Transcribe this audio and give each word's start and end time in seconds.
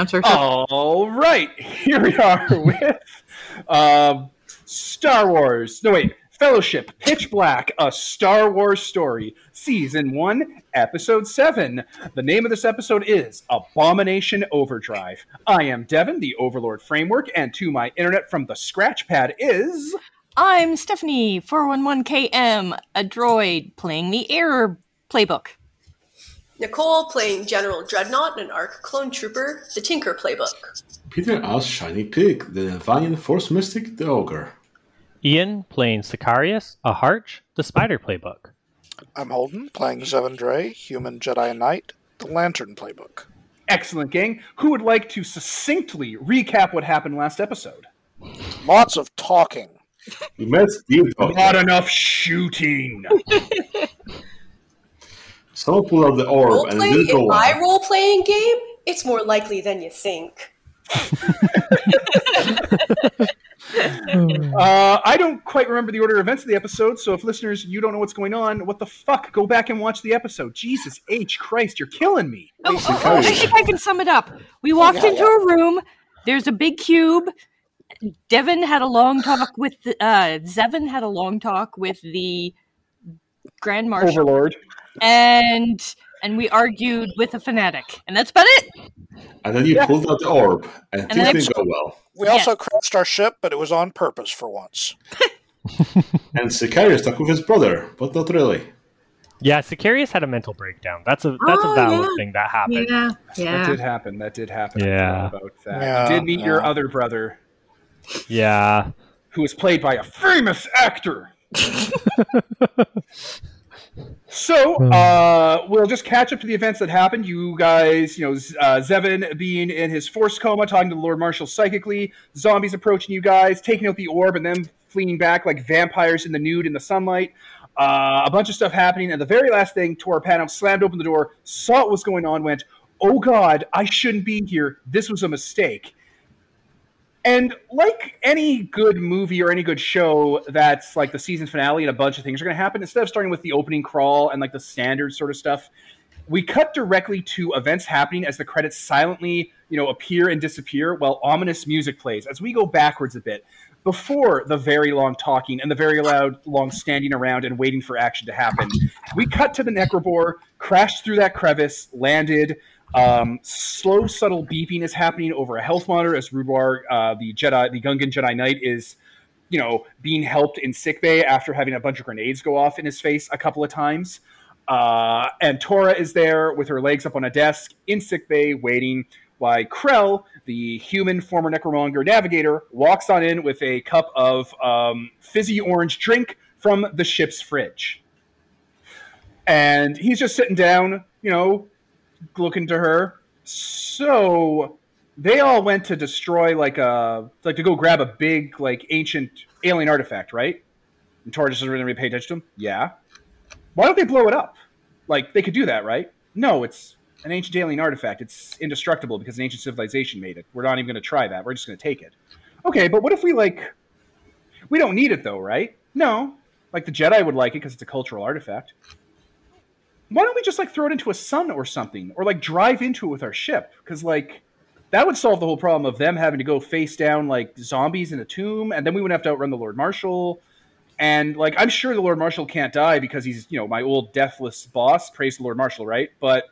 announcer. 0.00 0.20
All 0.24 1.10
right, 1.10 1.50
here 1.60 2.00
we 2.00 2.16
are 2.16 2.46
with 2.50 2.98
um, 3.68 4.30
Star 4.64 5.28
Wars. 5.28 5.82
No, 5.84 5.92
wait, 5.92 6.14
Fellowship, 6.30 6.90
Pitch 6.98 7.30
Black, 7.30 7.70
a 7.78 7.92
Star 7.92 8.50
Wars 8.50 8.82
story, 8.82 9.34
Season 9.52 10.12
1, 10.12 10.62
Episode 10.72 11.26
7. 11.26 11.84
The 12.14 12.22
name 12.22 12.46
of 12.46 12.50
this 12.50 12.64
episode 12.64 13.04
is 13.06 13.42
Abomination 13.50 14.44
Overdrive. 14.50 15.24
I 15.46 15.64
am 15.64 15.84
Devin, 15.84 16.20
the 16.20 16.34
Overlord 16.36 16.80
Framework, 16.80 17.28
and 17.36 17.52
to 17.54 17.70
my 17.70 17.92
internet 17.96 18.30
from 18.30 18.46
the 18.46 18.54
Scratchpad 18.54 19.34
is. 19.38 19.94
I'm 20.36 20.76
Stephanie, 20.76 21.42
411KM, 21.42 22.78
a 22.94 23.04
droid 23.04 23.76
playing 23.76 24.10
the 24.10 24.30
Error 24.30 24.78
playbook. 25.10 25.48
Nicole 26.60 27.06
playing 27.06 27.46
General 27.46 27.82
Dreadnought 27.86 28.38
and 28.38 28.52
Arc 28.52 28.82
Clone 28.82 29.10
Trooper, 29.10 29.62
the 29.74 29.80
Tinker 29.80 30.12
playbook. 30.12 30.52
Peter 31.08 31.42
as 31.42 31.66
Shining 31.66 32.10
Peaks, 32.10 32.46
the 32.50 32.78
Valiant 32.78 33.18
Force 33.18 33.50
Mystic, 33.50 33.96
the 33.96 34.06
Ogre. 34.06 34.52
Ian 35.24 35.62
playing 35.70 36.02
Sicarius, 36.02 36.76
a 36.84 36.92
Harch, 36.92 37.42
the 37.54 37.62
Spider 37.62 37.98
playbook. 37.98 38.50
I'm 39.16 39.30
Holden 39.30 39.70
playing 39.70 40.02
Zevendray, 40.02 40.74
Human 40.74 41.18
Jedi 41.18 41.56
Knight, 41.56 41.94
the 42.18 42.26
Lantern 42.26 42.74
playbook. 42.74 43.24
Excellent, 43.68 44.10
gang. 44.10 44.42
Who 44.56 44.70
would 44.72 44.82
like 44.82 45.08
to 45.10 45.24
succinctly 45.24 46.16
recap 46.18 46.74
what 46.74 46.84
happened 46.84 47.16
last 47.16 47.40
episode? 47.40 47.86
Lots 48.66 48.98
of 48.98 49.14
talking. 49.16 49.70
We 50.36 50.44
met 50.44 50.68
Steve 50.70 51.04
Not 51.18 51.56
enough 51.56 51.88
shooting. 51.88 53.04
Someone 55.60 55.84
pulled 55.90 56.04
out 56.06 56.16
the 56.16 56.26
orb 56.26 56.48
Role 56.48 56.64
and 56.64 56.74
it 56.74 56.78
playing 56.78 56.94
didn't 56.94 57.12
go 57.12 57.20
in 57.20 57.26
my 57.28 57.54
role 57.60 57.80
playing 57.80 58.24
game? 58.24 58.56
It's 58.86 59.04
more 59.04 59.22
likely 59.22 59.60
than 59.60 59.82
you 59.82 59.90
think. 59.90 60.50
Uh, 63.72 64.98
I 65.04 65.16
don't 65.16 65.44
quite 65.44 65.68
remember 65.68 65.92
the 65.92 66.00
order 66.00 66.16
of 66.16 66.20
events 66.22 66.42
of 66.42 66.48
the 66.48 66.56
episode, 66.56 66.98
so 66.98 67.14
if 67.14 67.22
listeners 67.22 67.64
you 67.64 67.80
don't 67.80 67.92
know 67.92 68.00
what's 68.00 68.12
going 68.12 68.34
on, 68.34 68.66
what 68.66 68.80
the 68.80 68.86
fuck? 68.86 69.30
Go 69.32 69.46
back 69.46 69.70
and 69.70 69.78
watch 69.78 70.02
the 70.02 70.12
episode. 70.12 70.54
Jesus 70.54 71.00
H 71.08 71.38
Christ, 71.38 71.78
you're 71.78 71.86
killing 71.88 72.28
me. 72.30 72.50
Oh, 72.64 72.74
oh, 72.76 73.00
oh, 73.04 73.16
I 73.18 73.22
think 73.22 73.54
I 73.54 73.62
can 73.62 73.78
sum 73.78 74.00
it 74.00 74.08
up. 74.08 74.32
We 74.62 74.72
walked 74.72 74.98
Yeah, 75.04 75.10
into 75.10 75.22
a 75.24 75.46
room. 75.46 75.80
There's 76.26 76.48
a 76.48 76.52
big 76.52 76.78
cube. 76.78 77.28
Devin 78.28 78.64
had 78.64 78.82
a 78.82 78.86
long 78.86 79.22
talk 79.22 79.50
with 79.56 79.74
the, 79.84 79.94
uh, 80.02 80.40
Zevin 80.40 80.88
had 80.88 81.04
a 81.04 81.08
long 81.08 81.38
talk 81.38 81.76
with 81.76 82.00
the 82.00 82.52
Grand 83.60 83.88
Marshal, 83.88 84.10
Overlord. 84.10 84.56
And 85.00 85.94
and 86.22 86.36
we 86.36 86.48
argued 86.50 87.08
with 87.16 87.34
a 87.34 87.40
fanatic, 87.40 87.84
and 88.06 88.16
that's 88.16 88.30
about 88.30 88.46
it. 88.46 88.68
And 89.44 89.56
then 89.56 89.64
you 89.66 89.74
Yeah. 89.74 89.86
pulled 89.86 90.10
out 90.10 90.18
the 90.20 90.28
orb 90.28 90.66
and, 90.92 91.02
And 91.02 91.12
things 91.12 91.46
didn't 91.46 91.56
go 91.56 91.64
well. 91.66 91.98
We 92.14 92.26
Yeah. 92.26 92.32
also 92.32 92.56
crashed 92.56 92.94
our 92.94 93.04
ship, 93.06 93.36
but 93.40 93.52
it 93.52 93.58
was 93.58 93.72
on 93.72 93.90
purpose 93.90 94.30
for 94.30 94.48
once. 94.50 94.96
And 96.34 96.48
Sicarius 96.50 97.00
stuck 97.00 97.18
with 97.18 97.28
his 97.28 97.40
brother, 97.42 97.90
but 97.98 98.14
not 98.14 98.28
really. 98.30 98.72
Yeah, 99.42 99.60
Sicarius 99.62 100.10
had 100.12 100.22
a 100.22 100.26
mental 100.26 100.52
breakdown. 100.52 101.02
That's 101.06 101.24
a 101.24 101.30
that's 101.46 101.62
Oh, 101.64 101.72
a 101.72 101.74
valid 101.74 102.00
yeah. 102.00 102.16
thing 102.18 102.32
that 102.32 102.50
happened. 102.50 102.86
Yeah, 102.90 103.10
That 103.36 103.66
did 103.66 103.80
happen. 103.80 104.18
That 104.18 104.34
did 104.34 104.50
happen. 104.50 104.84
Yeah. 104.84 105.28
about 105.28 105.52
that. 105.64 105.80
Yeah, 105.80 106.08
you 106.10 106.14
did 106.16 106.24
meet 106.24 106.40
your 106.40 106.62
other 106.62 106.88
brother, 106.88 107.38
Yeah. 108.28 108.90
who 109.30 109.40
was 109.42 109.54
played 109.54 109.80
by 109.80 109.94
a 109.94 110.02
famous 110.02 110.68
actor. 110.74 111.30
So 114.26 114.76
uh, 114.90 115.66
we'll 115.68 115.86
just 115.86 116.04
catch 116.04 116.32
up 116.32 116.40
to 116.40 116.46
the 116.46 116.54
events 116.54 116.78
that 116.78 116.88
happened. 116.88 117.26
You 117.26 117.56
guys, 117.58 118.16
you 118.16 118.26
know, 118.26 118.32
uh, 118.32 118.80
Zevin 118.80 119.36
being 119.36 119.70
in 119.70 119.90
his 119.90 120.08
force 120.08 120.38
coma, 120.38 120.66
talking 120.66 120.88
to 120.88 120.94
the 120.94 121.00
Lord 121.00 121.18
Marshal 121.18 121.48
psychically, 121.48 122.12
zombies 122.36 122.72
approaching 122.72 123.12
you 123.12 123.20
guys, 123.20 123.60
taking 123.60 123.88
out 123.88 123.96
the 123.96 124.06
orb, 124.06 124.36
and 124.36 124.46
then 124.46 124.70
fleeing 124.86 125.18
back 125.18 125.46
like 125.46 125.66
vampires 125.66 126.26
in 126.26 126.32
the 126.32 126.38
nude 126.38 126.66
in 126.66 126.72
the 126.72 126.80
sunlight. 126.80 127.32
Uh, 127.76 128.22
a 128.24 128.30
bunch 128.30 128.48
of 128.48 128.54
stuff 128.54 128.72
happening, 128.72 129.10
and 129.10 129.20
the 129.20 129.26
very 129.26 129.50
last 129.50 129.74
thing, 129.74 129.96
Torpano 129.96 130.48
slammed 130.48 130.82
open 130.82 130.98
the 130.98 131.04
door, 131.04 131.36
saw 131.44 131.80
what 131.80 131.90
was 131.90 132.04
going 132.04 132.24
on, 132.24 132.42
went, 132.42 132.64
"Oh 133.00 133.18
God, 133.18 133.64
I 133.72 133.84
shouldn't 133.84 134.24
be 134.24 134.44
here. 134.44 134.78
This 134.86 135.10
was 135.10 135.22
a 135.22 135.28
mistake." 135.28 135.94
And 137.24 137.54
like 137.70 138.18
any 138.22 138.62
good 138.62 138.96
movie 138.96 139.42
or 139.42 139.50
any 139.50 139.62
good 139.62 139.80
show, 139.80 140.42
that's 140.48 140.96
like 140.96 141.12
the 141.12 141.18
season 141.18 141.46
finale 141.46 141.82
and 141.82 141.90
a 141.90 141.94
bunch 141.94 142.16
of 142.18 142.24
things 142.24 142.40
are 142.40 142.44
going 142.44 142.56
to 142.56 142.62
happen. 142.62 142.80
Instead 142.80 143.02
of 143.02 143.08
starting 143.08 143.30
with 143.30 143.42
the 143.42 143.52
opening 143.52 143.82
crawl 143.82 144.30
and 144.30 144.40
like 144.40 144.52
the 144.52 144.60
standard 144.60 145.12
sort 145.12 145.30
of 145.30 145.36
stuff, 145.36 145.68
we 146.28 146.42
cut 146.42 146.72
directly 146.72 147.20
to 147.20 147.52
events 147.54 147.84
happening 147.84 148.24
as 148.24 148.36
the 148.36 148.44
credits 148.44 148.78
silently, 148.78 149.52
you 149.68 149.76
know, 149.76 149.88
appear 149.88 150.28
and 150.28 150.40
disappear 150.40 150.94
while 150.94 151.20
ominous 151.22 151.66
music 151.66 151.98
plays 151.98 152.26
as 152.26 152.40
we 152.40 152.52
go 152.52 152.64
backwards 152.64 153.16
a 153.16 153.20
bit 153.20 153.44
before 153.84 154.44
the 154.46 154.56
very 154.56 154.92
long 154.92 155.14
talking 155.14 155.60
and 155.60 155.70
the 155.70 155.74
very 155.74 156.00
loud 156.00 156.36
long 156.46 156.70
standing 156.70 157.12
around 157.12 157.44
and 157.44 157.58
waiting 157.58 157.80
for 157.80 157.96
action 157.96 158.26
to 158.26 158.32
happen. 158.32 158.68
We 159.16 159.26
cut 159.26 159.54
to 159.54 159.62
the 159.62 159.70
Necrobore, 159.70 160.34
crashed 160.58 161.04
through 161.04 161.16
that 161.16 161.34
crevice, 161.34 161.88
landed. 161.92 162.56
Um, 162.94 163.38
slow, 163.42 164.06
subtle 164.06 164.44
beeping 164.46 164.82
is 164.82 164.92
happening 164.92 165.32
over 165.32 165.56
a 165.56 165.62
health 165.62 165.86
monitor 165.86 166.16
as 166.16 166.30
Rudwar, 166.30 166.80
uh, 166.90 167.14
the 167.14 167.32
Jedi, 167.34 167.70
the 167.70 167.80
Gungan 167.80 168.10
Jedi 168.10 168.36
Knight, 168.36 168.58
is, 168.62 168.96
you 169.48 169.58
know, 169.58 169.86
being 170.02 170.22
helped 170.22 170.58
in 170.58 170.72
sickbay 170.72 171.22
after 171.22 171.52
having 171.52 171.74
a 171.74 171.80
bunch 171.80 172.00
of 172.00 172.06
grenades 172.06 172.42
go 172.42 172.56
off 172.56 172.78
in 172.78 172.84
his 172.84 173.00
face 173.00 173.28
a 173.32 173.38
couple 173.38 173.62
of 173.62 173.70
times. 173.70 174.20
Uh, 174.68 175.28
and 175.40 175.60
Tora 175.60 175.92
is 175.92 176.12
there 176.12 176.52
with 176.52 176.68
her 176.68 176.80
legs 176.80 177.06
up 177.06 177.16
on 177.16 177.24
a 177.24 177.30
desk 177.30 177.72
in 177.86 178.00
sickbay, 178.00 178.54
waiting. 178.54 179.04
While 179.38 179.64
Krell, 179.64 180.24
the 180.44 180.76
human 180.78 181.22
former 181.22 181.50
Necromonger 181.50 182.04
navigator, 182.04 182.64
walks 182.72 183.08
on 183.08 183.22
in 183.22 183.42
with 183.42 183.62
a 183.62 183.80
cup 183.80 184.12
of 184.14 184.54
um, 184.62 185.10
fizzy 185.18 185.60
orange 185.60 185.98
drink 185.98 186.36
from 186.58 186.86
the 186.92 187.04
ship's 187.04 187.40
fridge. 187.40 188.04
And 189.46 189.96
he's 189.96 190.18
just 190.18 190.36
sitting 190.36 190.54
down, 190.54 191.04
you 191.22 191.30
know, 191.30 191.69
looking 192.38 192.66
to 192.68 192.78
her. 192.78 193.20
So 193.44 194.78
they 195.16 195.40
all 195.40 195.62
went 195.62 195.84
to 195.86 195.96
destroy 195.96 196.56
like 196.56 196.78
a 196.78 197.30
like 197.44 197.56
to 197.56 197.62
go 197.62 197.74
grab 197.74 198.00
a 198.00 198.06
big 198.06 198.60
like 198.60 198.86
ancient 198.90 199.30
alien 199.64 199.88
artifact, 199.88 200.32
right? 200.32 200.62
And 201.24 201.34
Tora 201.34 201.50
just 201.50 201.60
doesn't 201.60 201.72
really 201.72 201.94
pay 201.94 202.06
attention 202.06 202.28
to 202.28 202.34
him. 202.34 202.42
Yeah. 202.56 202.90
Why 203.74 203.86
don't 203.86 203.96
they 203.96 204.04
blow 204.04 204.26
it 204.28 204.34
up? 204.34 204.56
Like 205.08 205.32
they 205.32 205.42
could 205.42 205.54
do 205.54 205.66
that, 205.66 205.84
right? 205.84 206.10
No, 206.34 206.64
it's 206.64 206.96
an 207.24 207.32
ancient 207.32 207.56
alien 207.56 207.80
artifact. 207.80 208.22
It's 208.22 208.56
indestructible 208.60 209.18
because 209.18 209.36
an 209.36 209.44
ancient 209.44 209.62
civilization 209.62 210.20
made 210.20 210.38
it. 210.38 210.46
We're 210.54 210.62
not 210.62 210.78
even 210.78 210.86
going 210.86 210.94
to 210.94 211.00
try 211.00 211.28
that. 211.28 211.44
We're 211.44 211.54
just 211.54 211.66
going 211.66 211.78
to 211.78 211.82
take 211.82 212.02
it. 212.02 212.14
Okay, 212.64 212.88
but 212.88 213.02
what 213.02 213.12
if 213.12 213.22
we 213.22 213.32
like? 213.32 213.74
We 214.68 214.78
don't 214.78 214.94
need 214.94 215.12
it 215.12 215.22
though, 215.22 215.38
right? 215.38 215.76
No. 215.94 216.34
Like 216.72 216.84
the 216.84 216.92
Jedi 216.92 217.24
would 217.24 217.34
like 217.34 217.52
it 217.52 217.54
because 217.54 217.72
it's 217.72 217.82
a 217.82 217.86
cultural 217.86 218.22
artifact 218.22 218.72
why 220.10 220.24
don't 220.24 220.34
we 220.34 220.42
just 220.42 220.58
like 220.58 220.72
throw 220.74 220.86
it 220.86 220.92
into 220.92 221.10
a 221.10 221.14
sun 221.14 221.50
or 221.50 221.64
something? 221.64 222.12
Or 222.16 222.24
like 222.24 222.40
drive 222.40 222.82
into 222.82 223.06
it 223.06 223.10
with 223.10 223.22
our 223.22 223.32
ship? 223.32 223.72
Because 223.82 224.04
like 224.04 224.42
that 224.90 225.06
would 225.06 225.16
solve 225.16 225.38
the 225.38 225.46
whole 225.46 225.56
problem 225.56 225.86
of 225.86 225.98
them 225.98 226.16
having 226.16 226.38
to 226.38 226.44
go 226.44 226.58
face 226.58 226.96
down 226.96 227.28
like 227.28 227.56
zombies 227.56 228.12
in 228.12 228.18
a 228.18 228.24
tomb 228.24 228.72
and 228.72 228.84
then 228.84 228.92
we 228.92 229.00
wouldn't 229.00 229.16
have 229.16 229.22
to 229.22 229.30
outrun 229.30 229.50
the 229.50 229.56
lord 229.56 229.76
marshal. 229.76 230.40
And 230.98 231.36
like 231.36 231.54
i'm 231.56 231.68
sure 231.68 231.94
the 231.94 232.00
lord 232.00 232.18
marshal 232.18 232.44
can't 232.44 232.72
die 232.72 232.98
because 232.98 233.24
he's 233.24 233.46
you 233.50 233.58
know 233.58 233.68
my 233.68 233.82
old 233.82 234.12
deathless 234.12 234.66
boss. 234.66 235.10
Praise 235.10 235.36
the 235.36 235.44
lord 235.44 235.56
marshal 235.56 235.86
right? 235.86 236.10
But 236.18 236.46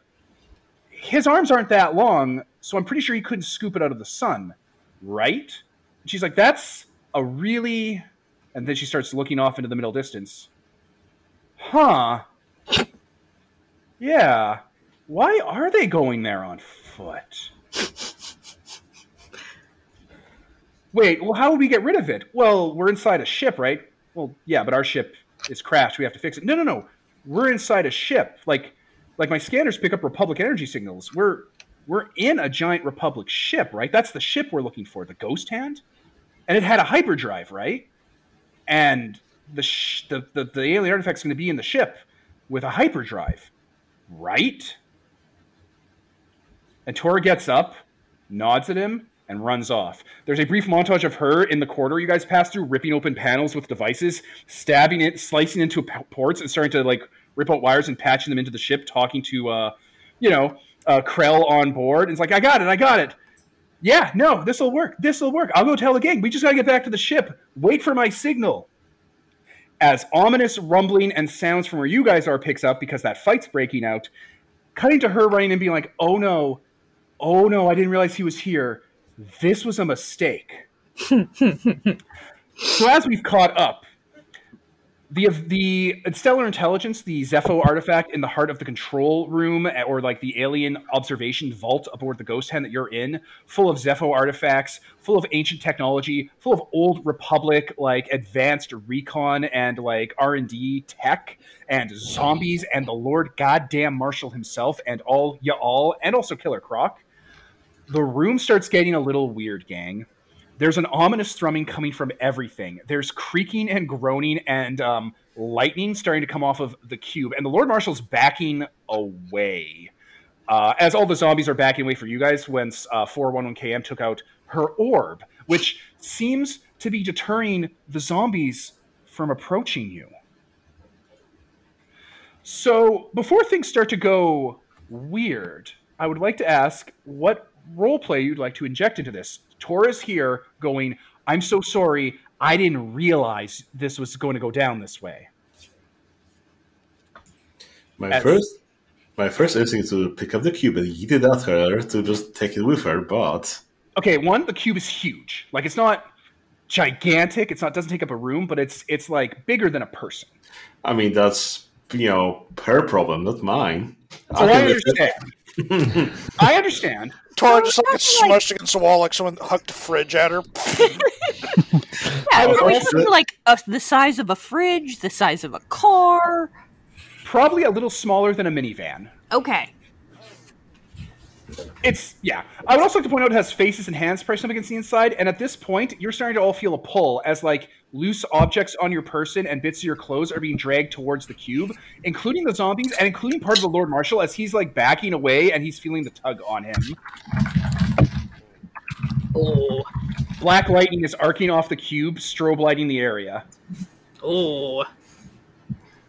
his 0.90 1.26
arms 1.26 1.50
aren't 1.50 1.68
that 1.68 1.94
long 1.94 2.42
so 2.60 2.76
i'm 2.76 2.84
pretty 2.84 3.00
sure 3.00 3.16
he 3.16 3.22
couldn't 3.22 3.42
scoop 3.42 3.74
it 3.74 3.82
out 3.82 3.90
of 3.90 3.98
the 3.98 4.04
sun. 4.04 4.54
Right? 5.02 5.52
And 6.02 6.10
she's 6.10 6.22
like 6.22 6.36
that's 6.36 6.86
a 7.12 7.24
really 7.24 8.04
and 8.54 8.68
then 8.68 8.76
she 8.76 8.86
starts 8.86 9.12
looking 9.12 9.40
off 9.40 9.58
into 9.58 9.68
the 9.68 9.76
middle 9.76 9.92
distance. 9.92 10.48
Huh 11.56 12.20
yeah. 13.98 14.60
Why 15.06 15.40
are 15.44 15.70
they 15.70 15.86
going 15.86 16.22
there 16.22 16.44
on 16.44 16.58
foot? 16.58 17.50
Wait, 20.92 21.22
well, 21.22 21.34
how 21.34 21.50
would 21.50 21.60
we 21.60 21.68
get 21.68 21.82
rid 21.82 21.96
of 21.96 22.10
it? 22.10 22.24
Well, 22.32 22.74
we're 22.74 22.88
inside 22.88 23.20
a 23.20 23.24
ship, 23.24 23.58
right? 23.58 23.82
Well, 24.14 24.34
yeah, 24.46 24.64
but 24.64 24.74
our 24.74 24.84
ship 24.84 25.14
is 25.48 25.62
crashed. 25.62 25.98
We 25.98 26.04
have 26.04 26.12
to 26.14 26.18
fix 26.18 26.38
it. 26.38 26.44
No, 26.44 26.54
no, 26.54 26.62
no. 26.62 26.86
We're 27.26 27.50
inside 27.50 27.86
a 27.86 27.90
ship. 27.90 28.38
Like, 28.46 28.72
like 29.18 29.30
my 29.30 29.38
scanners 29.38 29.76
pick 29.76 29.92
up 29.92 30.02
Republic 30.02 30.40
energy 30.40 30.66
signals. 30.66 31.14
We're 31.14 31.44
we're 31.86 32.08
in 32.16 32.38
a 32.38 32.48
giant 32.48 32.84
Republic 32.84 33.28
ship, 33.30 33.70
right? 33.72 33.90
That's 33.90 34.10
the 34.10 34.20
ship 34.20 34.48
we're 34.52 34.60
looking 34.60 34.84
for, 34.84 35.06
the 35.06 35.14
Ghost 35.14 35.48
Hand, 35.48 35.80
and 36.46 36.56
it 36.56 36.62
had 36.62 36.80
a 36.80 36.84
hyperdrive, 36.84 37.50
right? 37.50 37.86
And 38.66 39.18
the 39.54 39.62
sh- 39.62 40.06
the, 40.08 40.26
the 40.34 40.44
the 40.44 40.62
alien 40.74 40.92
artifact's 40.92 41.22
going 41.22 41.30
to 41.30 41.36
be 41.36 41.48
in 41.48 41.56
the 41.56 41.62
ship 41.62 41.96
with 42.48 42.64
a 42.64 42.70
hyperdrive 42.70 43.50
right? 44.10 44.76
And 46.86 46.96
Tora 46.96 47.20
gets 47.20 47.48
up, 47.48 47.74
nods 48.30 48.70
at 48.70 48.76
him, 48.76 49.08
and 49.28 49.44
runs 49.44 49.70
off. 49.70 50.02
There's 50.24 50.40
a 50.40 50.44
brief 50.44 50.66
montage 50.66 51.04
of 51.04 51.14
her 51.16 51.44
in 51.44 51.60
the 51.60 51.66
corridor 51.66 52.00
you 52.00 52.06
guys 52.06 52.24
pass 52.24 52.50
through, 52.50 52.64
ripping 52.64 52.94
open 52.94 53.14
panels 53.14 53.54
with 53.54 53.68
devices, 53.68 54.22
stabbing 54.46 55.02
it, 55.02 55.20
slicing 55.20 55.60
into 55.60 55.82
ports, 56.10 56.40
and 56.40 56.50
starting 56.50 56.72
to 56.72 56.82
like 56.82 57.02
rip 57.36 57.50
out 57.50 57.60
wires 57.60 57.88
and 57.88 57.98
patching 57.98 58.30
them 58.30 58.38
into 58.38 58.50
the 58.50 58.58
ship, 58.58 58.86
talking 58.86 59.22
to, 59.22 59.48
uh, 59.48 59.70
you 60.18 60.30
know, 60.30 60.56
uh, 60.86 61.02
Krell 61.02 61.48
on 61.50 61.72
board. 61.72 62.08
And 62.08 62.12
it's 62.12 62.20
like, 62.20 62.32
I 62.32 62.40
got 62.40 62.62
it, 62.62 62.68
I 62.68 62.76
got 62.76 62.98
it. 62.98 63.14
Yeah, 63.80 64.10
no, 64.14 64.42
this 64.42 64.58
will 64.58 64.72
work. 64.72 64.96
This 64.98 65.20
will 65.20 65.30
work. 65.30 65.50
I'll 65.54 65.64
go 65.64 65.76
tell 65.76 65.94
the 65.94 66.00
gang. 66.00 66.20
We 66.20 66.30
just 66.30 66.42
got 66.42 66.50
to 66.50 66.56
get 66.56 66.66
back 66.66 66.82
to 66.84 66.90
the 66.90 66.96
ship. 66.96 67.38
Wait 67.54 67.82
for 67.82 67.94
my 67.94 68.08
signal. 68.08 68.68
As 69.80 70.04
ominous 70.12 70.58
rumbling 70.58 71.12
and 71.12 71.30
sounds 71.30 71.66
from 71.66 71.78
where 71.78 71.86
you 71.86 72.04
guys 72.04 72.26
are 72.26 72.38
picks 72.38 72.64
up 72.64 72.80
because 72.80 73.02
that 73.02 73.18
fight's 73.18 73.46
breaking 73.46 73.84
out, 73.84 74.08
cutting 74.74 75.00
to 75.00 75.08
her 75.08 75.28
running 75.28 75.52
and 75.52 75.60
being 75.60 75.72
like, 75.72 75.92
oh 76.00 76.16
no, 76.16 76.60
oh 77.20 77.48
no, 77.48 77.70
I 77.70 77.74
didn't 77.74 77.90
realize 77.90 78.14
he 78.14 78.24
was 78.24 78.38
here. 78.38 78.82
This 79.40 79.64
was 79.64 79.78
a 79.78 79.84
mistake. 79.84 80.66
so 80.96 81.16
as 82.88 83.06
we've 83.06 83.22
caught 83.22 83.58
up, 83.58 83.84
the 85.10 85.28
the 85.46 86.02
stellar 86.12 86.46
intelligence, 86.46 87.02
the 87.02 87.22
Zepho 87.22 87.64
artifact 87.64 88.12
in 88.12 88.20
the 88.20 88.28
heart 88.28 88.50
of 88.50 88.58
the 88.58 88.64
control 88.64 89.26
room, 89.28 89.66
eh, 89.66 89.82
or 89.82 90.02
like 90.02 90.20
the 90.20 90.38
alien 90.40 90.76
observation 90.92 91.52
vault 91.52 91.88
aboard 91.92 92.18
the 92.18 92.24
Ghost 92.24 92.50
Hand 92.50 92.64
that 92.64 92.70
you're 92.70 92.88
in, 92.88 93.20
full 93.46 93.70
of 93.70 93.78
Zepho 93.78 94.12
artifacts, 94.12 94.80
full 94.98 95.16
of 95.16 95.24
ancient 95.32 95.62
technology, 95.62 96.30
full 96.40 96.52
of 96.52 96.62
old 96.72 97.04
Republic 97.06 97.72
like 97.78 98.08
advanced 98.08 98.74
recon 98.86 99.44
and 99.44 99.78
like 99.78 100.14
R 100.18 100.34
and 100.34 100.46
D 100.46 100.82
tech, 100.82 101.38
and 101.68 101.90
zombies, 101.90 102.64
and 102.74 102.86
the 102.86 102.92
Lord 102.92 103.30
Goddamn 103.38 103.94
Marshal 103.94 104.28
himself, 104.28 104.78
and 104.86 105.00
all 105.02 105.38
ya 105.40 105.54
all, 105.54 105.96
and 106.02 106.14
also 106.14 106.36
Killer 106.36 106.60
Croc. 106.60 106.98
The 107.88 108.02
room 108.02 108.38
starts 108.38 108.68
getting 108.68 108.94
a 108.94 109.00
little 109.00 109.30
weird, 109.30 109.66
gang 109.66 110.04
there's 110.58 110.76
an 110.76 110.86
ominous 110.86 111.32
thrumming 111.34 111.64
coming 111.64 111.92
from 111.92 112.10
everything. 112.20 112.80
There's 112.86 113.10
creaking 113.10 113.70
and 113.70 113.88
groaning 113.88 114.40
and 114.46 114.80
um, 114.80 115.14
lightning 115.36 115.94
starting 115.94 116.20
to 116.20 116.26
come 116.26 116.42
off 116.44 116.60
of 116.60 116.76
the 116.88 116.96
cube, 116.96 117.32
and 117.36 117.46
the 117.46 117.50
Lord 117.50 117.68
Marshal's 117.68 118.00
backing 118.00 118.66
away. 118.88 119.90
Uh, 120.48 120.74
as 120.78 120.94
all 120.94 121.06
the 121.06 121.14
zombies 121.14 121.48
are 121.48 121.54
backing 121.54 121.84
away 121.84 121.94
for 121.94 122.06
you 122.06 122.18
guys, 122.18 122.48
when 122.48 122.68
uh, 122.90 123.04
411KM 123.06 123.84
took 123.84 124.00
out 124.00 124.22
her 124.46 124.70
orb, 124.70 125.22
which 125.46 125.80
seems 125.98 126.60
to 126.78 126.90
be 126.90 127.02
deterring 127.02 127.68
the 127.88 128.00
zombies 128.00 128.72
from 129.04 129.30
approaching 129.30 129.90
you. 129.90 130.08
So, 132.42 133.10
before 133.14 133.44
things 133.44 133.68
start 133.68 133.90
to 133.90 133.96
go 133.96 134.60
weird, 134.88 135.70
I 135.98 136.06
would 136.06 136.18
like 136.18 136.38
to 136.38 136.48
ask 136.48 136.90
what 137.04 137.48
role 137.76 137.98
play 137.98 138.22
you'd 138.22 138.38
like 138.38 138.54
to 138.54 138.64
inject 138.64 138.98
into 138.98 139.10
this. 139.10 139.40
Torres 139.58 140.00
here 140.00 140.44
going, 140.60 140.96
I'm 141.26 141.40
so 141.40 141.60
sorry. 141.60 142.18
I 142.40 142.56
didn't 142.56 142.94
realize 142.94 143.64
this 143.74 143.98
was 143.98 144.16
going 144.16 144.34
to 144.34 144.40
go 144.40 144.50
down 144.50 144.80
this 144.80 145.02
way. 145.02 145.28
My 147.98 148.10
As- 148.10 148.22
first, 148.22 148.58
my 149.16 149.28
first 149.28 149.56
instinct 149.56 149.84
is 149.84 149.90
to 149.90 150.10
pick 150.10 150.34
up 150.34 150.42
the 150.42 150.52
cube 150.52 150.76
and 150.76 150.86
yeet 150.86 151.10
it 151.10 151.24
at 151.24 151.42
her 151.42 151.80
to 151.82 152.02
just 152.02 152.34
take 152.36 152.56
it 152.56 152.62
with 152.62 152.84
her, 152.84 153.00
but 153.00 153.60
Okay, 153.98 154.16
one, 154.16 154.46
the 154.46 154.52
cube 154.52 154.76
is 154.76 154.88
huge. 154.88 155.48
Like 155.50 155.66
it's 155.66 155.76
not 155.76 156.04
gigantic. 156.68 157.50
It's 157.50 157.62
not 157.62 157.74
doesn't 157.74 157.90
take 157.90 158.04
up 158.04 158.12
a 158.12 158.16
room, 158.16 158.46
but 158.46 158.58
it's 158.60 158.84
it's 158.86 159.10
like 159.10 159.44
bigger 159.46 159.68
than 159.68 159.82
a 159.82 159.86
person. 159.86 160.28
I 160.84 160.92
mean 160.92 161.12
that's 161.12 161.66
you 161.92 162.08
know 162.08 162.46
her 162.62 162.82
problem, 162.82 163.24
not 163.24 163.42
mine. 163.42 163.96
So 164.36 164.44
I, 164.44 164.52
it. 164.52 164.76
understand. 165.66 166.12
I 166.38 166.54
understand. 166.54 167.12
Tora 167.38 167.62
just 167.64 167.78
like 167.78 167.92
gets 167.92 168.20
that's 168.20 168.50
like- 168.50 168.50
against 168.56 168.72
the 168.72 168.78
wall 168.80 169.00
like 169.00 169.14
someone 169.14 169.38
hucked 169.40 169.70
a 169.70 169.74
fridge 169.74 170.14
at 170.14 170.30
her. 170.30 170.42
Yeah, 172.32 172.46
would 172.46 172.62
are 172.62 172.66
we 172.66 172.74
also- 172.74 172.90
talking 172.98 173.10
like 173.10 173.38
a, 173.46 173.58
the 173.66 173.80
size 173.80 174.18
of 174.18 174.30
a 174.30 174.36
fridge, 174.36 175.00
the 175.00 175.10
size 175.10 175.42
of 175.44 175.54
a 175.54 175.60
car? 175.68 176.50
Probably 177.24 177.64
a 177.64 177.70
little 177.70 177.90
smaller 177.90 178.32
than 178.32 178.46
a 178.46 178.50
minivan. 178.50 179.10
Okay. 179.32 179.72
It's 181.82 182.16
yeah. 182.22 182.42
I 182.66 182.76
would 182.76 182.82
also 182.82 182.98
like 182.98 183.04
to 183.04 183.10
point 183.10 183.24
out 183.24 183.32
it 183.32 183.34
has 183.34 183.50
faces 183.52 183.86
and 183.88 183.96
hands 183.96 184.22
pressed 184.22 184.44
up 184.44 184.50
against 184.50 184.68
the 184.68 184.76
inside, 184.76 185.14
and 185.14 185.28
at 185.28 185.38
this 185.38 185.56
point, 185.56 185.94
you're 185.98 186.12
starting 186.12 186.34
to 186.36 186.40
all 186.40 186.52
feel 186.52 186.74
a 186.74 186.78
pull 186.78 187.22
as 187.24 187.42
like 187.42 187.70
loose 187.92 188.24
objects 188.32 188.76
on 188.82 188.92
your 188.92 189.02
person 189.02 189.46
and 189.46 189.62
bits 189.62 189.78
of 189.78 189.84
your 189.84 189.96
clothes 189.96 190.30
are 190.30 190.40
being 190.40 190.56
dragged 190.56 190.92
towards 190.92 191.26
the 191.26 191.34
cube, 191.34 191.72
including 192.04 192.44
the 192.44 192.54
zombies 192.54 192.92
and 192.98 193.06
including 193.06 193.40
part 193.40 193.56
of 193.58 193.62
the 193.62 193.68
Lord 193.68 193.88
Marshal 193.88 194.20
as 194.20 194.34
he's 194.34 194.52
like 194.52 194.74
backing 194.74 195.14
away 195.14 195.52
and 195.52 195.62
he's 195.62 195.78
feeling 195.78 196.04
the 196.04 196.10
tug 196.10 196.40
on 196.46 196.64
him. 196.64 196.74
Oh. 199.34 199.82
Black 200.40 200.68
lightning 200.68 201.04
is 201.04 201.14
arcing 201.14 201.50
off 201.50 201.68
the 201.68 201.76
cube, 201.76 202.16
strobe 202.16 202.58
lighting 202.58 202.88
the 202.88 202.98
area. 203.00 203.44
Oh. 204.22 204.84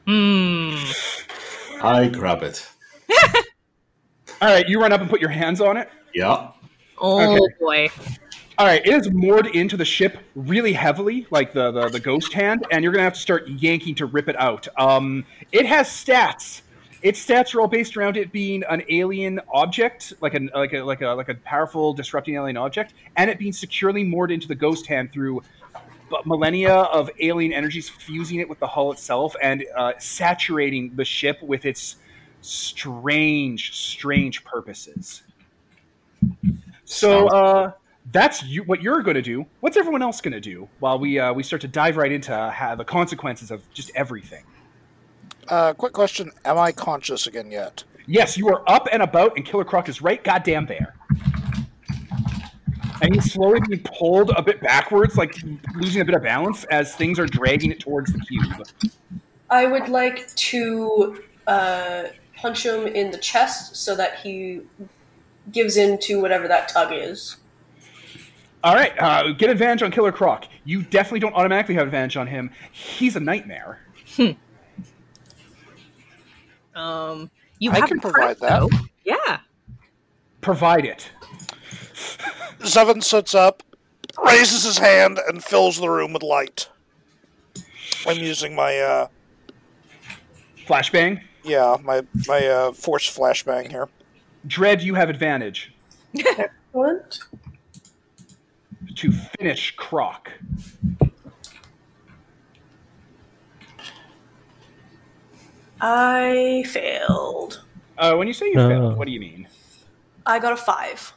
Hmm. 0.06 0.76
I 1.82 2.08
grab 2.08 2.44
it. 2.44 2.68
All 4.42 4.48
right, 4.50 4.68
you 4.68 4.82
run 4.82 4.92
up 4.94 5.02
and 5.02 5.10
put 5.10 5.22
your 5.22 5.30
hands 5.30 5.62
on 5.62 5.78
it. 5.78 5.90
Yeah. 6.14 6.52
Oh 6.98 7.36
Okay. 7.36 7.54
boy. 7.60 7.90
All 8.60 8.66
right, 8.66 8.86
it 8.86 8.94
is 8.94 9.10
moored 9.10 9.48
into 9.48 9.78
the 9.78 9.86
ship 9.86 10.18
really 10.36 10.74
heavily, 10.74 11.26
like 11.32 11.54
the, 11.54 11.72
the, 11.72 11.88
the 11.88 12.00
ghost 12.02 12.34
hand, 12.34 12.68
and 12.72 12.84
you're 12.84 12.92
gonna 12.92 13.06
have 13.06 13.14
to 13.14 13.20
start 13.20 13.48
yanking 13.48 13.96
to 13.96 14.06
rip 14.06 14.28
it 14.28 14.36
out. 14.38 14.68
Um, 14.78 15.26
it 15.54 15.66
has 15.66 15.88
stats. 15.88 16.60
Its 17.02 17.26
stats 17.26 17.56
are 17.56 17.62
all 17.62 17.70
based 17.70 17.96
around 17.96 18.18
it 18.18 18.34
being 18.34 18.64
an 18.70 18.84
alien 18.90 19.40
object, 19.54 20.12
like 20.20 20.34
an 20.34 20.50
like 20.54 20.74
a 20.74 20.82
like 20.82 21.00
a 21.00 21.08
like 21.08 21.30
a 21.30 21.36
powerful 21.36 21.94
disrupting 21.94 22.36
alien 22.36 22.58
object, 22.58 22.96
and 23.16 23.30
it 23.30 23.40
being 23.40 23.54
securely 23.54 24.04
moored 24.04 24.30
into 24.30 24.46
the 24.46 24.56
ghost 24.56 24.86
hand 24.88 25.14
through 25.14 25.42
millennia 26.26 26.74
of 26.74 27.10
alien 27.22 27.54
energies 27.54 27.88
fusing 27.88 28.42
it 28.42 28.50
with 28.50 28.60
the 28.60 28.68
hull 28.68 28.92
itself 28.92 29.38
and 29.42 29.64
uh, 29.78 29.94
saturating 30.00 30.94
the 30.98 31.06
ship 31.06 31.42
with 31.42 31.66
its 31.66 31.96
strange, 32.42 33.74
strange 33.74 34.44
purposes. 34.44 35.24
So 36.84 37.28
uh, 37.30 37.72
that's 38.12 38.44
you, 38.44 38.64
what 38.64 38.82
you're 38.82 39.02
going 39.02 39.16
to 39.16 39.22
do. 39.22 39.46
What's 39.60 39.78
everyone 39.78 40.02
else 40.02 40.22
going 40.22 40.34
to 40.34 40.40
do 40.40 40.68
while 40.80 41.00
we 41.00 41.20
uh, 41.20 41.34
we 41.34 41.44
start 41.44 41.62
to 41.62 41.68
dive 41.68 41.98
right 41.98 42.12
into 42.12 42.34
uh, 42.34 42.76
the 42.76 42.86
consequences 42.86 43.52
of 43.52 43.62
just 43.74 43.92
everything? 43.96 44.44
Uh, 45.48 45.74
quick 45.74 45.94
question: 45.94 46.32
Am 46.46 46.58
I 46.58 46.72
conscious 46.72 47.28
again 47.28 47.52
yet? 47.52 47.84
Yes, 48.08 48.38
you 48.38 48.48
are 48.50 48.64
up 48.68 48.88
and 48.92 49.04
about, 49.04 49.36
and 49.36 49.46
Killer 49.46 49.64
Croc 49.64 49.88
is 49.88 50.02
right 50.02 50.24
goddamn 50.24 50.66
there. 50.66 50.96
And 53.02 53.14
he's 53.14 53.32
slowly 53.32 53.62
being 53.68 53.84
pulled 53.84 54.32
a 54.32 54.42
bit 54.42 54.60
backwards, 54.62 55.16
like 55.16 55.36
losing 55.76 56.02
a 56.02 56.06
bit 56.06 56.16
of 56.16 56.24
balance 56.24 56.66
as 56.66 56.96
things 56.96 57.18
are 57.20 57.28
dragging 57.28 57.72
it 57.72 57.80
towards 57.80 58.12
the 58.12 58.20
cube. 58.20 58.68
I 59.50 59.68
would 59.68 59.90
like 59.90 60.34
to 60.36 61.22
uh, 61.48 62.04
punch 62.36 62.66
him 62.66 62.88
in 62.88 63.12
the 63.12 63.18
chest 63.18 63.76
so 63.76 63.96
that 63.96 64.20
he 64.20 64.62
gives 65.52 65.78
in 65.78 65.98
to 66.00 66.22
whatever 66.22 66.48
that 66.48 66.68
tug 66.68 66.92
is. 66.92 67.38
All 68.64 68.76
right, 68.76 68.92
uh, 69.00 69.32
get 69.34 69.50
advantage 69.50 69.84
on 69.84 69.92
Killer 69.92 70.12
Croc. 70.12 70.46
You 70.66 70.84
definitely 70.84 71.20
don't 71.22 71.34
automatically 71.34 71.76
have 71.76 71.88
advantage 71.88 72.18
on 72.18 72.28
him. 72.28 72.52
He's 72.72 73.16
a 73.16 73.20
nightmare. 73.20 73.80
Um. 76.76 77.30
You 77.62 77.72
I 77.72 77.80
have 77.80 77.90
can 77.90 78.00
provide 78.00 78.38
prep, 78.38 78.40
that. 78.40 78.60
though. 78.62 78.70
Yeah. 79.04 79.40
Provide 80.40 80.86
it. 80.86 81.10
Zevin 82.60 83.04
sits 83.04 83.36
up, 83.36 83.64
raises 84.26 84.64
his 84.64 84.78
hand, 84.78 85.20
and 85.28 85.44
fills 85.44 85.78
the 85.78 85.90
room 85.90 86.14
with 86.14 86.24
light. 86.24 86.70
I'm 88.08 88.18
using 88.18 88.56
my 88.56 88.78
uh, 88.78 89.08
Flashbang. 90.66 91.22
yeah, 91.44 91.76
my 91.84 92.02
my 92.28 92.46
uh, 92.48 92.72
force 92.72 93.14
flashbang 93.14 93.70
here. 93.70 93.90
Dread, 94.48 94.82
you 94.82 94.96
have 94.96 95.10
advantage 95.10 95.74
What? 96.72 97.20
To 99.00 99.12
finish 99.12 99.76
Croc. 99.76 100.30
I 105.82 106.64
failed. 106.68 107.64
Uh, 107.98 108.16
when 108.16 108.28
you 108.28 108.34
say 108.34 108.48
you 108.48 108.60
Oh. 108.60 108.70
failed, 108.70 108.98
what 108.98 109.06
do 109.06 109.12
you 109.12 109.20
mean? 109.20 109.48
I 110.26 110.40
got 110.40 110.54
a 110.54 110.58
five. 110.58 111.14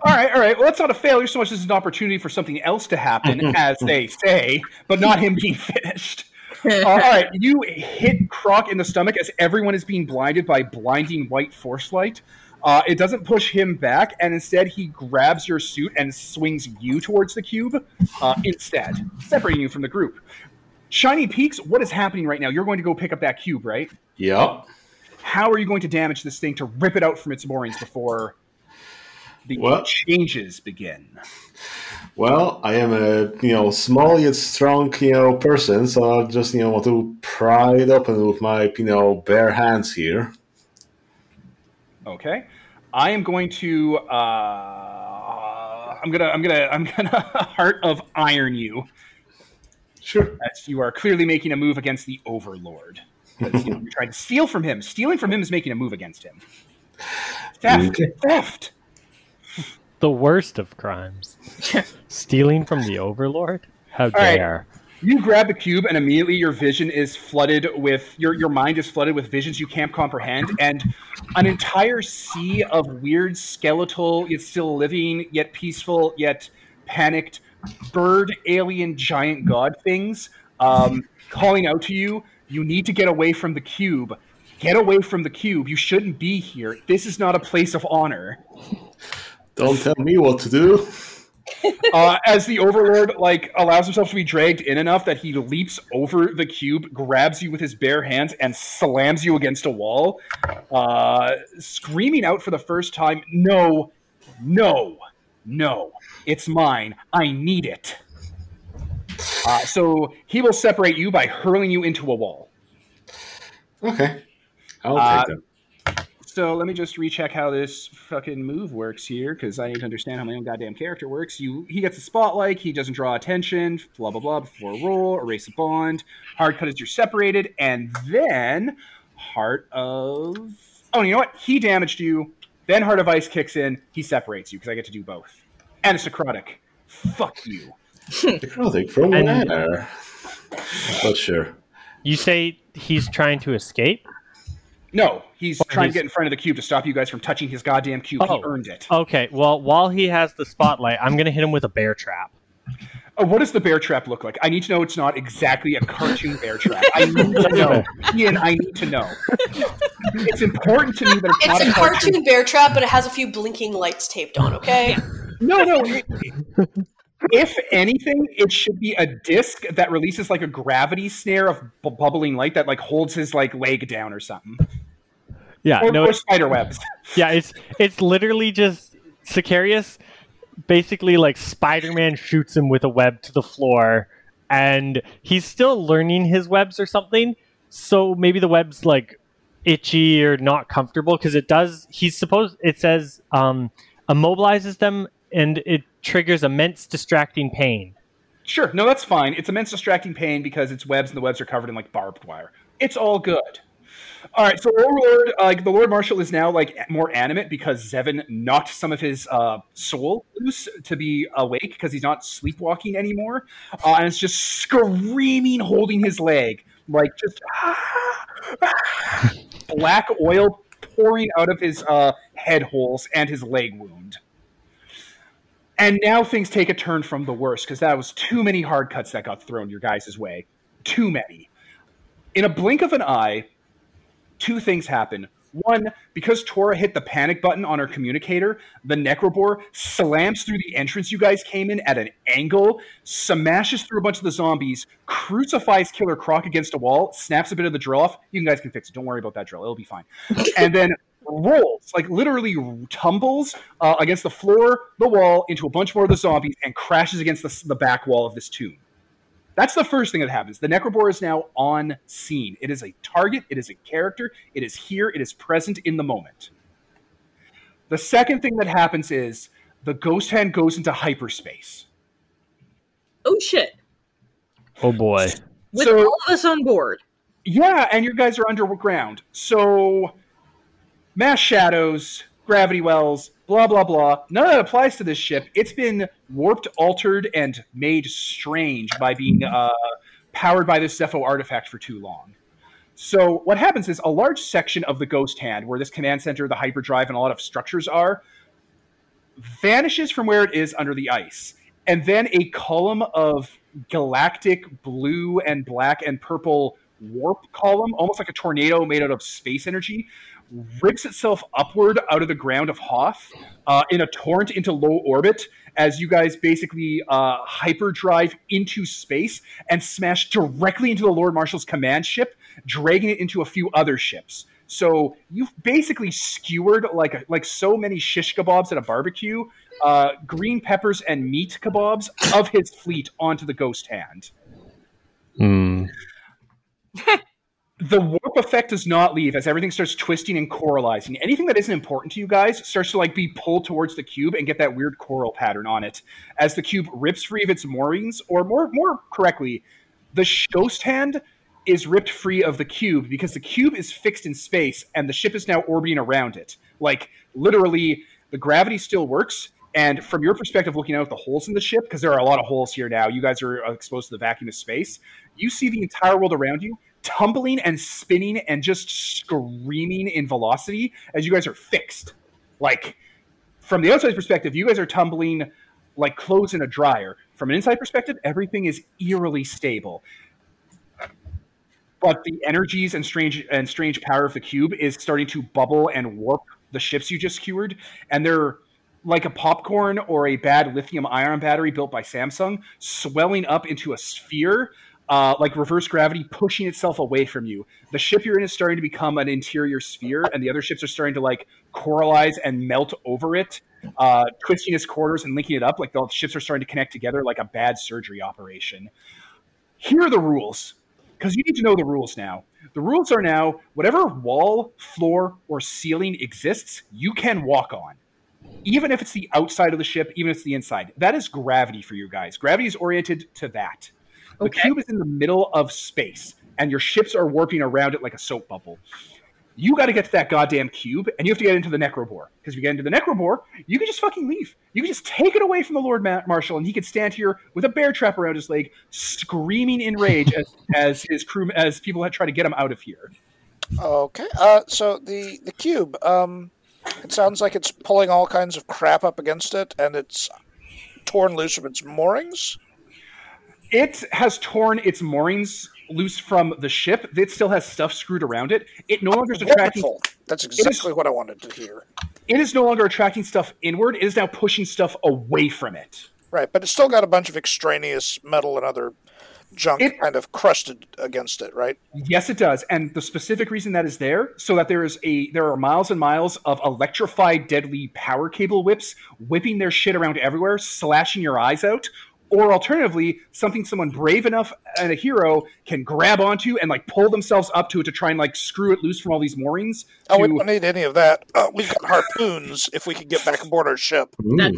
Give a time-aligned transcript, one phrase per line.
[0.00, 0.56] All right, all right.
[0.56, 3.44] Well, that's not a failure so much as an opportunity for something else to happen,
[3.56, 6.24] as they say, but not him being finished.
[6.64, 10.62] Uh, all right, you hit Croc in the stomach as everyone is being blinded by
[10.62, 12.22] blinding white force light.
[12.62, 17.00] Uh, it doesn't push him back, and instead he grabs your suit and swings you
[17.00, 17.84] towards the cube
[18.20, 20.18] uh, instead, separating you from the group.
[20.88, 22.48] Shiny Peaks, what is happening right now?
[22.48, 23.90] You're going to go pick up that cube, right?
[24.16, 24.64] Yep.
[25.22, 27.78] How are you going to damage this thing to rip it out from its moorings
[27.78, 28.34] before
[29.46, 31.18] the Well- changes begin?
[32.16, 36.52] Well, I am a you know small yet strong you know person, so I just
[36.54, 40.32] you know want to pry it open with my you know bare hands here.
[42.08, 42.46] Okay.
[42.92, 47.20] I am going to uh, I'm gonna I'm gonna I'm gonna
[47.56, 48.84] heart of iron you.
[50.00, 50.38] Sure.
[50.50, 53.00] As you are clearly making a move against the Overlord.
[53.38, 54.82] 'Cause, you know, you tried to steal from him.
[54.82, 56.40] Stealing from him is making a move against him.
[57.60, 57.88] Theft.
[57.90, 58.12] Okay.
[58.26, 58.72] Theft.
[60.00, 61.36] The worst of crimes.
[62.08, 63.66] Stealing from the Overlord?
[63.90, 64.36] How right.
[64.36, 64.66] dare.
[65.00, 68.90] You grab the cube, and immediately your vision is flooded with your your mind is
[68.90, 70.82] flooded with visions you can't comprehend, and
[71.36, 76.50] an entire sea of weird skeletal, yet still living, yet peaceful, yet
[76.86, 77.40] panicked
[77.92, 82.24] bird, alien, giant god things um, calling out to you.
[82.48, 84.18] You need to get away from the cube.
[84.58, 85.68] Get away from the cube.
[85.68, 86.78] You shouldn't be here.
[86.88, 88.38] This is not a place of honor.
[89.54, 90.88] Don't tell me what to do.
[91.92, 95.78] Uh, as the overlord like allows himself to be dragged in enough that he leaps
[95.92, 100.20] over the cube grabs you with his bare hands and slams you against a wall
[100.72, 103.90] uh, screaming out for the first time no
[104.42, 104.98] no
[105.44, 105.90] no
[106.26, 107.96] it's mine i need it
[109.46, 112.50] uh, so he will separate you by hurling you into a wall
[113.82, 114.22] Okay.
[114.84, 115.42] I'll Uh, take that.
[116.30, 119.84] So let me just recheck how this fucking move works here, because I need to
[119.84, 121.40] understand how my own goddamn character works.
[121.40, 122.60] You, he gets a spotlight.
[122.60, 123.80] He doesn't draw attention.
[123.96, 124.40] Blah blah blah.
[124.40, 126.04] Before a roll, erase a bond.
[126.36, 128.76] Hard cut as you're separated, and then
[129.16, 130.36] heart of.
[130.92, 131.34] Oh, you know what?
[131.34, 132.32] He damaged you.
[132.66, 133.80] Then heart of ice kicks in.
[133.92, 135.34] He separates you because I get to do both.
[135.82, 136.56] And it's necrotic.
[136.86, 137.72] Fuck you.
[138.10, 139.88] Necrotic from And- where?
[141.02, 141.56] Not sure.
[142.02, 144.06] You say he's trying to escape?
[144.92, 146.92] No, he's Oh, trying he's- to get in front of the cube to stop you
[146.92, 148.22] guys from touching his goddamn cube.
[148.22, 148.40] He Oh.
[148.44, 148.86] earned it.
[148.90, 151.94] Okay, well, while he has the spotlight, I'm going to hit him with a bear
[151.94, 152.30] trap.
[153.20, 154.38] Oh, what does the bear trap look like?
[154.42, 156.84] I need to know it's not exactly a cartoon bear trap.
[156.94, 157.82] I need to know.
[158.14, 159.10] Ian, I need to know.
[160.14, 163.06] It's important to me that it's, It's not a cartoon bear trap, but it has
[163.06, 164.54] a few blinking lights taped on.
[164.54, 164.96] Okay.
[165.40, 165.82] No, no.
[165.84, 166.06] it-
[167.32, 171.90] if anything, it should be a disc that releases like a gravity snare of bu-
[171.90, 174.58] bubbling light that like holds his like leg down or something,
[175.62, 176.78] Yeah, or, no, or spider webs.
[177.16, 179.98] yeah, it's it's literally just Sicarius
[180.66, 184.08] basically like Spider-Man shoots him with a web to the floor
[184.50, 187.36] and he's still learning his webs or something.
[187.70, 189.20] So maybe the web's like
[189.64, 193.70] itchy or not comfortable because it does he's supposed it says um
[194.08, 197.94] immobilizes them and it triggers immense distracting pain.
[198.44, 199.34] Sure, no, that's fine.
[199.34, 202.24] It's immense distracting pain because it's webs and the webs are covered in like barbed
[202.24, 202.52] wire.
[202.80, 203.60] It's all good.
[204.34, 208.24] All right, so uh, like the Lord Marshal is now like more animate because Zevin
[208.28, 213.46] knocked some of his uh, soul loose to be awake because he's not sleepwalking anymore,
[213.84, 217.40] uh, and it's just screaming, holding his leg, like just
[219.68, 224.18] black oil pouring out of his uh, head holes and his leg wound.
[225.78, 228.90] And now things take a turn from the worst because that was too many hard
[228.90, 230.46] cuts that got thrown your guys' way.
[230.84, 231.48] Too many.
[232.34, 233.46] In a blink of an eye,
[234.38, 235.28] two things happen.
[235.52, 240.76] One, because Tora hit the panic button on her communicator, the Necrobore slams through the
[240.76, 244.86] entrance you guys came in at an angle, smashes through a bunch of the zombies,
[245.06, 248.18] crucifies Killer Croc against a wall, snaps a bit of the drill off.
[248.30, 248.92] You guys can fix it.
[248.92, 249.62] Don't worry about that drill.
[249.62, 250.04] It'll be fine.
[250.58, 250.90] and then
[251.28, 252.56] rolls, like literally
[252.90, 256.74] tumbles uh, against the floor, the wall, into a bunch more of the zombies, and
[256.74, 258.76] crashes against the, the back wall of this tomb.
[259.54, 260.58] That's the first thing that happens.
[260.58, 262.56] The Necrobore is now on scene.
[262.60, 265.96] It is a target, it is a character, it is here, it is present in
[265.96, 266.50] the moment.
[267.88, 269.48] The second thing that happens is
[269.84, 271.86] the ghost hand goes into hyperspace.
[273.24, 273.74] Oh shit!
[274.82, 275.26] Oh boy.
[275.72, 277.00] With So- all of us on board.
[277.44, 279.22] Yeah, and you guys are underground.
[279.32, 280.12] So,
[281.18, 284.22] mass shadows, gravity wells, blah, blah, blah.
[284.30, 285.48] None of that applies to this ship.
[285.52, 289.68] It's been warped, altered, and made strange by being uh,
[290.32, 292.34] powered by this Zepho artifact for too long.
[292.94, 296.46] So, what happens is a large section of the Ghost Hand, where this command center,
[296.46, 298.22] the hyperdrive, and a lot of structures are,
[299.60, 301.54] vanishes from where it is under the ice.
[301.88, 303.50] And then a column of
[303.88, 309.22] galactic blue and black and purple warp column, almost like a tornado made out of
[309.22, 310.08] space energy,
[310.82, 313.30] rips itself upward out of the ground of Hoth
[313.66, 319.40] uh, in a torrent into low orbit as you guys basically uh, hyperdrive into space
[319.70, 322.34] and smash directly into the Lord Marshal's command ship,
[322.66, 324.46] dragging it into a few other ships.
[324.66, 329.44] So you've basically skewered like like so many shish kebabs at a barbecue,
[329.82, 334.30] uh, green peppers and meat kebabs of his fleet onto the Ghost Hand.
[335.38, 335.84] Hmm.
[337.80, 341.16] the warp effect does not leave as everything starts twisting and coralizing.
[341.22, 344.34] Anything that isn't important to you guys starts to like be pulled towards the cube
[344.34, 346.02] and get that weird coral pattern on it
[346.38, 349.62] as the cube rips free of its moorings, or more more correctly,
[350.14, 351.20] the ghost hand
[351.66, 355.12] is ripped free of the cube because the cube is fixed in space and the
[355.12, 356.56] ship is now orbiting around it.
[356.80, 359.50] Like literally, the gravity still works.
[359.74, 362.18] And from your perspective, looking out at the holes in the ship, because there are
[362.18, 364.98] a lot of holes here now, you guys are exposed to the vacuum of space.
[365.36, 370.92] You see the entire world around you tumbling and spinning and just screaming in velocity
[371.14, 372.14] as you guys are fixed.
[372.60, 372.96] Like
[373.58, 375.50] from the outside perspective, you guys are tumbling
[375.96, 377.16] like clothes in a dryer.
[377.34, 380.02] From an inside perspective, everything is eerily stable.
[382.00, 385.90] But the energies and strange and strange power of the cube is starting to bubble
[385.92, 387.76] and warp the ships you just cured,
[388.10, 388.58] and they're
[389.04, 393.92] like a popcorn or a bad lithium ion battery built by Samsung, swelling up into
[393.92, 394.72] a sphere
[395.08, 397.66] uh, like reverse gravity pushing itself away from you.
[397.92, 400.82] The ship you're in is starting to become an interior sphere, and the other ships
[400.82, 403.60] are starting to like coralize and melt over it,
[403.96, 405.78] uh, twisting its quarters and linking it up.
[405.78, 408.90] Like the ships are starting to connect together like a bad surgery operation.
[409.78, 410.74] Here are the rules,
[411.16, 412.44] because you need to know the rules now.
[412.74, 417.94] The rules are now whatever wall, floor, or ceiling exists, you can walk on.
[418.64, 420.92] Even if it's the outside of the ship, even if it's the inside.
[420.96, 422.36] That is gravity for you guys.
[422.36, 423.90] Gravity is oriented to that.
[424.38, 424.62] The Okay.
[424.62, 428.14] cube is in the middle of space, and your ships are warping around it like
[428.14, 428.78] a soap bubble.
[429.56, 431.76] You got to get to that goddamn cube, and you have to get into the
[431.78, 432.26] Necrobore.
[432.40, 434.54] Because if you get into the Necrobore, you can just fucking leave.
[434.72, 437.12] You can just take it away from the Lord Ma- Marshal, and he could stand
[437.12, 441.50] here with a bear trap around his leg, screaming in rage as, as his crew,
[441.56, 443.10] as people had tried to get him out of here.
[443.80, 444.28] Okay.
[444.38, 445.96] Uh, so the the cube.
[446.02, 446.52] Um,
[447.02, 450.30] it sounds like it's pulling all kinds of crap up against it, and it's
[451.04, 452.56] torn loose from its moorings.
[453.70, 457.10] It has torn its moorings loose from the ship.
[457.16, 458.66] It still has stuff screwed around it.
[458.88, 459.84] It no longer is attracting.
[460.26, 461.84] That's exactly what I wanted to hear.
[462.26, 463.96] It is no longer attracting stuff inward.
[463.96, 466.08] It is now pushing stuff away from it.
[466.30, 468.92] Right, but it's still got a bunch of extraneous metal and other
[469.54, 471.78] junk It- kind of crusted against it, right?
[471.94, 472.64] Yes, it does.
[472.64, 475.90] And the specific reason that is there, so that there is a there are miles
[475.90, 478.94] and miles of electrified deadly power cable whips
[479.26, 481.88] whipping their shit around everywhere, slashing your eyes out.
[482.30, 487.08] Or alternatively, something someone brave enough and a hero can grab onto and like pull
[487.08, 489.86] themselves up to it to try and like screw it loose from all these moorings.
[490.10, 491.24] Oh, we don't need any of that.
[491.34, 494.14] Uh, we've got harpoons if we can get back aboard our ship.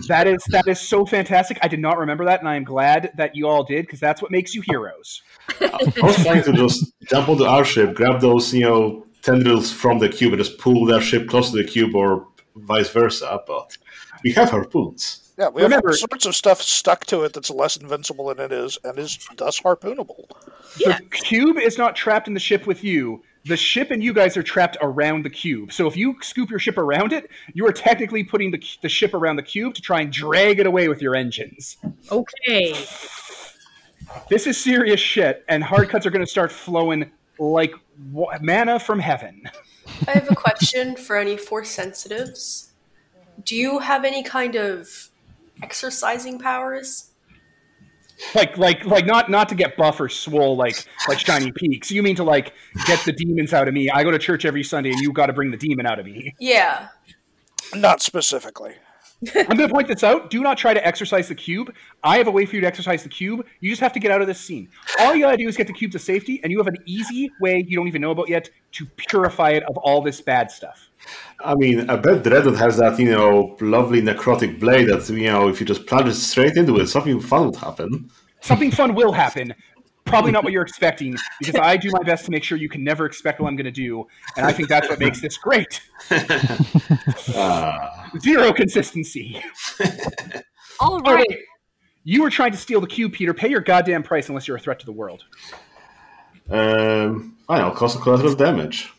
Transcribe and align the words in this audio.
That 0.08 0.26
is 0.26 0.42
that 0.48 0.66
is 0.66 0.80
so 0.80 1.06
fantastic. 1.06 1.58
I 1.62 1.68
did 1.68 1.80
not 1.80 1.98
remember 1.98 2.24
that, 2.24 2.40
and 2.40 2.48
I 2.48 2.56
am 2.56 2.64
glad 2.64 3.12
that 3.16 3.36
you 3.36 3.46
all 3.48 3.64
did 3.64 3.86
because 3.86 4.00
that's 4.00 4.20
what 4.20 4.30
makes 4.30 4.54
you 4.54 4.62
heroes. 4.66 5.22
I 5.60 5.78
was 6.02 6.16
trying 6.22 6.42
to 6.44 6.52
just 6.52 6.92
jump 7.02 7.28
onto 7.28 7.44
our 7.44 7.64
ship, 7.64 7.94
grab 7.94 8.20
those, 8.20 8.52
you 8.52 8.62
know, 8.62 9.06
tendrils 9.22 9.72
from 9.72 9.98
the 9.98 10.08
cube, 10.08 10.32
and 10.32 10.42
just 10.42 10.58
pull 10.58 10.86
their 10.86 11.00
ship 11.00 11.28
close 11.28 11.50
to 11.50 11.56
the 11.56 11.64
cube, 11.64 11.94
or 11.94 12.26
vice 12.56 12.90
versa. 12.90 13.40
But 13.46 13.76
we 14.24 14.32
have 14.32 14.50
harpoons. 14.50 15.19
Yeah, 15.40 15.48
we 15.48 15.62
have 15.62 15.72
all 15.72 15.92
sorts 15.94 16.26
of 16.26 16.36
stuff 16.36 16.60
stuck 16.60 17.06
to 17.06 17.22
it 17.22 17.32
that's 17.32 17.48
less 17.48 17.78
invincible 17.78 18.26
than 18.26 18.44
it 18.44 18.52
is, 18.52 18.76
and 18.84 18.98
is 18.98 19.26
thus 19.38 19.58
harpoonable. 19.58 20.26
Yeah. 20.76 20.98
The 20.98 21.04
cube 21.04 21.56
is 21.56 21.78
not 21.78 21.96
trapped 21.96 22.28
in 22.28 22.34
the 22.34 22.40
ship 22.40 22.66
with 22.66 22.84
you. 22.84 23.22
The 23.46 23.56
ship 23.56 23.90
and 23.90 24.04
you 24.04 24.12
guys 24.12 24.36
are 24.36 24.42
trapped 24.42 24.76
around 24.82 25.24
the 25.24 25.30
cube. 25.30 25.72
So 25.72 25.86
if 25.86 25.96
you 25.96 26.14
scoop 26.20 26.50
your 26.50 26.58
ship 26.58 26.76
around 26.76 27.14
it, 27.14 27.30
you 27.54 27.66
are 27.66 27.72
technically 27.72 28.22
putting 28.22 28.50
the, 28.50 28.62
the 28.82 28.90
ship 28.90 29.14
around 29.14 29.36
the 29.36 29.42
cube 29.42 29.72
to 29.76 29.80
try 29.80 30.02
and 30.02 30.12
drag 30.12 30.58
it 30.58 30.66
away 30.66 30.88
with 30.88 31.00
your 31.00 31.16
engines. 31.16 31.78
Okay. 32.12 32.74
This 34.28 34.46
is 34.46 34.62
serious 34.62 35.00
shit, 35.00 35.42
and 35.48 35.64
hard 35.64 35.88
cuts 35.88 36.04
are 36.04 36.10
going 36.10 36.24
to 36.24 36.30
start 36.30 36.52
flowing 36.52 37.10
like 37.38 37.72
wa- 38.12 38.36
manna 38.42 38.78
from 38.78 38.98
heaven. 38.98 39.48
I 40.06 40.10
have 40.10 40.30
a 40.30 40.34
question 40.34 40.96
for 40.96 41.16
any 41.16 41.38
force 41.38 41.70
sensitives. 41.70 42.72
Do 43.42 43.56
you 43.56 43.78
have 43.78 44.04
any 44.04 44.22
kind 44.22 44.56
of 44.56 45.09
exercising 45.62 46.38
powers? 46.38 47.10
Like, 48.34 48.58
like, 48.58 48.84
like, 48.84 49.06
not 49.06 49.30
not 49.30 49.48
to 49.48 49.54
get 49.54 49.76
buff 49.76 49.98
or 49.98 50.08
swole 50.08 50.56
like 50.56 50.84
like 51.08 51.18
shiny 51.18 51.52
peaks. 51.56 51.90
You 51.90 52.02
mean 52.02 52.16
to 52.16 52.24
like 52.24 52.52
get 52.86 53.02
the 53.04 53.12
demons 53.12 53.54
out 53.54 53.66
of 53.66 53.74
me? 53.74 53.88
I 53.90 54.04
go 54.04 54.10
to 54.10 54.18
church 54.18 54.44
every 54.44 54.62
Sunday, 54.62 54.90
and 54.90 55.00
you 55.00 55.12
got 55.12 55.26
to 55.26 55.32
bring 55.32 55.50
the 55.50 55.56
demon 55.56 55.86
out 55.86 55.98
of 55.98 56.06
me. 56.06 56.34
Yeah. 56.38 56.88
Not 57.74 58.02
specifically. 58.02 58.74
I'm 59.36 59.56
going 59.56 59.68
to 59.68 59.74
point 59.74 59.88
this 59.88 60.02
out. 60.02 60.30
Do 60.30 60.40
not 60.42 60.56
try 60.56 60.72
to 60.72 60.86
exercise 60.86 61.28
the 61.28 61.34
cube. 61.34 61.74
I 62.02 62.16
have 62.16 62.26
a 62.26 62.30
way 62.30 62.46
for 62.46 62.54
you 62.54 62.62
to 62.62 62.66
exercise 62.66 63.02
the 63.02 63.08
cube. 63.10 63.44
You 63.60 63.68
just 63.68 63.82
have 63.82 63.92
to 63.92 64.00
get 64.00 64.10
out 64.10 64.22
of 64.22 64.26
this 64.26 64.40
scene. 64.40 64.70
All 64.98 65.14
you 65.14 65.24
got 65.24 65.32
to 65.32 65.36
do 65.36 65.46
is 65.46 65.56
get 65.56 65.66
the 65.66 65.74
cube 65.74 65.92
to 65.92 65.98
safety, 65.98 66.40
and 66.42 66.50
you 66.50 66.58
have 66.58 66.66
an 66.66 66.78
easy 66.86 67.30
way 67.40 67.62
you 67.66 67.76
don't 67.76 67.86
even 67.86 68.00
know 68.00 68.12
about 68.12 68.30
yet 68.30 68.48
to 68.72 68.86
purify 68.96 69.50
it 69.50 69.62
of 69.64 69.76
all 69.76 70.00
this 70.00 70.20
bad 70.22 70.50
stuff. 70.50 70.90
I 71.44 71.54
mean, 71.54 71.90
I 71.90 71.96
bet 71.96 72.22
Dreadnought 72.22 72.56
has 72.56 72.78
that, 72.78 72.98
you 72.98 73.10
know, 73.10 73.56
lovely 73.60 74.00
necrotic 74.00 74.58
blade 74.58 74.88
that, 74.88 75.08
you 75.10 75.30
know, 75.30 75.48
if 75.48 75.60
you 75.60 75.66
just 75.66 75.86
plunge 75.86 76.08
it 76.08 76.14
straight 76.14 76.56
into 76.56 76.78
it, 76.80 76.86
something 76.86 77.20
fun 77.20 77.46
would 77.46 77.56
happen. 77.56 78.10
Something 78.40 78.70
fun 78.70 78.94
will 78.94 79.12
happen. 79.12 79.54
Probably 80.10 80.32
not 80.32 80.44
what 80.44 80.52
you're 80.54 80.62
expecting, 80.62 81.16
because 81.38 81.54
I 81.54 81.76
do 81.76 81.90
my 81.92 82.02
best 82.02 82.24
to 82.26 82.30
make 82.30 82.44
sure 82.44 82.58
you 82.58 82.68
can 82.68 82.84
never 82.84 83.06
expect 83.06 83.40
what 83.40 83.48
I'm 83.48 83.56
going 83.56 83.64
to 83.64 83.70
do, 83.70 84.06
and 84.36 84.44
I 84.44 84.52
think 84.52 84.68
that's 84.68 84.88
what 84.88 84.98
makes 84.98 85.20
this 85.20 85.38
great. 85.38 85.80
Ah. 87.34 88.10
Zero 88.20 88.52
consistency. 88.52 89.42
All 90.80 91.00
right. 91.00 91.26
wait. 91.28 91.38
You 92.04 92.22
were 92.22 92.30
trying 92.30 92.52
to 92.52 92.58
steal 92.58 92.80
the 92.80 92.86
cube, 92.86 93.12
Peter. 93.12 93.34
Pay 93.34 93.48
your 93.48 93.60
goddamn 93.60 94.02
price 94.02 94.28
unless 94.28 94.48
you're 94.48 94.56
a 94.56 94.60
threat 94.60 94.80
to 94.80 94.86
the 94.86 94.92
world. 94.92 95.24
um, 96.50 97.36
I 97.48 97.58
know, 97.58 97.70
cause 97.70 97.94
a 97.94 97.98
collateral 97.98 98.34
damage. 98.34 98.92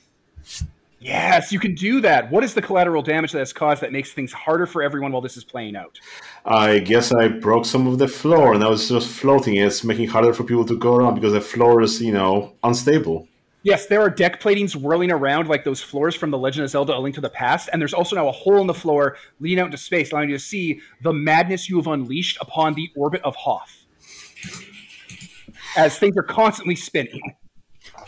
Yes, 1.04 1.52
you 1.52 1.60
can 1.60 1.74
do 1.74 2.00
that. 2.02 2.30
What 2.30 2.44
is 2.44 2.54
the 2.54 2.62
collateral 2.62 3.02
damage 3.02 3.32
that 3.32 3.40
has 3.40 3.52
caused 3.52 3.82
that 3.82 3.92
makes 3.92 4.14
things 4.14 4.32
harder 4.32 4.68
for 4.68 4.84
everyone 4.84 5.12
while 5.12 5.22
this 5.22 5.36
is 5.36 5.44
playing 5.44 5.76
out? 5.76 6.00
I 6.46 6.78
guess 6.78 7.12
I 7.12 7.28
broke 7.28 7.66
some 7.66 7.88
of 7.88 7.98
the 7.98 8.08
floor 8.08 8.54
and 8.54 8.64
I 8.64 8.70
was 8.70 8.88
just 8.88 9.10
floating. 9.10 9.56
It's 9.56 9.84
making 9.84 10.06
it 10.06 10.12
harder 10.12 10.32
for 10.32 10.44
people 10.44 10.64
to 10.66 10.78
go 10.78 10.96
around 10.96 11.16
because 11.16 11.34
the 11.34 11.42
floor 11.42 11.82
is, 11.82 12.00
you 12.00 12.12
know, 12.14 12.54
unstable. 12.64 13.28
Yes, 13.64 13.88
there 13.88 14.00
are 14.00 14.12
deck 14.12 14.40
platings 14.40 14.76
whirling 14.76 15.12
around 15.12 15.48
like 15.48 15.64
those 15.64 15.82
floors 15.82 16.16
from 16.16 16.30
The 16.30 16.38
Legend 16.38 16.66
of 16.66 16.70
Zelda: 16.70 16.96
A 16.96 17.00
Link 17.00 17.16
to 17.16 17.22
the 17.22 17.30
Past, 17.30 17.70
and 17.74 17.82
there's 17.82 17.94
also 17.94 18.16
now 18.16 18.28
a 18.28 18.32
hole 18.32 18.60
in 18.60 18.68
the 18.68 18.74
floor 18.74 19.18
leading 19.40 19.60
out 19.60 19.66
into 19.66 19.78
space, 19.78 20.12
allowing 20.12 20.30
you 20.30 20.38
to 20.38 20.44
see 20.44 20.82
the 21.02 21.14
madness 21.14 21.68
you 21.68 21.78
have 21.78 21.88
unleashed 21.88 22.38
upon 22.42 22.76
the 22.76 22.90
orbit 22.96 23.22
of 23.24 23.36
Hoth. 23.36 23.86
As 25.76 25.98
things 25.98 26.16
are 26.18 26.24
constantly 26.24 26.76
spinning. 26.76 27.22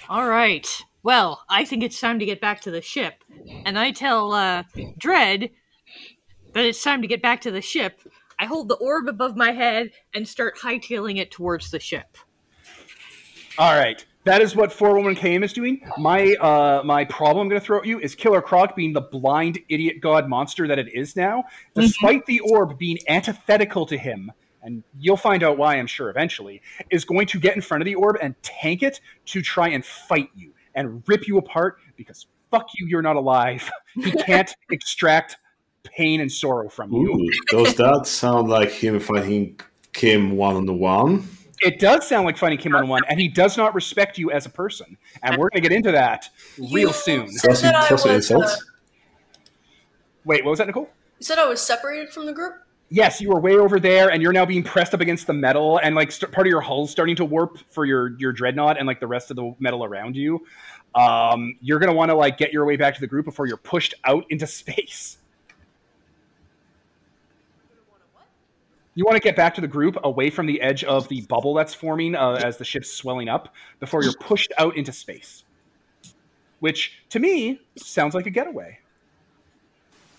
All 0.10 0.28
right. 0.28 0.68
Well, 1.04 1.44
I 1.50 1.66
think 1.66 1.84
it's 1.84 2.00
time 2.00 2.20
to 2.20 2.26
get 2.26 2.40
back 2.40 2.62
to 2.62 2.72
the 2.72 2.82
ship. 2.82 3.24
And 3.66 3.78
I 3.78 3.92
tell 3.92 4.32
uh, 4.32 4.64
Dread 4.98 5.50
that 6.54 6.66
it's 6.66 6.82
time 6.82 7.02
to 7.02 7.08
get 7.08 7.22
back 7.22 7.42
to 7.42 7.52
the 7.52 7.62
ship. 7.62 8.00
I 8.40 8.46
hold 8.46 8.70
the 8.70 8.76
orb 8.76 9.08
above 9.08 9.36
my 9.36 9.52
head 9.52 9.92
and 10.16 10.28
start 10.28 10.58
hightailing 10.58 11.18
it 11.18 11.30
towards 11.30 11.72
the 11.72 11.80
ship. 11.80 12.18
All 13.58 13.78
right. 13.78 14.04
That 14.26 14.42
is 14.42 14.56
what 14.56 14.70
411KM 14.70 15.44
is 15.44 15.52
doing. 15.52 15.82
My 15.98 16.34
uh, 16.36 16.82
my 16.86 17.04
problem 17.04 17.46
I'm 17.46 17.50
going 17.50 17.60
to 17.60 17.66
throw 17.66 17.80
at 17.80 17.86
you 17.86 18.00
is 18.00 18.16
Killer 18.16 18.42
Croc 18.42 18.74
being 18.74 18.94
the 18.94 19.02
blind 19.02 19.60
idiot 19.68 19.98
god 20.02 20.30
monster 20.30 20.66
that 20.66 20.80
it 20.80 20.88
is 20.94 21.18
now, 21.18 21.44
despite 21.76 22.26
the 22.26 22.40
orb 22.40 22.78
being 22.80 23.00
antithetical 23.10 23.86
to 23.88 23.98
him. 23.98 24.32
And 24.62 24.82
you'll 24.98 25.18
find 25.18 25.44
out 25.44 25.58
why, 25.58 25.76
I'm 25.76 25.88
sure, 25.88 26.10
eventually, 26.10 26.62
is 26.90 27.04
going 27.04 27.28
to 27.28 27.40
get 27.40 27.58
in 27.58 27.62
front 27.62 27.82
of 27.82 27.86
the 27.86 27.96
orb 27.96 28.18
and 28.22 28.34
tank 28.44 28.82
it 28.82 29.02
to 29.26 29.42
try 29.42 29.68
and 29.68 29.86
fight 29.86 30.30
you 30.38 30.53
and 30.76 31.04
rip 31.08 31.28
you 31.28 31.38
apart 31.38 31.80
because 31.96 32.28
fuck 32.52 32.68
you, 32.76 32.88
you're 32.88 33.02
not 33.02 33.16
alive. 33.16 33.70
He 33.96 34.12
can't 34.12 34.52
extract 34.72 35.38
pain 35.84 36.20
and 36.22 36.32
sorrow 36.32 36.68
from 36.68 36.92
you. 36.92 37.14
Ooh, 37.14 37.32
does 37.50 37.76
that 37.76 38.08
sound 38.08 38.50
like 38.50 38.72
him 38.72 39.00
fighting 39.00 39.60
Kim 39.92 40.32
one 40.36 40.56
on 40.56 40.80
one? 40.80 41.28
It 41.62 41.80
does 41.80 42.08
sound 42.08 42.26
like 42.26 42.36
fighting 42.36 42.58
Kim 42.58 42.72
one 42.72 42.82
on 42.84 42.90
one, 42.90 43.04
and 43.08 43.20
he 43.20 43.28
does 43.28 43.56
not 43.56 43.76
respect 43.76 44.18
you 44.18 44.32
as 44.32 44.48
a 44.48 44.50
person. 44.50 44.98
And 45.22 45.38
we're 45.38 45.50
going 45.52 45.62
to 45.62 45.70
get 45.70 45.72
into 45.76 45.92
that 45.92 46.28
real 46.58 46.88
You 46.88 46.94
soon. 46.94 47.32
said 47.32 47.50
Does 47.50 47.62
he 47.62 47.68
that 47.68 47.76
I 47.76 47.88
toss 47.88 48.04
was, 48.06 48.32
uh, 48.32 48.56
Wait, 50.26 50.44
what 50.44 50.50
was 50.50 50.58
that, 50.60 50.66
Nicole? 50.66 50.90
you 51.20 51.26
said 51.26 51.38
I 51.38 51.46
was 51.46 51.62
separated 51.62 52.10
from 52.10 52.26
the 52.26 52.34
group? 52.34 52.56
Yes, 52.94 53.20
you 53.20 53.30
were 53.30 53.40
way 53.40 53.56
over 53.56 53.80
there, 53.80 54.12
and 54.12 54.22
you're 54.22 54.32
now 54.32 54.46
being 54.46 54.62
pressed 54.62 54.94
up 54.94 55.02
against 55.02 55.26
the 55.26 55.34
metal, 55.34 55.80
and 55.80 55.96
like 55.96 56.12
st- 56.12 56.32
part 56.32 56.46
of 56.46 56.52
your 56.52 56.62
hull's 56.62 56.92
starting 56.92 57.16
to 57.16 57.26
warp 57.26 57.58
for 57.72 57.86
your 57.86 58.16
your 58.20 58.32
dreadnought 58.32 58.78
and 58.78 58.86
like 58.86 59.00
the 59.00 59.08
rest 59.08 59.32
of 59.32 59.36
the 59.36 59.56
metal 59.58 59.84
around 59.84 60.16
you. 60.16 60.46
Um, 60.94 61.58
you're 61.60 61.80
gonna 61.80 61.96
want 61.96 62.12
to 62.12 62.16
like 62.16 62.38
get 62.38 62.54
your 62.54 62.66
way 62.66 62.76
back 62.76 62.94
to 62.94 63.02
the 63.02 63.08
group 63.08 63.26
before 63.26 63.48
you're 63.48 63.58
pushed 63.58 63.96
out 64.06 64.26
into 64.30 64.46
space. 64.62 65.18
You 68.94 69.06
want 69.06 69.16
to 69.16 69.24
get 69.24 69.36
back 69.36 69.56
to 69.56 69.62
the 69.62 69.68
group 69.68 69.98
away 70.04 70.30
from 70.30 70.46
the 70.46 70.62
edge 70.62 70.84
of 70.84 71.08
the 71.08 71.22
bubble 71.22 71.56
that's 71.56 71.74
forming 71.74 72.14
uh, 72.14 72.40
as 72.44 72.58
the 72.58 72.64
ship's 72.64 72.92
swelling 72.92 73.28
up 73.28 73.56
before 73.80 74.04
you're 74.04 74.14
pushed 74.20 74.54
out 74.60 74.78
into 74.78 74.92
space. 74.92 75.46
Which, 76.60 77.00
to 77.10 77.18
me, 77.18 77.60
sounds 77.76 78.14
like 78.14 78.28
a 78.28 78.30
getaway. 78.30 78.78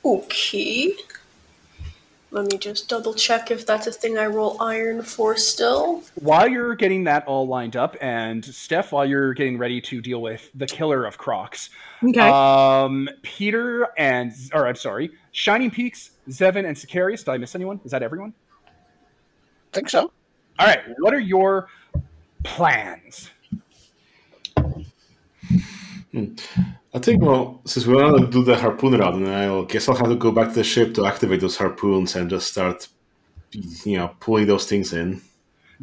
Okay. 0.05 0.93
Let 2.35 2.51
me 2.51 2.59
just 2.59 2.89
double 2.89 3.15
check 3.15 3.53
if 3.53 3.65
that's 3.65 3.87
a 3.87 3.93
thing 3.93 4.19
I 4.19 4.27
roll 4.27 4.61
iron 4.61 5.03
for 5.03 5.37
still. 5.37 6.03
while 6.17 6.49
you're 6.49 6.75
getting 6.75 7.05
that 7.05 7.25
all 7.29 7.47
lined 7.47 7.77
up, 7.77 7.97
and 8.01 8.45
Steph, 8.45 8.91
while 8.91 9.07
you're 9.07 9.33
getting 9.35 9.57
ready 9.57 9.81
to 9.83 10.01
deal 10.01 10.21
with 10.21 10.51
the 10.53 10.67
killer 10.67 11.05
of 11.05 11.17
Crocs, 11.17 11.71
Okay. 12.03 12.19
um, 12.19 13.09
Peter 13.23 13.87
and, 13.97 14.33
or 14.53 14.67
I'm 14.67 14.75
sorry, 14.75 15.13
Shining 15.31 15.71
Peaks, 15.71 16.11
Zevin, 16.29 16.67
and 16.67 16.77
Sicarius. 16.77 17.21
Did 17.25 17.29
I 17.29 17.39
miss 17.39 17.55
anyone? 17.55 17.79
Is 17.85 17.93
that 17.93 18.03
everyone? 18.03 18.35
Think 19.73 19.89
so? 19.89 20.11
All 20.59 20.67
right. 20.67 20.81
What 20.99 21.15
are 21.15 21.21
your 21.21 21.69
plans? 22.43 23.31
I 26.17 26.99
think, 27.01 27.23
well, 27.23 27.61
since 27.65 27.87
we're 27.87 28.01
going 28.01 28.25
to 28.25 28.31
do 28.31 28.45
the 28.45 28.57
harpoon 28.57 28.93
route, 28.97 29.15
then 29.15 29.29
I 29.29 29.65
guess 29.65 29.89
I'll 29.89 29.97
have 29.97 30.09
to 30.09 30.15
go 30.15 30.31
back 30.31 30.49
to 30.49 30.55
the 30.55 30.65
ship 30.65 30.95
to 30.95 31.07
activate 31.07 31.41
those 31.41 31.57
harpoons 31.57 32.15
and 32.15 32.31
just 32.31 32.53
start, 32.53 32.87
you 33.53 33.97
know, 33.97 34.15
pulling 34.21 34.47
those 34.47 34.67
things 34.67 34.93
in. 34.93 35.21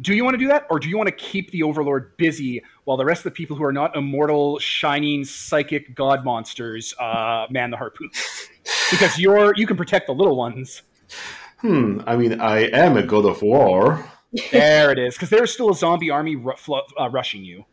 Do 0.00 0.14
you 0.14 0.24
want 0.24 0.34
to 0.34 0.38
do 0.38 0.48
that, 0.48 0.66
or 0.70 0.78
do 0.78 0.88
you 0.88 0.96
want 0.96 1.08
to 1.08 1.14
keep 1.14 1.50
the 1.50 1.62
Overlord 1.62 2.16
busy 2.16 2.62
while 2.84 2.96
the 2.96 3.04
rest 3.04 3.20
of 3.20 3.24
the 3.24 3.36
people 3.36 3.56
who 3.56 3.64
are 3.64 3.72
not 3.72 3.94
immortal, 3.94 4.58
shining, 4.58 5.22
psychic 5.24 5.94
god 5.94 6.24
monsters 6.24 6.94
uh, 6.98 7.46
man 7.50 7.70
the 7.70 7.76
harpoons? 7.76 8.20
Because 8.92 9.18
you're 9.18 9.54
you 9.56 9.66
can 9.66 9.76
protect 9.76 10.06
the 10.06 10.12
little 10.12 10.36
ones. 10.36 10.82
Hmm, 11.58 12.00
I 12.06 12.16
mean, 12.16 12.40
I 12.40 12.68
am 12.68 12.96
a 12.96 13.02
god 13.02 13.24
of 13.24 13.42
war. 13.42 14.04
There 14.52 14.92
it 14.92 14.98
is. 14.98 15.14
Because 15.14 15.30
there's 15.30 15.52
still 15.52 15.70
a 15.70 15.74
zombie 15.74 16.10
army 16.10 16.36
ru- 16.36 16.56
flo- 16.56 16.86
uh, 16.98 17.08
rushing 17.08 17.44
you. 17.44 17.64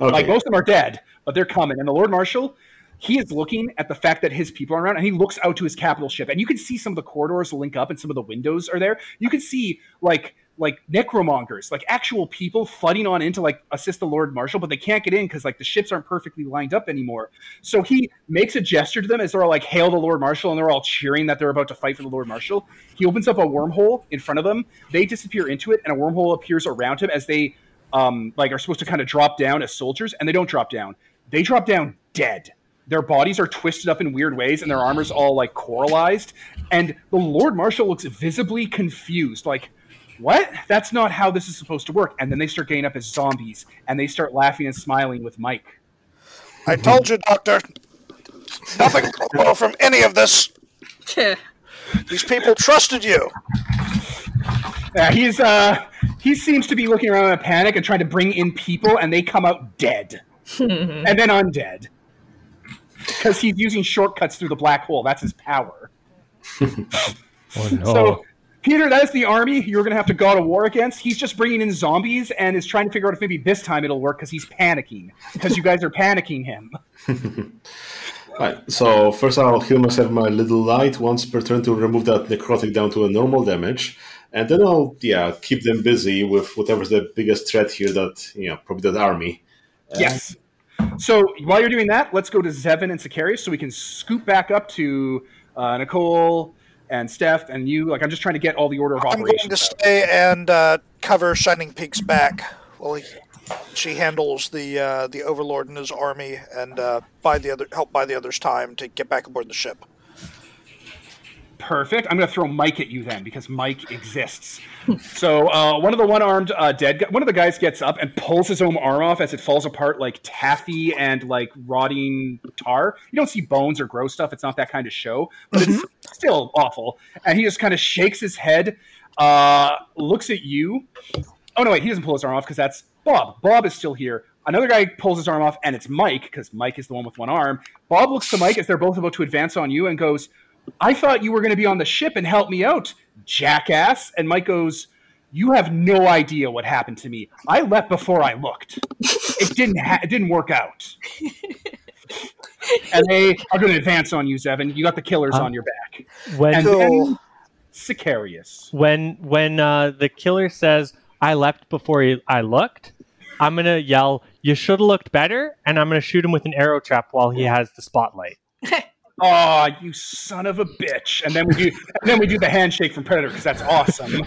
Okay. 0.00 0.12
Like 0.12 0.26
most 0.26 0.46
of 0.46 0.52
them 0.52 0.54
are 0.54 0.64
dead, 0.64 1.00
but 1.24 1.34
they're 1.34 1.44
coming. 1.44 1.78
And 1.78 1.88
the 1.88 1.92
Lord 1.92 2.10
Marshal, 2.10 2.56
he 2.98 3.18
is 3.18 3.32
looking 3.32 3.72
at 3.78 3.88
the 3.88 3.94
fact 3.94 4.22
that 4.22 4.32
his 4.32 4.50
people 4.50 4.76
are 4.76 4.82
around, 4.82 4.96
and 4.96 5.04
he 5.04 5.10
looks 5.10 5.38
out 5.42 5.56
to 5.56 5.64
his 5.64 5.74
capital 5.74 6.08
ship, 6.08 6.28
and 6.28 6.40
you 6.40 6.46
can 6.46 6.56
see 6.56 6.78
some 6.78 6.92
of 6.92 6.96
the 6.96 7.02
corridors 7.02 7.52
link 7.52 7.76
up, 7.76 7.90
and 7.90 7.98
some 7.98 8.10
of 8.10 8.14
the 8.14 8.22
windows 8.22 8.68
are 8.68 8.78
there. 8.78 8.98
You 9.18 9.28
can 9.28 9.40
see 9.40 9.80
like 10.00 10.34
like 10.58 10.80
necromongers, 10.92 11.72
like 11.72 11.84
actual 11.88 12.26
people 12.26 12.66
flooding 12.66 13.06
on 13.06 13.22
in 13.22 13.32
to 13.32 13.40
like 13.40 13.62
assist 13.72 14.00
the 14.00 14.06
Lord 14.06 14.34
Marshal, 14.34 14.60
but 14.60 14.70
they 14.70 14.76
can't 14.76 15.02
get 15.02 15.14
in 15.14 15.24
because 15.24 15.44
like 15.44 15.58
the 15.58 15.64
ships 15.64 15.92
aren't 15.92 16.06
perfectly 16.06 16.44
lined 16.44 16.74
up 16.74 16.88
anymore. 16.88 17.30
So 17.62 17.82
he 17.82 18.10
makes 18.28 18.54
a 18.54 18.60
gesture 18.60 19.02
to 19.02 19.08
them 19.08 19.20
as 19.20 19.32
they're 19.32 19.42
all 19.42 19.48
like 19.48 19.64
hail 19.64 19.90
the 19.90 19.96
Lord 19.96 20.20
Marshal, 20.20 20.50
and 20.50 20.58
they're 20.58 20.70
all 20.70 20.82
cheering 20.82 21.26
that 21.26 21.38
they're 21.38 21.50
about 21.50 21.68
to 21.68 21.74
fight 21.74 21.96
for 21.96 22.02
the 22.02 22.08
Lord 22.08 22.28
Marshal. 22.28 22.68
He 22.94 23.06
opens 23.06 23.28
up 23.28 23.38
a 23.38 23.42
wormhole 23.42 24.04
in 24.10 24.20
front 24.20 24.38
of 24.38 24.44
them. 24.44 24.64
They 24.90 25.06
disappear 25.06 25.48
into 25.48 25.72
it, 25.72 25.80
and 25.84 25.96
a 25.96 25.98
wormhole 25.98 26.34
appears 26.34 26.66
around 26.66 27.00
him 27.00 27.10
as 27.10 27.26
they 27.26 27.56
um, 27.92 28.32
like 28.36 28.52
are 28.52 28.58
supposed 28.58 28.80
to 28.80 28.86
kind 28.86 29.00
of 29.00 29.06
drop 29.06 29.38
down 29.38 29.62
as 29.62 29.72
soldiers, 29.74 30.14
and 30.14 30.28
they 30.28 30.32
don't 30.32 30.48
drop 30.48 30.70
down. 30.70 30.94
They 31.30 31.42
drop 31.42 31.66
down 31.66 31.96
dead. 32.12 32.50
Their 32.88 33.02
bodies 33.02 33.38
are 33.38 33.46
twisted 33.46 33.88
up 33.88 34.00
in 34.00 34.12
weird 34.12 34.36
ways, 34.36 34.62
and 34.62 34.70
their 34.70 34.78
armor's 34.78 35.10
all 35.10 35.34
like 35.34 35.54
coralized. 35.54 36.32
And 36.70 36.94
the 37.10 37.16
Lord 37.16 37.56
Marshal 37.56 37.86
looks 37.88 38.04
visibly 38.04 38.66
confused, 38.66 39.46
like, 39.46 39.70
"What? 40.18 40.50
That's 40.68 40.92
not 40.92 41.10
how 41.10 41.30
this 41.30 41.48
is 41.48 41.56
supposed 41.56 41.86
to 41.86 41.92
work." 41.92 42.14
And 42.18 42.30
then 42.30 42.38
they 42.38 42.46
start 42.46 42.68
getting 42.68 42.84
up 42.84 42.96
as 42.96 43.06
zombies, 43.06 43.66
and 43.88 43.98
they 43.98 44.06
start 44.06 44.34
laughing 44.34 44.66
and 44.66 44.74
smiling 44.74 45.22
with 45.22 45.38
Mike. 45.38 45.80
I 46.66 46.76
told 46.76 47.08
you, 47.08 47.18
Doctor. 47.18 47.60
Nothing 48.78 49.04
will 49.18 49.28
grow 49.28 49.54
from 49.62 49.74
any 49.80 50.02
of 50.02 50.14
this. 50.14 50.50
These 52.08 52.24
people 52.24 52.54
trusted 52.54 53.04
you. 53.04 53.28
Yeah, 54.94 55.10
he's 55.10 55.40
uh, 55.40 55.84
he 56.22 56.36
seems 56.36 56.68
to 56.68 56.76
be 56.76 56.86
looking 56.86 57.10
around 57.10 57.26
in 57.26 57.32
a 57.32 57.38
panic 57.38 57.74
and 57.74 57.84
trying 57.84 57.98
to 57.98 58.04
bring 58.04 58.32
in 58.32 58.52
people, 58.52 58.96
and 58.98 59.12
they 59.12 59.22
come 59.22 59.44
out 59.44 59.76
dead, 59.76 60.22
and 60.60 61.18
then 61.18 61.28
undead, 61.28 61.88
because 63.06 63.40
he's 63.40 63.58
using 63.58 63.82
shortcuts 63.82 64.36
through 64.36 64.48
the 64.48 64.56
black 64.56 64.84
hole. 64.84 65.02
That's 65.02 65.22
his 65.22 65.32
power. 65.34 65.90
Oh 67.54 67.68
no. 67.70 67.84
So, 67.84 68.24
Peter, 68.62 68.88
that 68.88 69.02
is 69.02 69.10
the 69.10 69.26
army 69.26 69.60
you're 69.60 69.82
going 69.82 69.90
to 69.90 69.96
have 69.96 70.06
to 70.06 70.14
go 70.14 70.34
to 70.34 70.40
war 70.40 70.64
against. 70.64 71.00
He's 71.00 71.18
just 71.18 71.36
bringing 71.36 71.60
in 71.60 71.70
zombies 71.70 72.30
and 72.30 72.56
is 72.56 72.64
trying 72.64 72.86
to 72.86 72.92
figure 72.94 73.08
out 73.08 73.12
if 73.12 73.20
maybe 73.20 73.36
this 73.36 73.60
time 73.60 73.84
it'll 73.84 74.00
work 74.00 74.16
because 74.16 74.30
he's 74.30 74.46
panicking 74.46 75.10
because 75.34 75.54
you 75.54 75.62
guys 75.62 75.84
are 75.84 75.90
panicking 75.90 76.46
him. 76.46 76.70
Right, 78.38 78.58
so 78.70 79.12
first 79.12 79.38
I'll 79.38 79.60
heal 79.60 79.78
myself 79.78 80.08
with 80.08 80.14
my 80.14 80.28
little 80.28 80.62
light 80.62 80.98
once 80.98 81.26
per 81.26 81.42
turn 81.42 81.62
to 81.64 81.74
remove 81.74 82.06
that 82.06 82.28
necrotic 82.28 82.72
down 82.72 82.90
to 82.92 83.04
a 83.04 83.10
normal 83.10 83.44
damage. 83.44 83.98
And 84.32 84.48
then 84.48 84.62
I'll, 84.62 84.96
yeah, 85.00 85.34
keep 85.42 85.62
them 85.62 85.82
busy 85.82 86.24
with 86.24 86.56
whatever's 86.56 86.88
the 86.88 87.12
biggest 87.14 87.50
threat 87.50 87.70
here 87.70 87.92
that, 87.92 88.32
you 88.34 88.48
know, 88.48 88.56
probably 88.64 88.90
that 88.90 89.00
army. 89.00 89.42
Yes. 89.98 90.36
So 90.96 91.22
while 91.44 91.60
you're 91.60 91.68
doing 91.68 91.86
that, 91.88 92.14
let's 92.14 92.30
go 92.30 92.40
to 92.40 92.48
Zevin 92.48 92.90
and 92.90 92.98
Sicarius 92.98 93.40
so 93.40 93.50
we 93.50 93.58
can 93.58 93.70
scoop 93.70 94.24
back 94.24 94.50
up 94.50 94.68
to 94.68 95.26
uh, 95.56 95.76
Nicole 95.76 96.54
and 96.88 97.10
Steph 97.10 97.50
and 97.50 97.68
you. 97.68 97.86
Like, 97.86 98.02
I'm 98.02 98.10
just 98.10 98.22
trying 98.22 98.34
to 98.34 98.38
get 98.38 98.56
all 98.56 98.68
the 98.68 98.78
order 98.78 98.96
of 98.96 99.04
I'm 99.04 99.18
going 99.18 99.22
operations. 99.22 99.50
to 99.50 99.56
stay 99.56 100.04
and 100.10 100.48
uh, 100.48 100.78
cover 101.02 101.34
Shining 101.34 101.72
Peak's 101.72 102.00
back 102.00 102.42
while 102.78 102.94
he, 102.94 103.04
she 103.74 103.94
handles 103.94 104.48
the 104.48 104.78
uh, 104.78 105.06
the 105.08 105.22
Overlord 105.22 105.68
and 105.68 105.76
his 105.76 105.90
army 105.90 106.38
and 106.54 106.78
uh, 106.78 107.00
buy 107.22 107.38
the 107.38 107.50
other 107.50 107.66
help 107.72 107.92
buy 107.92 108.04
the 108.06 108.14
others 108.14 108.38
time 108.38 108.74
to 108.76 108.88
get 108.88 109.08
back 109.08 109.26
aboard 109.26 109.48
the 109.48 109.54
ship. 109.54 109.84
Perfect. 111.62 112.08
I'm 112.10 112.16
going 112.16 112.26
to 112.26 112.34
throw 112.34 112.48
Mike 112.48 112.80
at 112.80 112.88
you 112.88 113.04
then 113.04 113.22
because 113.22 113.48
Mike 113.48 113.92
exists. 113.92 114.60
so 115.00 115.48
uh, 115.48 115.78
one 115.78 115.92
of 115.92 115.98
the 115.98 116.06
one-armed 116.06 116.50
uh, 116.58 116.72
dead, 116.72 117.04
one 117.10 117.22
of 117.22 117.28
the 117.28 117.32
guys 117.32 117.56
gets 117.56 117.80
up 117.80 117.98
and 118.00 118.14
pulls 118.16 118.48
his 118.48 118.60
own 118.60 118.76
arm 118.78 119.04
off 119.04 119.20
as 119.20 119.32
it 119.32 119.40
falls 119.40 119.64
apart 119.64 120.00
like 120.00 120.18
taffy 120.24 120.92
and 120.96 121.22
like 121.22 121.52
rotting 121.66 122.40
tar. 122.56 122.96
You 123.12 123.16
don't 123.16 123.28
see 123.28 123.42
bones 123.42 123.80
or 123.80 123.86
gross 123.86 124.12
stuff. 124.12 124.32
It's 124.32 124.42
not 124.42 124.56
that 124.56 124.72
kind 124.72 124.88
of 124.88 124.92
show, 124.92 125.30
but 125.52 125.62
it's 125.68 125.84
still 126.12 126.50
awful. 126.56 126.98
And 127.24 127.38
he 127.38 127.44
just 127.44 127.60
kind 127.60 127.72
of 127.72 127.78
shakes 127.78 128.18
his 128.18 128.34
head, 128.34 128.76
uh, 129.18 129.76
looks 129.96 130.30
at 130.30 130.42
you. 130.42 130.84
Oh 131.56 131.62
no, 131.62 131.70
wait, 131.70 131.84
he 131.84 131.88
doesn't 131.88 132.02
pull 132.02 132.14
his 132.14 132.24
arm 132.24 132.34
off 132.34 132.44
because 132.44 132.56
that's 132.56 132.82
Bob. 133.04 133.40
Bob 133.40 133.66
is 133.66 133.74
still 133.74 133.94
here. 133.94 134.24
Another 134.46 134.66
guy 134.66 134.86
pulls 134.86 135.18
his 135.18 135.28
arm 135.28 135.42
off, 135.42 135.56
and 135.62 135.76
it's 135.76 135.88
Mike 135.88 136.22
because 136.22 136.52
Mike 136.52 136.76
is 136.78 136.88
the 136.88 136.94
one 136.94 137.04
with 137.04 137.18
one 137.18 137.28
arm. 137.28 137.60
Bob 137.88 138.10
looks 138.10 138.28
to 138.30 138.36
Mike 138.38 138.58
as 138.58 138.66
they're 138.66 138.76
both 138.76 138.96
about 138.96 139.12
to 139.12 139.22
advance 139.22 139.56
on 139.56 139.70
you 139.70 139.86
and 139.86 139.96
goes, 139.96 140.28
I 140.80 140.94
thought 140.94 141.22
you 141.22 141.32
were 141.32 141.40
going 141.40 141.50
to 141.50 141.56
be 141.56 141.66
on 141.66 141.78
the 141.78 141.84
ship 141.84 142.14
and 142.16 142.26
help 142.26 142.48
me 142.50 142.64
out, 142.64 142.92
jackass. 143.24 144.12
And 144.16 144.28
Mike 144.28 144.44
goes, 144.46 144.88
You 145.32 145.52
have 145.52 145.72
no 145.72 146.06
idea 146.06 146.50
what 146.50 146.64
happened 146.64 146.98
to 146.98 147.08
me. 147.08 147.28
I 147.48 147.62
left 147.62 147.88
before 147.88 148.22
I 148.22 148.34
looked. 148.34 148.78
It 149.00 149.56
didn't. 149.56 149.78
Ha- 149.78 150.00
it 150.02 150.10
didn't 150.10 150.28
work 150.28 150.50
out. 150.50 150.96
and 152.92 153.04
they 153.08 153.30
are 153.52 153.58
going 153.58 153.72
to 153.72 153.78
advance 153.78 154.12
on 154.12 154.26
you, 154.26 154.36
Zevin. 154.36 154.74
You 154.76 154.84
got 154.84 154.94
the 154.94 155.02
killers 155.02 155.34
Huh? 155.34 155.42
on 155.44 155.52
your 155.52 155.62
back. 155.64 156.06
when 156.36 156.54
And 156.54 156.66
Cool. 156.66 156.78
then 157.06 157.18
Sicarius. 157.72 158.72
when 158.72 159.16
when 159.20 159.58
uh, 159.58 159.90
the 159.92 160.08
killer 160.08 160.48
says 160.48 160.92
I 161.20 161.34
leapt 161.34 161.68
before 161.70 162.18
I 162.28 162.40
looked, 162.42 162.92
I'm 163.40 163.56
gonna 163.56 163.78
yell, 163.78 164.22
"You 164.42 164.54
should 164.54 164.72
have 164.74 164.80
looked 164.80 165.10
better!" 165.10 165.56
and 165.64 165.78
I'm 165.78 165.88
gonna 165.88 166.00
shoot 166.02 166.24
him 166.24 166.32
with 166.32 166.44
an 166.44 166.52
arrow 166.54 166.80
trap 166.80 167.08
while 167.12 167.30
he 167.30 167.42
has 167.44 167.72
the 167.72 167.82
spotlight. 167.82 168.36
Oh, 169.20 169.68
you 169.80 169.92
son 169.92 170.46
of 170.46 170.58
a 170.58 170.64
bitch! 170.64 171.22
And 171.24 171.34
then 171.34 171.46
we 171.46 171.54
do, 171.54 171.64
and 172.00 172.10
then 172.10 172.18
we 172.18 172.26
do 172.26 172.38
the 172.38 172.48
handshake 172.48 172.94
from 172.94 173.04
Predator 173.04 173.28
because 173.28 173.44
that's 173.44 173.62
awesome. 173.62 174.24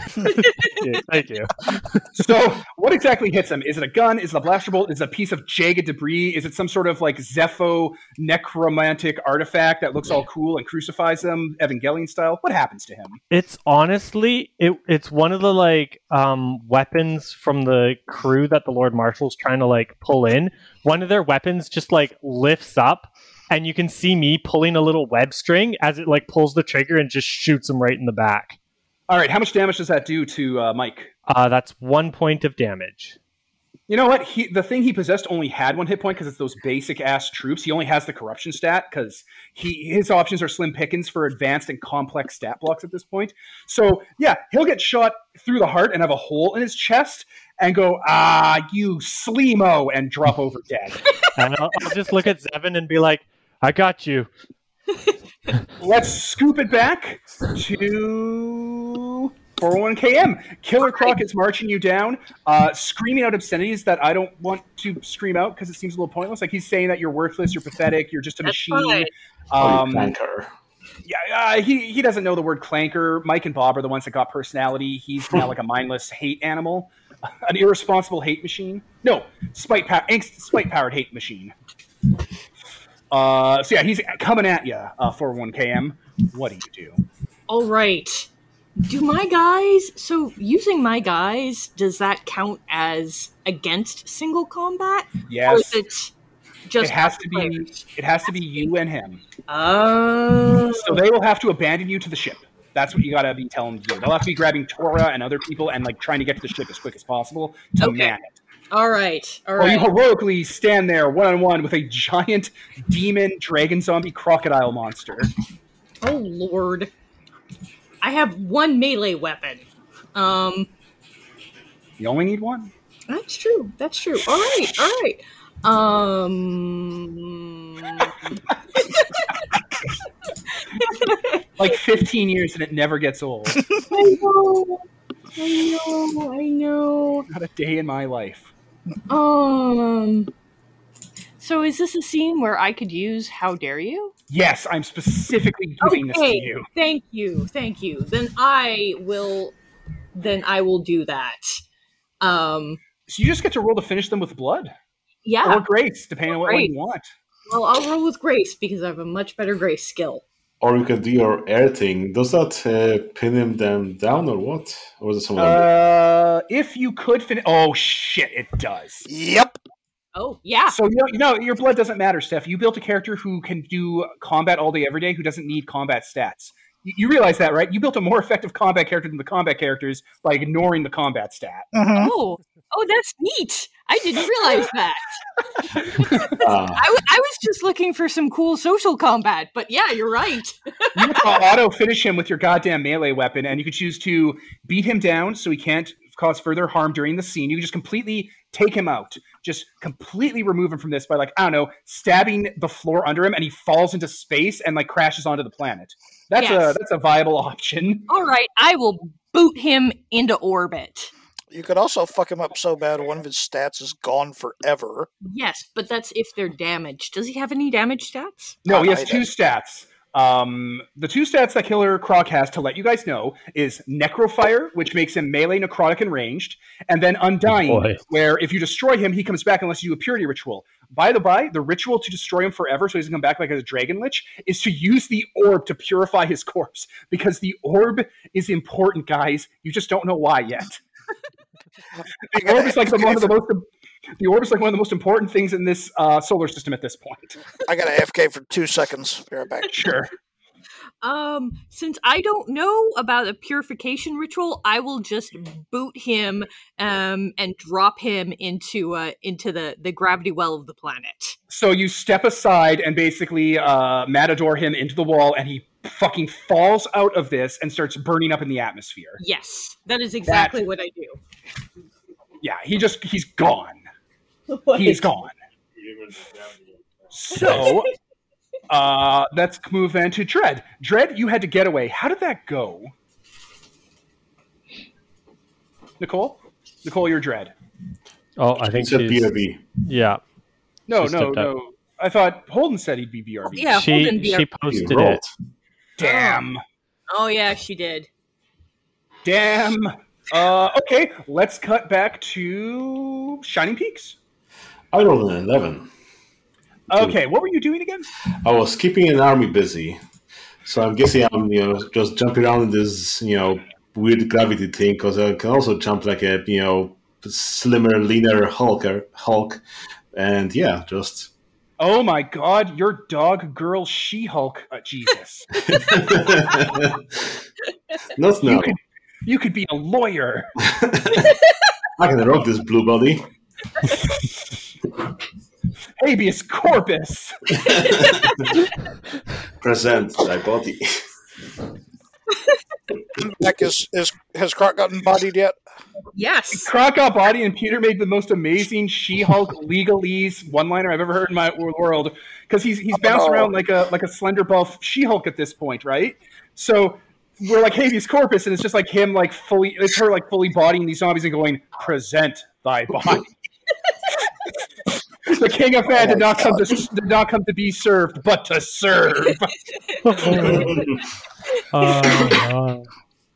Yeah, 0.84 1.00
thank 1.12 1.30
you. 1.30 1.46
so, 2.14 2.56
what 2.76 2.94
exactly 2.94 3.32
hits 3.32 3.50
him? 3.50 3.64
Is 3.66 3.78
it 3.78 3.84
a 3.84 3.88
gun? 3.88 4.20
Is 4.20 4.34
it 4.34 4.38
a 4.38 4.42
blaster 4.42 4.70
bolt? 4.70 4.92
Is 4.92 5.02
it 5.02 5.06
a 5.06 5.08
piece 5.08 5.32
of 5.32 5.48
jagged 5.48 5.86
debris? 5.86 6.36
Is 6.36 6.46
it 6.46 6.54
some 6.54 6.68
sort 6.68 6.88
of 6.88 7.02
like 7.02 7.18
Zepho 7.18 7.92
necromantic 8.20 9.18
artifact 9.26 9.82
that 9.82 9.94
looks 9.94 10.12
all 10.12 10.26
cool 10.26 10.58
and 10.58 10.66
crucifies 10.68 11.24
him, 11.24 11.56
Evangelion 11.62 12.08
style? 12.08 12.38
What 12.42 12.54
happens 12.54 12.86
to 12.86 12.96
him? 12.96 13.08
It's 13.32 13.58
honestly 13.66 14.52
it 14.60 14.74
it's 14.88 15.12
one 15.12 15.32
of 15.32 15.42
the 15.42 15.54
like 15.54 16.02
um 16.12 16.60
weapons 16.68 17.32
from 17.32 17.64
the 17.64 17.96
crew 18.08 18.48
that 18.48 18.64
the 18.66 18.72
Lord 18.72 18.94
Marshal's 18.94 19.36
trying 19.36 19.60
to 19.60 19.66
like 19.66 20.00
pull 20.00 20.26
in. 20.26 20.52
One 20.84 21.02
of 21.02 21.10
their 21.10 21.24
weapons 21.24 21.70
just 21.70 21.92
like 21.92 22.16
lifts 22.22 22.78
up 22.78 23.12
and 23.50 23.68
you 23.68 23.74
can 23.74 23.90
see 23.90 24.16
me 24.16 24.38
pulling 24.38 24.76
a 24.76 24.82
little 24.82 25.06
web 25.06 25.34
string 25.34 25.76
as 25.82 26.00
it 26.00 26.08
like 26.08 26.28
pulls 26.28 26.54
the 26.54 26.64
trigger 26.64 26.98
and 26.98 27.10
just 27.10 27.28
shoots 27.28 27.70
him 27.70 27.82
right 27.82 27.98
in 27.98 28.06
the 28.06 28.12
back. 28.12 28.60
All 29.08 29.18
right, 29.18 29.30
how 29.30 29.40
much 29.40 29.54
damage 29.54 29.78
does 29.78 29.88
that 29.90 30.06
do 30.06 30.26
to 30.26 30.60
uh, 30.60 30.74
Mike? 30.74 31.14
Uh 31.28 31.50
that's 31.50 31.72
one 31.80 32.12
point 32.12 32.44
of 32.44 32.56
damage. 32.56 33.20
You 33.88 33.98
know 33.98 34.08
what? 34.08 34.24
He 34.24 34.48
the 34.48 34.64
thing 34.64 34.82
he 34.82 34.92
possessed 34.92 35.28
only 35.30 35.48
had 35.48 35.78
one 35.78 35.86
hit 35.86 36.02
point 36.02 36.18
because 36.18 36.26
it's 36.26 36.40
those 36.40 36.56
basic 36.64 37.00
ass 37.02 37.30
troops. 37.30 37.64
He 37.64 37.72
only 37.72 37.86
has 37.86 38.08
the 38.08 38.14
corruption 38.14 38.52
stat 38.52 38.86
because 38.90 39.24
he 39.54 39.92
his 39.92 40.10
options 40.10 40.42
are 40.42 40.48
slim 40.48 40.74
pickings 40.74 41.08
for 41.08 41.28
advanced 41.28 41.70
and 41.70 41.80
complex 41.80 42.36
stat 42.36 42.60
blocks 42.60 42.84
at 42.84 42.92
this 42.92 43.04
point. 43.04 43.34
So 43.68 44.02
yeah, 44.18 44.38
he'll 44.52 44.66
get 44.66 44.82
shot 44.82 45.14
through 45.38 45.60
the 45.60 45.68
heart 45.68 45.92
and 45.94 46.02
have 46.02 46.10
a 46.10 46.16
hole 46.16 46.56
in 46.56 46.64
his 46.64 46.74
chest 46.74 47.26
and 47.60 47.76
go 47.76 48.00
ah 48.08 48.68
you 48.74 48.96
sleemo 48.98 49.90
and 49.94 50.10
drop 50.10 50.40
over 50.40 50.60
dead. 50.68 50.92
And 51.38 51.54
I'll, 51.60 51.70
I'll 51.82 51.90
just 51.90 52.14
look 52.14 52.28
at 52.28 52.40
Zevin 52.40 52.78
and 52.78 52.88
be 52.88 52.98
like, 52.98 53.28
I 53.66 53.72
got 53.72 54.06
you. 54.06 54.28
Let's 55.82 56.08
scoop 56.14 56.60
it 56.60 56.70
back 56.70 57.20
to 57.40 59.32
401 59.60 59.96
KM. 59.96 60.62
Killer 60.62 60.92
Croc 60.92 61.20
is 61.20 61.34
marching 61.34 61.68
you 61.68 61.80
down, 61.80 62.20
uh, 62.46 62.72
screaming 62.74 63.24
out 63.24 63.34
obscenities 63.34 63.84
that 63.86 64.04
I 64.06 64.14
don't 64.14 64.40
want 64.40 64.62
to 64.78 65.02
scream 65.02 65.36
out 65.36 65.56
because 65.56 65.72
it 65.72 65.76
seems 65.76 65.96
a 65.96 65.98
little 65.98 66.14
pointless. 66.14 66.42
Like 66.42 66.52
he's 66.52 66.68
saying 66.68 66.90
that 66.90 67.00
you're 67.00 67.10
worthless, 67.10 67.56
you're 67.56 67.62
pathetic, 67.64 68.12
you're 68.12 68.22
just 68.22 68.40
a 68.40 68.44
That's 68.44 68.52
machine. 68.54 68.84
fine. 68.84 69.06
Oh, 69.52 69.68
Um, 69.80 69.90
you 69.90 69.96
clanker. 69.96 70.48
yeah, 71.04 71.18
uh, 71.34 71.62
he 71.62 71.92
he 71.92 72.04
doesn't 72.04 72.24
know 72.24 72.36
the 72.36 72.44
word 72.44 72.60
clanker. 72.62 73.24
Mike 73.26 73.48
and 73.48 73.56
Bob 73.56 73.78
are 73.78 73.82
the 73.82 73.90
ones 73.90 74.06
that 74.06 74.12
got 74.12 74.32
personality. 74.32 74.98
He's 74.98 75.32
now 75.34 75.48
like 75.48 75.58
a 75.60 75.64
mindless 75.64 76.12
hate 76.12 76.38
animal, 76.44 76.92
an 77.50 77.58
irresponsible 77.58 78.22
hate 78.22 78.44
machine. 78.44 78.84
No, 79.04 79.26
spite 79.54 79.88
power, 79.88 80.04
angst, 80.10 80.40
spite 80.42 80.70
powered 80.70 80.94
hate 80.94 81.12
machine. 81.16 81.52
Uh, 83.12 83.64
so 83.64 83.76
yeah, 83.76 83.84
he's 83.84 84.02
coming 84.20 84.46
at 84.46 84.66
you. 84.66 84.76
Uh, 85.00 85.12
41 85.12 85.52
km. 85.52 85.96
What 86.34 86.50
do 86.52 86.56
you 86.56 86.72
do? 86.74 86.94
All 87.48 87.66
right. 87.66 88.10
Do 88.88 89.02
my 89.02 89.26
guys? 89.28 89.92
So 90.02 90.34
using 90.38 90.84
my 90.84 91.00
guys 91.00 91.68
does 91.70 91.98
that 92.00 92.26
count 92.26 92.62
as 92.70 93.32
against 93.46 94.08
single 94.10 94.46
combat, 94.46 95.06
or 95.14 95.20
Yes, 95.30 95.74
is 95.74 95.74
it 95.74 96.12
just 96.70 96.92
it 96.92 96.94
has 96.94 97.18
to 97.18 97.30
be. 97.30 97.36
players? 97.38 97.86
It 97.98 98.04
has 98.04 98.24
to 98.26 98.32
be 98.32 98.40
you 98.44 98.76
and 98.76 98.90
him. 98.90 99.22
Oh, 99.48 100.72
So 100.88 100.96
they 100.96 101.10
will 101.10 101.22
have 101.22 101.40
to 101.42 101.50
abandon 101.50 101.88
you 101.90 102.00
to 102.00 102.10
the 102.10 102.16
ship. 102.16 102.38
That's 102.74 102.94
what 102.94 103.04
you 103.04 103.12
gotta 103.12 103.34
be 103.34 103.48
telling 103.48 103.76
them 103.76 103.84
to 103.84 103.94
do. 103.96 104.00
They'll 104.02 104.12
have 104.12 104.22
to 104.22 104.26
be 104.26 104.34
grabbing 104.36 104.66
Tora 104.68 105.08
and 105.14 105.24
other 105.24 105.40
people 105.40 105.70
and 105.70 105.86
like 105.86 106.00
trying 106.00 106.20
to 106.20 106.26
get 106.26 106.36
to 106.36 106.42
the 106.42 106.48
ship 106.48 106.68
as 106.70 106.78
quick 106.78 106.96
as 106.96 107.04
possible 107.04 107.56
to 107.78 107.86
Okay. 107.88 107.98
man 107.98 108.16
it. 108.20 108.35
All 108.72 108.90
right, 108.90 109.42
all 109.48 109.56
Or 109.56 109.68
you 109.68 109.80
heroically 109.80 110.44
stand 110.44 110.90
there 110.90 111.10
one 111.10 111.28
on 111.28 111.40
one 111.42 111.64
with 111.64 111.74
a 111.74 111.82
giant 111.88 112.52
demon 112.90 113.32
dragon 113.40 113.82
zombie 113.82 114.12
crocodile 114.12 114.72
monster. 114.72 115.20
Oh 116.04 116.18
lord, 116.18 116.92
I 118.02 118.12
have 118.12 118.36
one 118.40 118.80
melee 118.80 119.16
weapon. 119.16 119.60
Um, 120.16 120.68
You 121.98 122.08
only 122.10 122.26
need 122.26 122.42
one. 122.42 122.72
that's 123.08 123.36
true. 123.38 123.72
That's 123.78 123.98
true. 124.00 124.18
All 124.28 124.38
right, 124.38 124.72
all 124.80 124.92
right. 125.04 125.22
Um, 125.64 127.80
Like 131.58 131.76
15 131.76 132.28
years 132.30 132.54
and 132.54 132.62
it 132.62 132.74
never 132.74 133.00
gets 133.00 133.24
old. 133.24 133.48
I 133.48 134.18
know, 134.22 134.82
I 135.38 135.72
know, 135.72 136.34
I 136.34 136.50
know. 136.50 137.26
Not 137.30 137.44
a 137.44 137.48
day 137.56 137.78
in 137.78 137.86
my 137.86 138.04
life. 138.06 138.54
Um. 139.10 140.28
So 141.38 141.62
is 141.64 141.78
this 141.78 141.96
a 141.96 142.02
scene 142.02 142.42
where 142.42 142.58
I 142.60 142.74
could 142.74 142.92
use 142.92 143.28
"How 143.30 143.56
dare 143.56 143.80
you"? 143.80 144.14
Yes, 144.30 144.66
I'm 144.70 144.84
specifically 144.84 145.78
doing 145.88 146.08
this 146.08 146.18
to 146.18 146.26
you. 146.26 146.64
Thank 146.76 147.04
you, 147.12 147.46
thank 147.48 147.82
you. 147.82 148.02
Then 148.02 148.30
I 148.38 148.94
will. 149.00 149.54
Then 150.16 150.44
I 150.46 150.62
will 150.62 150.80
do 150.80 151.06
that. 151.06 151.42
Um. 152.22 152.78
So 153.08 153.22
you 153.22 153.28
just 153.28 153.44
get 153.44 153.54
to 153.54 153.62
roll 153.62 153.76
to 153.76 153.82
finish 153.84 154.10
them 154.10 154.20
with 154.20 154.36
blood 154.36 154.72
Yeah. 155.26 155.54
or 155.56 155.62
grace, 155.62 156.08
depending 156.08 156.34
on 156.36 156.40
what 156.40 156.50
Great. 156.50 156.72
you 156.72 156.78
want. 156.78 157.04
Well, 157.52 157.64
I'll 157.66 157.88
roll 157.88 158.04
with 158.04 158.20
grace 158.20 158.56
because 158.56 158.82
I 158.82 158.88
have 158.88 158.98
a 158.98 159.06
much 159.06 159.38
better 159.38 159.54
grace 159.54 159.86
skill. 159.88 160.22
Or 160.62 160.78
you 160.78 160.86
can 160.86 161.02
do 161.02 161.12
your 161.12 161.48
air 161.48 161.70
thing. 161.70 162.14
Does 162.14 162.32
that 162.32 162.66
uh, 162.66 163.12
pin 163.14 163.36
him 163.36 163.58
them 163.58 163.98
down 163.98 164.30
or 164.30 164.38
what? 164.38 164.76
Or 165.00 165.12
is 165.12 165.18
it 165.18 165.22
someone? 165.22 165.46
Uh, 165.46 166.42
if 166.50 166.78
you 166.78 166.94
could 166.94 167.22
finish, 167.22 167.44
oh 167.46 167.74
shit, 167.74 168.32
it 168.34 168.48
does. 168.58 169.04
Yep. 169.08 169.60
Oh 170.16 170.40
yeah. 170.44 170.70
So 170.70 170.86
you 170.86 170.96
know, 170.96 171.06
you 171.12 171.20
know, 171.20 171.36
your 171.40 171.56
blood 171.56 171.76
doesn't 171.76 171.98
matter, 171.98 172.22
Steph. 172.22 172.48
You 172.48 172.58
built 172.58 172.78
a 172.78 172.80
character 172.80 173.16
who 173.18 173.42
can 173.42 173.62
do 173.70 174.06
combat 174.22 174.60
all 174.60 174.72
day, 174.72 174.86
every 174.88 175.02
day, 175.02 175.14
who 175.14 175.24
doesn't 175.24 175.46
need 175.46 175.68
combat 175.68 176.04
stats. 176.04 176.52
You, 176.84 176.94
you 176.98 177.10
realize 177.10 177.38
that, 177.40 177.54
right? 177.54 177.72
You 177.72 177.82
built 177.82 177.98
a 177.98 178.02
more 178.02 178.20
effective 178.20 178.54
combat 178.54 178.88
character 178.88 179.10
than 179.10 179.18
the 179.18 179.26
combat 179.26 179.60
characters 179.60 180.04
by 180.24 180.34
ignoring 180.34 180.84
the 180.84 180.90
combat 180.90 181.34
stat. 181.34 181.64
Mhm. 181.76 182.08
Oh. 182.12 182.38
Oh, 182.78 182.86
that's 182.88 183.14
neat. 183.20 183.68
I 183.90 184.00
didn't 184.04 184.28
realize 184.28 184.68
that. 184.74 184.96
Ah, 186.48 186.66
I, 186.74 186.86
w- 186.86 187.06
I 187.10 187.20
was 187.20 187.38
just 187.44 187.64
looking 187.64 187.94
for 187.94 188.10
some 188.10 188.30
cool 188.30 188.58
social 188.58 188.98
combat, 188.98 189.50
but 189.54 189.70
yeah, 189.70 189.92
you're 189.92 190.12
right. 190.12 190.48
You 190.66 191.14
can 191.14 191.44
auto 191.44 191.70
finish 191.70 192.06
him 192.06 192.16
with 192.16 192.30
your 192.30 192.40
goddamn 192.40 192.84
melee 192.84 193.12
weapon, 193.12 193.46
and 193.46 193.60
you 193.60 193.64
can 193.64 193.74
choose 193.74 194.00
to 194.00 194.34
beat 194.66 194.86
him 194.86 195.00
down 195.00 195.36
so 195.36 195.52
he 195.52 195.58
can't 195.58 195.94
cause 196.18 196.40
further 196.40 196.68
harm 196.68 196.94
during 196.94 197.16
the 197.16 197.24
scene. 197.24 197.50
You 197.50 197.58
can 197.58 197.62
just 197.62 197.74
completely 197.74 198.32
take 198.54 198.74
him 198.74 198.88
out, 198.88 199.18
just 199.44 199.66
completely 199.82 200.42
remove 200.42 200.72
him 200.72 200.80
from 200.80 200.90
this 200.90 201.06
by 201.06 201.16
like 201.16 201.32
I 201.38 201.44
don't 201.44 201.52
know, 201.52 201.68
stabbing 201.86 202.54
the 202.58 202.70
floor 202.70 203.08
under 203.08 203.26
him, 203.26 203.34
and 203.34 203.44
he 203.44 203.50
falls 203.50 203.94
into 203.94 204.08
space 204.08 204.62
and 204.62 204.76
like 204.76 204.88
crashes 204.88 205.26
onto 205.26 205.44
the 205.44 205.50
planet. 205.50 205.94
That's 206.30 206.50
a 206.50 206.74
that's 206.80 206.92
a 206.92 206.98
viable 206.98 207.38
option. 207.38 208.04
All 208.10 208.26
right, 208.26 208.48
I 208.58 208.76
will 208.78 208.98
boot 209.34 209.58
him 209.58 209.92
into 210.10 210.36
orbit. 210.36 211.12
You 211.56 211.64
could 211.64 211.78
also 211.78 212.06
fuck 212.06 212.32
him 212.32 212.42
up 212.42 212.58
so 212.58 212.76
bad 212.76 213.00
one 213.00 213.18
of 213.18 213.24
his 213.24 213.36
stats 213.36 213.82
is 213.82 213.94
gone 213.94 214.34
forever. 214.34 215.10
Yes, 215.32 215.64
but 215.74 215.88
that's 215.88 216.12
if 216.14 216.28
they're 216.36 216.50
damaged. 216.50 217.14
Does 217.14 217.28
he 217.28 217.34
have 217.36 217.54
any 217.54 217.72
damage 217.72 218.12
stats? 218.12 218.58
No, 218.66 218.84
he 218.84 218.90
has 218.90 219.06
two 219.06 219.22
stats. 219.22 219.86
Um, 220.16 220.82
the 220.96 221.10
two 221.10 221.24
stats 221.24 221.54
that 221.54 221.66
Killer 221.66 222.00
Croc 222.00 222.28
has 222.30 222.50
to 222.52 222.62
let 222.62 222.78
you 222.78 222.84
guys 222.84 223.06
know 223.06 223.36
is 223.54 223.82
Necrofire, 223.88 224.70
which 224.74 224.94
makes 224.94 225.16
him 225.16 225.30
melee, 225.30 225.60
necrotic, 225.60 226.00
and 226.00 226.10
ranged, 226.10 226.56
and 226.88 227.04
then 227.04 227.18
Undying, 227.18 227.68
Boy. 227.68 227.98
where 228.10 228.38
if 228.40 228.54
you 228.54 228.60
destroy 228.60 228.98
him, 228.98 229.12
he 229.12 229.24
comes 229.26 229.44
back 229.44 229.62
unless 229.62 229.84
you 229.84 229.90
do 229.90 229.94
a 229.94 229.98
purity 229.98 230.26
ritual. 230.26 230.66
By 230.90 231.12
the 231.12 231.20
by, 231.20 231.50
the 231.52 231.60
ritual 231.60 232.00
to 232.00 232.12
destroy 232.12 232.46
him 232.46 232.52
forever, 232.52 232.88
so 232.88 232.98
he 232.98 233.02
doesn't 233.02 233.14
come 233.14 233.22
back 233.22 233.42
like 233.42 233.50
a 233.52 233.62
dragon 233.62 234.00
lich, 234.00 234.26
is 234.46 234.62
to 234.62 234.72
use 234.72 235.08
the 235.08 235.26
orb 235.36 235.66
to 235.66 235.76
purify 235.76 236.26
his 236.26 236.44
corpse 236.44 236.88
because 237.10 237.40
the 237.40 237.56
orb 237.64 238.06
is 238.34 238.50
important, 238.50 239.08
guys. 239.08 239.50
You 239.64 239.72
just 239.74 239.90
don't 239.90 240.06
know 240.06 240.16
why 240.16 240.40
yet. 240.42 240.80
The 242.34 242.54
orb 242.54 242.66
is 242.66 242.76
like 242.76 242.90
the, 242.90 242.98
one 242.98 243.16
of 243.16 243.22
the 243.22 243.28
most. 243.28 243.44
The 244.20 244.28
orb 244.28 244.44
is 244.44 244.52
like 244.52 244.62
one 244.62 244.68
of 244.68 244.74
the 244.74 244.78
most 244.78 244.92
important 244.92 245.32
things 245.32 245.54
in 245.54 245.66
this 245.66 245.92
uh, 245.98 246.22
solar 246.22 246.48
system 246.48 246.74
at 246.74 246.82
this 246.82 246.96
point. 246.96 247.38
I 247.68 247.76
got 247.76 247.88
AFK 247.88 248.32
for 248.32 248.42
two 248.50 248.68
seconds. 248.68 249.24
Be 249.30 249.38
right 249.38 249.50
back. 249.50 249.74
Sure. 249.74 250.08
Um, 251.02 251.52
since 251.70 252.00
I 252.04 252.22
don't 252.22 252.50
know 252.50 252.90
about 252.98 253.28
a 253.28 253.34
purification 253.34 254.16
ritual, 254.16 254.62
I 254.66 254.80
will 254.80 255.00
just 255.00 255.36
boot 255.72 255.98
him 255.98 256.46
um 256.80 257.34
and 257.38 257.56
drop 257.58 258.00
him 258.00 258.34
into 258.40 258.96
uh 258.96 259.12
into 259.22 259.52
the 259.52 259.76
the 259.80 259.92
gravity 259.92 260.32
well 260.32 260.56
of 260.56 260.66
the 260.66 260.74
planet. 260.74 261.38
So 261.48 261.72
you 261.72 261.88
step 261.88 262.24
aside 262.24 262.82
and 262.82 262.96
basically 262.96 263.58
uh, 263.58 264.06
matador 264.08 264.56
him 264.56 264.74
into 264.74 264.96
the 264.96 265.04
wall, 265.04 265.36
and 265.38 265.48
he 265.48 265.66
fucking 265.84 266.28
falls 266.28 266.88
out 266.94 267.16
of 267.16 267.30
this 267.30 267.60
and 267.62 267.72
starts 267.72 267.96
burning 267.96 268.32
up 268.32 268.42
in 268.42 268.50
the 268.50 268.60
atmosphere. 268.60 269.18
Yes, 269.22 269.78
that 269.86 270.02
is 270.02 270.16
exactly 270.16 270.66
what 270.66 270.80
I 270.82 270.90
do. 270.96 271.84
Yeah, 272.42 272.58
he 272.64 272.78
just 272.78 273.04
he's 273.04 273.26
gone. 273.26 273.82
He's 274.78 275.00
gone. 275.00 275.32
So 277.10 277.84
uh, 278.70 279.26
let's 279.36 279.60
move 279.72 279.92
then 279.94 280.12
to 280.12 280.24
Dread. 280.24 280.64
Dread, 280.82 281.18
you 281.18 281.28
had 281.28 281.42
to 281.42 281.48
get 281.48 281.68
away. 281.68 281.88
How 281.88 282.08
did 282.08 282.20
that 282.22 282.46
go? 282.46 282.84
Nicole, 286.00 286.40
Nicole, 286.84 287.08
you're 287.10 287.20
Dread. 287.20 287.54
Oh, 288.38 288.58
I 288.60 288.66
he 288.66 288.72
think 288.72 288.88
said 288.88 289.02
she's 289.02 289.24
BRB. 289.24 289.60
yeah. 289.88 290.18
No, 290.88 291.08
She 291.08 291.14
no, 291.14 291.20
stepped 291.20 291.38
out. 291.38 291.56
no. 291.56 291.72
I 292.00 292.10
thought 292.10 292.44
Holden 292.50 292.78
said 292.78 293.00
he'd 293.00 293.12
be 293.12 293.24
BRB. 293.24 293.52
Yeah, 293.54 293.80
she 293.80 293.92
Holden 294.04 294.20
BRB. 294.20 294.38
she 294.38 294.46
posted 294.62 294.92
rolled. 294.92 295.14
it. 295.14 295.26
Damn. 295.98 296.58
Oh 297.18 297.28
yeah, 297.28 297.54
she 297.54 297.74
did. 297.76 298.08
Damn. 299.24 299.78
Uh, 300.34 300.70
okay, 300.80 301.12
let's 301.28 301.58
cut 301.58 301.88
back 301.88 302.20
to 302.20 303.40
Shining 303.44 303.76
Peaks. 303.76 304.18
I 304.92 305.04
rolled 305.04 305.32
an 305.32 305.44
11. 305.50 305.90
Okay, 306.92 307.26
what 307.26 307.42
were 307.42 307.48
you 307.48 307.60
doing 307.60 307.82
again? 307.82 308.02
I 308.46 308.52
was 308.52 308.76
keeping 308.76 309.10
an 309.10 309.20
army 309.20 309.48
busy. 309.48 310.00
So 310.66 310.82
I'm 310.82 310.96
guessing 310.96 311.28
I'm, 311.32 311.52
you 311.52 311.62
know, 311.62 311.90
just 311.94 312.18
jumping 312.18 312.46
around 312.46 312.64
in 312.64 312.72
this, 312.72 313.22
you 313.22 313.38
know, 313.38 313.60
weird 313.96 314.28
gravity 314.30 314.68
thing 314.68 314.94
because 314.94 315.18
I 315.18 315.34
can 315.34 315.52
also 315.52 315.78
jump 315.80 316.06
like 316.06 316.24
a, 316.24 316.44
you 316.48 316.60
know, 316.60 316.96
slimmer, 317.22 318.00
leaner 318.00 318.48
Hulker, 318.48 319.08
Hulk. 319.14 319.62
And 320.18 320.54
yeah, 320.56 320.84
just. 320.88 321.32
Oh 321.80 322.02
my 322.04 322.22
god, 322.22 322.78
your 322.78 323.06
dog 323.10 323.54
girl 323.54 323.86
She 323.86 324.26
Hulk. 324.26 324.66
Uh, 324.72 324.80
Jesus. 324.84 325.46
Not 328.18 328.44
You 328.44 328.62
could, 328.62 328.76
you 329.26 329.40
could 329.40 329.54
be 329.54 329.66
a 329.70 329.76
lawyer. 329.76 330.46
I 330.58 332.08
can 332.08 332.18
rock 332.28 332.46
this 332.46 332.60
blue 332.60 332.86
body. 332.86 333.24
Habeas 336.04 336.42
corpus. 336.42 337.34
Present 339.62 340.16
thy 340.18 340.38
body. 340.38 340.80
Heck, 343.42 343.62
is, 343.62 343.88
is 343.94 344.12
has 344.36 344.54
Croc 344.54 344.78
gotten 344.78 345.02
bodied 345.02 345.36
yet? 345.36 345.54
Yes. 346.14 346.64
Croc 346.66 346.96
got 346.96 347.14
bodied, 347.16 347.44
and 347.44 347.56
Peter 347.56 347.80
made 347.80 348.00
the 348.00 348.06
most 348.06 348.32
amazing 348.32 348.88
She 348.88 349.22
Hulk 349.22 349.52
legalese 349.64 350.50
one 350.52 350.70
liner 350.70 350.92
I've 350.92 351.02
ever 351.02 351.14
heard 351.14 351.30
in 351.30 351.36
my 351.36 351.52
world 351.78 352.16
because 352.42 352.64
he's 352.64 352.80
he's 352.80 352.98
bouncing 353.00 353.30
Oh. 353.30 353.34
around 353.34 353.54
like 353.54 353.70
a 353.70 353.88
like 353.92 354.04
a 354.04 354.08
slender 354.08 354.44
buff 354.44 354.78
She 354.82 355.04
Hulk 355.04 355.28
at 355.28 355.36
this 355.38 355.54
point, 355.54 355.84
right? 355.86 356.16
So 356.56 357.00
we're 357.42 357.62
like 357.62 357.74
habeas 357.74 358.08
corpus, 358.08 358.46
and 358.46 358.54
it's 358.54 358.62
just 358.62 358.74
like 358.74 358.90
him 358.90 359.14
like 359.14 359.34
fully, 359.34 359.76
it's 359.80 359.98
her 359.98 360.10
like 360.12 360.30
fully 360.30 360.50
bodying 360.50 360.86
these 360.86 361.00
zombies 361.00 361.24
and 361.26 361.34
going, 361.34 361.62
"Present 361.82 362.38
thy 362.64 362.86
body." 362.86 363.22
the 365.40 365.50
king 365.50 365.76
of 365.76 365.86
fan 365.86 366.08
did 366.10 366.20
not 366.20 366.38
come 366.38 366.56
to 366.58 366.66
did 366.66 367.06
not 367.06 367.30
come 367.30 367.44
to 367.46 367.54
be 367.54 367.72
served, 367.72 368.22
but 368.24 368.46
to 368.46 368.62
serve. 368.62 369.26
Uh, 371.74 372.84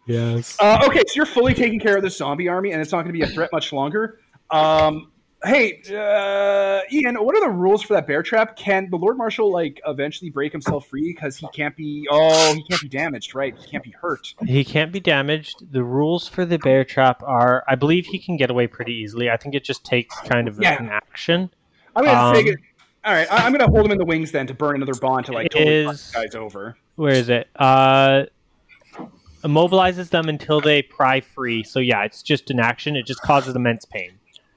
yes. 0.08 0.58
Uh, 0.60 0.82
okay, 0.88 1.00
so 1.08 1.14
you're 1.16 1.26
fully 1.26 1.54
taking 1.54 1.80
care 1.80 1.98
of 1.98 2.04
the 2.04 2.10
zombie 2.10 2.48
army, 2.48 2.72
and 2.72 2.82
it's 2.82 2.92
not 2.92 3.04
going 3.04 3.14
to 3.14 3.20
be 3.20 3.22
a 3.22 3.28
threat 3.28 3.50
much 3.52 3.72
longer. 3.74 4.20
Um, 4.50 5.12
hey, 5.44 5.82
uh, 5.92 6.82
Ian, 6.92 7.16
what 7.24 7.36
are 7.36 7.42
the 7.42 7.50
rules 7.50 7.84
for 7.84 7.94
that 7.94 8.08
bear 8.08 8.24
trap? 8.24 8.56
Can 8.56 8.90
the 8.90 8.98
Lord 8.98 9.18
Marshal 9.18 9.52
like 9.52 9.80
eventually 9.86 10.30
break 10.32 10.52
himself 10.52 10.88
free 10.88 11.14
because 11.14 11.38
he 11.38 11.48
can't 11.54 11.76
be? 11.76 12.08
Oh, 12.10 12.54
he 12.56 12.64
can't 12.64 12.82
be 12.82 12.90
damaged, 12.90 13.36
right? 13.36 13.56
He 13.58 13.70
can't 13.70 13.84
be 13.84 13.92
hurt. 13.92 14.34
He 14.46 14.64
can't 14.64 14.92
be 14.92 15.00
damaged. 15.00 15.72
The 15.72 15.84
rules 15.84 16.28
for 16.28 16.46
the 16.46 16.58
bear 16.58 16.84
trap 16.84 17.22
are, 17.24 17.64
I 17.68 17.76
believe, 17.76 18.06
he 18.08 18.20
can 18.20 18.38
get 18.38 18.50
away 18.50 18.68
pretty 18.68 18.94
easily. 18.94 19.30
I 19.30 19.38
think 19.38 19.54
it 19.54 19.64
just 19.64 19.84
takes 19.86 20.20
kind 20.22 20.48
of 20.48 20.60
Yeah. 20.60 20.82
an 20.82 20.90
action. 20.90 21.52
I'm 22.00 22.06
going 22.06 22.16
to 22.16 22.22
Um, 22.24 22.34
take 22.36 22.48
it. 22.48 22.60
All 23.06 23.14
right, 23.14 23.32
I- 23.32 23.46
I'm 23.46 23.52
going 23.54 23.66
to 23.66 23.72
hold 23.72 23.86
him 23.86 23.92
in 23.92 23.98
the 23.98 24.06
wings 24.06 24.32
then 24.32 24.48
to 24.48 24.54
burn 24.54 24.76
another 24.76 24.94
bond 25.00 25.26
to 25.28 25.32
like 25.34 25.52
totally 25.52 25.72
Is- 25.86 25.88
these 25.88 26.12
guys 26.12 26.36
over. 26.36 26.78
Where 26.96 27.14
is 27.16 27.30
it? 27.30 27.48
Uh, 27.56 28.24
immobilizes 29.44 30.10
them 30.10 30.28
until 30.30 30.60
they 30.62 30.82
pry 30.82 31.22
free. 31.22 31.64
So 31.64 31.80
yeah, 31.80 32.04
it's 32.04 32.22
just 32.22 32.50
an 32.52 32.60
action. 32.60 32.96
It 32.96 33.06
just 33.06 33.22
causes 33.22 33.56
immense 33.56 33.86
pain. 33.86 34.12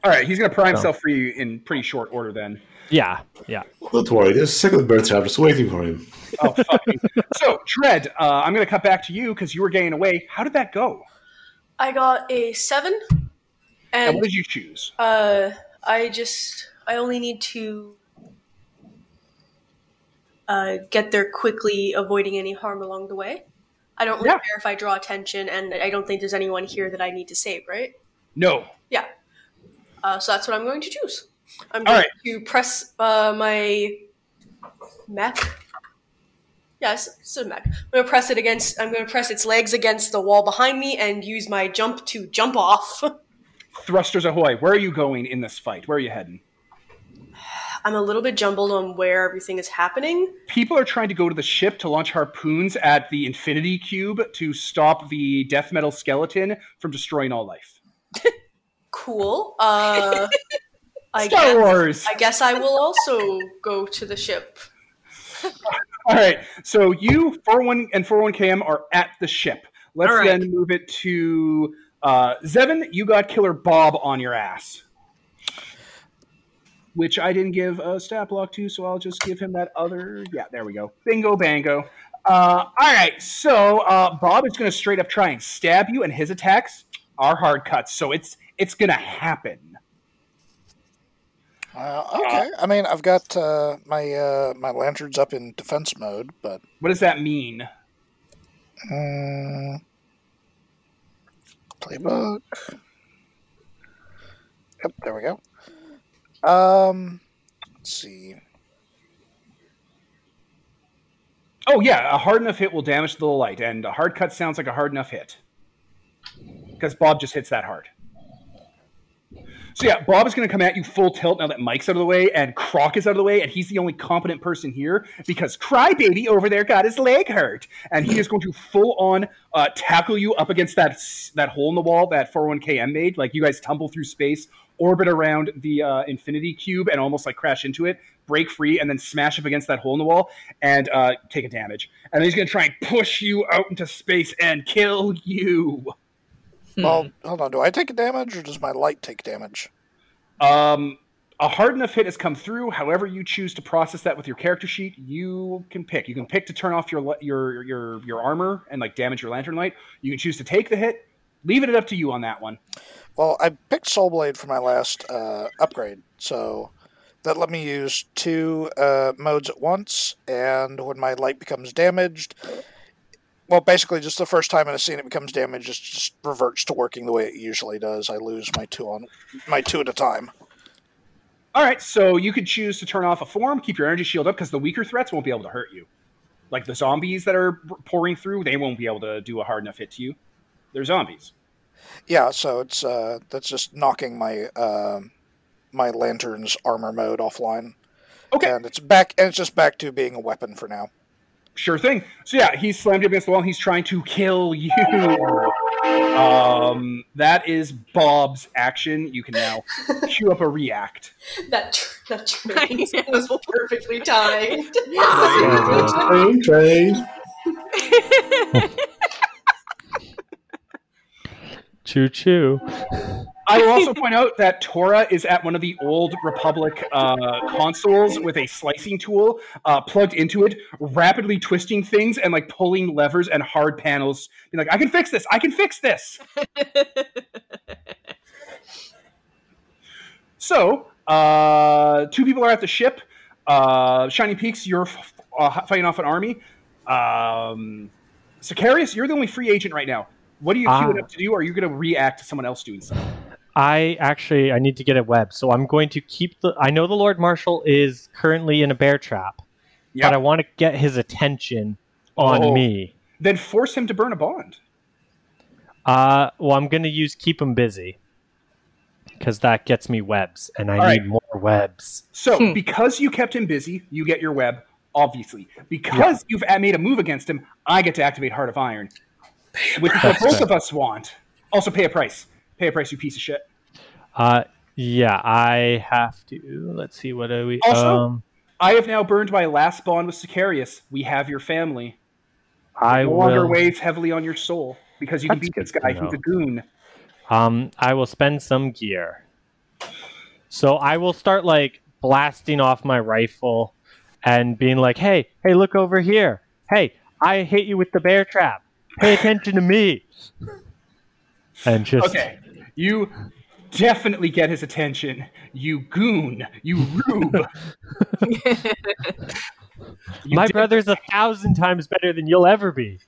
All 0.05 0.11
right, 0.11 0.27
he's 0.27 0.39
going 0.39 0.51
to 0.51 0.55
pry 0.55 0.65
So- 0.67 0.71
himself 0.73 1.01
free 1.01 1.31
in 1.39 1.61
pretty 1.61 1.83
short 1.83 2.09
order 2.13 2.33
then. 2.33 2.61
Yeah, 2.91 3.21
yeah. 3.47 3.63
Don't 3.93 4.11
worry, 4.11 4.33
there's 4.35 4.51
a 4.51 4.53
second 4.53 4.87
bird 4.87 5.05
trap 5.07 5.23
just 5.23 5.39
waiting 5.39 5.71
for 5.71 5.83
him. 5.83 6.07
Oh, 6.43 6.53
fuck. 6.53 6.81
So, 7.39 7.59
Dread, 7.67 8.09
uh, 8.21 8.43
I'm 8.45 8.53
going 8.53 8.65
to 8.67 8.71
cut 8.71 8.83
back 8.83 9.05
to 9.07 9.13
you 9.13 9.33
because 9.35 9.55
you 9.55 9.63
were 9.63 9.71
getting 9.71 9.93
away. 9.95 10.27
How 10.29 10.45
did 10.45 10.53
that 10.53 10.73
go? 10.73 11.03
I 11.79 11.91
got 11.93 12.31
a 12.31 12.53
seven, 12.53 12.93
And 13.11 13.21
and 13.93 14.15
what 14.17 14.25
did 14.25 14.33
you 14.35 14.45
choose? 14.45 14.93
uh, 14.99 15.51
I 15.83 16.09
just 16.11 16.69
I 16.87 16.97
only 16.97 17.19
need 17.19 17.41
to 17.43 17.97
uh, 20.49 20.77
get 20.91 21.11
there 21.11 21.31
quickly, 21.31 21.93
avoiding 21.93 22.37
any 22.37 22.53
harm 22.53 22.83
along 22.83 23.09
the 23.09 23.15
way. 23.15 23.45
I 23.97 24.05
don't 24.05 24.17
really 24.19 24.29
Yeah. 24.31 24.39
care 24.39 24.57
if 24.59 24.67
I 24.67 24.75
draw 24.75 24.95
attention, 24.95 25.49
and 25.49 25.73
I 25.75 25.91
don't 25.91 26.07
think 26.07 26.21
there's 26.21 26.35
anyone 26.35 26.65
here 26.65 26.91
that 26.91 27.01
I 27.01 27.11
need 27.11 27.29
to 27.29 27.37
save, 27.37 27.63
right? 27.69 27.93
No. 28.35 28.65
Yeah. 28.91 29.05
Uh, 30.03 30.19
so 30.19 30.33
that's 30.33 30.49
what 30.49 30.57
I'm 30.59 30.65
going 30.65 30.81
to 30.81 30.91
choose. 30.91 31.29
I'm 31.71 31.85
going 31.85 31.99
right. 31.99 32.07
to 32.25 32.41
press 32.41 32.93
uh, 32.99 33.35
my 33.37 33.97
mech. 35.07 35.39
Yes, 36.81 37.17
it's 37.21 37.37
a 37.37 37.45
mech. 37.45 37.65
I'm 37.67 37.73
going 37.93 38.05
to 38.05 38.11
press 38.11 38.31
it 38.31 38.39
against. 38.39 38.81
I'm 38.81 38.93
going 38.93 39.05
to 39.07 39.11
press 39.11 39.31
its 39.31 39.47
legs 39.47 39.73
against 39.73 40.11
the 40.11 40.21
wall 40.21 40.43
behind 40.43 40.81
me 40.81 40.97
and 40.97 41.23
use 41.23 41.49
my 41.49 41.69
jump 41.69 42.05
to 42.07 42.27
jump 42.27 42.57
off. 42.57 43.05
Thrusters 43.87 44.25
ahoy! 44.25 44.57
Where 44.57 44.73
are 44.73 44.79
you 44.79 44.91
going 44.91 45.27
in 45.27 45.41
this 45.41 45.59
fight? 45.59 45.87
Where 45.87 45.97
are 45.97 46.01
you 46.01 46.11
heading? 46.11 46.41
I'm 47.85 47.95
a 47.95 48.03
little 48.03 48.23
bit 48.23 48.37
jumbled 48.37 48.71
on 48.73 48.97
where 48.97 49.25
everything 49.29 49.59
is 49.59 49.69
happening. 49.69 50.33
People 50.47 50.79
are 50.79 50.85
trying 50.85 51.09
to 51.09 51.15
go 51.15 51.29
to 51.29 51.35
the 51.35 51.43
ship 51.43 51.79
to 51.81 51.89
launch 51.89 52.13
harpoons 52.13 52.77
at 52.77 53.11
the 53.11 53.27
Infinity 53.27 53.79
Cube 53.79 54.21
to 54.35 54.53
stop 54.53 55.09
the 55.09 55.45
death 55.45 55.73
metal 55.73 55.91
skeleton 55.91 56.57
from 56.79 56.91
destroying 56.91 57.33
all 57.33 57.47
life. 57.47 57.81
Cool. 58.93 59.57
Uh, 59.59 60.29
I 61.15 61.27
Star 61.27 61.45
guess, 61.45 61.57
Wars. 61.57 62.07
I 62.07 62.15
guess 62.15 62.41
I 62.41 62.53
will 62.55 62.79
also 62.79 63.39
go 63.63 63.87
to 63.87 64.07
the 64.07 64.17
ship. 64.17 64.59
All 66.07 66.15
right. 66.15 66.41
So 66.63 66.93
you, 66.93 67.41
41 67.45 67.89
and 67.95 68.07
411KM 68.07 68.65
are 68.65 68.85
at 68.93 69.11
the 69.21 69.27
ship. 69.27 69.67
Let's 69.95 70.13
All 70.13 70.19
right. 70.19 70.41
then 70.41 70.51
move 70.51 70.71
it 70.71 70.89
to 70.89 71.75
uh, 72.03 72.35
Zevin. 72.45 72.89
You 72.93 73.05
got 73.05 73.29
Killer 73.29 73.53
Bob 73.53 73.99
on 74.03 74.21
your 74.21 74.35
ass. 74.35 74.82
Which 76.95 77.19
I 77.19 77.33
didn't 77.33 77.53
give 77.53 77.79
a 77.79 77.99
stat 77.99 78.29
block 78.29 78.53
to, 78.53 78.69
so 78.69 78.85
I'll 78.85 78.99
just 78.99 79.21
give 79.23 79.39
him 79.39 79.53
that 79.53 79.73
other. 79.77 80.25
Yeah, 80.33 80.45
there 80.53 80.65
we 80.65 80.75
go. 80.75 80.93
Bingo, 81.07 81.37
bango. 81.37 81.85
Uh, 82.25 82.65
all 82.79 82.95
right, 82.95 83.21
so 83.21 83.79
uh, 83.81 84.15
Bob 84.21 84.47
is 84.47 84.57
going 84.57 84.71
to 84.71 84.77
straight 84.77 85.01
up 85.01 85.09
try 85.09 85.31
and 85.31 85.43
stab 85.43 85.87
you, 85.89 86.03
and 86.05 86.13
his 86.13 86.31
attacks 86.31 86.85
are 87.19 87.35
hard 87.35 87.65
cuts, 87.65 87.95
so 87.95 88.13
it's 88.13 88.37
it's 88.59 88.75
going 88.75 88.91
to 88.91 88.95
happen. 88.95 89.59
Uh, 91.75 92.05
okay. 92.21 92.51
I 92.59 92.67
mean, 92.67 92.85
I've 92.85 93.03
got 93.03 93.35
uh, 93.37 93.79
my 93.87 94.13
uh, 94.13 94.53
my 94.59 94.71
lanterns 94.71 95.19
up 95.19 95.33
in 95.33 95.55
defense 95.57 95.97
mode, 95.99 96.31
but 96.43 96.61
What 96.81 96.91
does 96.91 97.01
that 97.01 97.21
mean? 97.23 97.67
mm, 98.91 99.81
playbook. 101.81 102.43
Yep, 104.85 104.93
there 105.05 105.15
we 105.15 105.23
go. 105.23 105.41
Um, 106.43 107.21
let's 107.77 107.93
see. 107.93 108.35
Oh 111.69 111.81
yeah, 111.81 112.15
a 112.15 112.19
hard 112.19 112.43
enough 112.43 112.59
hit 112.59 112.73
will 112.73 112.83
damage 112.83 113.17
the 113.17 113.27
light, 113.27 113.61
and 113.61 113.85
a 113.85 113.93
hard 113.93 114.15
cut 114.15 114.33
sounds 114.33 114.59
like 114.59 114.67
a 114.67 114.73
hard 114.73 114.91
enough 114.91 115.11
hit 115.11 115.39
because 116.71 116.95
Bob 116.95 117.21
just 117.21 117.35
hits 117.35 117.51
that 117.51 117.65
hard. 117.65 117.89
So 119.75 119.87
yeah, 119.87 120.01
Bob 120.01 120.27
is 120.27 120.35
going 120.35 120.47
to 120.47 120.53
come 120.53 120.61
at 120.61 120.77
you 120.77 120.85
full 120.85 121.11
tilt 121.11 121.39
now 121.39 121.47
that 121.47 121.59
Mike's 121.61 121.89
out 121.89 121.97
of 121.97 122.01
the 122.01 122.07
way 122.07 122.31
and 122.33 122.55
Croc 122.55 122.97
is 122.97 123.07
out 123.07 123.13
of 123.13 123.17
the 123.17 123.23
way, 123.23 123.41
and 123.41 123.51
he's 123.51 123.69
the 123.69 123.79
only 123.79 123.93
competent 123.93 124.43
person 124.43 124.71
here 124.71 125.07
because 125.27 125.57
Crybaby 125.57 126.27
over 126.27 126.49
there 126.49 126.65
got 126.65 126.85
his 126.85 126.99
leg 126.99 127.29
hurt, 127.29 127.67
and 127.91 128.05
he 128.05 128.19
is 128.19 128.29
going 128.29 128.43
to 128.43 128.53
full 128.53 128.95
on 128.99 129.27
uh, 129.55 129.69
tackle 129.75 130.19
you 130.19 130.35
up 130.35 130.51
against 130.51 130.77
that 130.77 131.01
that 131.37 131.49
hole 131.49 131.71
in 131.71 131.75
the 131.75 131.81
wall 131.81 132.07
that 132.09 132.33
411KM 132.33 132.93
made. 132.93 133.17
Like 133.17 133.33
you 133.35 133.43
guys 133.43 133.61
tumble 133.61 133.89
through 133.89 134.05
space, 134.05 134.49
orbit 134.83 135.07
around 135.07 135.53
the 135.57 135.81
uh, 135.81 136.03
Infinity 136.09 136.55
Cube, 136.55 136.89
and 136.89 136.99
almost 137.01 137.25
like 137.25 137.37
crash 137.37 137.65
into 137.65 137.87
it, 137.87 138.01
break 138.27 138.51
free, 138.51 138.81
and 138.81 138.91
then 138.91 138.99
smash 138.99 139.39
up 139.39 139.45
against 139.45 139.69
that 139.69 139.79
hole 139.79 139.95
in 139.95 139.99
the 139.99 140.05
wall 140.05 140.31
and 140.61 140.89
uh, 140.89 141.13
take 141.31 141.45
a 141.45 141.49
damage. 141.49 141.89
And 142.13 142.21
then 142.21 142.25
he's 142.25 142.35
going 142.35 142.49
to 142.49 142.51
try 142.51 142.65
and 142.65 142.75
push 142.83 143.23
you 143.23 143.47
out 143.53 143.67
into 143.71 143.87
space 143.87 144.35
and 144.41 144.67
kill 144.67 145.15
you. 145.23 145.85
Well, 146.77 147.11
hold 147.25 147.41
on. 147.41 147.51
Do 147.53 147.61
I 147.61 147.71
take 147.71 147.91
a 147.91 147.93
damage, 147.93 148.37
or 148.37 148.43
does 148.43 148.61
my 148.61 148.73
light 148.73 149.03
take 149.03 149.23
damage? 149.23 149.69
Um, 150.41 150.99
a 151.39 151.47
hard 151.47 151.75
enough 151.75 151.95
hit 151.95 152.07
has 152.07 152.17
come 152.17 152.35
through. 152.35 152.71
However, 152.71 153.07
you 153.07 153.23
choose 153.23 153.55
to 153.55 153.63
process 153.63 154.03
that 154.03 154.17
with 154.17 154.27
your 154.27 154.37
character 154.37 154.67
sheet, 154.67 154.99
you 154.99 155.65
can 155.71 155.85
pick. 155.85 156.09
You 156.09 156.15
can 156.15 156.27
pick 156.27 156.47
to 156.47 156.53
turn 156.53 156.73
off 156.73 156.91
your 156.91 157.01
le- 157.01 157.17
your 157.21 157.63
your 157.63 158.03
your 158.05 158.23
armor 158.23 158.65
and 158.71 158.81
like 158.81 158.97
damage 158.97 159.23
your 159.23 159.31
lantern 159.31 159.55
light. 159.55 159.75
You 160.01 160.11
can 160.11 160.19
choose 160.19 160.37
to 160.39 160.45
take 160.45 160.69
the 160.69 160.77
hit. 160.77 161.07
Leave 161.45 161.63
it 161.63 161.75
up 161.75 161.87
to 161.89 161.97
you 161.97 162.13
on 162.13 162.21
that 162.21 162.41
one. 162.41 162.59
Well, 163.17 163.37
I 163.41 163.51
picked 163.51 163.89
Soul 163.89 164.11
Blade 164.11 164.39
for 164.39 164.47
my 164.47 164.59
last 164.59 165.09
uh, 165.11 165.49
upgrade, 165.61 166.03
so 166.19 166.71
that 167.25 167.37
let 167.37 167.51
me 167.51 167.65
use 167.65 168.05
two 168.15 168.71
uh, 168.77 169.13
modes 169.19 169.51
at 169.51 169.61
once. 169.61 170.17
And 170.27 170.81
when 170.81 170.99
my 170.99 171.15
light 171.15 171.39
becomes 171.39 171.73
damaged, 171.73 172.35
well, 173.49 173.61
basically, 173.61 174.01
just 174.01 174.19
the 174.19 174.27
first 174.27 174.51
time 174.51 174.69
in 174.69 174.75
a 174.75 174.79
scene 174.79 174.99
it 174.99 175.05
becomes 175.05 175.33
damaged, 175.33 175.69
it 175.69 175.75
just 175.75 176.15
reverts 176.25 176.65
to 176.67 176.73
working 176.73 177.07
the 177.07 177.13
way 177.13 177.27
it 177.27 177.35
usually 177.35 177.79
does. 177.79 178.09
I 178.09 178.17
lose 178.17 178.51
my 178.57 178.67
two 178.67 178.87
on 178.87 179.07
my 179.47 179.61
two 179.61 179.81
at 179.81 179.89
a 179.89 179.93
time. 179.93 180.31
All 181.55 181.63
right, 181.63 181.83
so 181.83 182.17
you 182.17 182.33
could 182.33 182.47
choose 182.47 182.79
to 182.79 182.87
turn 182.87 183.05
off 183.05 183.21
a 183.21 183.27
form, 183.27 183.61
keep 183.61 183.77
your 183.77 183.87
energy 183.87 184.05
shield 184.05 184.27
up 184.27 184.37
because 184.37 184.51
the 184.51 184.59
weaker 184.59 184.85
threats 184.85 185.13
won't 185.13 185.25
be 185.25 185.31
able 185.31 185.43
to 185.43 185.51
hurt 185.51 185.71
you. 185.71 185.87
Like 186.51 186.65
the 186.65 186.75
zombies 186.75 187.25
that 187.25 187.35
are 187.35 187.61
pouring 187.85 188.17
through, 188.17 188.45
they 188.45 188.57
won't 188.57 188.79
be 188.79 188.87
able 188.87 189.01
to 189.01 189.21
do 189.21 189.41
a 189.43 189.45
hard 189.45 189.65
enough 189.65 189.77
hit 189.77 189.91
to 189.93 190.03
you. 190.03 190.15
They're 190.73 190.85
zombies. 190.85 191.33
Yeah, 192.07 192.31
so 192.31 192.61
it's 192.61 192.83
uh, 192.85 193.19
that's 193.31 193.49
just 193.49 193.75
knocking 193.75 194.19
my 194.19 194.45
uh, 194.57 195.01
my 195.73 195.91
lantern's 195.91 196.57
armor 196.65 196.93
mode 196.93 197.19
offline, 197.21 197.75
Okay, 198.33 198.51
and 198.51 198.65
it's 198.67 198.79
back, 198.79 199.15
and 199.19 199.29
it's 199.29 199.37
just 199.37 199.55
back 199.55 199.79
to 199.79 199.93
being 199.93 200.15
a 200.15 200.21
weapon 200.21 200.55
for 200.57 200.67
now. 200.69 200.89
sure 201.55 201.79
thing. 201.79 202.03
So 202.25 202.39
yeah, 202.39 202.57
he's 202.57 202.79
slammed 202.79 203.03
you 203.03 203.09
against 203.09 203.27
the 203.27 203.33
wall. 203.33 203.43
He's 203.43 203.59
trying 203.59 203.85
to 203.85 204.03
kill 204.03 204.55
you. 204.55 204.71
Um, 205.85 207.05
that 207.15 207.47
is 207.49 207.73
Bob's 207.73 208.49
action. 208.57 209.13
You 209.13 209.23
can 209.23 209.33
now 209.35 209.63
queue 210.09 210.31
up 210.31 210.41
a 210.41 210.49
react. 210.49 211.13
That 211.51 211.73
tr- 211.75 212.15
that 212.15 212.27
train 212.27 212.79
was 213.09 213.29
perfectly 213.49 214.01
timed. 214.01 214.73
Train, 216.43 216.43
train. 216.43 217.07
Choo 221.85 222.09
choo. 222.09 222.61
I 223.49 223.59
will 223.59 223.71
also 223.71 223.93
point 223.93 224.15
out 224.15 224.37
that 224.39 224.61
Tora 224.61 225.07
is 225.11 225.25
at 225.25 225.45
one 225.45 225.55
of 225.55 225.61
the 225.61 225.77
old 225.83 226.15
Republic 226.23 226.85
uh, 226.93 227.41
consoles 227.49 228.19
with 228.21 228.37
a 228.37 228.47
slicing 228.47 228.99
tool 228.99 229.41
uh, 229.65 229.81
plugged 229.81 230.15
into 230.15 230.45
it, 230.45 230.57
rapidly 230.79 231.39
twisting 231.39 231.83
things 231.83 232.19
and 232.19 232.33
like 232.33 232.49
pulling 232.49 232.95
levers 232.95 233.29
and 233.29 233.43
hard 233.43 233.77
panels. 233.77 234.29
Being 234.53 234.61
like, 234.61 234.73
I 234.73 234.79
can 234.79 234.89
fix 234.89 235.11
this. 235.11 235.27
I 235.31 235.39
can 235.39 235.51
fix 235.51 235.81
this. 235.81 236.21
So, 240.43 240.89
uh, 241.07 242.07
two 242.07 242.25
people 242.25 242.43
are 242.43 242.51
at 242.51 242.61
the 242.61 242.67
ship. 242.67 243.01
Uh, 243.47 244.09
Shining 244.09 244.37
Peaks, 244.37 244.67
you're 244.67 244.83
f- 244.83 245.13
uh, 245.39 245.61
fighting 245.67 245.85
off 245.85 246.01
an 246.01 246.05
army. 246.05 246.41
Um, 246.89 247.89
Sicarius, 248.41 248.97
you're 248.97 249.07
the 249.07 249.15
only 249.15 249.29
free 249.29 249.49
agent 249.49 249.73
right 249.73 249.87
now. 249.87 250.09
What 250.43 250.57
are 250.57 250.59
you 250.59 250.69
queuing 250.69 250.97
Ah. 250.97 251.03
up 251.03 251.09
to 251.09 251.17
do? 251.19 251.33
Or 251.33 251.39
are 251.39 251.43
you 251.43 251.53
going 251.53 251.69
to 251.71 251.75
react 251.75 252.19
to 252.19 252.25
someone 252.25 252.45
else 252.45 252.63
doing 252.63 252.81
something? 252.81 253.07
I 253.55 253.97
actually 254.01 254.51
I 254.51 254.59
need 254.59 254.77
to 254.79 254.85
get 254.85 254.97
a 254.97 255.03
web, 255.03 255.33
so 255.33 255.53
I'm 255.53 255.67
going 255.67 255.89
to 255.91 256.01
keep 256.01 256.41
the. 256.41 256.55
I 256.59 256.71
know 256.71 256.87
the 256.87 256.95
Lord 256.95 257.19
Marshal 257.19 257.63
is 257.67 258.09
currently 258.15 258.63
in 258.63 258.71
a 258.71 258.75
bear 258.75 258.99
trap, 258.99 259.41
Yeah. 259.93 260.09
but 260.09 260.15
I 260.15 260.17
want 260.17 260.41
to 260.41 260.47
get 260.57 260.75
his 260.75 260.97
attention 260.97 261.77
on 262.17 262.43
Oh. 262.43 262.53
me. 262.55 262.95
Then 263.21 263.37
force 263.37 263.75
him 263.77 263.87
to 263.87 263.95
burn 263.95 264.13
a 264.13 264.17
bond. 264.17 264.57
Uh, 265.85 266.31
well, 266.39 266.57
I'm 266.57 266.69
going 266.69 266.83
to 266.85 266.89
use 266.89 267.15
keep 267.15 267.41
him 267.43 267.55
busy 267.55 267.99
because 269.19 269.41
that 269.41 269.67
gets 269.67 269.89
me 269.89 270.01
webs, 270.01 270.51
and 270.59 270.71
I 270.71 270.79
All 270.79 270.89
need 270.89 271.01
right. 271.01 271.07
more 271.07 271.21
webs. 271.41 272.05
So, 272.13 272.39
Hmm. 272.39 272.53
because 272.55 273.01
you 273.01 273.11
kept 273.11 273.35
him 273.37 273.47
busy, 273.47 273.83
you 273.91 274.05
get 274.05 274.21
your 274.21 274.33
web, 274.33 274.63
obviously. 274.95 275.49
Because 275.69 276.25
you've 276.29 276.43
made 276.61 276.75
a 276.75 276.79
move 276.79 276.99
against 276.99 277.29
him, 277.29 277.47
I 277.67 277.83
get 277.83 277.95
to 277.97 278.03
activate 278.03 278.33
Heart 278.33 278.49
of 278.49 278.57
Iron. 278.59 278.89
Which 279.81 279.93
price. 279.93 280.23
both 280.23 280.41
of 280.41 280.51
us 280.51 280.73
want. 280.73 281.15
Also, 281.53 281.71
pay 281.71 281.85
a 281.85 281.89
price. 281.89 282.27
Pay 282.59 282.69
a 282.69 282.73
price, 282.73 282.91
you 282.93 282.99
piece 282.99 283.17
of 283.17 283.23
shit. 283.23 283.41
Uh, 284.17 284.45
yeah, 284.77 285.21
I 285.23 285.85
have 285.89 286.25
to. 286.27 286.73
Let's 286.75 286.99
see 286.99 287.13
what 287.13 287.31
are 287.31 287.47
we. 287.47 287.61
Also- 287.65 287.97
um, 287.99 288.23
I 288.61 288.75
have 288.75 288.87
now 288.87 289.03
burned 289.03 289.33
my 289.33 289.47
last 289.47 289.85
bond 289.85 290.07
with 290.07 290.15
Sicarius. 290.15 290.83
We 290.89 291.03
have 291.03 291.29
your 291.29 291.41
family. 291.41 291.99
I 292.81 293.03
no 293.03 293.11
longer 293.11 293.43
will. 293.43 293.51
weighs 293.51 293.81
heavily 293.81 294.13
on 294.13 294.23
your 294.23 294.37
soul 294.37 294.79
because 295.01 295.25
you 295.25 295.31
can 295.31 295.41
beat 295.41 295.53
this 295.57 295.73
guy. 295.73 295.93
to 295.93 296.05
He's 296.05 296.13
a 296.13 296.19
goon. 296.19 296.63
Um, 297.29 297.73
I 297.77 297.95
will 297.95 298.07
spend 298.07 298.41
some 298.41 298.71
gear. 298.71 299.25
So 300.49 300.77
I 300.77 300.97
will 300.99 301.13
start 301.13 301.45
like 301.45 301.81
blasting 302.01 302.61
off 302.61 302.85
my 302.85 303.01
rifle 303.01 303.75
and 304.23 304.57
being 304.57 304.77
like, 304.77 304.97
"Hey, 304.97 305.29
hey, 305.43 305.55
look 305.55 305.75
over 305.75 306.01
here! 306.01 306.43
Hey, 306.71 306.95
I 307.21 307.43
hit 307.43 307.65
you 307.67 307.77
with 307.77 307.91
the 307.91 308.01
bear 308.01 308.25
trap. 308.25 308.62
Pay 309.01 309.15
attention 309.15 309.55
to 309.55 309.61
me." 309.61 310.05
And 311.65 311.85
just 311.85 312.09
Okay, 312.09 312.39
you 312.75 313.11
definitely 313.71 314.29
get 314.29 314.51
his 314.51 314.63
attention. 314.63 315.25
You 315.53 315.81
goon. 315.81 316.47
You 316.63 316.87
rube. 317.07 317.47
You 320.25 320.37
my 320.37 320.47
brother's 320.47 320.87
a 320.87 320.97
thousand 321.11 321.55
times 321.55 321.89
better 321.89 322.13
than 322.13 322.27
you'll 322.27 322.47
ever 322.47 322.71
be. 322.71 323.01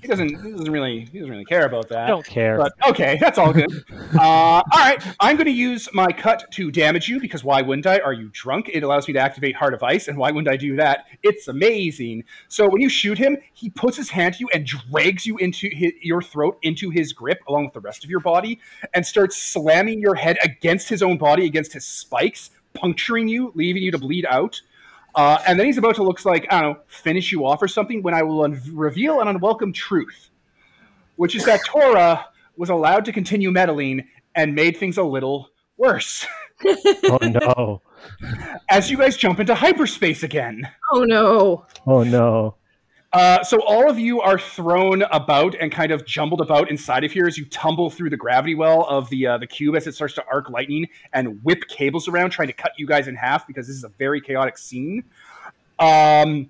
He 0.00 0.08
doesn't. 0.08 0.28
He 0.28 0.50
doesn't 0.52 0.70
really. 0.70 1.06
He 1.12 1.18
doesn't 1.18 1.30
really 1.30 1.44
care 1.44 1.66
about 1.66 1.88
that. 1.88 2.04
I 2.04 2.08
don't 2.08 2.24
care. 2.24 2.56
But 2.56 2.72
okay, 2.88 3.18
that's 3.20 3.38
all 3.38 3.52
good. 3.52 3.70
uh, 4.14 4.20
all 4.20 4.62
right, 4.74 5.02
I'm 5.20 5.36
going 5.36 5.46
to 5.46 5.52
use 5.52 5.88
my 5.92 6.08
cut 6.08 6.50
to 6.52 6.70
damage 6.70 7.08
you 7.08 7.20
because 7.20 7.44
why 7.44 7.62
wouldn't 7.62 7.86
I? 7.86 7.98
Are 8.00 8.12
you 8.12 8.30
drunk? 8.32 8.70
It 8.72 8.82
allows 8.82 9.06
me 9.06 9.14
to 9.14 9.20
activate 9.20 9.54
Heart 9.56 9.74
of 9.74 9.82
Ice, 9.82 10.08
and 10.08 10.16
why 10.16 10.30
wouldn't 10.30 10.52
I 10.52 10.56
do 10.56 10.76
that? 10.76 11.06
It's 11.22 11.48
amazing. 11.48 12.24
So 12.48 12.68
when 12.68 12.80
you 12.80 12.88
shoot 12.88 13.18
him, 13.18 13.36
he 13.52 13.70
puts 13.70 13.96
his 13.96 14.10
hand 14.10 14.34
to 14.34 14.40
you 14.40 14.48
and 14.54 14.66
drags 14.66 15.26
you 15.26 15.36
into 15.38 15.68
his, 15.72 15.92
your 16.00 16.22
throat 16.22 16.58
into 16.62 16.90
his 16.90 17.12
grip 17.12 17.40
along 17.48 17.66
with 17.66 17.74
the 17.74 17.80
rest 17.80 18.04
of 18.04 18.10
your 18.10 18.20
body, 18.20 18.60
and 18.94 19.04
starts 19.04 19.36
slamming 19.36 20.00
your 20.00 20.14
head 20.14 20.38
against 20.42 20.88
his 20.88 21.02
own 21.02 21.18
body, 21.18 21.46
against 21.46 21.72
his 21.72 21.84
spikes, 21.84 22.50
puncturing 22.74 23.28
you, 23.28 23.52
leaving 23.54 23.82
you 23.82 23.90
to 23.90 23.98
bleed 23.98 24.26
out. 24.26 24.60
Uh, 25.14 25.38
and 25.46 25.58
then 25.58 25.66
he's 25.66 25.78
about 25.78 25.96
to 25.96 26.02
looks 26.02 26.24
like 26.24 26.46
I 26.50 26.60
don't 26.60 26.72
know, 26.74 26.80
finish 26.86 27.32
you 27.32 27.44
off 27.46 27.62
or 27.62 27.68
something. 27.68 28.02
When 28.02 28.14
I 28.14 28.22
will 28.22 28.42
un- 28.44 28.60
reveal 28.72 29.20
an 29.20 29.28
unwelcome 29.28 29.72
truth 29.72 30.30
which 31.20 31.36
is 31.36 31.44
that 31.44 31.60
Tora 31.66 32.24
was 32.56 32.70
allowed 32.70 33.04
to 33.04 33.12
continue 33.12 33.50
meddling 33.50 34.08
and 34.34 34.54
made 34.54 34.78
things 34.78 34.96
a 34.96 35.02
little 35.02 35.50
worse. 35.76 36.26
oh 37.04 37.18
no! 37.20 37.82
As 38.70 38.90
you 38.90 38.96
guys 38.96 39.18
jump 39.18 39.38
into 39.38 39.54
hyperspace 39.54 40.22
again. 40.22 40.66
oh 40.94 41.04
no. 41.04 41.66
Oh 41.86 42.02
no! 42.04 42.54
Uh, 43.12 43.42
so 43.42 43.60
all 43.66 43.90
of 43.90 43.98
you 43.98 44.20
are 44.20 44.38
thrown 44.38 45.02
about 45.10 45.56
and 45.56 45.72
kind 45.72 45.90
of 45.90 46.06
jumbled 46.06 46.40
about 46.40 46.70
inside 46.70 47.02
of 47.02 47.10
here 47.10 47.26
as 47.26 47.36
you 47.36 47.44
tumble 47.46 47.90
through 47.90 48.08
the 48.08 48.16
gravity 48.16 48.54
well 48.54 48.84
of 48.84 49.08
the 49.10 49.26
uh, 49.26 49.36
the 49.38 49.46
cube 49.48 49.74
as 49.74 49.86
it 49.88 49.94
starts 49.96 50.14
to 50.14 50.24
arc 50.30 50.48
lightning 50.48 50.86
and 51.12 51.42
whip 51.42 51.66
cables 51.68 52.06
around, 52.06 52.30
trying 52.30 52.46
to 52.46 52.54
cut 52.54 52.70
you 52.78 52.86
guys 52.86 53.08
in 53.08 53.16
half 53.16 53.46
because 53.48 53.66
this 53.66 53.74
is 53.74 53.82
a 53.82 53.88
very 53.98 54.20
chaotic 54.20 54.56
scene. 54.56 55.02
Um, 55.80 56.48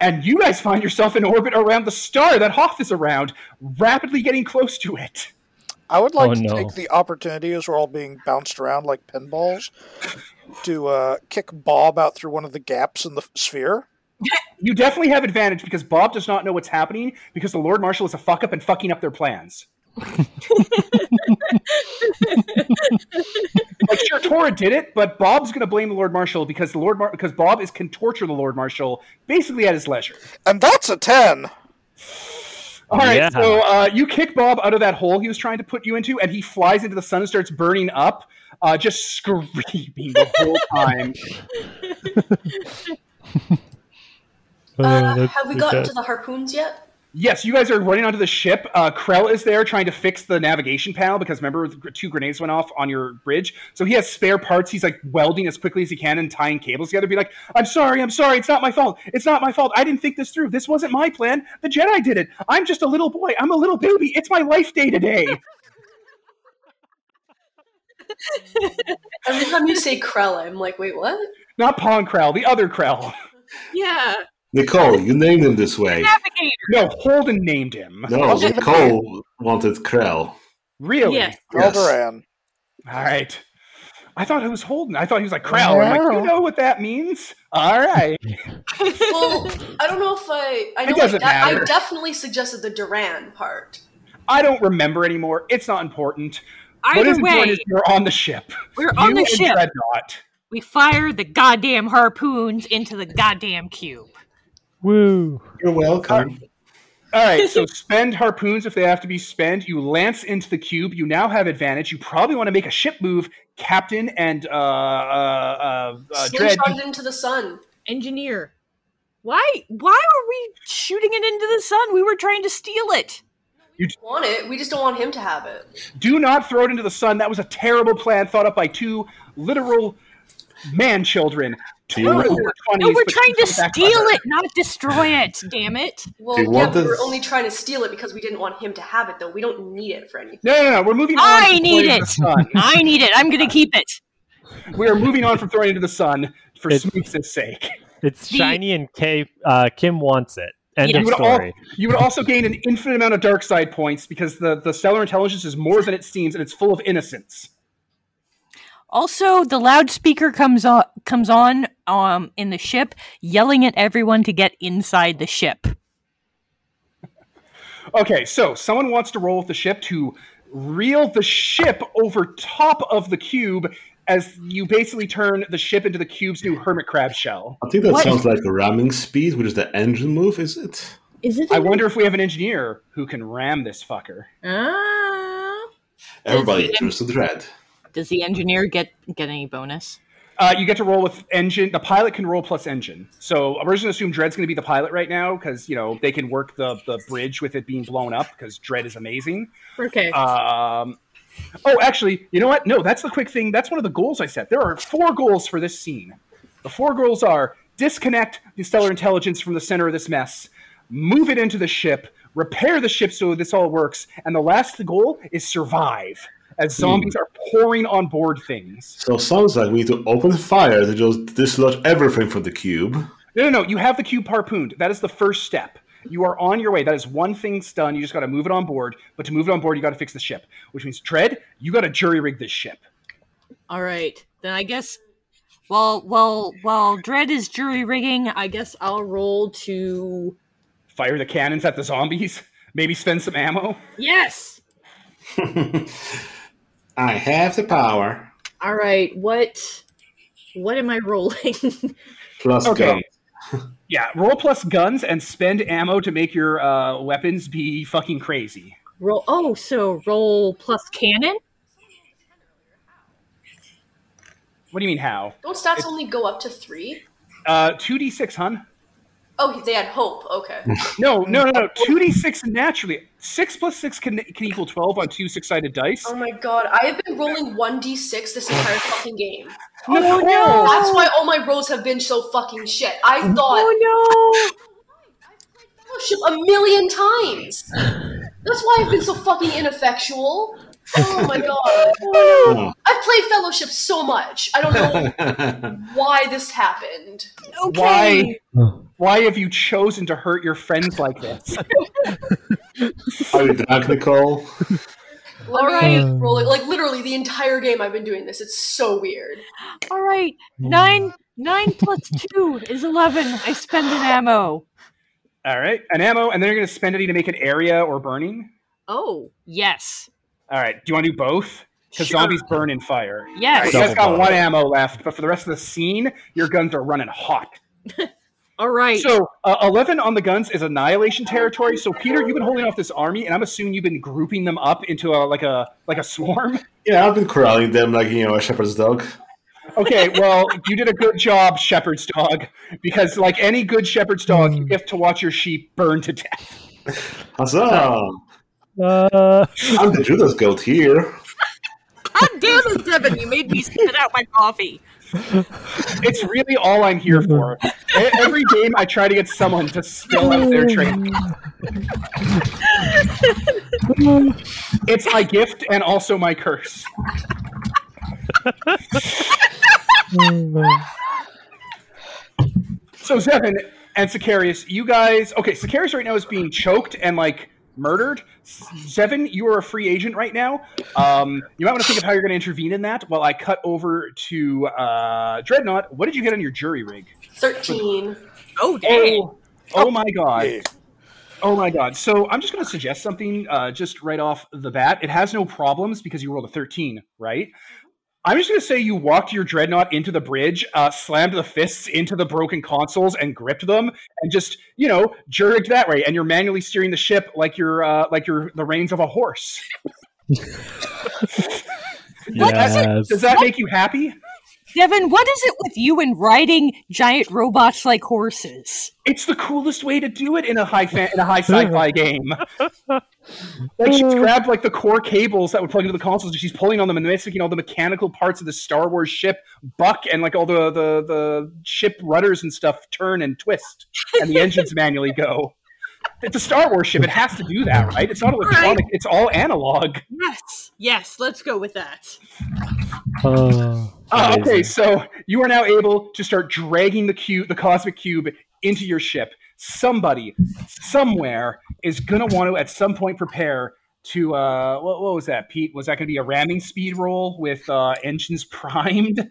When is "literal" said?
129.36-129.96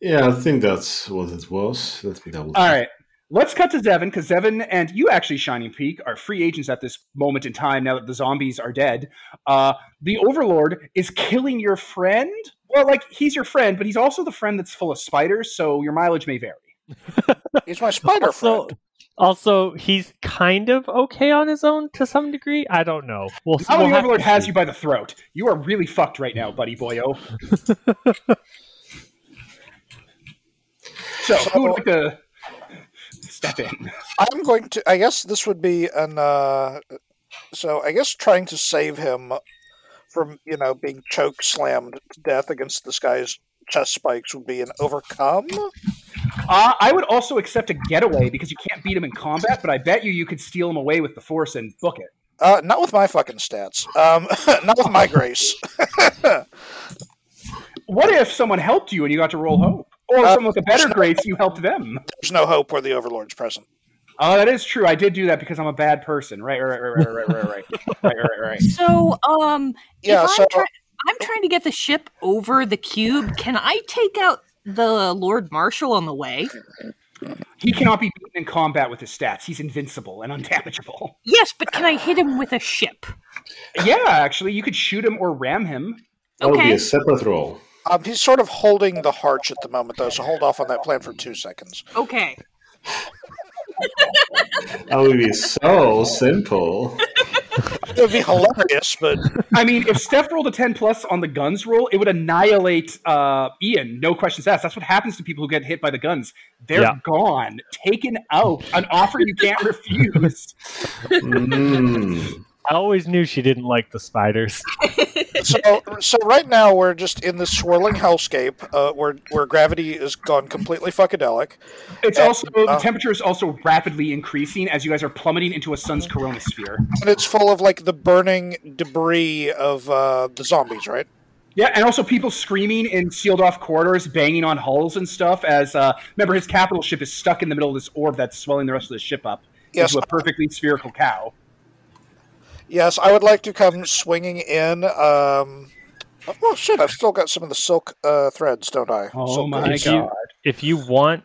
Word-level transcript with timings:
Yeah, 0.00 0.26
I 0.26 0.32
think 0.32 0.62
that's 0.62 1.08
what 1.08 1.30
it 1.30 1.48
was. 1.50 2.02
Let 2.02 2.24
me 2.26 2.32
double. 2.32 2.52
All 2.56 2.66
right. 2.66 2.88
Let's 3.34 3.54
cut 3.54 3.70
to 3.70 3.78
Zevin 3.78 4.04
because 4.10 4.28
Zevin 4.28 4.66
and 4.70 4.90
you 4.90 5.08
actually, 5.08 5.38
Shining 5.38 5.72
Peak, 5.72 6.00
are 6.04 6.16
free 6.16 6.42
agents 6.42 6.68
at 6.68 6.82
this 6.82 6.98
moment 7.14 7.46
in 7.46 7.54
time 7.54 7.82
now 7.82 7.94
that 7.94 8.06
the 8.06 8.12
zombies 8.12 8.60
are 8.60 8.74
dead. 8.74 9.08
Uh, 9.46 9.72
the 10.02 10.18
Overlord 10.18 10.90
is 10.94 11.08
killing 11.08 11.58
your 11.58 11.76
friend. 11.76 12.30
Well, 12.68 12.86
like, 12.86 13.10
he's 13.10 13.34
your 13.34 13.44
friend, 13.46 13.78
but 13.78 13.86
he's 13.86 13.96
also 13.96 14.22
the 14.22 14.32
friend 14.32 14.58
that's 14.58 14.74
full 14.74 14.90
of 14.90 14.98
spiders, 14.98 15.56
so 15.56 15.82
your 15.82 15.92
mileage 15.92 16.26
may 16.26 16.36
vary. 16.36 16.52
He's 17.66 17.80
my 17.80 17.90
spider 17.90 18.26
Also, 18.26 18.66
friend. 18.66 18.78
also, 19.16 19.72
he's 19.74 20.12
kind 20.20 20.68
of 20.68 20.86
okay 20.88 21.30
on 21.30 21.48
his 21.48 21.64
own 21.64 21.88
to 21.92 22.04
some 22.04 22.30
degree. 22.32 22.66
I 22.68 22.82
don't 22.82 23.06
know. 23.06 23.28
We'll. 23.46 23.60
Now 23.68 23.78
we'll 23.78 23.88
the 23.88 23.96
Overlord 23.96 24.18
to 24.20 24.24
has 24.26 24.42
see. 24.44 24.48
you 24.48 24.52
by 24.52 24.64
the 24.66 24.74
throat. 24.74 25.14
You 25.32 25.46
are 25.48 25.56
really 25.56 25.86
fucked 25.86 26.18
right 26.18 26.34
now, 26.34 26.50
buddy 26.50 26.76
boyo. 26.76 27.16
so, 31.22 31.36
who 31.36 31.62
would 31.62 31.72
like 31.72 31.84
to 31.84 32.18
step 33.42 33.60
in? 33.60 33.90
I'm 34.18 34.42
going 34.42 34.68
to. 34.70 34.88
I 34.88 34.96
guess 34.96 35.22
this 35.22 35.46
would 35.46 35.60
be 35.60 35.88
an. 35.94 36.18
Uh, 36.18 36.80
so 37.52 37.82
I 37.82 37.92
guess 37.92 38.10
trying 38.10 38.46
to 38.46 38.56
save 38.56 38.98
him 38.98 39.32
from 40.08 40.38
you 40.44 40.56
know 40.56 40.74
being 40.74 41.02
choke 41.10 41.42
slammed 41.42 41.98
to 42.12 42.20
death 42.20 42.50
against 42.50 42.84
this 42.84 42.98
guy's 42.98 43.38
chest 43.68 43.94
spikes 43.94 44.34
would 44.34 44.46
be 44.46 44.60
an 44.60 44.70
overcome. 44.80 45.46
Uh, 46.48 46.72
I 46.80 46.92
would 46.92 47.04
also 47.04 47.38
accept 47.38 47.70
a 47.70 47.74
getaway 47.74 48.28
because 48.30 48.50
you 48.50 48.56
can't 48.68 48.82
beat 48.82 48.96
him 48.96 49.04
in 49.04 49.12
combat, 49.12 49.60
but 49.60 49.70
I 49.70 49.78
bet 49.78 50.04
you 50.04 50.12
you 50.12 50.26
could 50.26 50.40
steal 50.40 50.68
him 50.68 50.76
away 50.76 51.00
with 51.00 51.14
the 51.14 51.20
Force 51.20 51.54
and 51.54 51.72
book 51.80 51.98
it. 51.98 52.08
Uh, 52.40 52.60
not 52.64 52.80
with 52.80 52.92
my 52.92 53.06
fucking 53.06 53.36
stats. 53.36 53.86
Um, 53.96 54.26
not 54.66 54.76
with 54.76 54.90
my 54.90 55.06
grace. 55.16 55.54
What 57.92 58.10
if 58.10 58.32
someone 58.32 58.58
helped 58.58 58.90
you 58.90 59.04
and 59.04 59.12
you 59.12 59.18
got 59.18 59.30
to 59.32 59.36
roll 59.36 59.58
hope? 59.58 59.91
Or 60.12 60.24
Uh, 60.26 60.34
someone 60.34 60.46
with 60.54 60.58
a 60.58 60.62
better 60.62 60.88
grace, 60.88 61.18
you 61.24 61.36
helped 61.36 61.62
them. 61.62 61.98
There's 62.20 62.32
no 62.32 62.46
hope 62.46 62.72
where 62.72 62.80
the 62.82 62.92
Overlord's 62.92 63.34
present. 63.34 63.66
Oh, 64.18 64.36
that 64.36 64.48
is 64.48 64.64
true. 64.64 64.86
I 64.86 64.94
did 64.94 65.14
do 65.14 65.26
that 65.26 65.40
because 65.40 65.58
I'm 65.58 65.66
a 65.66 65.72
bad 65.72 66.02
person. 66.02 66.42
Right, 66.42 66.60
right, 66.60 66.80
right, 66.80 66.96
right, 66.96 67.08
right, 67.08 67.28
right, 67.28 67.44
right, 67.44 67.64
right, 67.64 67.82
right, 68.02 68.16
right, 68.16 68.40
right. 68.40 68.60
So, 68.60 69.16
um, 69.28 69.74
Yeah. 70.02 70.24
if 70.24 70.30
So 70.30 70.42
I'm, 70.42 70.48
try- 70.50 70.66
I'm 71.08 71.16
trying 71.20 71.42
to 71.42 71.48
get 71.48 71.64
the 71.64 71.72
ship 71.72 72.10
over 72.20 72.66
the 72.66 72.76
cube. 72.76 73.36
Can 73.36 73.56
I 73.56 73.80
take 73.88 74.18
out 74.18 74.40
the 74.64 75.14
Lord 75.14 75.50
Marshal 75.50 75.92
on 75.92 76.04
the 76.06 76.14
way? 76.14 76.46
He 77.58 77.72
cannot 77.72 78.00
be 78.00 78.10
beaten 78.16 78.30
in 78.34 78.44
combat 78.44 78.90
with 78.90 79.00
his 79.00 79.10
stats. 79.10 79.44
He's 79.44 79.60
invincible 79.60 80.22
and 80.22 80.32
undamageable. 80.32 81.14
Yes, 81.24 81.54
but 81.56 81.70
can 81.72 81.84
I 81.84 81.96
hit 81.96 82.18
him 82.18 82.36
with 82.38 82.52
a 82.52 82.58
ship? 82.58 83.06
Yeah, 83.84 84.02
actually, 84.08 84.52
you 84.52 84.62
could 84.62 84.74
shoot 84.76 85.04
him 85.04 85.16
or 85.20 85.32
ram 85.32 85.64
him. 85.64 85.96
That 86.40 86.50
would 86.50 86.58
be 86.60 86.72
a 86.72 86.78
separate 86.78 87.22
roll. 87.22 87.60
Um, 87.90 88.02
he's 88.04 88.20
sort 88.20 88.40
of 88.40 88.48
holding 88.48 89.02
the 89.02 89.12
harch 89.12 89.50
at 89.50 89.56
the 89.62 89.68
moment, 89.68 89.98
though. 89.98 90.10
So 90.10 90.22
hold 90.22 90.42
off 90.42 90.60
on 90.60 90.68
that 90.68 90.82
plan 90.82 91.00
for 91.00 91.12
two 91.12 91.34
seconds. 91.34 91.84
Okay. 91.96 92.36
That 94.88 94.98
would 94.98 95.18
be 95.18 95.32
so 95.32 96.04
simple. 96.04 96.96
It 97.96 98.00
would 98.00 98.12
be 98.12 98.22
hilarious, 98.22 98.96
but 99.00 99.18
I 99.54 99.64
mean, 99.64 99.86
if 99.88 99.98
Steph 99.98 100.30
rolled 100.32 100.46
a 100.46 100.50
10 100.50 100.74
plus 100.74 101.04
on 101.06 101.20
the 101.20 101.28
guns 101.28 101.66
roll, 101.66 101.88
it 101.88 101.96
would 101.98 102.08
annihilate 102.08 102.98
uh, 103.06 103.50
Ian. 103.62 104.00
No 104.00 104.14
questions 104.14 104.46
asked. 104.46 104.62
That's 104.62 104.76
what 104.76 104.82
happens 104.84 105.16
to 105.18 105.22
people 105.22 105.44
who 105.44 105.48
get 105.48 105.64
hit 105.64 105.80
by 105.80 105.90
the 105.90 105.98
guns. 105.98 106.32
They're 106.66 106.82
Yeah. 106.82 106.96
gone, 107.02 107.60
taken 107.86 108.16
out, 108.30 108.64
an 108.74 108.86
offer 108.90 109.20
you 109.20 109.34
can't 109.34 109.62
refuse. 109.62 110.54
Mm. 111.10 112.44
I 112.70 112.74
always 112.74 113.08
knew 113.08 113.24
she 113.24 113.42
didn't 113.42 113.64
like 113.64 113.90
the 113.90 113.98
spiders. 113.98 114.62
so 115.42 115.58
so 116.00 116.16
right 116.22 116.48
now 116.48 116.74
we're 116.74 116.94
just 116.94 117.24
in 117.24 117.36
this 117.36 117.56
swirling 117.56 117.94
hellscape 117.94 118.54
uh, 118.72 118.92
where 118.92 119.16
where 119.30 119.46
gravity 119.46 119.98
has 119.98 120.14
gone 120.14 120.46
completely 120.48 120.90
fuckadelic. 120.92 121.52
It's 122.02 122.18
Uh, 122.18 122.22
also 122.26 122.46
the 122.54 122.64
uh, 122.66 122.78
temperature 122.78 123.10
is 123.10 123.20
also 123.20 123.58
rapidly 123.64 124.12
increasing 124.12 124.68
as 124.68 124.84
you 124.84 124.90
guys 124.92 125.02
are 125.02 125.08
plummeting 125.08 125.52
into 125.52 125.72
a 125.72 125.76
sun's 125.76 126.06
coronasphere. 126.06 126.76
and 126.76 127.08
it's 127.08 127.24
full 127.24 127.50
of 127.50 127.60
like 127.60 127.84
the 127.84 127.92
burning 127.92 128.56
debris 128.76 129.50
of 129.52 129.90
uh, 129.90 130.28
the 130.34 130.44
zombies, 130.44 130.86
right? 130.86 131.06
Yeah, 131.54 131.70
and 131.74 131.84
also 131.84 132.02
people 132.02 132.30
screaming 132.30 132.86
in 132.86 133.10
sealed 133.10 133.40
off 133.42 133.60
corridors, 133.60 134.06
banging 134.06 134.42
on 134.44 134.56
hulls 134.56 134.96
and 134.96 135.06
stuff. 135.06 135.44
As 135.44 135.74
uh, 135.74 135.92
remember, 136.16 136.32
his 136.34 136.46
capital 136.46 136.82
ship 136.82 137.02
is 137.02 137.12
stuck 137.12 137.42
in 137.42 137.48
the 137.50 137.54
middle 137.54 137.68
of 137.68 137.74
this 137.74 137.90
orb 137.94 138.16
that's 138.16 138.38
swelling 138.38 138.66
the 138.66 138.72
rest 138.72 138.84
of 138.86 138.94
the 138.94 138.98
ship 138.98 139.26
up 139.26 139.42
Yes, 139.74 139.92
into 139.94 140.02
a 140.02 140.06
perfectly 140.06 140.48
spherical 140.48 140.90
cow. 140.90 141.32
Yes. 142.72 142.98
I 142.98 143.12
would 143.12 143.22
like 143.22 143.42
to 143.42 143.52
come 143.52 143.84
swinging 143.86 144.38
in. 144.38 144.84
Um, 144.84 145.70
well, 146.40 146.54
shit, 146.56 146.80
I've 146.80 146.90
still 146.90 147.12
got 147.12 147.28
some 147.28 147.42
of 147.42 147.48
the 147.48 147.54
silk 147.54 147.94
uh, 148.04 148.30
threads, 148.30 148.70
don't 148.70 148.90
I? 148.90 149.10
Oh 149.14 149.34
Silk 149.34 149.48
my 149.50 149.72
If 149.72 149.86
you- 149.86 149.92
god! 149.92 150.10
If 150.44 150.62
you 150.62 150.76
want 150.88 151.22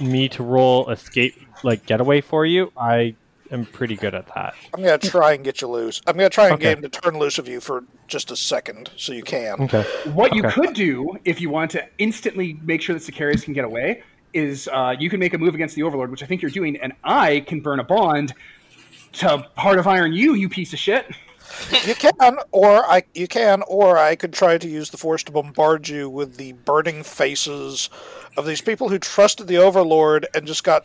me 0.00 0.28
to 0.30 0.42
roll 0.42 0.88
escape, 0.90 1.34
like 1.62 1.84
getaway 1.86 2.20
for 2.22 2.46
you, 2.46 2.72
I 2.76 3.14
am 3.50 3.66
pretty 3.66 3.96
good 3.96 4.14
at 4.14 4.26
that. 4.34 4.54
I'm 4.74 4.82
gonna 4.82 4.96
try 4.98 5.32
and 5.32 5.44
get 5.44 5.60
you 5.60 5.68
loose. 5.68 6.00
I'm 6.06 6.16
gonna 6.16 6.30
try 6.30 6.44
and 6.46 6.54
Okay. 6.54 6.62
get 6.74 6.78
him 6.78 6.82
to 6.82 6.88
turn 6.88 7.18
loose 7.18 7.38
of 7.38 7.48
you 7.48 7.60
for 7.60 7.84
just 8.06 8.30
a 8.30 8.36
second, 8.36 8.90
so 8.96 9.12
you 9.12 9.22
can. 9.22 9.60
Okay. 9.62 9.82
What 10.12 10.34
you 10.34 10.42
could 10.44 10.72
do 10.74 11.16
if 11.24 11.40
you 11.40 11.50
want 11.50 11.70
to 11.72 11.84
instantly 11.98 12.58
make 12.62 12.80
sure 12.82 12.94
that 12.94 13.02
Sicarius 13.02 13.42
can 13.44 13.52
get 13.54 13.64
away 13.64 14.02
is 14.32 14.68
uh, 14.72 14.94
you 14.98 15.10
can 15.10 15.18
make 15.20 15.34
a 15.34 15.38
move 15.38 15.54
against 15.54 15.74
the 15.76 15.82
Overlord, 15.82 16.10
which 16.10 16.22
I 16.22 16.26
think 16.26 16.40
you're 16.42 16.50
doing, 16.50 16.76
and 16.76 16.92
I 17.04 17.40
can 17.40 17.60
burn 17.60 17.80
a 17.80 17.84
bond 17.84 18.32
to 19.12 19.46
Heart 19.56 19.78
of 19.78 19.86
Iron 19.86 20.12
you, 20.12 20.34
you 20.34 20.48
piece 20.48 20.72
of 20.72 20.78
shit. 20.78 21.06
You 21.84 21.94
can, 21.94 22.38
or 22.52 22.84
I 22.86 23.02
you 23.14 23.26
can, 23.26 23.62
or 23.66 23.98
I 23.98 24.14
could 24.14 24.32
try 24.32 24.56
to 24.56 24.68
use 24.68 24.90
the 24.90 24.96
force 24.96 25.22
to 25.24 25.32
bombard 25.32 25.88
you 25.88 26.08
with 26.08 26.36
the 26.36 26.52
burning 26.52 27.02
faces 27.02 27.90
of 28.36 28.46
these 28.46 28.60
people 28.60 28.88
who 28.88 28.98
trusted 28.98 29.48
the 29.48 29.56
Overlord 29.56 30.26
and 30.34 30.46
just 30.46 30.62
got 30.62 30.84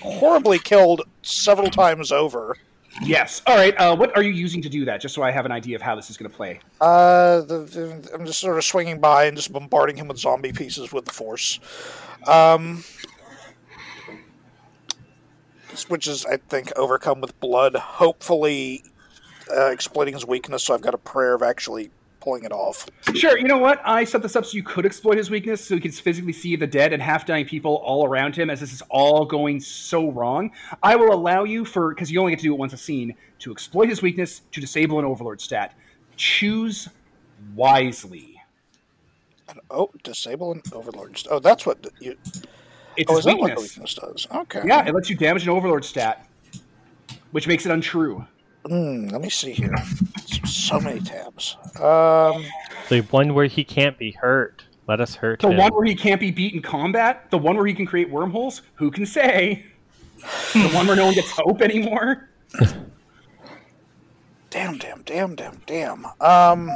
horribly 0.00 0.58
killed 0.58 1.02
several 1.22 1.70
times 1.70 2.12
over. 2.12 2.56
Yes. 3.02 3.42
All 3.46 3.56
right. 3.56 3.74
Uh, 3.78 3.94
what 3.94 4.16
are 4.16 4.22
you 4.22 4.32
using 4.32 4.62
to 4.62 4.68
do 4.68 4.84
that? 4.86 5.00
Just 5.00 5.14
so 5.14 5.22
I 5.22 5.30
have 5.30 5.44
an 5.44 5.52
idea 5.52 5.76
of 5.76 5.82
how 5.82 5.94
this 5.94 6.08
is 6.08 6.16
going 6.16 6.30
to 6.30 6.36
play. 6.36 6.60
Uh, 6.80 7.40
the, 7.42 7.58
the, 7.58 8.10
I'm 8.14 8.24
just 8.24 8.40
sort 8.40 8.56
of 8.56 8.64
swinging 8.64 9.00
by 9.00 9.24
and 9.24 9.36
just 9.36 9.52
bombarding 9.52 9.96
him 9.96 10.08
with 10.08 10.18
zombie 10.18 10.52
pieces 10.52 10.92
with 10.92 11.04
the 11.04 11.12
force. 11.12 11.60
Um, 12.26 12.84
which 15.84 16.06
is, 16.06 16.24
I 16.26 16.36
think, 16.36 16.72
overcome 16.76 17.20
with 17.20 17.38
blood. 17.40 17.74
Hopefully, 17.74 18.84
uh, 19.54 19.66
exploiting 19.66 20.14
his 20.14 20.26
weakness. 20.26 20.64
So 20.64 20.74
I've 20.74 20.80
got 20.80 20.94
a 20.94 20.98
prayer 20.98 21.34
of 21.34 21.42
actually 21.42 21.90
pulling 22.20 22.44
it 22.44 22.52
off. 22.52 22.88
Sure. 23.14 23.38
You 23.38 23.44
know 23.44 23.58
what? 23.58 23.80
I 23.84 24.04
set 24.04 24.22
this 24.22 24.34
up 24.34 24.44
so 24.44 24.56
you 24.56 24.62
could 24.62 24.84
exploit 24.84 25.16
his 25.16 25.30
weakness, 25.30 25.64
so 25.64 25.76
he 25.76 25.80
can 25.80 25.92
physically 25.92 26.32
see 26.32 26.56
the 26.56 26.66
dead 26.66 26.92
and 26.92 27.00
half-dying 27.02 27.46
people 27.46 27.76
all 27.84 28.06
around 28.06 28.34
him. 28.34 28.50
As 28.50 28.60
this 28.60 28.72
is 28.72 28.82
all 28.90 29.24
going 29.24 29.60
so 29.60 30.10
wrong, 30.10 30.50
I 30.82 30.96
will 30.96 31.12
allow 31.12 31.44
you 31.44 31.64
for 31.64 31.94
because 31.94 32.10
you 32.10 32.18
only 32.20 32.32
get 32.32 32.40
to 32.40 32.44
do 32.44 32.54
it 32.54 32.58
once 32.58 32.72
a 32.72 32.76
scene 32.76 33.14
to 33.40 33.52
exploit 33.52 33.88
his 33.88 34.02
weakness 34.02 34.42
to 34.52 34.60
disable 34.60 34.98
an 34.98 35.04
Overlord 35.04 35.40
stat. 35.40 35.74
Choose 36.16 36.88
wisely. 37.54 38.32
Oh, 39.70 39.90
disable 40.02 40.52
an 40.52 40.62
overlord. 40.72 41.16
Stat. 41.18 41.32
Oh, 41.32 41.38
that's 41.38 41.64
what 41.64 41.86
you. 42.00 42.16
It's 42.96 43.10
Oh, 43.10 43.16
his 43.16 43.18
is 43.20 43.24
that 43.26 43.38
what 43.38 43.48
the 43.54 43.60
weakness. 43.60 43.76
weakness 43.76 43.94
does? 43.94 44.26
Okay. 44.34 44.62
Yeah, 44.66 44.86
it 44.86 44.94
lets 44.94 45.10
you 45.10 45.16
damage 45.16 45.42
an 45.44 45.50
Overlord 45.50 45.84
stat, 45.84 46.26
which 47.32 47.46
makes 47.46 47.66
it 47.66 47.72
untrue. 47.72 48.24
Hmm, 48.66 49.08
let 49.08 49.20
me 49.20 49.28
see 49.30 49.52
here. 49.52 49.74
So 50.44 50.80
many 50.80 51.00
tabs. 51.00 51.56
Um, 51.76 52.44
The 52.88 53.00
one 53.10 53.34
where 53.34 53.46
he 53.46 53.62
can't 53.64 53.96
be 53.98 54.10
hurt. 54.12 54.64
Let 54.88 55.00
us 55.00 55.14
hurt 55.14 55.40
The 55.40 55.50
him. 55.50 55.56
one 55.58 55.72
where 55.74 55.84
he 55.84 55.94
can't 55.94 56.20
be 56.20 56.30
beat 56.30 56.54
in 56.54 56.62
combat? 56.62 57.30
The 57.30 57.38
one 57.38 57.56
where 57.56 57.66
he 57.66 57.74
can 57.74 57.86
create 57.86 58.08
wormholes? 58.10 58.62
Who 58.76 58.90
can 58.90 59.04
say? 59.06 59.64
the 60.54 60.68
one 60.72 60.86
where 60.86 60.96
no 60.96 61.06
one 61.06 61.14
gets 61.14 61.30
hope 61.30 61.60
anymore? 61.60 62.30
Damn, 64.50 64.78
damn, 64.78 65.02
damn, 65.02 65.34
damn, 65.34 65.60
damn. 65.66 66.06
Um, 66.20 66.70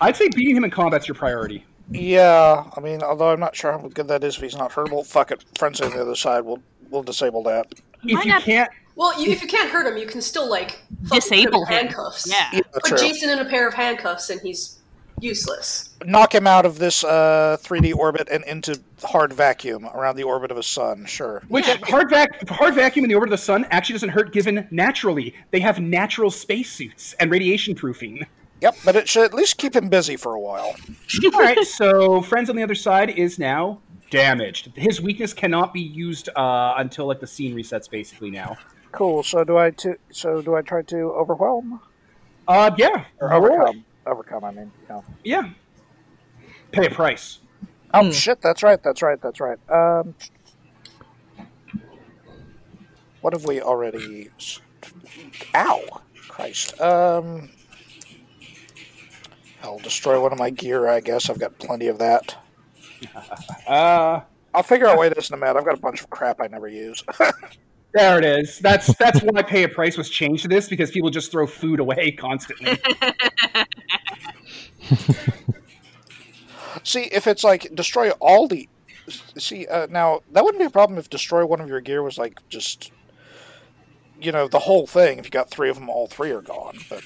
I'd 0.00 0.14
say 0.14 0.28
beating 0.28 0.56
him 0.56 0.62
in 0.64 0.70
combat's 0.70 1.08
your 1.08 1.14
priority. 1.16 1.64
Yeah. 1.90 2.64
I 2.76 2.80
mean, 2.80 3.02
although 3.02 3.30
I'm 3.32 3.40
not 3.40 3.54
sure 3.56 3.72
how 3.72 3.78
good 3.88 4.08
that 4.08 4.24
is 4.24 4.36
if 4.36 4.42
he's 4.42 4.56
not 4.56 4.72
hurtable. 4.72 5.06
Fuck 5.06 5.30
it. 5.30 5.44
Friends 5.58 5.80
on 5.80 5.90
the 5.90 6.00
other 6.02 6.14
side. 6.16 6.44
We'll 6.44 6.62
we'll 6.90 7.02
disable 7.02 7.42
that. 7.44 7.66
If 8.04 8.24
you 8.24 8.38
can't, 8.40 8.70
Well, 8.94 9.20
you, 9.20 9.32
if 9.32 9.42
you 9.42 9.48
can't 9.48 9.70
hurt 9.70 9.86
him, 9.86 9.96
you 9.98 10.06
can 10.06 10.20
still 10.20 10.48
like 10.48 10.80
Disable 11.12 11.64
put 11.66 11.72
him 11.72 11.86
handcuffs. 11.86 12.28
Yeah. 12.30 12.48
Yeah, 12.52 12.60
Put 12.72 12.84
true. 12.84 12.98
Jason 12.98 13.30
in 13.30 13.38
a 13.40 13.44
pair 13.44 13.66
of 13.66 13.74
handcuffs, 13.74 14.30
and 14.30 14.40
he's 14.40 14.78
useless. 15.20 15.90
Knock 16.04 16.34
him 16.34 16.46
out 16.46 16.66
of 16.66 16.78
this 16.78 17.02
uh, 17.02 17.56
3D 17.62 17.94
orbit 17.94 18.28
and 18.30 18.44
into 18.44 18.78
hard 19.02 19.32
vacuum 19.32 19.86
around 19.94 20.16
the 20.16 20.22
orbit 20.22 20.50
of 20.50 20.58
a 20.58 20.62
sun. 20.62 21.06
Sure. 21.06 21.42
which 21.48 21.66
hard 21.66 22.10
vac 22.10 22.48
hard 22.48 22.74
vacuum 22.74 23.04
in 23.04 23.08
the 23.08 23.14
orbit 23.14 23.28
of 23.28 23.38
the 23.38 23.44
sun 23.44 23.66
actually 23.70 23.94
doesn't 23.94 24.10
hurt 24.10 24.32
given 24.32 24.68
naturally. 24.70 25.34
They 25.50 25.60
have 25.60 25.80
natural 25.80 26.30
spacesuits 26.30 27.14
and 27.14 27.30
radiation 27.30 27.74
proofing. 27.74 28.26
Yep, 28.62 28.76
but 28.84 28.96
it 28.96 29.08
should 29.08 29.24
at 29.24 29.34
least 29.34 29.58
keep 29.58 29.76
him 29.76 29.88
busy 29.88 30.16
for 30.16 30.34
a 30.34 30.40
while. 30.40 30.74
All 31.34 31.40
right, 31.40 31.62
so 31.66 32.22
friends 32.22 32.48
on 32.50 32.56
the 32.56 32.62
other 32.62 32.74
side 32.74 33.10
is 33.10 33.38
now 33.38 33.80
damaged. 34.10 34.72
His 34.76 35.00
weakness 35.00 35.34
cannot 35.34 35.74
be 35.74 35.80
used 35.80 36.28
uh, 36.36 36.74
until 36.78 37.06
like 37.06 37.20
the 37.20 37.26
scene 37.26 37.54
resets, 37.54 37.88
basically 37.90 38.30
now. 38.30 38.56
Cool. 38.92 39.22
So 39.22 39.44
do 39.44 39.58
I 39.58 39.70
to 39.72 39.96
so 40.10 40.40
do 40.40 40.54
I 40.56 40.62
try 40.62 40.80
to 40.82 40.96
overwhelm 41.12 41.80
Uh, 42.48 42.70
yeah, 42.78 43.04
or 43.20 43.28
roll 43.28 43.44
it. 43.44 43.50
overcome? 43.50 43.84
Overcome. 44.06 44.44
I 44.44 44.50
mean, 44.52 44.72
yeah. 44.88 45.00
Yeah, 45.22 45.50
pay 46.72 46.86
a 46.86 46.90
price. 46.90 47.40
Oh 47.92 48.10
shit! 48.10 48.40
That's 48.40 48.62
right. 48.62 48.82
That's 48.82 49.02
right. 49.02 49.20
That's 49.20 49.38
right. 49.40 49.58
Um, 49.70 50.14
what 53.20 53.32
have 53.32 53.44
we 53.44 53.60
already? 53.60 54.30
s- 54.38 54.60
Ow! 55.54 55.82
Christ. 56.28 56.80
Um, 56.80 57.50
I'll 59.66 59.78
destroy 59.78 60.20
one 60.20 60.32
of 60.32 60.38
my 60.38 60.50
gear. 60.50 60.86
I 60.86 61.00
guess 61.00 61.28
I've 61.28 61.40
got 61.40 61.58
plenty 61.58 61.88
of 61.88 61.98
that. 61.98 62.36
Uh, 63.66 64.20
I'll 64.54 64.62
figure 64.62 64.86
out 64.86 64.96
why 64.96 65.06
it 65.06 65.18
isn't 65.18 65.34
a 65.34 65.36
mat. 65.36 65.56
I've 65.56 65.64
got 65.64 65.76
a 65.76 65.80
bunch 65.80 66.00
of 66.00 66.08
crap 66.08 66.40
I 66.40 66.46
never 66.46 66.68
use. 66.68 67.02
there 67.92 68.16
it 68.16 68.24
is. 68.24 68.58
That's 68.60 68.96
that's 68.96 69.20
why 69.20 69.42
pay 69.42 69.64
a 69.64 69.68
price 69.68 69.98
was 69.98 70.08
changed 70.08 70.42
to 70.42 70.48
this 70.48 70.68
because 70.68 70.90
people 70.92 71.10
just 71.10 71.30
throw 71.32 71.46
food 71.46 71.80
away 71.80 72.12
constantly. 72.18 72.78
See, 76.84 77.02
if 77.12 77.26
it's 77.26 77.44
like 77.44 77.74
destroy 77.74 78.10
all 78.12 78.46
the. 78.46 78.68
See, 79.36 79.66
uh, 79.66 79.88
now 79.90 80.20
that 80.32 80.44
wouldn't 80.44 80.60
be 80.60 80.66
a 80.66 80.70
problem 80.70 80.98
if 80.98 81.10
destroy 81.10 81.44
one 81.44 81.60
of 81.60 81.68
your 81.68 81.80
gear 81.80 82.02
was 82.02 82.16
like 82.16 82.38
just, 82.48 82.92
you 84.20 84.30
know, 84.32 84.46
the 84.48 84.60
whole 84.60 84.86
thing. 84.86 85.18
If 85.18 85.26
you 85.26 85.30
got 85.30 85.50
three 85.50 85.68
of 85.68 85.76
them, 85.76 85.90
all 85.90 86.06
three 86.06 86.30
are 86.30 86.40
gone. 86.42 86.78
But 86.88 87.02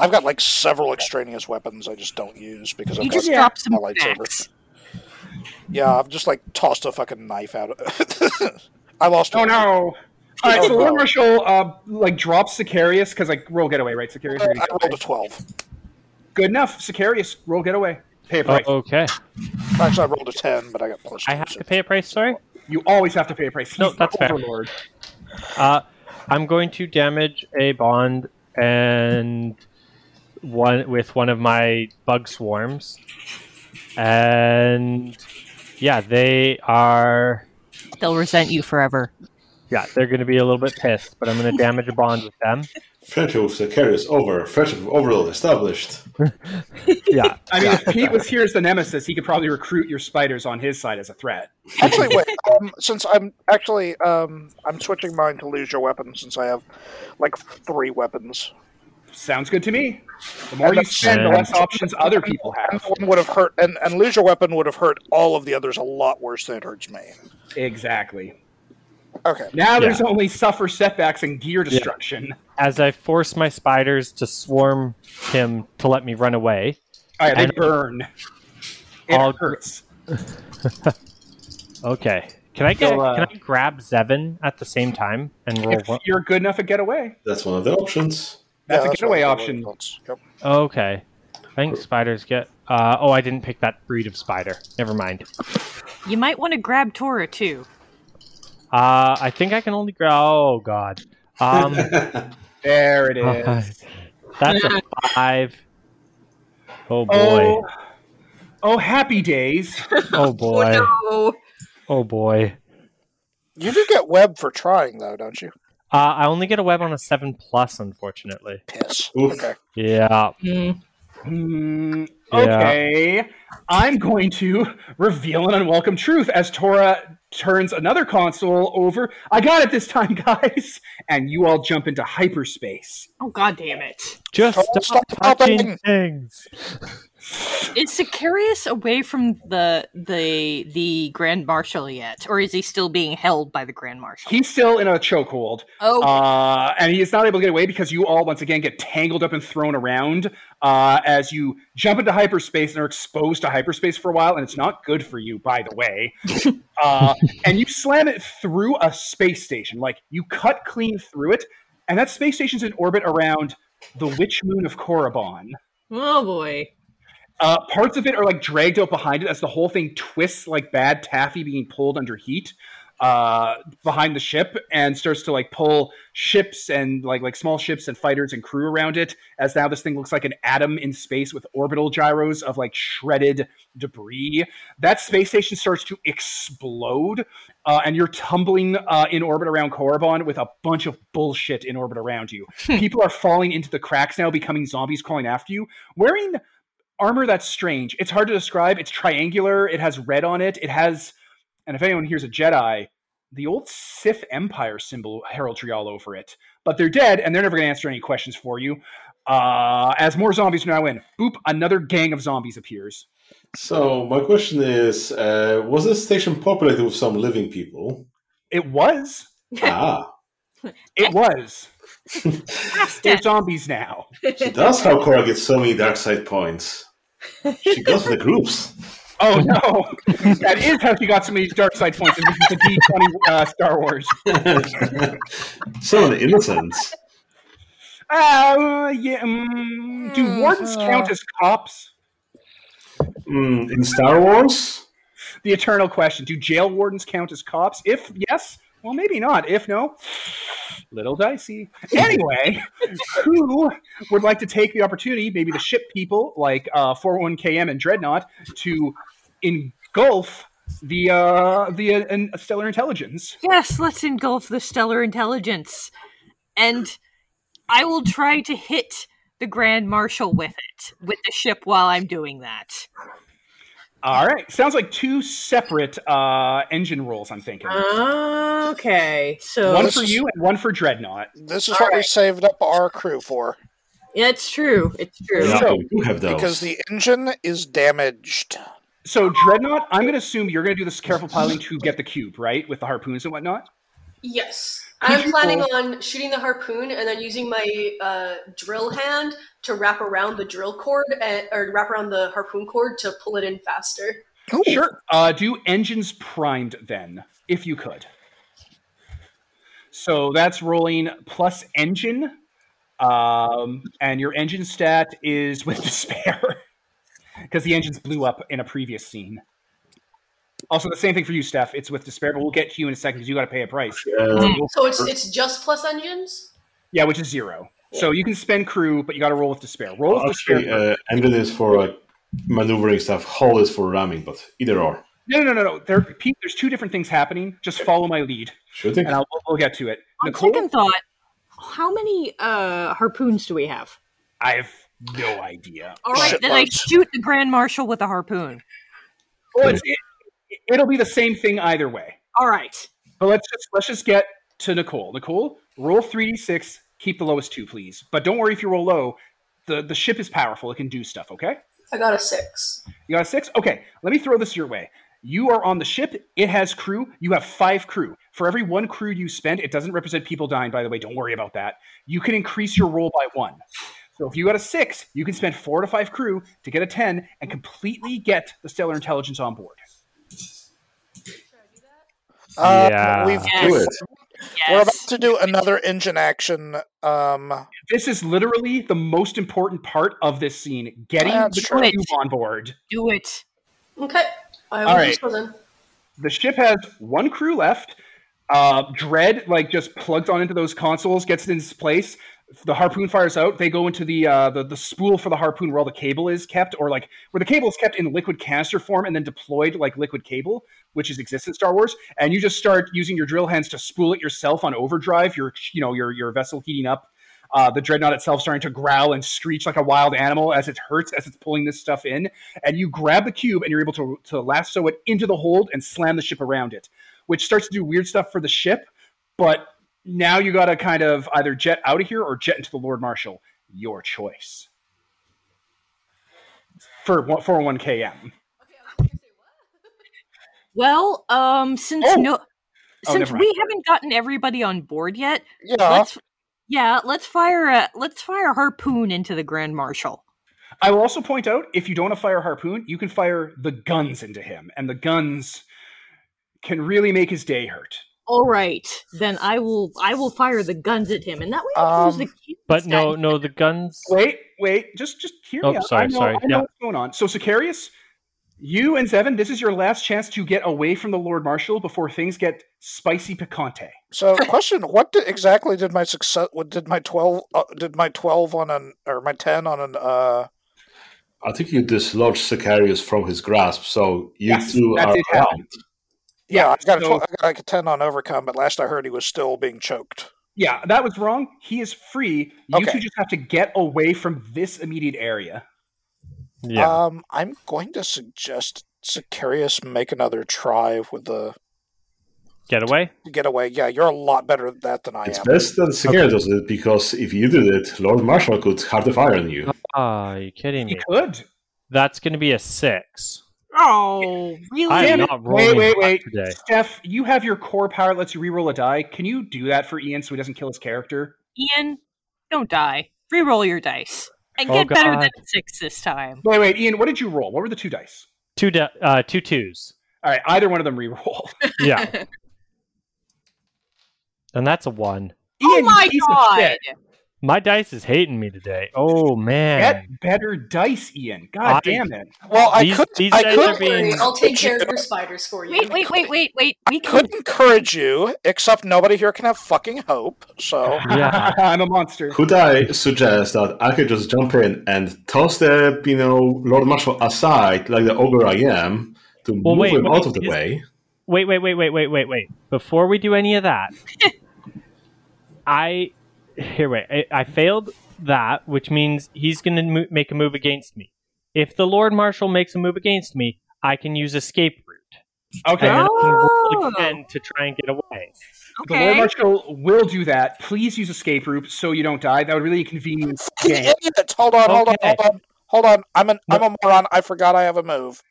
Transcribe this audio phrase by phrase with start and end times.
[0.00, 3.28] I've got like several extraneous weapons I just don't use because I've You got just
[3.30, 3.48] Yeah.
[3.54, 4.48] some my lightsaber.
[5.70, 7.78] Yeah, I've just like tossed a fucking knife out.
[9.00, 9.34] I lost.
[9.36, 9.46] oh it.
[9.46, 9.94] no!
[10.42, 10.96] All right, Oh, so Lord no.
[10.96, 14.10] Marshal uh, like drops Sicarius because like roll getaway, right?
[14.10, 15.38] Sicarius, Uh, I rolled a twelve.
[16.34, 16.78] good enough.
[16.80, 17.98] Sicarius, roll getaway,
[18.28, 18.64] pay a price.
[18.66, 19.06] Oh, okay.
[19.80, 21.24] Actually, I rolled a ten, but I got plus.
[21.28, 22.36] I have so- to pay a price, sorry?
[22.68, 23.78] You always have to pay a price.
[23.78, 24.32] No, the that's fair.
[24.32, 24.70] overlord.
[25.56, 25.80] Uh,
[26.28, 29.56] I'm going to damage a bond and
[30.42, 32.96] one with one of my bug swarms,
[33.96, 35.16] and
[35.78, 37.46] yeah, they are
[38.00, 39.12] They'll resent you forever.
[39.70, 41.92] yeah they're going to be a little bit pissed, but I'm going to damage a
[41.92, 42.62] bond with them.
[43.08, 44.44] Friendship with Sicarius over.
[44.46, 46.02] Friendship with Overlord established.
[47.06, 49.98] Yeah, I mean, if Pete was here as the nemesis, he could probably recruit your
[49.98, 51.50] spiders on his side as a threat.
[51.82, 52.24] Actually, wait.
[52.52, 56.62] Um, since I'm actually um, I'm switching mine to lose your weapon since I have
[57.18, 58.52] like three weapons.
[59.12, 60.00] Sounds good to me.
[60.50, 62.70] The more And you spend, the less options other people have.
[62.82, 65.44] that one would have hurt, and, and lose your weapon would have hurt all of
[65.44, 67.00] the others a lot worse than it hurts me.
[67.56, 68.42] Exactly.
[69.26, 69.48] Okay.
[69.54, 72.34] Now there's only suffer setbacks and gear destruction.
[72.58, 74.94] as I force my spiders to swarm
[75.32, 76.76] him to let me run away.
[77.18, 78.06] All right, they And- burn.
[79.08, 79.82] It I'll- hurts.
[81.82, 85.64] Okay, can I get So, uh, can I grab Zevin at the same time and
[85.64, 85.78] roll?
[85.78, 85.98] If one?
[86.04, 87.16] you're good enough to get away.
[87.24, 88.39] That's one of the options.
[88.70, 89.64] That's Yeah, a getaway what the option.
[90.08, 90.18] Yep.
[90.44, 91.02] Okay,
[91.36, 92.48] I think spiders get.
[92.68, 94.56] Uh, oh, I didn't pick that breed of spider.
[94.78, 95.24] Never mind.
[96.06, 97.64] You might want to grab Tora too.
[98.72, 100.12] Uh, I think I can only grab.
[100.14, 101.02] Oh God.
[101.40, 101.74] Um,
[102.62, 103.82] There it is.
[104.38, 104.82] that's a
[105.14, 105.54] five.
[106.90, 107.56] Oh boy.
[107.56, 107.66] Oh,
[108.62, 109.80] oh, happy days.
[110.12, 110.76] Oh boy.
[111.10, 111.32] Oh,
[111.88, 112.56] Oh boy.
[113.56, 115.50] You do get web for trying though, don't you?
[115.92, 118.62] Uh, I only get a web on a seven plus, unfortunately.
[118.66, 119.10] Piss.
[119.18, 119.32] Oof.
[119.32, 119.54] Okay.
[119.74, 120.30] Yeah.
[121.22, 122.38] Hmm, Yeah.
[122.68, 123.28] okay,
[123.68, 124.64] I'm going to
[124.96, 129.10] reveal an unwelcome truth as Tora turns another console over.
[129.30, 130.80] I got it this time, guys,
[131.10, 133.08] and you all jump into hyperspace.
[133.20, 134.00] oh God damn it!
[134.32, 135.78] Just Oh, stop, stop touching helping.
[135.84, 136.48] things.
[137.76, 143.16] Is Sicarius away from the the the Grand Marshal yet, or is he still being
[143.16, 144.30] held by the Grand Marshal?
[144.30, 147.66] He's still in a chokehold, oh, uh, and he is not able to get away
[147.66, 150.30] because you all once again get tangled up and thrown around
[150.62, 154.42] uh, as you jump into hyperspace and are exposed to hyperspace for a while, and
[154.42, 156.14] it's not good for you, by the way.
[156.82, 157.14] uh,
[157.44, 161.44] and you slam it through a space station, like you cut clean through it,
[161.88, 163.54] and that space station's in orbit around
[163.96, 165.50] the witch moon of Korriban.
[165.90, 166.66] oh boy.
[167.40, 170.46] Uh, parts of it are like dragged out behind it as the whole thing twists
[170.46, 172.52] like bad taffy being pulled under heat.
[173.00, 177.88] uh, behind the ship and starts to like pull ships and like like small ships
[177.88, 179.16] and fighters and crew around it.
[179.38, 182.74] As now this thing looks like an atom in space with orbital gyros of like
[182.74, 184.44] shredded debris.
[184.78, 187.24] That space station starts to explode,
[187.64, 191.76] uh, and you're tumbling uh, in orbit around Korriban with a bunch of bullshit in
[191.76, 192.46] orbit around you.
[192.66, 195.66] People are falling into the cracks now, becoming zombies crawling after you,
[195.96, 196.34] wearing
[197.00, 197.96] armor that's strange.
[197.98, 198.78] It's hard to describe.
[198.78, 199.68] It's triangular.
[199.68, 200.58] It has red on it.
[200.62, 201.12] It has,
[201.66, 202.88] and if anyone here's a Jedi,
[203.32, 206.36] the old Sith Empire symbol heraldry all over it.
[206.64, 208.76] But they're dead, and they're never going to answer any questions for you.
[209.26, 213.06] Uh, as more zombies are now in, boop, another gang of zombies appears.
[213.56, 218.06] So my question is: uh, Was this station populated with some living people?
[218.50, 219.26] It was.
[219.62, 220.12] ah,
[220.96, 221.68] It was.
[222.12, 224.06] Past They're zombies now.
[224.36, 226.84] so that's how Cora gets so many dark side points.
[227.60, 228.74] She goes for the groups.
[229.22, 229.84] Oh no,
[230.40, 232.16] that is how she got so many dark side points.
[232.16, 234.08] And this is the D twenty uh, Star Wars.
[235.82, 236.94] so many innocents.
[238.08, 239.20] Uh, yeah.
[239.22, 241.90] Um, do wardens count as cops?
[243.28, 244.86] Mm, in Star Wars,
[245.44, 247.82] The eternal question: Do jail wardens count as cops?
[247.84, 249.48] If yes, well, maybe not.
[249.48, 249.96] If no,
[250.90, 251.70] little dicey.
[251.94, 252.62] Anyway,
[253.24, 253.70] who
[254.10, 255.30] would like to take the opportunity?
[255.30, 258.26] Maybe the ship people, like uh, 411KM and Dreadnought,
[258.56, 258.94] to
[259.42, 260.46] engulf
[260.82, 263.36] the uh, the uh, stellar intelligence.
[263.42, 265.90] Yes, let's engulf the stellar intelligence.
[266.56, 266.98] And
[267.68, 269.06] I will try to hit
[269.38, 272.88] the Grand Marshal with it, with the ship while I'm doing that.
[274.02, 277.30] All right, sounds like two separate uh, engine rolls.
[277.30, 281.28] I'm thinking Okay, so one for you and one for Dreadnought.
[281.34, 283.56] This is what we saved up our crew for
[284.14, 284.94] Yeah, it's true.
[284.98, 285.46] It's true.
[285.46, 286.34] yeah, So- we do have those.
[286.34, 288.56] because the engine is damaged.
[289.04, 291.96] So Dreadnought, I'm going to assume you're going to do this careful piloting to get
[291.96, 293.68] the cube, right, with the harpoons and whatnot.
[294.22, 294.82] Yes.
[295.00, 299.34] Could I'm you planning on shooting the harpoon and then using my uh, drill hand
[299.62, 303.36] to wrap around the drill cord and, or wrap around the harpoon cord to pull
[303.36, 304.14] it in faster.
[304.66, 305.00] Sure.
[305.10, 308.04] Uh, do engines primed then, if you could.
[309.90, 312.38] So that's rolling plus engine,
[312.98, 316.40] um, and your engine stat is with despair
[317.42, 319.40] because the engines blew up in a previous scene.
[320.70, 321.74] Also, the same thing for you, Steph.
[321.74, 323.46] It's with despair, but we'll get to you in a second because you got to
[323.48, 324.02] pay a price.
[324.18, 324.40] Uh,
[324.70, 326.52] So it's it's just plus engines.
[326.92, 327.68] Yeah, which is zero.
[327.92, 329.94] So you can spend crew, but you got to roll with despair.
[329.98, 330.92] Roll with actually, despair.
[330.92, 331.96] uh, engine is for like
[332.46, 333.24] maneuvering stuff.
[333.24, 335.04] Hull is for ramming, but either or.
[335.26, 335.78] no, no, no, no.
[335.80, 337.56] There, Pete, there's two different things happening.
[337.62, 339.06] Just follow my lead, Shooting.
[339.06, 340.00] and I'll, we'll get to it.
[340.22, 341.02] On Nicole, second thought,
[341.72, 343.90] how many uh, harpoons do we have?
[344.40, 344.70] I have
[345.16, 345.96] no idea.
[346.04, 348.62] All right, then I shoot the Grand Marshal with a harpoon.
[349.56, 349.96] Well, it's, it,
[350.68, 352.14] it'll be the same thing either way.
[352.38, 352.88] All right.
[353.18, 354.24] But let's just let's just get
[354.60, 355.12] to Nicole.
[355.12, 356.80] Nicole, roll three d six.
[356.98, 358.04] Keep the lowest two, please.
[358.10, 359.16] But don't worry if you roll low.
[359.66, 360.70] The the ship is powerful.
[360.70, 361.30] It can do stuff.
[361.30, 361.56] Okay.
[361.92, 362.82] I got a six.
[363.08, 363.50] You got a six.
[363.56, 363.84] Okay.
[364.02, 364.90] Let me throw this your way.
[365.22, 366.30] You are on the ship.
[366.36, 367.06] It has crew.
[367.20, 368.16] You have five crew.
[368.32, 370.70] For every one crew you spend, it doesn't represent people dying.
[370.70, 371.74] By the way, don't worry about that.
[372.06, 373.54] You can increase your roll by one.
[374.16, 376.80] So if you got a six, you can spend four to five crew to get
[376.80, 379.76] a ten and completely get the stellar intelligence on board.
[382.60, 383.26] Uh, Yeah.
[383.26, 383.68] we've, Yes.
[383.68, 383.88] Do it.
[384.70, 386.76] We're about to do another engine action.
[387.02, 391.80] Um, This is literally the most important part of this scene: getting the true.
[391.80, 392.74] crew on board.
[392.90, 393.44] Do it.
[394.00, 394.22] Okay.
[394.72, 395.18] I will All do right.
[395.20, 395.54] so then.
[396.18, 397.96] The ship has one crew left.
[398.48, 402.16] Uh, Dread like just plugs on into those consoles, gets it in its place.
[402.64, 403.58] The harpoon fires out.
[403.58, 406.28] They go into the, uh, the the spool for the harpoon where all the cable
[406.28, 409.22] is kept, or like where the cable is kept in liquid canister form and then
[409.22, 411.94] deployed like liquid cable, which is exists in Star Wars.
[412.18, 415.36] And you just start using your drill hands to spool it yourself on overdrive.
[415.36, 417.06] Your you know your your vessel heating up.
[417.52, 420.78] Uh, the dreadnought itself starting to growl and screech like a wild animal as it
[420.88, 422.28] hurts as it's pulling this stuff in.
[422.64, 425.70] And you grab the cube and you're able to to lasso it into the hold
[425.72, 426.88] and slam the ship around it,
[427.26, 428.86] which starts to do weird stuff for the ship.
[429.36, 429.66] But
[430.04, 432.78] now you got to kind of either jet out of here or jet into the
[432.78, 433.40] Lord Marshal.
[433.72, 434.68] Your choice.
[437.04, 438.32] For 411KM.
[440.74, 442.14] Well, um, since Oh.
[442.14, 443.40] no, Oh, since never mind.
[443.40, 446.16] we haven't gotten everybody on board yet, yeah, let's
[446.68, 450.24] yeah, let's fire a let's fire a harpoon into the Grand Marshal.
[450.80, 453.52] I will also point out if you don't want to fire harpoon, you can fire
[453.60, 455.64] the guns into him, and the guns
[456.62, 457.98] can really make his day hurt.
[458.30, 461.72] All right, then I will I will fire the guns at him, and that way
[461.82, 462.90] I use Um, the cube But instead.
[462.92, 464.00] no, no, the guns.
[464.08, 465.84] Wait, wait, just just hear Oh, me out.
[465.88, 466.60] sorry, I know, sorry, I know yeah.
[466.60, 467.12] what's going on.
[467.12, 467.90] So Sicarius,
[468.60, 471.80] You and Zevin, this is your last chance to get away from the Lord Marshal
[471.80, 473.88] before things get spicy picante.
[474.12, 476.46] So, question: What did, exactly did my success?
[476.52, 477.42] What did my twelve?
[477.52, 479.96] Uh, did my twelve on an or my ten on an?
[479.96, 480.46] Uh,
[481.42, 485.62] I think you dislodged Sicarius from his grasp, so you Yes, two are did happen.
[485.62, 485.89] out.
[486.50, 488.80] Yeah, I got a so- 12, I got like a ten on overcome, but last
[488.80, 490.30] I heard he was still being choked.
[490.56, 491.46] Yeah, that was wrong.
[491.62, 492.52] He is free.
[492.68, 492.92] You Okay.
[492.92, 495.64] two just have to get away from this immediate area.
[496.62, 496.86] Yeah.
[497.04, 501.54] Um, I'm going to suggest Sicarius make another try with the
[502.68, 503.10] Getaway?
[503.32, 503.70] getaway.
[503.70, 505.44] Yeah, you're a lot better at that than I It's am.
[505.44, 509.12] best that Sicarius does it because if you did it, Lord Marshal could have the
[509.12, 509.72] fire on you.
[509.94, 510.92] Oh, are you kidding me?
[510.92, 511.42] He could.
[511.90, 513.42] That's going to be a six.
[513.74, 514.92] Oh, really?
[514.92, 516.22] I am not Wait, rolling wait, hot wait.
[516.24, 516.50] today.
[516.50, 519.02] Steph, you have your core power that lets you reroll a die.
[519.04, 521.36] Can you do that for Ian so he doesn't kill his character?
[521.76, 521.98] Ian,
[522.50, 523.10] don't die.
[523.32, 524.28] Reroll your dice.
[524.58, 526.40] And Oh, get better than six this time.
[526.44, 527.52] Wait, wait, Ian, what did you roll?
[527.52, 528.26] What were the two dice?
[528.56, 529.92] Two, de- uh, two twos.
[530.24, 531.48] All right, either one of them reroll.
[531.80, 532.24] Yeah.
[534.52, 535.32] and that's a one.
[535.62, 536.76] oh Ian, my you piece god!
[537.40, 537.46] Shit.
[537.46, 538.90] My dice is hating me today.
[538.94, 539.80] Oh, man.
[539.80, 541.48] Get better dice, Ian.
[541.52, 542.28] God I- damn it.
[542.50, 543.08] Well, I These- could.
[543.16, 543.58] these I could.
[543.70, 545.72] are being- I'll take care of your spiders for you.
[545.72, 546.76] Wait, wait, wait, wait, wait.
[546.90, 547.10] We can.
[547.22, 550.44] could encourage you, except nobody here can have fucking hope.
[550.58, 551.52] So Yeah.
[551.58, 552.30] I'm a monster.
[552.30, 556.86] Could I suggest that I could just jump in and toss the, you know, Lord
[556.86, 560.34] Marshal aside, like the ogre I am, to Well, move wait, him wait, out of
[560.34, 560.82] the is- way?
[561.26, 562.48] Wait, wait, wait, wait, wait, wait, wait.
[562.70, 563.90] Before we do any of that,
[565.66, 566.10] I
[566.60, 567.06] here wait.
[567.10, 567.90] I, I failed
[568.20, 571.10] that, which means he's going to mo- make a move against me.
[571.54, 575.88] If the Lord Marshal makes a move against me, I can use escape route, Okay.
[575.88, 576.92] and then I can roll Oh.
[576.96, 578.32] again to try and get away.
[578.88, 580.60] The Lord Marshal will do that.
[580.60, 582.44] Please use escape route so you don't die.
[582.44, 583.94] That would really inconvenience the Fucking game.
[584.02, 584.34] idiot!
[584.36, 586.02] Hold on, hold on, hold on, hold on.
[586.14, 587.06] I'm an I'm a moron.
[587.10, 588.22] I forgot I have a move.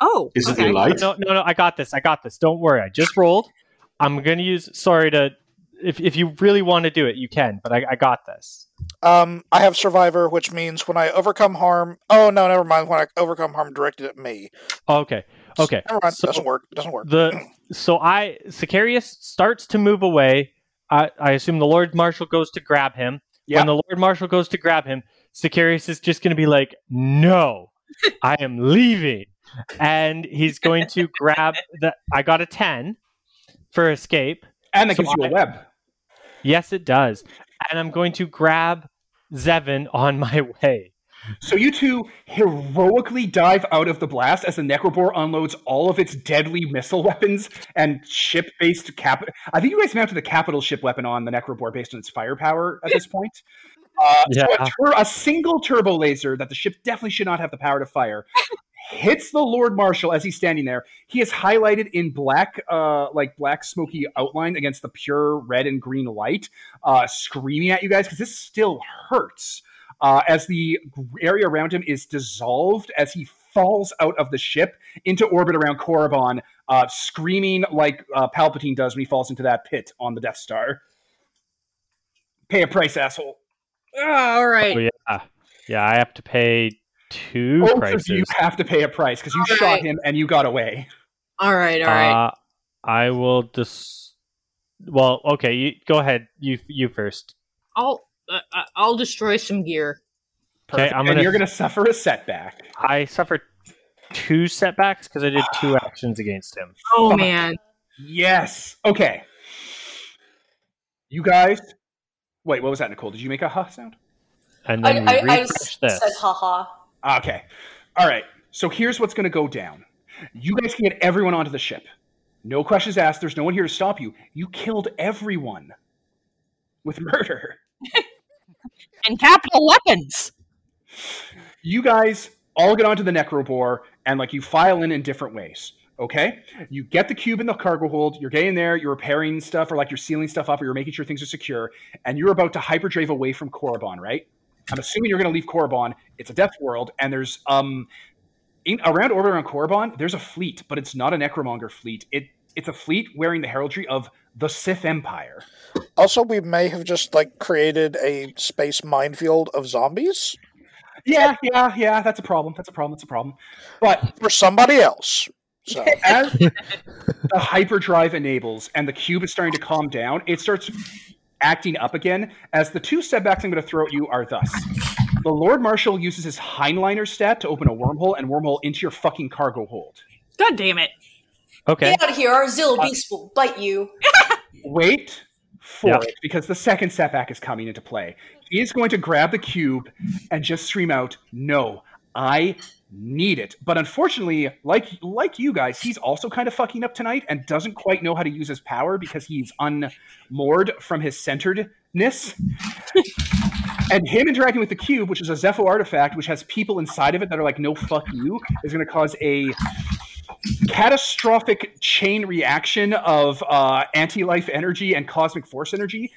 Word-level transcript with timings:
Oh, 0.00 0.32
Is 0.34 0.48
it 0.48 0.52
okay. 0.54 0.68
in 0.68 0.72
light? 0.74 0.98
No, 1.00 1.14
no, 1.18 1.34
no. 1.34 1.42
I 1.46 1.54
got 1.54 1.76
this. 1.76 1.94
I 1.94 2.00
got 2.00 2.22
this. 2.24 2.36
Don't 2.38 2.58
worry. 2.58 2.80
I 2.80 2.88
just 2.88 3.16
rolled. 3.16 3.46
I'm 4.00 4.20
going 4.22 4.38
to 4.38 4.44
use. 4.44 4.68
Sorry 4.76 5.10
to. 5.12 5.30
If 5.84 6.00
if 6.00 6.16
you 6.16 6.34
really 6.40 6.62
want 6.62 6.84
to 6.84 6.90
do 6.90 7.06
it, 7.06 7.16
you 7.16 7.28
can. 7.28 7.60
But 7.62 7.72
I, 7.72 7.84
I 7.90 7.96
got 7.96 8.20
this. 8.26 8.66
Um, 9.02 9.42
I 9.52 9.60
have 9.60 9.76
survivor, 9.76 10.28
which 10.28 10.52
means 10.52 10.88
when 10.88 10.96
I 10.96 11.10
overcome 11.10 11.54
harm. 11.54 11.98
Oh 12.10 12.30
no, 12.30 12.48
never 12.48 12.64
mind. 12.64 12.88
When 12.88 12.98
I 13.00 13.06
overcome 13.16 13.52
harm 13.54 13.72
directed 13.74 14.06
at 14.06 14.16
me. 14.16 14.50
Okay. 14.88 15.24
Okay. 15.58 15.82
Never 15.88 16.00
mind. 16.02 16.14
So- 16.14 16.24
it 16.26 16.28
doesn't 16.28 16.44
work. 16.44 16.62
It 16.72 16.74
doesn't 16.74 16.92
work. 16.92 17.08
the 17.08 17.40
so 17.72 17.98
I 17.98 18.38
Sicarius 18.48 19.04
starts 19.20 19.66
to 19.68 19.78
move 19.78 20.02
away. 20.02 20.52
I, 20.90 21.10
I 21.18 21.32
assume 21.32 21.58
the 21.58 21.66
Lord 21.66 21.94
Marshal 21.94 22.26
goes 22.26 22.50
to 22.52 22.60
grab 22.60 22.94
him. 22.94 23.20
Yeah. 23.46 23.58
When 23.60 23.66
the 23.66 23.74
Lord 23.74 23.98
Marshal 23.98 24.28
goes 24.28 24.48
to 24.48 24.58
grab 24.58 24.84
him, 24.86 25.02
Sicarius 25.34 25.88
is 25.88 26.00
just 26.00 26.22
going 26.22 26.30
to 26.30 26.36
be 26.36 26.46
like, 26.46 26.74
"No, 26.90 27.70
I 28.22 28.36
am 28.40 28.58
leaving," 28.58 29.24
and 29.80 30.24
he's 30.24 30.58
going 30.58 30.86
to 30.88 31.08
grab 31.18 31.54
the. 31.80 31.94
I 32.12 32.22
got 32.22 32.40
a 32.40 32.46
ten 32.46 32.96
for 33.70 33.90
escape. 33.90 34.44
And 34.72 34.90
that 34.90 34.96
So 34.96 35.02
gives 35.04 35.14
you 35.16 35.24
a 35.24 35.28
I- 35.28 35.30
web. 35.32 35.48
Yes, 36.44 36.72
it 36.72 36.84
does, 36.84 37.24
and 37.70 37.78
I'm 37.78 37.90
going 37.90 38.12
to 38.12 38.26
grab 38.26 38.86
Zevin 39.32 39.86
on 39.92 40.18
my 40.18 40.40
way. 40.62 40.92
So 41.40 41.56
you 41.56 41.72
two 41.72 42.04
heroically 42.26 43.26
dive 43.26 43.64
out 43.72 43.88
of 43.88 43.98
the 43.98 44.06
blast 44.06 44.44
as 44.44 44.56
the 44.56 44.62
Necrobore 44.62 45.10
unloads 45.16 45.54
all 45.64 45.88
of 45.88 45.98
its 45.98 46.14
deadly 46.14 46.66
missile 46.66 47.02
weapons 47.02 47.48
and 47.76 48.06
ship-based 48.06 48.94
cap. 48.96 49.24
I 49.54 49.60
think 49.60 49.70
you 49.70 49.80
guys 49.80 49.94
mounted 49.94 50.18
a 50.18 50.22
capital 50.22 50.60
ship 50.60 50.82
weapon 50.82 51.06
on 51.06 51.24
the 51.24 51.30
Necrobore 51.30 51.72
based 51.72 51.94
on 51.94 51.98
its 52.00 52.10
firepower 52.10 52.78
at 52.84 52.92
this 52.92 53.06
point. 53.06 53.32
Uh, 54.02 54.24
So 54.32 54.40
a, 54.42 54.46
Yeah. 54.50 54.64
tur- 54.64 54.94
a 54.98 55.04
single 55.06 55.60
turbo 55.60 55.96
laser 55.96 56.36
that 56.36 56.50
the 56.50 56.54
ship 56.54 56.74
definitely 56.84 57.10
should 57.10 57.26
not 57.26 57.40
have 57.40 57.50
the 57.50 57.56
power 57.58 57.78
to 57.78 57.86
fire 57.86 58.26
hits 58.90 59.30
the 59.30 59.40
Lord 59.40 59.76
Marshal 59.76 60.12
as 60.12 60.22
he's 60.22 60.36
standing 60.36 60.64
there. 60.64 60.84
He 61.06 61.20
is 61.20 61.30
highlighted 61.30 61.90
in 61.92 62.10
black, 62.10 62.60
uh, 62.70 63.10
like 63.12 63.36
black 63.36 63.64
smoky 63.64 64.06
outline 64.16 64.56
against 64.56 64.82
the 64.82 64.88
pure 64.88 65.38
red 65.38 65.66
and 65.66 65.80
green 65.80 66.06
light, 66.06 66.50
uh, 66.82 67.06
screaming 67.06 67.70
at 67.70 67.82
you 67.82 67.88
guys 67.88 68.06
because 68.06 68.18
this 68.18 68.38
still 68.38 68.80
hurts. 69.08 69.62
Uh, 70.00 70.20
as 70.28 70.46
the 70.48 70.78
area 71.20 71.46
around 71.46 71.72
him 71.72 71.82
is 71.86 72.04
dissolved 72.04 72.92
as 72.98 73.12
he 73.12 73.24
falls 73.24 73.92
out 74.00 74.18
of 74.18 74.30
the 74.30 74.36
ship 74.38 74.76
into 75.04 75.24
orbit 75.26 75.54
around 75.54 75.78
Korriban, 75.78 76.40
uh, 76.68 76.86
screaming 76.88 77.64
like 77.72 78.04
uh, 78.14 78.28
Palpatine 78.28 78.76
does 78.76 78.94
when 78.94 79.00
he 79.00 79.06
falls 79.06 79.30
into 79.30 79.44
that 79.44 79.64
pit 79.64 79.92
on 80.00 80.14
the 80.14 80.20
Death 80.20 80.36
Star. 80.36 80.82
Pay 82.48 82.62
a 82.62 82.66
price, 82.66 82.96
asshole. 82.96 83.38
Ah, 83.96 84.36
all 84.36 84.48
right. 84.48 84.76
Oh 84.76 84.80
yeah, 84.80 85.20
yeah. 85.68 85.86
I 85.86 85.96
have 85.96 86.12
to 86.14 86.22
pay 86.22 86.70
two 87.32 87.60
Both 87.60 87.78
prices. 87.78 88.10
of 88.10 88.16
you 88.16 88.24
have 88.36 88.56
to 88.56 88.64
pay 88.64 88.82
a 88.82 88.88
price 88.88 89.20
because 89.20 89.34
you 89.34 89.40
All 89.48 89.56
shot 89.56 89.64
right. 89.66 89.82
him 89.82 89.98
and 90.04 90.16
you 90.16 90.26
got 90.26 90.46
away. 90.46 90.88
All 91.38 91.54
right. 91.54 91.80
All 91.82 91.88
right. 91.88 92.26
Uh, 92.26 92.30
I 92.82 93.10
will 93.10 93.44
just. 93.44 94.14
Well, 94.86 95.20
okay. 95.24 95.52
You 95.54 95.72
go 95.86 95.98
ahead. 95.98 96.28
You 96.38 96.58
you 96.68 96.88
first. 96.88 97.34
I'll 97.76 98.06
uh, 98.28 98.38
uh, 98.52 98.62
I'll 98.76 98.96
destroy 98.96 99.36
some 99.36 99.64
gear. 99.64 100.00
Okay, 100.72 100.88
I'm 100.90 101.00
and 101.00 101.08
gonna- 101.08 101.22
you're 101.22 101.32
going 101.32 101.40
to 101.40 101.46
suffer 101.46 101.84
a 101.84 101.92
setback. 101.94 102.62
I 102.78 103.04
suffered 103.04 103.42
two 104.12 104.46
setbacks 104.46 105.06
because 105.08 105.22
I 105.22 105.30
did 105.30 105.44
two 105.60 105.76
actions 105.84 106.18
against 106.18 106.56
him. 106.56 106.74
Oh 106.96 107.16
man. 107.16 107.56
Yes. 107.98 108.76
Okay. 108.84 109.22
You 111.10 111.22
guys. 111.22 111.60
Wait, 112.44 112.62
what 112.62 112.70
was 112.70 112.78
that, 112.80 112.90
Nicole? 112.90 113.10
Did 113.10 113.20
you 113.20 113.28
make 113.28 113.42
a 113.42 113.48
ha 113.48 113.68
sound? 113.68 113.96
And 114.66 114.84
then 114.84 115.08
I, 115.08 115.22
we 115.22 115.30
I 115.30 115.40
refresh 115.40 115.78
ha 115.80 115.86
this. 115.86 116.20
Okay. 117.04 117.42
All 117.96 118.08
right. 118.08 118.24
So 118.50 118.68
here's 118.68 118.98
what's 118.98 119.14
going 119.14 119.24
to 119.24 119.30
go 119.30 119.46
down. 119.48 119.84
You 120.32 120.54
guys 120.56 120.74
can 120.74 120.88
get 120.88 120.98
everyone 121.00 121.34
onto 121.34 121.50
the 121.50 121.58
ship. 121.58 121.84
No 122.44 122.62
questions 122.62 122.98
asked. 122.98 123.20
There's 123.20 123.36
no 123.36 123.44
one 123.44 123.54
here 123.54 123.62
to 123.64 123.68
stop 123.68 124.00
you. 124.00 124.14
You 124.32 124.48
killed 124.48 124.88
everyone 124.98 125.72
with 126.84 127.00
murder. 127.00 127.56
And 129.06 129.18
capital 129.18 129.66
weapons. 129.66 130.32
You 131.62 131.82
guys 131.82 132.30
all 132.56 132.74
get 132.76 132.86
onto 132.86 133.02
the 133.02 133.10
Necrobore 133.10 133.80
and 134.06 134.18
like 134.18 134.32
you 134.32 134.40
file 134.40 134.82
in 134.82 134.92
in 134.92 135.02
different 135.02 135.34
ways. 135.34 135.72
Okay, 135.98 136.40
you 136.70 136.82
get 136.82 137.06
the 137.06 137.14
cube 137.14 137.40
in 137.40 137.46
the 137.46 137.54
cargo 137.54 137.88
hold. 137.88 138.16
You're 138.20 138.30
getting 138.30 138.54
there. 138.54 138.76
You're 138.76 138.90
repairing 138.90 139.40
stuff, 139.40 139.70
or 139.70 139.76
like 139.76 139.90
you're 139.90 139.98
sealing 139.98 140.26
stuff 140.26 140.48
up, 140.48 140.60
or 140.60 140.64
you're 140.64 140.74
making 140.74 140.92
sure 140.92 141.04
things 141.04 141.22
are 141.22 141.26
secure. 141.26 141.70
And 142.04 142.18
you're 142.18 142.32
about 142.32 142.52
to 142.54 142.58
hyperdrive 142.58 143.10
away 143.10 143.32
from 143.32 143.48
Korriban, 143.48 143.98
right? 144.00 144.26
I'm 144.70 144.78
assuming 144.78 145.10
you're 145.10 145.18
going 145.18 145.32
to 145.32 145.34
leave 145.34 145.46
Korriban. 145.46 145.94
It's 146.18 146.30
a 146.30 146.34
death 146.34 146.52
world, 146.60 146.90
and 146.98 147.12
there's 147.12 147.40
um 147.46 147.86
in, 148.64 148.80
around 148.84 149.12
orbit 149.12 149.32
around 149.32 149.44
Korriban. 149.44 149.98
There's 149.98 150.14
a 150.14 150.18
fleet, 150.18 150.62
but 150.68 150.78
it's 150.78 150.94
not 150.94 151.12
a 151.12 151.16
Necromonger 151.16 151.70
fleet. 151.70 152.06
It 152.12 152.24
it's 152.56 152.68
a 152.68 152.72
fleet 152.72 153.08
wearing 153.16 153.42
the 153.42 153.48
heraldry 153.48 153.86
of 153.88 154.08
the 154.36 154.48
Sith 154.48 154.84
Empire. 154.84 155.42
Also, 155.96 156.22
we 156.22 156.40
may 156.40 156.68
have 156.68 156.84
just 156.84 157.14
like 157.14 157.38
created 157.38 157.96
a 158.02 158.32
space 158.36 158.84
minefield 158.84 159.50
of 159.54 159.66
zombies 159.66 160.36
Yeah, 161.04 161.36
yeah, 161.42 161.74
yeah. 161.76 162.02
That's 162.02 162.18
a 162.18 162.22
problem. 162.22 162.54
That's 162.56 162.68
a 162.68 162.72
problem. 162.72 162.96
That's 162.96 163.02
a 163.02 163.08
problem. 163.08 163.34
But 163.80 164.18
for 164.18 164.30
somebody 164.30 164.76
else. 164.76 165.28
So 165.66 165.84
as 166.04 166.32
the 166.32 166.52
hyperdrive 167.34 168.14
enables 168.14 168.70
and 168.74 168.88
the 168.88 168.92
cube 168.92 169.22
is 169.22 169.32
starting 169.32 169.52
to 169.52 169.60
calm 169.60 169.88
down, 169.88 170.22
it 170.26 170.40
starts 170.40 170.70
acting 171.44 171.76
up 171.76 171.94
again. 171.94 172.32
As 172.52 172.70
the 172.70 172.80
two 172.80 173.02
setbacks 173.02 173.44
I'm 173.44 173.50
going 173.50 173.62
to 173.62 173.68
throw 173.68 173.86
at 173.86 173.92
you 173.92 174.08
are 174.08 174.24
thus: 174.24 174.50
The 175.22 175.30
Lord 175.30 175.62
Marshal 175.62 175.98
uses 176.00 176.24
his 176.24 176.36
Heinleiner 176.38 177.06
stat 177.06 177.40
to 177.42 177.48
open 177.48 177.68
a 177.68 177.72
wormhole 177.72 178.18
and 178.18 178.28
wormhole 178.28 178.58
into 178.62 178.80
your 178.80 178.90
fucking 178.90 179.28
cargo 179.28 179.66
hold. 179.66 179.96
God 180.38 180.56
damn 180.56 180.78
it. 180.78 180.90
Okay. 181.68 181.90
Get 181.92 182.02
out 182.02 182.10
of 182.10 182.16
here, 182.16 182.32
our 182.32 182.48
Zilla 182.48 182.78
uh, 182.78 182.82
Beast 182.82 183.06
will 183.10 183.30
bite 183.36 183.58
you. 183.58 183.90
Wait 184.64 185.24
for 185.60 185.90
Yeah. 185.90 185.98
it 186.02 186.14
because 186.22 186.46
the 186.46 186.54
second 186.54 186.90
setback 186.90 187.30
is 187.30 187.38
coming 187.38 187.68
into 187.68 187.80
play. 187.80 188.16
He 188.50 188.60
is 188.60 188.72
going 188.72 188.90
to 188.90 188.98
grab 188.98 189.30
the 189.30 189.38
cube 189.38 189.88
and 190.30 190.42
just 190.42 190.66
scream 190.66 190.90
out, 190.90 191.16
"No, 191.32 191.82
I 192.14 192.56
need 192.96 193.38
it." 193.38 193.56
But 193.64 193.78
unfortunately, 193.78 194.50
like 194.62 194.86
like 195.02 195.38
you 195.38 195.52
guys, 195.52 195.80
he's 195.80 195.98
also 195.98 196.28
kind 196.28 196.48
of 196.48 196.54
fucking 196.54 196.84
up 196.84 196.94
tonight 196.94 197.24
and 197.28 197.44
doesn't 197.46 197.74
quite 197.74 198.02
know 198.02 198.14
how 198.14 198.22
to 198.22 198.30
use 198.30 198.48
his 198.48 198.60
power 198.60 198.98
because 198.98 199.26
he's 199.26 199.52
unmoored 199.58 200.72
from 200.80 201.00
his 201.00 201.18
centeredness. 201.18 202.34
and 203.90 204.08
him 204.08 204.28
interacting 204.28 204.60
with 204.60 204.68
the 204.68 204.76
cube, 204.76 205.08
which 205.08 205.20
is 205.20 205.28
a 205.28 205.34
Zepho 205.34 205.66
artifact, 205.66 206.16
which 206.16 206.26
has 206.26 206.42
people 206.44 206.78
inside 206.78 207.14
of 207.14 207.22
it 207.22 207.30
that 207.30 207.38
are 207.38 207.44
like, 207.44 207.58
"No, 207.58 207.74
fuck 207.74 208.06
you," 208.12 208.40
is 208.64 208.72
going 208.72 208.84
to 208.84 208.90
cause 208.90 209.14
a 209.20 209.52
catastrophic 210.68 211.76
chain 211.80 212.26
reaction 212.26 212.92
of 212.92 213.42
uh, 213.48 213.84
anti-life 213.94 214.48
energy 214.52 214.94
and 214.94 215.08
cosmic 215.08 215.46
force 215.46 215.74
energy 215.74 216.12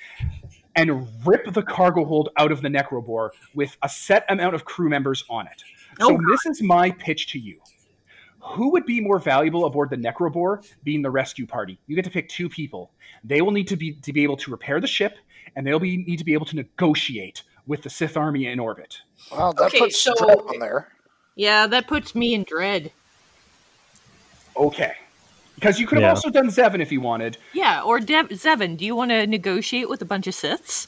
and 0.76 1.08
rip 1.26 1.52
the 1.54 1.64
cargo 1.64 2.06
hold 2.06 2.30
out 2.38 2.52
of 2.52 2.62
the 2.62 2.68
necrobore 2.68 3.30
with 3.54 3.78
a 3.84 3.90
set 3.90 4.26
amount 4.30 4.54
of 4.56 4.66
crew 4.66 4.90
members 4.90 5.24
on 5.30 5.48
it 5.48 5.64
Oh, 6.00 6.10
so 6.10 6.16
Oh, 6.16 6.20
this 6.30 6.46
is 6.46 6.62
my 6.62 6.92
pitch 6.92 7.28
to 7.32 7.40
you 7.40 7.60
who 8.40 8.70
would 8.72 8.86
be 8.86 9.02
more 9.02 9.20
valuable 9.20 9.66
aboard 9.66 9.90
the 9.90 9.98
necrobore 9.98 10.66
being 10.84 11.02
the 11.02 11.10
rescue 11.10 11.46
party 11.46 11.78
you 11.88 11.96
get 11.96 12.06
to 12.06 12.12
pick 12.12 12.30
two 12.30 12.48
people 12.48 12.92
they 13.24 13.42
will 13.42 13.52
need 13.52 13.68
to 13.68 13.76
be 13.76 13.94
to 13.94 14.14
be 14.14 14.24
able 14.24 14.38
to 14.38 14.52
repair 14.52 14.80
the 14.80 14.88
ship 14.88 15.18
and 15.56 15.66
they'll 15.68 15.80
be 15.80 15.98
need 15.98 16.18
to 16.18 16.24
be 16.24 16.34
able 16.34 16.46
to 16.46 16.56
negotiate 16.56 17.44
with 17.66 17.82
the 17.82 17.90
sith 17.90 18.16
army 18.16 18.46
in 18.48 18.60
orbit 18.60 19.00
Wow, 19.32 19.52
that 19.54 19.64
Okay, 19.66 19.80
puts 19.80 20.00
so- 20.02 20.14
Dread 20.18 20.38
on 20.38 20.60
there. 20.60 20.88
Yeah, 21.36 21.68
that 21.68 21.88
puts 21.88 22.16
me 22.16 22.34
in 22.34 22.44
dread. 22.44 22.92
okay 24.56 24.94
because 25.56 25.80
you 25.80 25.88
could 25.88 25.98
have 25.98 26.04
Yeah. 26.04 26.10
also 26.10 26.30
done 26.30 26.48
Zevin 26.50 26.82
if 26.82 26.92
you 26.92 27.02
wanted 27.02 27.38
Yeah, 27.54 27.82
or 27.82 28.00
Dev- 28.00 28.30
Zevin, 28.30 28.78
do 28.78 28.86
you 28.86 28.96
want 28.96 29.10
to 29.12 29.26
negotiate 29.28 29.90
with 29.90 30.02
a 30.02 30.06
bunch 30.06 30.28
of 30.28 30.36
Siths? 30.36 30.88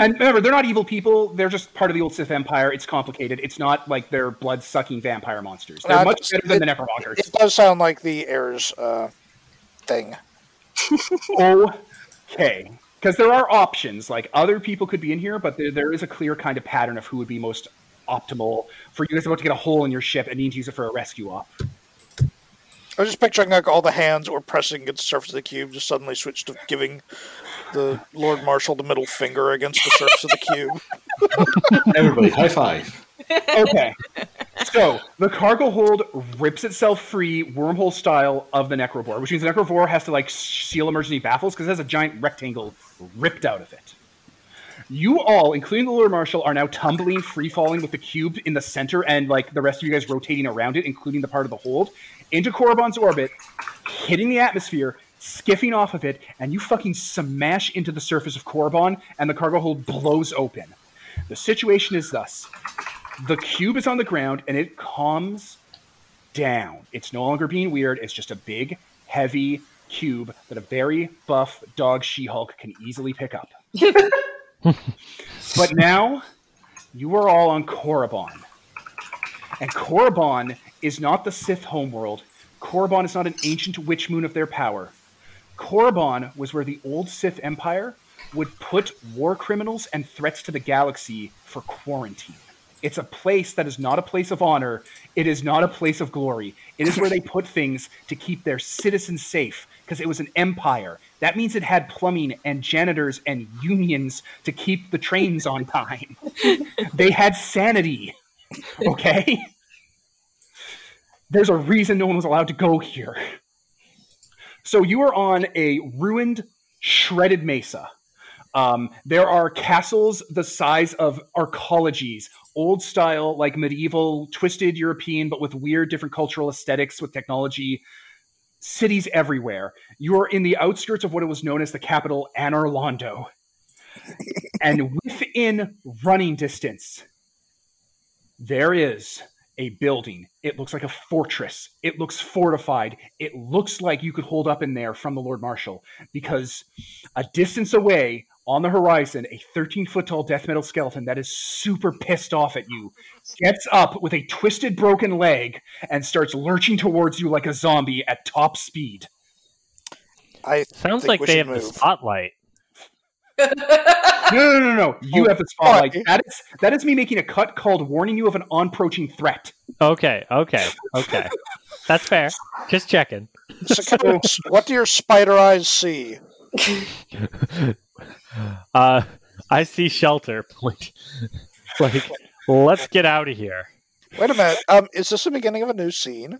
And 0.00 0.14
remember, 0.14 0.40
they're 0.40 0.52
not 0.52 0.64
evil 0.64 0.84
people. 0.84 1.28
They're 1.34 1.48
just 1.48 1.72
part 1.74 1.90
of 1.90 1.94
the 1.94 2.00
old 2.00 2.14
Sith 2.14 2.30
Empire. 2.30 2.72
It's 2.72 2.86
complicated. 2.86 3.40
It's 3.42 3.58
not 3.58 3.88
like 3.88 4.10
they're 4.10 4.30
blood 4.30 4.62
sucking 4.62 5.00
vampire 5.00 5.42
monsters. 5.42 5.82
They're 5.82 5.96
No, 5.98 6.04
much 6.04 6.30
better 6.30 6.46
than 6.46 6.58
the 6.60 6.70
it- 6.70 6.76
Necromongers. 6.78 7.18
It 7.18 7.32
does 7.32 7.54
sound 7.54 7.80
like 7.80 8.02
the 8.02 8.26
heirs 8.26 8.72
uh, 8.78 9.08
thing. 9.86 10.16
okay. 11.40 12.70
Because 13.00 13.16
there 13.16 13.32
are 13.32 13.50
options. 13.50 14.08
Like 14.08 14.30
other 14.32 14.60
people 14.60 14.86
could 14.86 15.00
be 15.00 15.12
in 15.12 15.18
here, 15.18 15.38
but 15.38 15.56
there, 15.56 15.70
there 15.70 15.92
is 15.92 16.02
a 16.02 16.06
clear 16.06 16.36
kind 16.36 16.56
of 16.56 16.64
pattern 16.64 16.96
of 16.98 17.06
who 17.06 17.16
would 17.18 17.28
be 17.28 17.38
most 17.38 17.68
optimal 18.08 18.66
for 18.92 19.06
you 19.08 19.16
guys 19.16 19.26
about 19.26 19.38
to 19.38 19.44
get 19.44 19.52
a 19.52 19.56
hole 19.56 19.84
in 19.84 19.90
your 19.90 20.00
ship 20.00 20.26
and 20.28 20.36
need 20.38 20.52
to 20.52 20.56
use 20.58 20.68
it 20.68 20.72
for 20.72 20.86
a 20.86 20.92
rescue 20.92 21.30
op. 21.30 21.48
I 22.98 23.00
was 23.02 23.08
just 23.08 23.20
picturing 23.20 23.48
like 23.48 23.66
all 23.66 23.80
the 23.80 23.90
hands 23.92 24.26
that 24.26 24.32
were 24.32 24.40
pressing 24.40 24.82
against 24.82 25.02
the 25.02 25.06
surface 25.06 25.30
of 25.30 25.34
the 25.34 25.42
cube 25.42 25.72
just 25.72 25.88
suddenly 25.88 26.14
switched 26.14 26.46
to 26.48 26.54
giving 26.68 27.00
the 27.72 28.00
Lord 28.12 28.42
Marshal 28.44 28.74
the 28.74 28.82
middle 28.82 29.06
finger 29.06 29.52
against 29.52 29.82
the 29.84 29.90
surface 29.90 30.24
of 30.24 30.30
the 30.30 30.36
cube. 30.38 31.94
Everybody, 31.96 32.30
high 32.30 32.48
five. 32.48 33.06
Okay. 33.30 33.94
so 34.72 35.00
the 35.18 35.28
cargo 35.28 35.70
hold 35.70 36.02
rips 36.38 36.64
itself 36.64 37.00
free, 37.00 37.44
wormhole 37.44 37.92
style, 37.92 38.46
of 38.52 38.68
the 38.68 38.76
Necrobore, 38.76 39.20
which 39.20 39.30
means 39.30 39.42
the 39.42 39.50
Necrobore 39.50 39.88
has 39.88 40.04
to 40.04 40.10
like 40.10 40.28
seal 40.28 40.88
emergency 40.88 41.18
baffles 41.18 41.54
because 41.54 41.66
it 41.66 41.70
has 41.70 41.78
a 41.78 41.84
giant 41.84 42.20
rectangle 42.20 42.74
ripped 43.16 43.44
out 43.44 43.60
of 43.60 43.72
it. 43.72 43.94
You 44.90 45.20
all, 45.20 45.54
including 45.54 45.86
the 45.86 45.92
Lord 45.92 46.10
Marshal, 46.10 46.42
are 46.42 46.52
now 46.52 46.66
tumbling, 46.66 47.22
free 47.22 47.48
falling 47.48 47.80
with 47.80 47.92
the 47.92 47.98
cube 47.98 48.38
in 48.44 48.52
the 48.52 48.60
center, 48.60 49.02
and 49.02 49.28
like 49.28 49.54
the 49.54 49.62
rest 49.62 49.82
of 49.82 49.88
you 49.88 49.92
guys 49.92 50.08
rotating 50.08 50.46
around 50.46 50.76
it, 50.76 50.84
including 50.84 51.20
the 51.20 51.28
part 51.28 51.46
of 51.46 51.50
the 51.50 51.56
hold, 51.56 51.90
into 52.30 52.50
Korriban's 52.50 52.98
orbit, 52.98 53.30
hitting 53.88 54.28
the 54.28 54.38
atmosphere, 54.38 54.98
skiffing 55.22 55.74
off 55.74 55.94
of 55.94 56.04
it, 56.04 56.20
and 56.40 56.52
you 56.52 56.58
fucking 56.58 56.94
smash 56.94 57.70
into 57.76 57.92
the 57.92 58.00
surface 58.00 58.34
of 58.34 58.44
Korriban, 58.44 59.00
and 59.20 59.30
the 59.30 59.34
cargo 59.34 59.60
hold 59.60 59.86
blows 59.86 60.32
open. 60.32 60.74
The 61.28 61.36
situation 61.36 61.96
is 61.96 62.10
thus 62.10 62.48
the 63.26 63.36
cube 63.36 63.76
is 63.76 63.86
on 63.86 63.98
the 63.98 64.04
ground 64.04 64.42
and 64.48 64.56
it 64.56 64.76
calms 64.76 65.58
down. 66.34 66.78
It's 66.92 67.12
no 67.12 67.22
longer 67.22 67.46
being 67.46 67.70
weird. 67.70 67.98
It's 68.02 68.12
just 68.12 68.30
a 68.30 68.36
big, 68.36 68.78
heavy 69.06 69.60
cube 69.88 70.34
that 70.48 70.58
a 70.58 70.62
very 70.62 71.10
buff 71.26 71.62
dog 71.76 72.02
She 72.02 72.26
Hulk 72.26 72.56
can 72.58 72.74
easily 72.84 73.12
pick 73.12 73.34
up. 73.34 73.50
but 74.62 75.74
now 75.74 76.22
you 76.94 77.14
are 77.16 77.28
all 77.28 77.50
on 77.50 77.64
Korriban. 77.64 78.32
And 79.60 79.70
Korriban 79.70 80.56
is 80.80 80.98
not 80.98 81.24
the 81.24 81.32
Sith 81.32 81.64
homeworld. 81.64 82.22
Korriban 82.60 83.04
is 83.04 83.14
not 83.14 83.26
an 83.26 83.34
ancient 83.44 83.78
witch 83.78 84.08
moon 84.10 84.24
of 84.24 84.34
their 84.34 84.46
power. 84.46 84.90
Korriban 85.56 86.34
was 86.36 86.52
where 86.52 86.64
the 86.64 86.80
old 86.84 87.08
Sith 87.08 87.40
Empire 87.42 87.94
would 88.34 88.58
put 88.58 88.92
war 89.14 89.36
criminals 89.36 89.86
and 89.86 90.08
threats 90.08 90.42
to 90.44 90.50
the 90.50 90.58
galaxy 90.58 91.32
for 91.44 91.60
quarantine. 91.62 92.36
It's 92.82 92.98
a 92.98 93.04
place 93.04 93.54
that 93.54 93.66
is 93.66 93.78
not 93.78 93.98
a 93.98 94.02
place 94.02 94.32
of 94.32 94.42
honor. 94.42 94.82
It 95.14 95.28
is 95.28 95.44
not 95.44 95.62
a 95.62 95.68
place 95.68 96.00
of 96.00 96.10
glory. 96.10 96.54
It 96.78 96.88
is 96.88 96.98
where 96.98 97.08
they 97.08 97.20
put 97.20 97.46
things 97.46 97.88
to 98.08 98.16
keep 98.16 98.42
their 98.42 98.58
citizens 98.58 99.24
safe 99.24 99.68
because 99.84 100.00
it 100.00 100.08
was 100.08 100.18
an 100.18 100.28
empire. 100.34 100.98
That 101.20 101.36
means 101.36 101.54
it 101.54 101.62
had 101.62 101.88
plumbing 101.88 102.40
and 102.44 102.60
janitors 102.60 103.20
and 103.24 103.46
unions 103.62 104.24
to 104.44 104.50
keep 104.50 104.90
the 104.90 104.98
trains 104.98 105.46
on 105.46 105.64
time. 105.64 106.16
they 106.94 107.10
had 107.10 107.36
sanity. 107.36 108.14
Okay? 108.84 109.44
There's 111.30 111.48
a 111.48 111.56
reason 111.56 111.98
no 111.98 112.06
one 112.06 112.16
was 112.16 112.24
allowed 112.24 112.48
to 112.48 112.54
go 112.54 112.80
here. 112.80 113.16
So 114.64 114.82
you 114.82 115.02
are 115.02 115.14
on 115.14 115.46
a 115.54 115.80
ruined, 115.98 116.44
shredded 116.80 117.42
mesa. 117.42 117.88
Um, 118.54 118.90
there 119.04 119.28
are 119.28 119.48
castles 119.48 120.22
the 120.30 120.44
size 120.44 120.92
of 120.94 121.20
arcologies, 121.36 122.26
old 122.54 122.82
style, 122.82 123.36
like 123.36 123.56
medieval, 123.56 124.28
twisted 124.30 124.76
European, 124.76 125.28
but 125.28 125.40
with 125.40 125.54
weird 125.54 125.90
different 125.90 126.14
cultural 126.14 126.50
aesthetics 126.50 127.00
with 127.00 127.12
technology. 127.12 127.82
Cities 128.60 129.08
everywhere. 129.12 129.72
You 129.98 130.20
are 130.20 130.26
in 130.26 130.42
the 130.42 130.56
outskirts 130.58 131.02
of 131.02 131.12
what 131.12 131.22
it 131.22 131.26
was 131.26 131.42
known 131.42 131.62
as 131.62 131.72
the 131.72 131.78
capital, 131.78 132.28
Anorlando. 132.38 133.26
and 134.60 134.98
within 135.04 135.78
running 136.04 136.36
distance, 136.36 137.02
there 138.38 138.72
is 138.72 139.22
a 139.58 139.70
building. 139.70 140.26
It 140.42 140.58
looks 140.58 140.72
like 140.72 140.82
a 140.82 140.88
fortress. 140.88 141.70
It 141.82 141.98
looks 141.98 142.20
fortified. 142.20 142.96
It 143.18 143.34
looks 143.34 143.80
like 143.80 144.02
you 144.02 144.12
could 144.12 144.24
hold 144.24 144.48
up 144.48 144.62
in 144.62 144.74
there 144.74 144.94
from 144.94 145.14
the 145.14 145.20
Lord 145.20 145.40
Marshal 145.40 145.84
because 146.12 146.64
a 147.16 147.24
distance 147.34 147.74
away 147.74 148.26
on 148.46 148.62
the 148.62 148.70
horizon, 148.70 149.26
a 149.30 149.40
13 149.54 149.86
foot 149.86 150.06
tall 150.06 150.22
death 150.22 150.48
metal 150.48 150.62
skeleton 150.62 151.04
that 151.04 151.18
is 151.18 151.36
super 151.36 151.92
pissed 151.92 152.34
off 152.34 152.56
at 152.56 152.68
you 152.68 152.92
gets 153.38 153.66
up 153.70 154.02
with 154.02 154.14
a 154.14 154.26
twisted, 154.26 154.76
broken 154.76 155.16
leg 155.18 155.60
and 155.90 156.04
starts 156.04 156.34
lurching 156.34 156.76
towards 156.76 157.20
you 157.20 157.28
like 157.28 157.46
a 157.46 157.52
zombie 157.52 158.04
at 158.08 158.24
top 158.24 158.56
speed. 158.56 159.06
I 160.44 160.64
Sounds 160.64 161.06
like 161.06 161.20
they 161.20 161.38
should 161.38 161.46
have 161.46 161.54
the 161.54 161.60
spotlight. 161.62 162.32
No, 164.34 164.58
no, 164.58 164.58
no, 164.60 164.74
no. 164.74 164.96
You 165.02 165.24
Oh, 165.24 165.28
have 165.28 165.38
the 165.38 165.44
spotlight. 165.48 165.92
sorry. 165.92 166.04
That 166.06 166.22
is 166.26 166.42
that 166.60 166.72
is 166.72 166.84
me 166.84 166.94
making 166.94 167.18
a 167.18 167.22
cut 167.22 167.56
called 167.56 167.88
warning 167.88 168.16
you 168.16 168.26
of 168.26 168.34
an 168.34 168.44
on 168.50 168.68
approaching 168.68 169.08
threat. 169.08 169.52
Okay, 169.80 170.24
okay, 170.30 170.66
okay. 170.96 171.28
That's 171.88 172.06
fair. 172.06 172.30
Just 172.68 172.88
checking. 172.88 173.28
So, 173.66 174.20
what 174.48 174.66
do 174.66 174.72
your 174.74 174.86
spider 174.86 175.36
eyes 175.38 175.68
see? 175.68 176.18
Uh, 178.74 179.02
I 179.50 179.62
see 179.64 179.88
shelter. 179.88 180.44
Like, 180.62 180.92
like, 181.78 182.10
let's 182.48 182.86
get 182.88 183.04
out 183.06 183.28
of 183.28 183.36
here. 183.36 183.66
Wait 184.18 184.30
a 184.30 184.34
minute. 184.34 184.58
Um, 184.68 184.88
is 184.94 185.10
this 185.10 185.24
the 185.24 185.30
beginning 185.30 185.62
of 185.62 185.68
a 185.68 185.74
new 185.74 185.90
scene? 185.90 186.38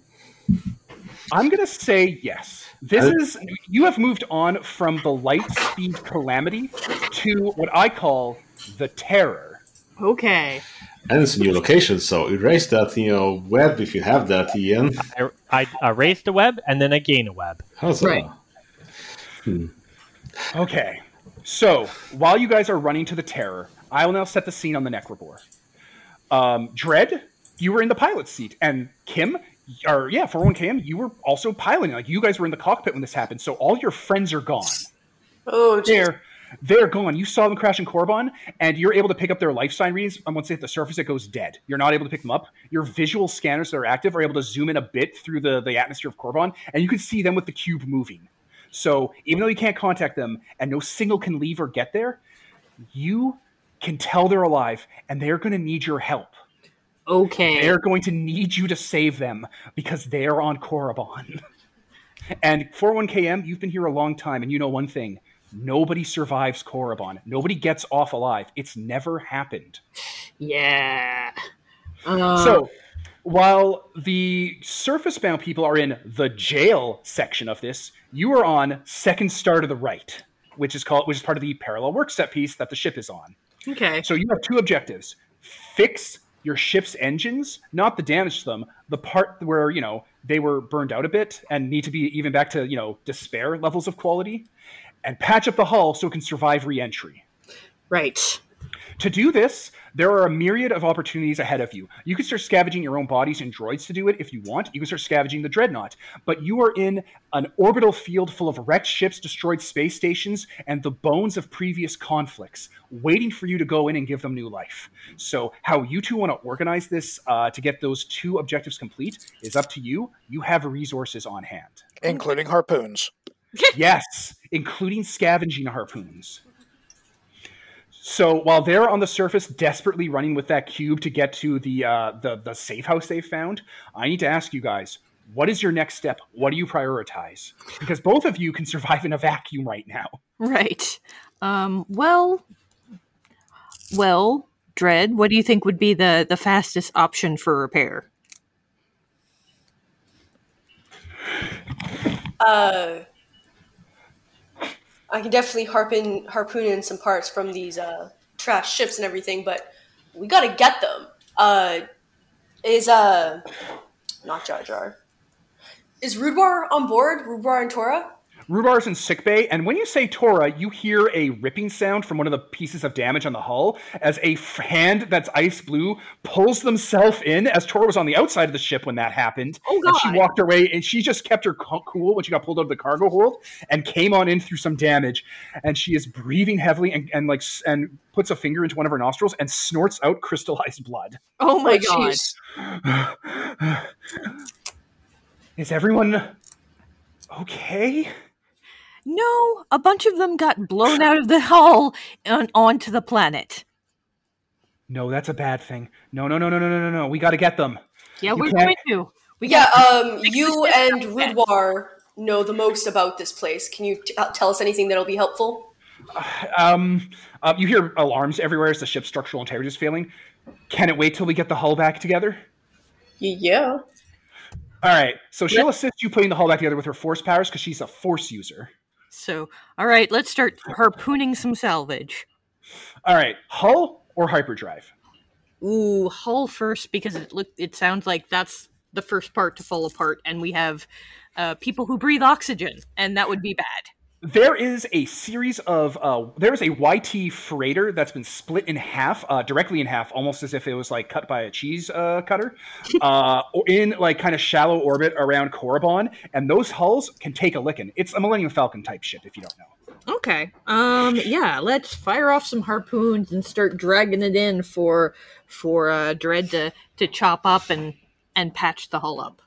I'm 1.31 1.48
gonna 1.48 1.66
say 1.66 2.19
yes. 2.23 2.66
This 2.82 3.04
I- 3.04 3.22
is 3.22 3.38
you 3.68 3.84
have 3.84 3.96
moved 3.96 4.24
on 4.30 4.60
from 4.62 5.00
the 5.02 5.12
light 5.12 5.48
speed 5.52 5.94
calamity 6.02 6.68
to 7.12 7.52
what 7.54 7.68
I 7.72 7.88
call 7.88 8.38
the 8.76 8.88
terror. 8.88 9.60
Okay. 10.00 10.60
And 11.09 11.22
it's 11.22 11.36
a 11.36 11.40
new 11.40 11.52
location, 11.52 12.00
so 12.00 12.28
erase 12.28 12.66
that, 12.68 12.96
you 12.96 13.09
know, 13.09 13.42
web 13.48 13.80
if 13.80 13.94
you 13.94 14.02
have 14.02 14.28
that, 14.28 14.54
Ian. 14.54 14.94
I, 15.50 15.66
I 15.82 15.90
erased 15.90 16.28
a 16.28 16.32
web 16.32 16.60
and 16.66 16.80
then 16.80 16.92
I 16.92 16.98
gain 16.98 17.28
a 17.28 17.32
web. 17.32 17.62
How's 17.76 18.00
that? 18.00 18.30
Right. 19.46 19.68
Okay. 20.54 21.00
So 21.44 21.86
while 22.12 22.38
you 22.38 22.48
guys 22.48 22.68
are 22.68 22.78
running 22.78 23.04
to 23.06 23.14
the 23.14 23.22
terror, 23.22 23.68
I 23.90 24.06
will 24.06 24.12
now 24.12 24.24
set 24.24 24.44
the 24.44 24.52
scene 24.52 24.76
on 24.76 24.84
the 24.84 24.90
Necrobore. 24.90 25.40
Um, 26.30 26.70
Dread, 26.74 27.24
you 27.59 27.72
were 27.72 27.82
in 27.82 27.88
the 27.88 27.94
pilot 27.94 28.28
seat, 28.28 28.56
and 28.60 28.88
Kim, 29.04 29.36
or 29.86 30.09
yeah, 30.10 30.26
for 30.26 30.44
one 30.44 30.55
Kim, 30.55 30.80
you 30.80 30.97
were 30.97 31.10
also 31.22 31.52
piloting. 31.52 31.94
Like 31.94 32.09
you 32.09 32.20
guys 32.20 32.39
were 32.39 32.47
in 32.47 32.51
the 32.51 32.56
cockpit 32.56 32.94
when 32.94 33.01
this 33.01 33.14
happened. 33.14 33.40
So 33.40 33.55
all 33.55 33.78
your 33.78 33.90
friends 33.90 34.32
are 34.32 34.40
gone. 34.40 34.64
Oh, 35.47 35.80
jeez. 35.84 35.86
There, 35.86 36.22
they're 36.60 36.86
gone. 36.86 37.16
You 37.16 37.24
saw 37.24 37.48
them 37.48 37.56
crash 37.56 37.78
in 37.78 37.86
Korriban, 37.86 38.30
and 38.60 38.76
you're 38.76 38.93
able 38.93 39.09
to 39.09 39.14
pick 39.14 39.30
up 39.30 39.40
their 39.40 39.52
life 39.52 39.72
sign 39.72 39.94
readings. 39.94 40.18
And 40.26 40.34
once 40.34 40.48
they 40.48 40.55
hit 40.55 40.60
the 40.60 40.68
surface, 40.68 40.98
it 40.98 41.05
goes 41.05 41.26
dead. 41.26 41.59
You're 41.66 41.78
not 41.78 41.94
able 41.94 42.05
to 42.05 42.10
pick 42.10 42.22
them 42.22 42.30
up. 42.30 42.48
Your 42.70 42.82
visual 42.82 43.26
scanners 43.26 43.70
that 43.70 43.78
are 43.78 43.86
active 43.86 44.14
are 44.16 44.22
able 44.22 44.34
to 44.34 44.43
zoom 44.43 44.68
in 44.68 44.76
a 44.76 44.82
bit 44.82 45.16
through 45.16 45.40
the, 45.40 45.60
the 45.62 45.78
atmosphere 45.78 46.10
of 46.10 46.16
Korriban, 46.18 46.52
and 46.74 46.82
you 46.82 46.89
can 46.89 46.98
see 46.98 47.22
them 47.22 47.34
with 47.34 47.47
the 47.47 47.52
cube 47.52 47.84
moving. 47.86 48.28
So 48.70 49.14
even 49.24 49.40
though 49.40 49.47
you 49.47 49.56
can't 49.56 49.76
contact 49.76 50.16
them 50.16 50.40
and 50.59 50.70
no 50.70 50.80
signal 50.80 51.18
can 51.18 51.39
leave 51.39 51.60
or 51.60 51.68
get 51.68 51.93
there, 51.93 52.20
you 52.93 53.39
can 53.80 53.98
tell 53.98 54.28
they're 54.28 54.43
alive, 54.43 54.86
and 55.09 55.20
they're 55.20 55.39
going 55.39 55.52
to 55.52 55.59
need 55.59 55.84
your 55.84 55.98
help. 55.98 56.28
Okay. 57.09 57.61
They're 57.62 57.79
going 57.79 58.03
to 58.03 58.11
need 58.11 58.57
you 58.57 58.69
to 58.69 58.77
save 58.77 59.19
them 59.19 59.47
because 59.74 60.05
they're 60.05 60.41
on 60.41 60.59
Korriban. 60.59 61.41
and 62.43 62.70
411KM, 62.73 63.47
you've 63.47 63.61
been 63.61 63.70
here 63.70 63.87
a 63.87 63.93
long 63.93 64.16
time, 64.16 64.43
and 64.43 64.53
you 64.53 64.59
know 64.59 64.69
one 64.69 64.89
thing 64.89 65.19
nobody 65.53 66.05
survives 66.05 66.62
Korriban. 66.62 67.19
Nobody 67.27 67.55
gets 67.55 67.85
off 67.91 68.12
alive. 68.12 68.47
It's 68.57 68.77
never 68.77 69.19
happened. 69.19 69.81
Yeah. 70.39 71.33
Uh, 72.07 72.43
So, 72.43 72.70
while 73.23 73.91
the 73.97 74.59
surface 74.62 75.19
bound 75.19 75.41
people 75.43 75.65
are 75.65 75.77
in 75.77 75.99
the 76.05 76.29
jail 76.29 77.01
section 77.05 77.49
of 77.49 77.61
this, 77.61 77.93
you 78.12 78.33
are 78.33 78.45
on 78.45 78.81
second 78.85 79.31
star 79.31 79.61
to 79.61 79.66
the 79.66 79.77
right, 79.77 80.23
which 80.57 80.74
is 80.74 80.85
called 80.85 81.07
which 81.07 81.19
is 81.19 81.23
part 81.23 81.37
of 81.37 81.43
the 81.43 81.55
parallel 81.55 81.93
work 81.93 82.11
set 82.11 82.31
piece 82.31 82.55
that 82.57 82.70
the 82.70 82.77
ship 82.77 82.99
is 82.99 83.09
on. 83.11 83.37
okay. 83.69 84.03
So 84.03 84.15
you 84.15 84.27
have 84.31 84.41
two 84.41 84.59
objectives: 84.59 85.16
fix 85.41 86.19
your 86.43 86.56
ship's 86.56 86.97
engines, 86.98 87.60
not 87.73 87.97
the 87.97 88.02
damage 88.02 88.40
to 88.40 88.44
them, 88.47 88.64
the 88.89 88.98
part 88.98 89.36
where 89.40 89.70
you 89.70 89.81
know 89.81 90.05
they 90.24 90.39
were 90.39 90.60
burned 90.60 90.93
out 90.93 91.05
a 91.05 91.09
bit 91.09 91.43
and 91.51 91.69
need 91.70 91.85
to 91.85 91.90
be 91.90 92.16
even 92.16 92.32
back 92.32 92.51
to 92.51 92.66
you 92.66 92.77
know 92.77 92.98
despair 93.05 93.59
levels 93.59 93.89
of 93.89 93.97
quality, 93.97 94.47
and 95.05 95.19
patch 95.19 95.48
up 95.48 95.56
the 95.56 95.64
hull 95.64 95.94
so 95.94 96.06
it 96.06 96.10
can 96.10 96.20
survive 96.20 96.66
re-entry. 96.66 97.24
Right. 97.89 98.40
To 98.98 99.10
do 99.10 99.32
this, 99.32 99.73
there 99.94 100.10
are 100.10 100.27
a 100.27 100.31
myriad 100.31 100.73
of 100.73 100.85
opportunities 100.85 101.39
ahead 101.39 101.60
of 101.60 101.73
you. 101.73 101.89
You 102.05 102.16
can 102.16 102.24
start 102.24 102.40
scavenging 102.40 102.82
your 102.82 102.98
own 102.98 103.06
bodies 103.06 103.40
and 103.40 103.55
droids 103.55 103.86
to 103.86 103.93
do 103.93 104.09
it 104.09 104.16
if 104.19 104.32
you 104.32 104.43
want. 104.44 104.70
You 104.73 104.81
can 104.81 104.86
start 104.86 105.01
scavenging 105.01 105.43
the 105.43 105.48
dreadnought, 105.48 105.97
but 106.24 106.43
you 106.43 106.60
are 106.60 106.73
in 106.73 107.02
an 107.32 107.47
orbital 107.56 107.93
field 107.93 108.32
full 108.32 108.48
of 108.48 108.59
wrecked 108.66 108.86
ships, 108.86 109.20
destroyed 109.20 109.60
space 109.60 109.94
stations, 109.94 110.47
and 110.66 110.82
the 110.82 110.90
bones 110.90 111.36
of 111.36 111.51
previous 111.51 111.97
conflicts, 111.97 112.69
waiting 112.90 113.31
for 113.31 113.47
you 113.47 113.59
to 113.59 113.64
go 113.64 113.89
in 113.89 113.97
and 113.97 114.06
give 114.06 114.23
them 114.23 114.35
new 114.35 114.48
life. 114.48 114.90
So, 115.16 115.52
how 115.62 115.82
you 115.82 116.01
two 116.01 116.16
want 116.16 116.31
to 116.31 116.36
organize 116.47 116.89
this 116.89 117.20
uh, 117.27 117.51
to 117.51 117.60
get 117.60 117.81
those 117.81 118.05
two 118.05 118.39
objectives 118.39 118.78
complete 118.78 119.19
is 119.43 119.56
up 119.56 119.69
to 119.70 119.81
you. 119.81 120.10
You 120.28 120.40
have 120.43 120.64
resources 120.64 121.27
on 121.27 121.43
hand. 121.43 121.82
including 122.02 122.47
harpoons. 122.47 123.10
yes, 123.77 124.35
including 124.51 125.02
scavenging 125.05 125.66
harpoons. 125.66 126.43
So 128.05 128.35
while 128.35 128.62
they're 128.62 128.91
on 128.91 128.99
the 128.99 129.07
surface, 129.07 129.47
desperately 129.47 130.09
running 130.09 130.35
with 130.35 130.49
that 130.49 130.66
cube 130.66 131.01
to 131.03 131.09
get 131.09 131.33
to 131.35 131.61
the 131.61 131.85
uh, 131.85 132.12
the 132.20 132.35
the 132.35 132.53
safe 132.53 132.85
house 132.85 133.07
they've 133.07 133.24
found, 133.24 133.62
I 133.95 134.09
need 134.09 134.19
to 134.20 134.27
ask 134.27 134.53
you 134.53 134.61
guys: 134.61 134.99
What 135.35 135.49
is 135.49 135.62
your 135.62 135.70
next 135.70 135.99
step? 135.99 136.19
What 136.33 136.51
do 136.51 136.57
you 136.57 136.66
prioritize? 136.66 137.53
Because 137.79 138.01
both 138.01 138.24
of 138.24 138.39
you 138.39 138.53
can 138.53 138.66
survive 138.66 139.05
in 139.05 139.12
a 139.12 139.19
vacuum 139.19 139.69
right 139.69 139.87
now. 139.87 140.09
Right. 140.41 140.99
Um, 141.43 141.87
well, 141.89 142.45
well, 143.95 144.49
Dread, 144.74 145.15
what 145.15 145.31
do 145.31 145.37
you 145.37 145.43
think 145.45 145.65
would 145.65 145.79
be 145.79 145.95
the, 145.95 146.27
the 146.29 146.37
fastest 146.37 146.91
option 146.97 147.37
for 147.37 147.57
repair? 147.57 148.11
Uh, 152.41 153.01
I 155.12 155.20
can 155.20 155.30
definitely 155.30 155.64
harpoon 155.64 156.24
harpoon 156.24 156.64
in 156.64 156.82
some 156.82 156.98
parts 156.98 157.28
from 157.28 157.52
these 157.52 157.78
uh, 157.78 158.09
trash 158.39 158.74
ships 158.74 158.98
and 158.98 159.05
everything, 159.05 159.44
but 159.44 159.72
we 160.14 160.26
gotta 160.26 160.55
get 160.56 160.80
them. 160.80 161.06
Uh, 161.36 161.80
is 162.64 162.89
uh, 162.89 163.43
not 164.24 164.47
Jar 164.47 164.62
Jar. 164.62 164.97
Is 166.01 166.16
Rudbar 166.16 166.66
on 166.72 166.89
board? 166.89 167.26
Rudbar 167.26 167.62
and 167.62 167.70
Tora? 167.70 168.10
Rubar's 168.53 168.87
in 168.87 168.95
sickbay, 168.95 169.47
and 169.49 169.65
when 169.65 169.79
you 169.79 169.87
say 169.87 170.07
Tora, 170.07 170.53
you 170.59 170.69
hear 170.69 171.11
a 171.15 171.31
ripping 171.31 171.70
sound 171.70 172.05
from 172.05 172.19
one 172.19 172.27
of 172.27 172.31
the 172.33 172.39
pieces 172.39 172.85
of 172.85 172.93
damage 172.93 173.24
on 173.24 173.33
the 173.33 173.41
hull 173.41 173.79
as 174.03 174.19
a 174.23 174.35
f- 174.35 174.57
hand 174.59 175.07
that's 175.09 175.31
ice 175.35 175.62
blue 175.62 175.97
pulls 176.23 176.61
themselves 176.61 177.23
in. 177.24 177.47
As 177.47 177.65
Tora 177.65 177.87
was 177.87 177.97
on 177.97 178.05
the 178.05 178.15
outside 178.15 178.51
of 178.51 178.53
the 178.53 178.59
ship 178.59 178.85
when 178.85 178.95
that 178.97 179.11
happened, 179.11 179.59
Oh, 179.66 179.81
and 179.87 179.97
she 179.97 180.09
God. 180.09 180.16
walked 180.16 180.39
away, 180.39 180.69
and 180.70 180.85
she 180.85 181.01
just 181.01 181.24
kept 181.24 181.47
her 181.47 181.55
cool 181.55 182.15
when 182.15 182.24
she 182.24 182.31
got 182.31 182.43
pulled 182.45 182.59
out 182.59 182.62
of 182.65 182.69
the 182.69 182.77
cargo 182.77 183.09
hold 183.09 183.43
and 183.70 183.87
came 183.87 184.12
on 184.12 184.29
in 184.29 184.39
through 184.39 184.59
some 184.59 184.77
damage, 184.77 185.24
and 185.65 185.79
she 185.79 185.95
is 185.95 186.07
breathing 186.07 186.59
heavily 186.59 186.93
and, 186.93 187.09
and 187.15 187.27
like 187.29 187.43
and 187.66 187.97
puts 188.12 188.31
a 188.31 188.37
finger 188.37 188.65
into 188.65 188.77
one 188.77 188.85
of 188.85 188.93
her 188.93 188.99
nostrils 188.99 189.35
and 189.39 189.51
snorts 189.51 189.99
out 190.03 190.20
crystallized 190.20 190.85
blood. 190.85 191.19
Oh 191.41 191.59
my 191.61 191.81
Oh, 191.89 192.12
god. 192.57 193.87
Is 195.57 195.73
everyone 195.73 196.37
okay? 197.41 198.09
No, 199.05 199.65
a 199.70 199.79
bunch 199.79 200.07
of 200.07 200.16
them 200.19 200.37
got 200.37 200.69
blown 200.69 201.03
out 201.03 201.19
of 201.19 201.29
the 201.29 201.41
hull 201.51 201.95
and 202.24 202.51
onto 202.55 202.91
the 202.91 203.03
planet. 203.03 203.65
No, 204.89 205.11
that's 205.11 205.29
a 205.29 205.35
bad 205.35 205.61
thing. 205.61 205.89
No, 206.12 206.29
no, 206.29 206.39
no, 206.39 206.49
no, 206.49 206.59
no, 206.59 206.69
no, 206.69 206.79
no, 206.79 206.91
no. 206.91 207.07
We 207.09 207.19
got 207.19 207.31
to 207.31 207.37
get 207.37 207.57
them. 207.57 207.79
Yeah, 208.20 208.33
You 208.35 208.37
we're 208.39 208.51
can't- 208.51 208.57
going 208.59 208.77
to. 208.89 209.12
We 209.41 209.49
Yeah, 209.49 209.66
got 209.74 210.05
um, 210.07 210.20
you 210.23 210.66
and 210.66 211.15
like. 211.15 211.35
Rudwar 211.35 211.87
know 212.16 212.43
the 212.45 212.53
most 212.53 212.87
about 212.87 213.19
this 213.19 213.33
place. 213.33 213.69
Can 213.69 213.85
you 213.87 214.01
t- 214.05 214.15
uh, 214.16 214.31
tell 214.33 214.51
us 214.51 214.61
anything 214.61 214.87
that'll 214.89 215.05
be 215.05 215.16
helpful? 215.16 215.74
Um, 216.59 217.09
uh, 217.43 217.55
you 217.57 217.66
hear 217.66 217.93
alarms 217.97 218.39
everywhere 218.39 218.69
as 218.69 218.79
the 218.81 218.87
ship's 218.87 219.09
structural 219.09 219.41
integrity 219.43 219.69
is 219.69 219.77
failing. 219.77 220.12
Can 220.69 220.89
it 220.89 220.97
wait 220.99 221.15
till 221.15 221.27
we 221.27 221.33
get 221.35 221.49
the 221.49 221.55
hull 221.57 221.74
back 221.74 221.99
together? 221.99 222.37
Y- 223.20 223.37
Yeah. 223.39 223.79
All 224.83 224.91
right. 224.91 225.15
So 225.31 225.47
she'll 225.47 225.69
assist 225.69 226.03
you 226.03 226.11
putting 226.11 226.29
the 226.29 226.35
hull 226.37 226.49
back 226.49 226.59
together 226.59 226.77
with 226.77 226.85
her 226.85 226.93
force 226.95 227.23
powers 227.23 227.49
because 227.49 227.61
she's 227.62 227.81
a 227.81 227.87
force 227.87 228.31
user. 228.31 228.69
So, 229.14 229.51
all 229.76 229.86
right, 229.86 230.10
let's 230.10 230.30
start 230.30 230.59
harpooning 230.66 231.34
some 231.34 231.55
salvage. 231.55 232.26
All 233.05 233.14
right. 233.14 233.36
Hull 233.48 234.06
or 234.16 234.26
hyperdrive? 234.26 234.90
Ooh, 235.62 236.09
hull 236.09 236.47
first 236.47 236.90
because 236.90 237.14
it 237.14 237.32
look 237.32 237.48
it 237.59 237.76
sounds 237.76 238.06
like 238.06 238.28
that's 238.30 238.68
the 238.94 239.02
first 239.02 239.34
part 239.34 239.56
to 239.59 239.62
fall 239.62 239.84
apart, 239.86 240.20
and 240.24 240.40
we 240.40 240.52
have 240.52 240.86
uh, 241.36 241.55
people 241.56 241.86
who 241.86 241.98
breathe 241.98 242.22
oxygen, 242.22 242.78
and 242.97 243.16
that 243.16 243.28
would 243.28 243.43
be 243.43 243.55
bad. 243.55 243.84
There 244.23 244.55
is 244.55 244.86
a 244.93 245.05
series 245.07 245.59
of 245.61 245.99
uh, 246.01 246.27
there 246.39 246.55
is 246.55 246.62
a 246.62 246.70
YT 246.70 247.32
freighter 247.32 247.90
that's 247.90 248.12
been 248.12 248.23
split 248.23 248.69
in 248.69 248.77
half, 248.77 249.24
uh, 249.28 249.43
directly 249.43 249.81
in 249.81 249.86
half, 249.89 250.12
almost 250.12 250.44
as 250.44 250.55
if 250.55 250.69
it 250.69 250.74
was 250.74 250.93
like 250.93 251.09
cut 251.09 251.27
by 251.27 251.43
a 251.43 251.51
cheese 251.51 251.90
uh, 251.90 252.23
cutter, 252.23 252.55
uh, 253.01 253.43
in 253.66 253.97
like 253.99 254.20
kind 254.20 254.32
of 254.32 254.40
shallow 254.40 254.78
orbit 254.78 255.12
around 255.16 255.51
Korriban, 255.51 256.09
and 256.35 256.49
those 256.49 256.70
hulls 256.70 257.11
can 257.19 257.32
take 257.32 257.57
a 257.57 257.61
licking. 257.61 257.90
It's 257.97 258.15
a 258.15 258.20
Millennium 258.20 258.51
Falcon 258.51 258.85
type 258.85 259.03
ship, 259.03 259.23
if 259.24 259.36
you 259.36 259.43
don't 259.43 259.59
know. 259.59 260.15
Okay. 260.15 260.53
Um. 260.69 261.16
Yeah. 261.16 261.59
Let's 261.59 261.93
fire 261.93 262.31
off 262.31 262.47
some 262.47 262.62
harpoons 262.62 263.32
and 263.32 263.44
start 263.44 263.77
dragging 263.77 264.23
it 264.23 264.36
in 264.36 264.62
for 264.62 265.15
for 265.47 265.90
uh, 265.90 266.15
Dread 266.15 266.49
to 266.53 266.73
to 266.99 267.09
chop 267.09 267.44
up 267.44 267.70
and 267.70 267.94
and 268.36 268.55
patch 268.55 268.90
the 268.90 269.01
hull 269.01 269.20
up. 269.20 269.43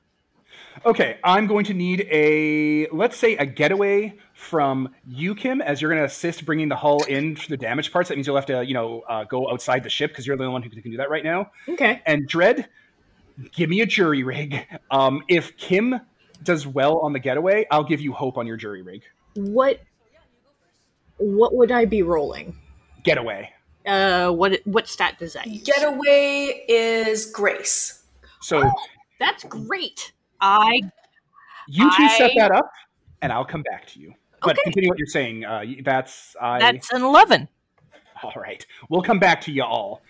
Okay, 0.85 1.17
I'm 1.23 1.47
going 1.47 1.63
to 1.65 1.73
need 1.73 2.07
a 2.11 2.87
let's 2.89 3.15
say 3.15 3.37
a 3.37 3.45
getaway 3.45 4.13
from 4.35 4.89
you, 5.07 5.33
Kim, 5.33 5.61
as 5.61 5.81
you're 5.81 5.89
going 5.89 6.01
to 6.01 6.05
assist 6.05 6.45
bringing 6.45 6.67
the 6.67 6.75
hull 6.75 7.01
in 7.05 7.37
for 7.37 7.47
the 7.47 7.57
damaged 7.57 7.91
parts. 7.91 8.09
That 8.09 8.15
means 8.15 8.27
you'll 8.27 8.35
have 8.35 8.45
to, 8.47 8.63
you 8.63 8.73
know, 8.73 9.01
uh, 9.07 9.23
go 9.23 9.49
outside 9.49 9.81
the 9.83 9.89
ship 9.89 10.11
because 10.11 10.27
you're 10.27 10.35
the 10.35 10.43
only 10.43 10.53
one 10.53 10.61
who 10.61 10.69
can 10.69 10.81
do 10.91 10.97
that 10.97 11.09
right 11.09 11.23
now. 11.23 11.51
Okay. 11.69 12.01
And 12.05 12.27
Dread, 12.27 12.67
give 13.53 13.69
me 13.69 13.81
a 13.81 13.85
jury 13.85 14.23
rig. 14.23 14.67
Um, 14.91 15.23
if 15.29 15.55
Kim 15.57 15.99
does 16.43 16.67
well 16.67 16.99
on 16.99 17.13
the 17.13 17.19
getaway, 17.19 17.65
I'll 17.71 17.83
give 17.83 18.01
you 18.01 18.11
hope 18.11 18.37
on 18.37 18.45
your 18.45 18.57
jury 18.57 18.81
rig. 18.81 19.03
What 19.35 19.81
what 21.17 21.55
would 21.55 21.71
I 21.71 21.85
be 21.85 22.03
rolling? 22.03 22.55
Getaway. 23.03 23.51
Uh. 23.85 24.31
What 24.31 24.59
what 24.65 24.87
stat 24.87 25.17
does 25.17 25.33
that 25.33 25.47
use? 25.47 25.63
Getaway 25.63 26.65
is 26.67 27.25
Grace. 27.27 28.03
So 28.41 28.69
That's 29.19 29.43
great. 29.45 30.11
I 30.41 30.81
you 31.67 31.89
two 31.95 32.09
set 32.09 32.31
that 32.37 32.51
up, 32.51 32.69
and 33.21 33.31
I'll 33.31 33.45
come 33.45 33.63
back 33.63 33.87
to 33.87 33.99
you. 33.99 34.13
But 34.41 34.51
Okay. 34.51 34.61
continue 34.63 34.89
what 34.89 34.99
you're 34.99 35.07
saying. 35.07 35.45
Uh, 35.45 35.63
that's 35.83 36.35
I. 36.41 36.59
that's 36.59 36.91
an 36.91 37.03
eleven. 37.03 37.47
All 38.23 38.33
right. 38.35 38.65
We'll 38.89 39.01
come 39.01 39.19
back 39.19 39.41
to 39.41 39.51
you 39.51 39.63
all. 39.63 40.01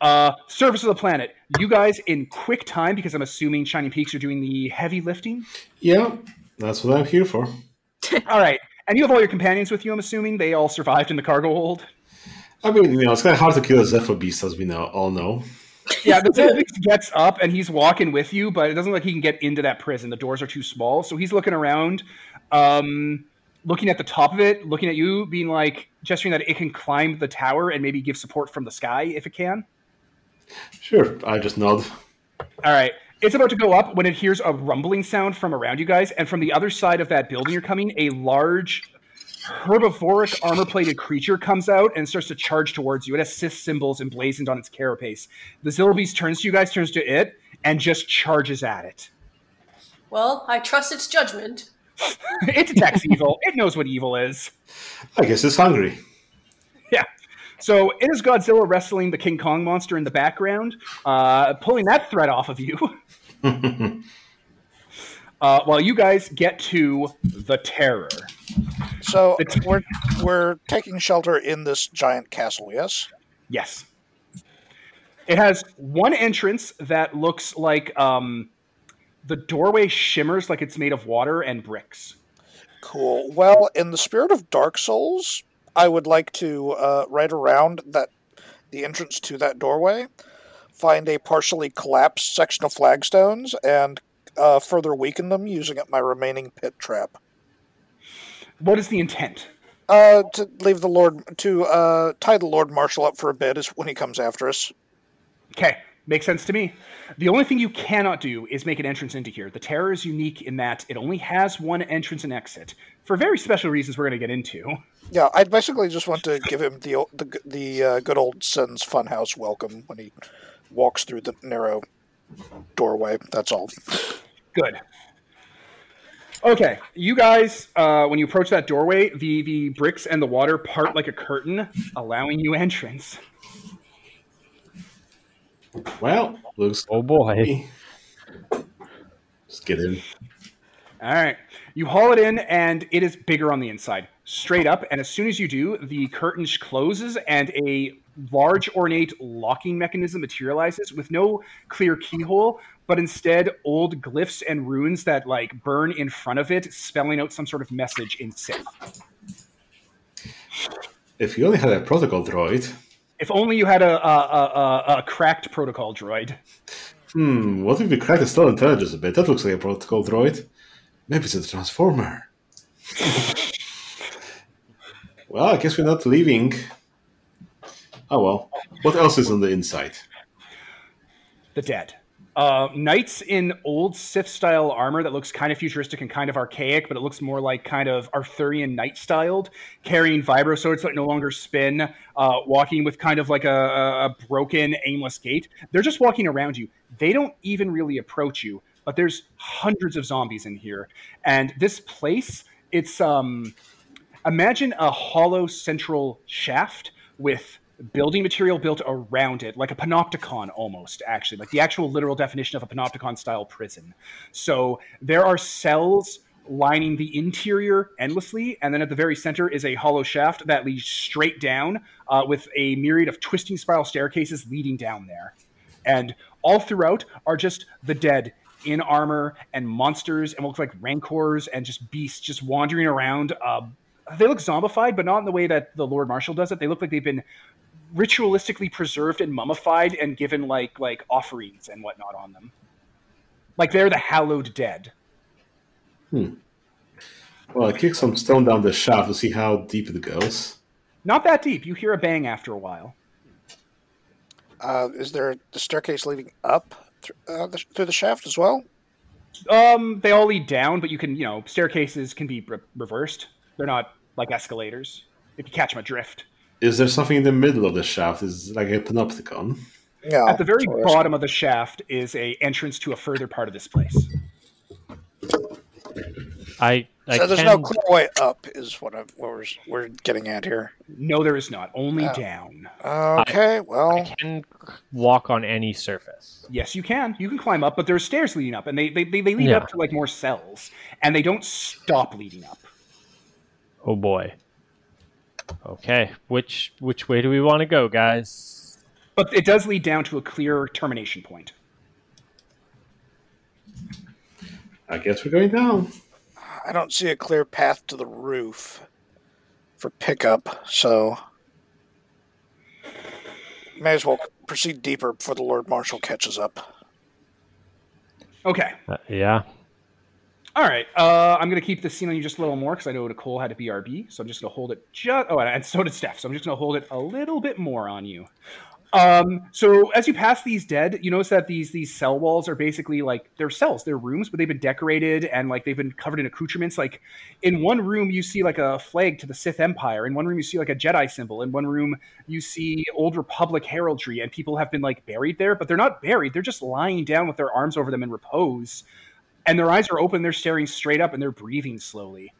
Uh, 0.00 0.32
surface 0.48 0.82
of 0.82 0.88
the 0.88 0.94
planet. 0.94 1.34
You 1.58 1.68
guys, 1.68 1.98
in 2.00 2.26
quick 2.26 2.64
time, 2.64 2.94
because 2.94 3.14
I'm 3.14 3.22
assuming 3.22 3.64
Shining 3.64 3.90
Peaks 3.90 4.14
are 4.14 4.18
doing 4.18 4.40
the 4.40 4.68
heavy 4.68 5.00
lifting. 5.00 5.44
Yeah, 5.80 6.16
that's 6.58 6.84
what 6.84 6.96
I'm 6.96 7.06
here 7.06 7.24
for. 7.24 7.46
All 8.28 8.38
right. 8.40 8.60
And 8.86 8.96
you 8.96 9.04
have 9.04 9.10
all 9.10 9.18
your 9.18 9.28
companions 9.28 9.70
with 9.70 9.84
you, 9.84 9.92
I'm 9.92 9.98
assuming. 9.98 10.38
They 10.38 10.54
all 10.54 10.68
survived 10.68 11.10
in 11.10 11.16
the 11.16 11.22
cargo 11.22 11.48
hold. 11.48 11.84
I 12.64 12.70
mean, 12.70 12.92
you 12.92 13.04
know, 13.04 13.12
it's 13.12 13.20
kind 13.22 13.34
of 13.34 13.38
hard 13.38 13.54
to 13.54 13.60
kill 13.60 13.80
a 13.80 13.84
Zephyr 13.84 14.14
Beast, 14.14 14.42
as 14.42 14.56
we 14.56 14.64
know, 14.64 14.84
all 14.84 15.10
know. 15.10 15.42
Yeah, 16.04 16.20
the 16.20 16.32
Zephyr 16.32 16.62
gets 16.82 17.10
up 17.14 17.38
and 17.42 17.52
he's 17.52 17.68
walking 17.70 18.12
with 18.12 18.32
you, 18.32 18.50
but 18.50 18.70
it 18.70 18.74
doesn't 18.74 18.90
look 18.90 19.02
like 19.02 19.04
he 19.04 19.12
can 19.12 19.20
get 19.20 19.42
into 19.42 19.60
that 19.62 19.78
prison. 19.78 20.08
The 20.08 20.16
doors 20.16 20.40
are 20.40 20.46
too 20.46 20.62
small. 20.62 21.02
So 21.02 21.16
he's 21.18 21.34
looking 21.34 21.52
around. 21.52 22.02
Um, 22.50 23.26
looking 23.64 23.88
at 23.88 23.98
the 23.98 24.04
top 24.04 24.32
of 24.32 24.40
it, 24.40 24.66
looking 24.66 24.88
at 24.88 24.96
you, 24.96 25.26
being 25.26 25.48
like 25.48 25.88
gesturing 26.02 26.32
that 26.32 26.48
it 26.48 26.56
can 26.56 26.70
climb 26.70 27.18
the 27.18 27.28
tower 27.28 27.70
and 27.70 27.82
maybe 27.82 28.00
give 28.00 28.16
support 28.16 28.52
from 28.52 28.64
the 28.64 28.70
sky 28.70 29.02
if 29.02 29.26
it 29.26 29.34
can. 29.34 29.64
Sure, 30.80 31.18
I 31.26 31.38
just 31.38 31.58
nod. 31.58 31.84
All 32.64 32.72
right. 32.72 32.92
It's 33.20 33.34
about 33.34 33.50
to 33.50 33.56
go 33.56 33.72
up 33.72 33.96
when 33.96 34.06
it 34.06 34.14
hears 34.14 34.40
a 34.40 34.52
rumbling 34.52 35.02
sound 35.02 35.36
from 35.36 35.52
around 35.52 35.80
you 35.80 35.84
guys, 35.84 36.12
and 36.12 36.28
from 36.28 36.38
the 36.38 36.52
other 36.52 36.70
side 36.70 37.00
of 37.00 37.08
that 37.08 37.28
building 37.28 37.52
you're 37.52 37.60
coming, 37.60 37.92
a 37.96 38.10
large 38.10 38.92
herbivoric 39.44 40.38
armor 40.42 40.64
plated 40.64 40.96
creature 40.96 41.36
comes 41.36 41.68
out 41.68 41.90
and 41.96 42.08
starts 42.08 42.28
to 42.28 42.34
charge 42.34 42.74
towards 42.74 43.08
you. 43.08 43.14
It 43.14 43.18
has 43.18 43.34
Sith 43.34 43.54
symbols 43.54 44.00
emblazoned 44.00 44.48
on 44.48 44.56
its 44.56 44.68
carapace. 44.68 45.26
The 45.64 45.70
Zillibeast 45.70 46.16
turns 46.16 46.42
to 46.42 46.48
you 46.48 46.52
guys, 46.52 46.72
turns 46.72 46.92
to 46.92 47.04
it, 47.04 47.34
and 47.64 47.80
just 47.80 48.08
charges 48.08 48.62
at 48.62 48.84
it. 48.84 49.10
Well, 50.10 50.44
I 50.48 50.60
trust 50.60 50.92
its 50.92 51.08
judgment. 51.08 51.70
it 52.42 52.66
detects 52.68 53.04
evil. 53.06 53.38
It 53.42 53.56
knows 53.56 53.76
what 53.76 53.86
evil 53.86 54.16
is. 54.16 54.50
I 55.16 55.24
guess 55.24 55.44
it's 55.44 55.56
hungry. 55.56 55.98
Yeah. 56.92 57.04
So 57.58 57.90
it 58.00 58.08
is 58.12 58.22
Godzilla 58.22 58.68
wrestling 58.68 59.10
the 59.10 59.18
King 59.18 59.36
Kong 59.38 59.64
monster 59.64 59.96
in 59.98 60.04
the 60.04 60.10
background, 60.10 60.76
uh, 61.04 61.54
pulling 61.54 61.84
that 61.86 62.08
threat 62.10 62.28
off 62.28 62.48
of 62.48 62.60
you. 62.60 62.76
uh, 65.40 65.60
while 65.64 65.80
you 65.80 65.94
guys 65.94 66.28
get 66.30 66.58
to 66.58 67.08
the 67.22 67.58
terror. 67.58 68.08
So 69.02 69.36
It's- 69.40 69.64
we're 69.66 69.82
we're 70.22 70.56
taking 70.68 70.98
shelter 70.98 71.36
in 71.38 71.64
this 71.64 71.86
giant 71.86 72.30
castle. 72.30 72.70
Yes. 72.72 73.08
Yes. 73.48 73.84
It 75.26 75.36
has 75.38 75.62
one 75.76 76.14
entrance 76.14 76.72
that 76.80 77.14
looks 77.14 77.56
like 77.56 77.98
um, 77.98 78.48
the 79.28 79.36
doorway 79.36 79.86
shimmers 79.86 80.50
like 80.50 80.62
it's 80.62 80.78
made 80.78 80.92
of 80.92 81.06
water 81.06 81.42
and 81.42 81.62
bricks. 81.62 82.16
Cool. 82.80 83.30
Well, 83.32 83.68
in 83.74 83.90
the 83.90 83.98
spirit 83.98 84.30
of 84.30 84.50
Dark 84.50 84.78
Souls, 84.78 85.42
I 85.76 85.86
would 85.86 86.06
like 86.06 86.32
to 86.32 86.72
uh, 86.72 87.04
right 87.08 87.30
around 87.30 87.82
that 87.86 88.08
the 88.70 88.84
entrance 88.84 89.20
to 89.20 89.38
that 89.38 89.58
doorway, 89.58 90.06
find 90.72 91.08
a 91.08 91.18
partially 91.18 91.70
collapsed 91.70 92.34
section 92.34 92.64
of 92.64 92.72
flagstones 92.72 93.54
and 93.64 94.00
uh, 94.36 94.58
further 94.58 94.94
weaken 94.94 95.28
them 95.28 95.46
using 95.46 95.78
up 95.78 95.88
my 95.90 95.98
remaining 95.98 96.50
pit 96.50 96.74
trap. 96.78 97.16
What 98.58 98.78
is 98.78 98.88
the 98.88 99.00
intent? 99.00 99.48
Uh, 99.88 100.22
to 100.34 100.48
leave 100.60 100.80
the 100.80 100.88
Lord 100.88 101.38
to 101.38 101.64
uh, 101.64 102.12
tie 102.20 102.36
the 102.38 102.46
Lord 102.46 102.70
Marshal 102.70 103.04
up 103.04 103.16
for 103.16 103.30
a 103.30 103.34
bit 103.34 103.56
is 103.56 103.68
when 103.68 103.88
he 103.88 103.94
comes 103.94 104.18
after 104.18 104.48
us. 104.48 104.70
Okay, 105.56 105.78
makes 106.08 106.26
sense 106.26 106.44
to 106.46 106.52
me. 106.52 106.72
The 107.18 107.28
only 107.28 107.44
thing 107.44 107.58
you 107.58 107.68
cannot 107.68 108.20
do 108.20 108.46
is 108.50 108.66
make 108.66 108.80
an 108.80 108.86
entrance 108.86 109.14
into 109.14 109.30
here. 109.30 109.50
The 109.50 109.60
terror 109.60 109.92
is 109.92 110.04
unique 110.04 110.42
in 110.42 110.56
that 110.56 110.84
it 110.88 110.96
only 110.96 111.18
has 111.18 111.60
one 111.60 111.82
entrance 111.82 112.24
and 112.24 112.32
exit 112.32 112.74
for 113.04 113.16
very 113.16 113.38
special 113.38 113.70
reasons 113.70 113.96
we're 113.96 114.08
going 114.08 114.18
to 114.20 114.26
get 114.26 114.30
into. 114.30 114.76
Yeah, 115.10 115.28
I 115.34 115.44
basically 115.44 115.88
just 115.88 116.08
want 116.08 116.24
to 116.24 116.40
give 116.40 116.60
him 116.60 116.80
the 116.80 117.04
the 117.12 117.40
the 117.44 117.82
uh, 117.82 118.00
good 118.00 118.18
old 118.18 118.42
Sen's 118.42 118.82
Funhouse 118.82 119.36
welcome 119.36 119.84
when 119.86 119.98
he 119.98 120.12
walks 120.70 121.04
through 121.04 121.20
the 121.20 121.34
narrow 121.42 121.82
doorway. 122.76 123.18
That's 123.30 123.52
all. 123.52 123.68
Good. 124.54 124.80
Okay, 126.44 126.78
you 126.94 127.16
guys, 127.16 127.66
uh, 127.74 128.06
when 128.06 128.20
you 128.20 128.24
approach 128.24 128.50
that 128.50 128.68
doorway, 128.68 129.08
the, 129.08 129.42
the 129.42 129.70
bricks 129.70 130.06
and 130.06 130.22
the 130.22 130.26
water 130.26 130.56
part 130.56 130.94
like 130.94 131.08
a 131.08 131.12
curtain, 131.12 131.68
allowing 131.96 132.38
you 132.38 132.54
entrance. 132.54 133.18
Well, 136.00 136.38
looks 136.56 136.86
Oh 136.90 137.02
boy. 137.02 137.66
Just 139.48 139.64
get 139.66 139.78
in. 139.78 140.00
All 141.00 141.14
right. 141.14 141.36
You 141.74 141.86
haul 141.86 142.12
it 142.12 142.18
in, 142.18 142.40
and 142.40 142.86
it 142.90 143.02
is 143.02 143.16
bigger 143.16 143.52
on 143.52 143.60
the 143.60 143.68
inside, 143.68 144.08
straight 144.24 144.66
up. 144.66 144.84
And 144.90 145.00
as 145.00 145.08
soon 145.08 145.28
as 145.28 145.38
you 145.38 145.46
do, 145.46 145.78
the 145.78 146.08
curtain 146.08 146.44
closes, 146.60 147.16
and 147.28 147.50
a 147.50 147.92
large, 148.32 148.68
ornate 148.70 149.12
locking 149.20 149.78
mechanism 149.78 150.20
materializes 150.20 150.92
with 150.92 151.10
no 151.10 151.40
clear 151.68 151.96
keyhole, 151.96 152.60
but 152.88 152.98
instead 152.98 153.50
old 153.64 154.02
glyphs 154.02 154.42
and 154.48 154.68
runes 154.68 155.04
that 155.04 155.26
like 155.26 155.62
burn 155.62 155.92
in 155.92 156.08
front 156.08 156.40
of 156.40 156.50
it, 156.50 156.72
spelling 156.72 157.20
out 157.20 157.32
some 157.32 157.46
sort 157.46 157.62
of 157.62 157.70
message 157.70 158.16
in 158.16 158.32
Sith. 158.32 158.66
If 161.18 161.38
you 161.38 161.46
only 161.46 161.58
had 161.58 161.72
a 161.72 161.80
protocol 161.80 162.24
droid, 162.24 162.72
If 163.20 163.30
only 163.30 163.56
you 163.56 163.66
had 163.66 163.82
a, 163.82 164.06
a, 164.06 164.10
a, 164.10 164.84
a, 164.98 165.02
cracked 165.02 165.50
protocol 165.50 165.92
droid. 165.94 166.36
hmm, 167.12 167.62
what 167.62 167.80
if 167.80 167.90
we 167.90 167.96
crack 167.96 168.20
the 168.20 168.26
stolen 168.26 168.54
intelligence 168.54 168.92
a 168.92 168.98
bit? 168.98 169.14
That 169.14 169.28
looks 169.28 169.44
like 169.44 169.54
a 169.54 169.58
protocol 169.58 170.04
droid. 170.04 170.46
Maybe 171.08 171.24
it's 171.24 171.34
a 171.34 171.46
transformer. 171.46 172.28
well, 175.28 175.46
I 175.46 175.56
guess 175.56 175.76
we're 175.76 175.84
not 175.84 176.06
leaving. 176.06 176.54
Oh 178.10 178.22
well. 178.22 178.50
What 178.82 178.94
else 178.94 179.18
is 179.18 179.30
on 179.30 179.40
the 179.40 179.48
inside? 179.48 179.96
the 181.58 181.62
dead. 181.62 181.97
Uh, 182.38 182.68
knights 182.76 183.20
in 183.20 183.52
old 183.64 183.96
Sith 183.96 184.28
style 184.28 184.70
armor 184.70 185.02
that 185.02 185.12
looks 185.12 185.32
kind 185.32 185.50
of 185.50 185.58
futuristic 185.58 186.02
and 186.02 186.08
kind 186.08 186.30
of 186.30 186.36
archaic, 186.36 186.86
but 186.86 186.96
it 186.96 187.00
looks 187.00 187.20
more 187.20 187.40
like 187.40 187.64
kind 187.64 187.88
of 187.88 188.08
Arthurian 188.14 188.76
knight 188.76 188.96
styled, 188.96 189.50
carrying 189.82 190.22
vibro 190.22 190.56
swords 190.56 190.82
that 190.82 190.94
no 190.94 191.04
longer 191.04 191.32
spin, 191.32 191.80
uh, 191.80 192.38
walking 192.46 192.84
with 192.84 192.96
kind 192.96 193.18
of 193.18 193.28
like 193.28 193.42
a, 193.42 193.50
a, 193.50 194.16
broken, 194.28 194.76
aimless 194.86 195.18
gait. 195.18 195.48
They're 195.72 195.82
just 195.82 195.98
walking 195.98 196.28
around 196.28 196.56
you. 196.56 196.68
They 196.98 197.12
don't 197.12 197.34
even 197.42 197.72
really 197.72 197.98
approach 197.98 198.44
you, 198.44 198.62
but 198.84 198.94
there's 198.94 199.22
hundreds 199.34 199.96
of 199.96 200.06
zombies 200.06 200.46
in 200.46 200.54
here. 200.54 200.88
And 201.24 201.52
this 201.58 201.80
place, 201.80 202.44
it's 202.70 203.00
um, 203.00 203.52
imagine 204.24 204.76
a 204.78 204.92
hollow 204.92 205.48
central 205.48 206.20
shaft 206.26 206.92
with 207.18 207.58
building 207.92 208.22
material 208.22 208.58
built 208.58 208.80
around 208.86 209.42
it, 209.42 209.56
like 209.56 209.70
a 209.70 209.74
panopticon 209.74 210.50
almost, 210.54 211.02
actually, 211.06 211.38
like 211.38 211.50
the 211.50 211.60
actual 211.60 211.90
literal 211.90 212.14
definition 212.14 212.56
of 212.56 212.62
a 212.62 212.66
panopticon 212.66 213.16
style 213.16 213.44
prison. 213.44 213.94
So 214.32 214.80
there 215.00 215.24
are 215.24 215.38
cells 215.38 216.20
lining 216.48 216.96
the 216.96 217.16
interior 217.16 217.90
endlessly, 217.98 218.58
and 218.62 218.72
then 218.72 218.82
at 218.82 218.88
the 218.88 218.94
very 218.94 219.14
center 219.14 219.48
is 219.48 219.64
a 219.64 219.74
hollow 219.74 220.02
shaft 220.02 220.46
that 220.46 220.64
leads 220.64 220.84
straight 220.84 221.40
down 221.40 221.80
uh, 222.08 222.22
with 222.26 222.48
a 222.56 222.74
myriad 222.76 223.08
of 223.08 223.20
twisting 223.20 223.56
spiral 223.56 223.84
staircases 223.84 224.46
leading 224.50 224.76
down 224.76 225.06
there. 225.06 225.34
And 225.84 226.14
all 226.42 226.60
throughout 226.60 227.04
are 227.26 227.36
just 227.36 227.66
the 227.82 227.94
dead 227.94 228.32
in 228.64 228.80
armor 228.80 229.34
and 229.52 229.68
monsters 229.68 230.34
and 230.34 230.44
look 230.44 230.58
like 230.58 230.72
rancors 230.80 231.46
and 231.48 231.64
just 231.64 231.90
beasts 231.90 232.20
just 232.20 232.42
wandering 232.42 232.86
around. 232.86 233.32
Uh, 233.44 233.62
they 234.16 234.26
look 234.26 234.38
zombified, 234.38 234.96
but 234.96 235.04
not 235.04 235.18
in 235.18 235.24
the 235.24 235.32
way 235.32 235.46
that 235.46 235.76
the 235.76 235.86
Lord 235.86 236.08
Marshal 236.08 236.34
does 236.34 236.50
it. 236.50 236.58
They 236.58 236.66
look 236.66 236.80
like 236.80 236.90
they've 236.90 237.04
been 237.04 237.22
ritualistically 237.94 238.70
preserved 238.70 239.20
and 239.20 239.32
mummified 239.32 239.94
and 239.94 240.16
given 240.16 240.46
like 240.46 240.78
like 240.78 241.04
offerings 241.08 241.68
and 241.68 241.82
whatnot 241.82 242.14
on 242.14 242.32
them. 242.32 242.52
Like 243.56 243.72
they're 243.72 243.90
the 243.90 243.98
hallowed 243.98 244.54
dead. 244.54 244.92
Hmm. 246.10 246.34
Well, 247.54 247.68
I 247.68 247.72
kick 247.72 247.94
some 247.94 248.16
stone 248.16 248.44
down 248.44 248.62
the 248.62 248.72
shaft 248.72 249.08
to 249.08 249.14
see 249.14 249.30
how 249.30 249.58
deep 249.62 249.88
it 249.88 250.00
goes. 250.00 250.58
Not 251.04 251.24
that 251.24 251.42
deep. 251.42 251.64
You 251.64 251.74
hear 251.74 251.92
a 251.94 251.98
bang 251.98 252.26
after 252.26 252.52
a 252.52 252.58
while. 252.58 252.94
Uh, 254.60 254.88
is 254.94 255.12
there 255.12 255.36
the 255.52 255.58
staircase 255.58 256.04
leading 256.04 256.32
up 256.44 256.74
th- 257.00 257.16
uh, 257.28 257.46
the, 257.46 257.58
through 257.74 257.86
the 257.86 257.92
shaft 257.92 258.26
as 258.26 258.36
well? 258.36 258.64
Um, 259.48 260.00
they 260.00 260.10
all 260.10 260.26
lead 260.26 260.46
down, 260.46 260.80
but 260.80 260.90
you 260.90 260.98
can, 260.98 261.14
you 261.16 261.24
know, 261.24 261.42
staircases 261.46 262.12
can 262.12 262.26
be 262.26 262.40
re- 262.40 262.58
reversed. 262.76 263.28
They're 263.56 263.66
not 263.66 263.94
like 264.16 264.30
escalators. 264.30 265.04
If 265.36 265.46
you 265.46 265.52
catch 265.52 265.72
them 265.72 265.80
adrift. 265.80 266.24
Is 266.60 266.78
there 266.78 266.88
something 266.88 267.16
in 267.16 267.22
the 267.22 267.32
middle 267.32 267.66
of 267.66 267.74
the 267.74 267.82
shaft? 267.82 268.22
Is 268.22 268.50
it 268.50 268.56
like 268.56 268.68
a 268.68 268.80
panopticon? 268.80 269.58
Yeah. 270.04 270.26
At 270.28 270.38
the 270.38 270.44
very 270.44 270.64
that's 270.64 270.68
what 270.68 270.80
I 270.80 270.84
was- 270.84 270.94
bottom 270.94 271.14
of 271.14 271.20
the 271.20 271.28
shaft 271.28 271.82
is 271.88 272.14
a 272.14 272.34
entrance 272.40 272.78
to 272.80 272.92
a 272.92 272.96
further 272.96 273.26
part 273.28 273.48
of 273.48 273.54
this 273.54 273.68
place. 273.68 274.08
I, 276.60 276.88
I 277.06 277.18
So 277.18 277.26
there's 277.28 277.38
can, 277.40 277.46
no 277.46 277.58
clear 277.60 277.78
way 277.88 278.08
up, 278.20 278.46
is 278.54 278.80
what, 278.82 278.94
I, 278.94 279.00
what 279.16 279.30
we're, 279.30 279.44
we're 279.68 279.88
getting 280.02 280.26
at 280.28 280.44
here. 280.44 280.72
No, 280.88 281.22
there 281.22 281.36
is 281.36 281.50
not. 281.50 281.70
Only 281.74 282.08
Oh. 282.08 282.14
down. 282.14 282.68
Okay, 282.84 283.60
well, 283.60 283.98
I 283.98 284.14
can 284.18 284.44
walk 284.92 285.30
on 285.30 285.44
any 285.44 285.72
surface. 285.72 286.46
Yes, 286.50 286.74
you 286.74 286.82
can. 286.82 287.14
You 287.20 287.28
can 287.28 287.38
climb 287.38 287.62
up, 287.62 287.76
but 287.76 287.86
there's 287.86 288.04
stairs 288.04 288.34
leading 288.34 288.54
up, 288.54 288.66
and 288.66 288.76
they 288.76 288.88
they, 288.90 289.04
they, 289.04 289.20
they 289.20 289.34
lead 289.36 289.50
Yeah. 289.50 289.58
up 289.58 289.68
to 289.68 289.76
like 289.76 289.92
more 289.92 290.06
cells, 290.08 290.70
and 291.02 291.14
they 291.14 291.22
don't 291.22 291.44
stop 291.44 292.14
leading 292.16 292.44
up. 292.44 292.58
Oh 293.84 293.94
boy. 293.96 294.34
Okay, 295.66 296.12
which 296.28 296.72
which 296.80 297.08
way 297.08 297.22
do 297.22 297.30
we 297.30 297.40
want 297.40 297.60
to 297.60 297.66
go, 297.66 297.88
guys? 297.88 298.78
But 299.14 299.32
it 299.34 299.44
does 299.44 299.66
lead 299.66 299.82
down 299.82 300.04
to 300.04 300.18
a 300.18 300.22
clear 300.22 300.68
termination 300.68 301.22
point. 301.22 301.52
I 304.88 304.98
guess 304.98 305.24
we're 305.24 305.30
going 305.30 305.50
down. 305.50 305.92
I 306.66 306.72
don't 306.72 306.92
see 306.92 307.08
a 307.08 307.16
clear 307.16 307.44
path 307.44 307.86
to 307.88 307.96
the 307.96 308.06
roof 308.06 308.86
for 309.76 309.90
pickup, 309.90 310.64
so 310.66 311.18
may 313.80 313.94
as 313.94 314.04
well 314.04 314.18
proceed 314.46 314.82
deeper 314.82 315.12
before 315.12 315.34
the 315.34 315.42
Lord 315.42 315.68
Marshal 315.68 315.98
catches 315.98 316.38
up. 316.38 316.74
Okay. 318.44 318.72
Uh, 318.88 318.96
yeah. 319.08 319.42
All 320.58 320.64
right. 320.64 320.88
Uh, 320.96 321.36
I'm 321.38 321.48
going 321.48 321.60
to 321.60 321.64
keep 321.64 321.82
the 321.82 321.88
scene 321.88 322.08
on 322.08 322.16
you 322.16 322.20
just 322.20 322.38
a 322.38 322.40
little 322.40 322.56
more 322.56 322.74
because 322.74 322.88
I 322.88 322.90
know 322.90 323.06
Nicole 323.06 323.38
had 323.38 323.52
a 323.52 323.54
BRB, 323.54 324.12
so 324.12 324.20
I'm 324.20 324.26
just 324.26 324.40
going 324.40 324.50
to 324.50 324.54
hold 324.56 324.72
it 324.72 324.92
just. 324.92 325.28
Oh, 325.30 325.38
and 325.38 325.64
so 325.64 325.84
did 325.84 325.94
Steph, 325.94 326.18
so 326.18 326.28
I'm 326.28 326.32
just 326.32 326.44
going 326.44 326.56
to 326.56 326.58
hold 326.58 326.74
it 326.74 326.88
a 326.90 326.98
little 326.98 327.40
bit 327.40 327.60
more 327.60 327.88
on 327.88 328.04
you. 328.04 328.26
Um, 328.92 329.42
so 329.52 329.90
as 329.90 330.08
you 330.08 330.14
pass 330.14 330.42
these 330.42 330.66
dead, 330.66 330.98
you 331.00 331.12
notice 331.12 331.28
that 331.28 331.46
these 331.46 331.70
these 331.70 331.94
cell 331.94 332.18
walls 332.18 332.48
are 332.48 332.56
basically 332.56 333.02
like 333.02 333.30
they're 333.36 333.50
cells, 333.50 333.84
they're 333.84 333.98
rooms, 333.98 334.30
but 334.30 334.38
they've 334.38 334.48
been 334.48 334.58
decorated 334.58 335.26
and 335.26 335.48
like 335.48 335.64
they've 335.64 335.76
been 335.76 335.92
covered 335.92 336.18
in 336.18 336.26
accoutrements. 336.26 336.76
Like 336.76 337.02
in 337.42 337.62
one 337.62 337.80
room, 337.80 338.10
you 338.10 338.22
see 338.22 338.42
like 338.42 338.58
a 338.58 338.80
flag 338.80 339.20
to 339.20 339.26
the 339.26 339.34
Sith 339.34 339.60
Empire. 339.60 340.08
In 340.08 340.14
one 340.14 340.26
room, 340.26 340.38
you 340.38 340.42
see 340.42 340.58
like 340.58 340.70
a 340.70 340.74
Jedi 340.74 341.08
symbol. 341.08 341.42
In 341.42 341.52
one 341.52 341.68
room, 341.68 341.94
you 342.26 342.40
see 342.40 342.84
Old 342.96 343.16
Republic 343.16 343.64
heraldry, 343.64 344.20
and 344.20 344.32
people 344.32 344.56
have 344.56 344.72
been 344.72 344.80
like 344.80 345.06
buried 345.06 345.38
there, 345.38 345.54
but 345.54 345.68
they're 345.68 345.76
not 345.76 346.02
buried. 346.02 346.32
They're 346.32 346.42
just 346.42 346.62
lying 346.62 347.04
down 347.04 347.28
with 347.28 347.36
their 347.36 347.52
arms 347.52 347.76
over 347.76 347.92
them 347.92 348.02
in 348.02 348.10
repose, 348.10 348.82
and 349.48 349.58
their 349.58 349.70
eyes 349.70 349.88
are 349.88 349.98
open. 349.98 350.22
They're 350.22 350.32
staring 350.32 350.66
straight 350.66 351.00
up, 351.00 351.14
and 351.14 351.22
they're 351.22 351.32
breathing 351.32 351.78
slowly. 351.80 352.32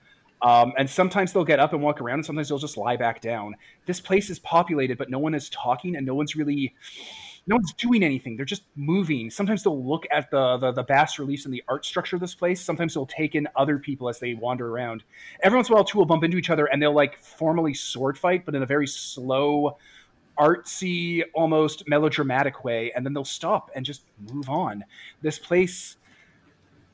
Um, 0.43 0.72
and 0.78 0.89
sometimes 0.89 1.32
they'll 1.32 1.44
get 1.44 1.59
up 1.59 1.72
and 1.72 1.82
walk 1.82 2.01
around, 2.01 2.18
and 2.18 2.26
sometimes 2.26 2.48
they'll 2.48 2.59
just 2.59 2.76
lie 2.76 2.97
back 2.97 3.20
down. 3.20 3.56
This 3.86 4.01
place 4.01 4.30
is 4.30 4.39
populated, 4.39 4.98
but 4.98 5.10
no 5.10 5.18
one 5.18 5.35
is 5.35 5.48
talking, 5.48 5.97
and 5.97 6.06
no 6.06 6.14
one's 6.14 6.36
really, 6.36 6.74
no 7.47 7.56
one's 7.56 7.72
doing 7.72 8.02
anything. 8.05 8.36
They're 8.36 8.47
just 8.47 8.62
moving. 8.76 9.30
Sometimes 9.30 9.64
they'll 9.64 9.85
look 9.85 10.06
at 10.12 10.30
the 10.30 10.59
the, 10.59 10.72
the 10.72 10.82
bas 10.85 11.18
reliefs 11.18 11.44
and 11.44 11.52
the 11.52 11.64
art 11.66 11.85
structure 11.85 12.14
of 12.14 12.20
this 12.20 12.35
place. 12.35 12.60
Sometimes 12.60 12.94
they'll 12.94 13.06
take 13.06 13.35
in 13.35 13.48
other 13.56 13.78
people 13.78 14.09
as 14.09 14.20
they 14.20 14.35
wander 14.35 14.68
around. 14.68 15.02
Every 15.43 15.56
once 15.56 15.68
in 15.68 15.72
a 15.72 15.76
while, 15.76 15.85
two 15.85 15.98
will 15.98 16.06
bump 16.06 16.22
into 16.22 16.36
each 16.36 16.51
other, 16.51 16.66
and 16.66 16.80
they'll 16.80 16.94
like 16.94 17.20
formally 17.20 17.74
sword 17.74 18.16
fight, 18.16 18.44
but 18.44 18.55
in 18.55 18.62
a 18.62 18.66
very 18.66 18.86
slow, 18.86 19.76
artsy, 20.39 21.24
almost 21.35 21.89
melodramatic 21.89 22.64
way, 22.64 22.93
and 22.94 23.05
then 23.05 23.12
they'll 23.12 23.24
stop 23.24 23.70
and 23.74 23.85
just 23.85 24.02
move 24.32 24.48
on. 24.48 24.85
This 25.20 25.39
place 25.39 25.97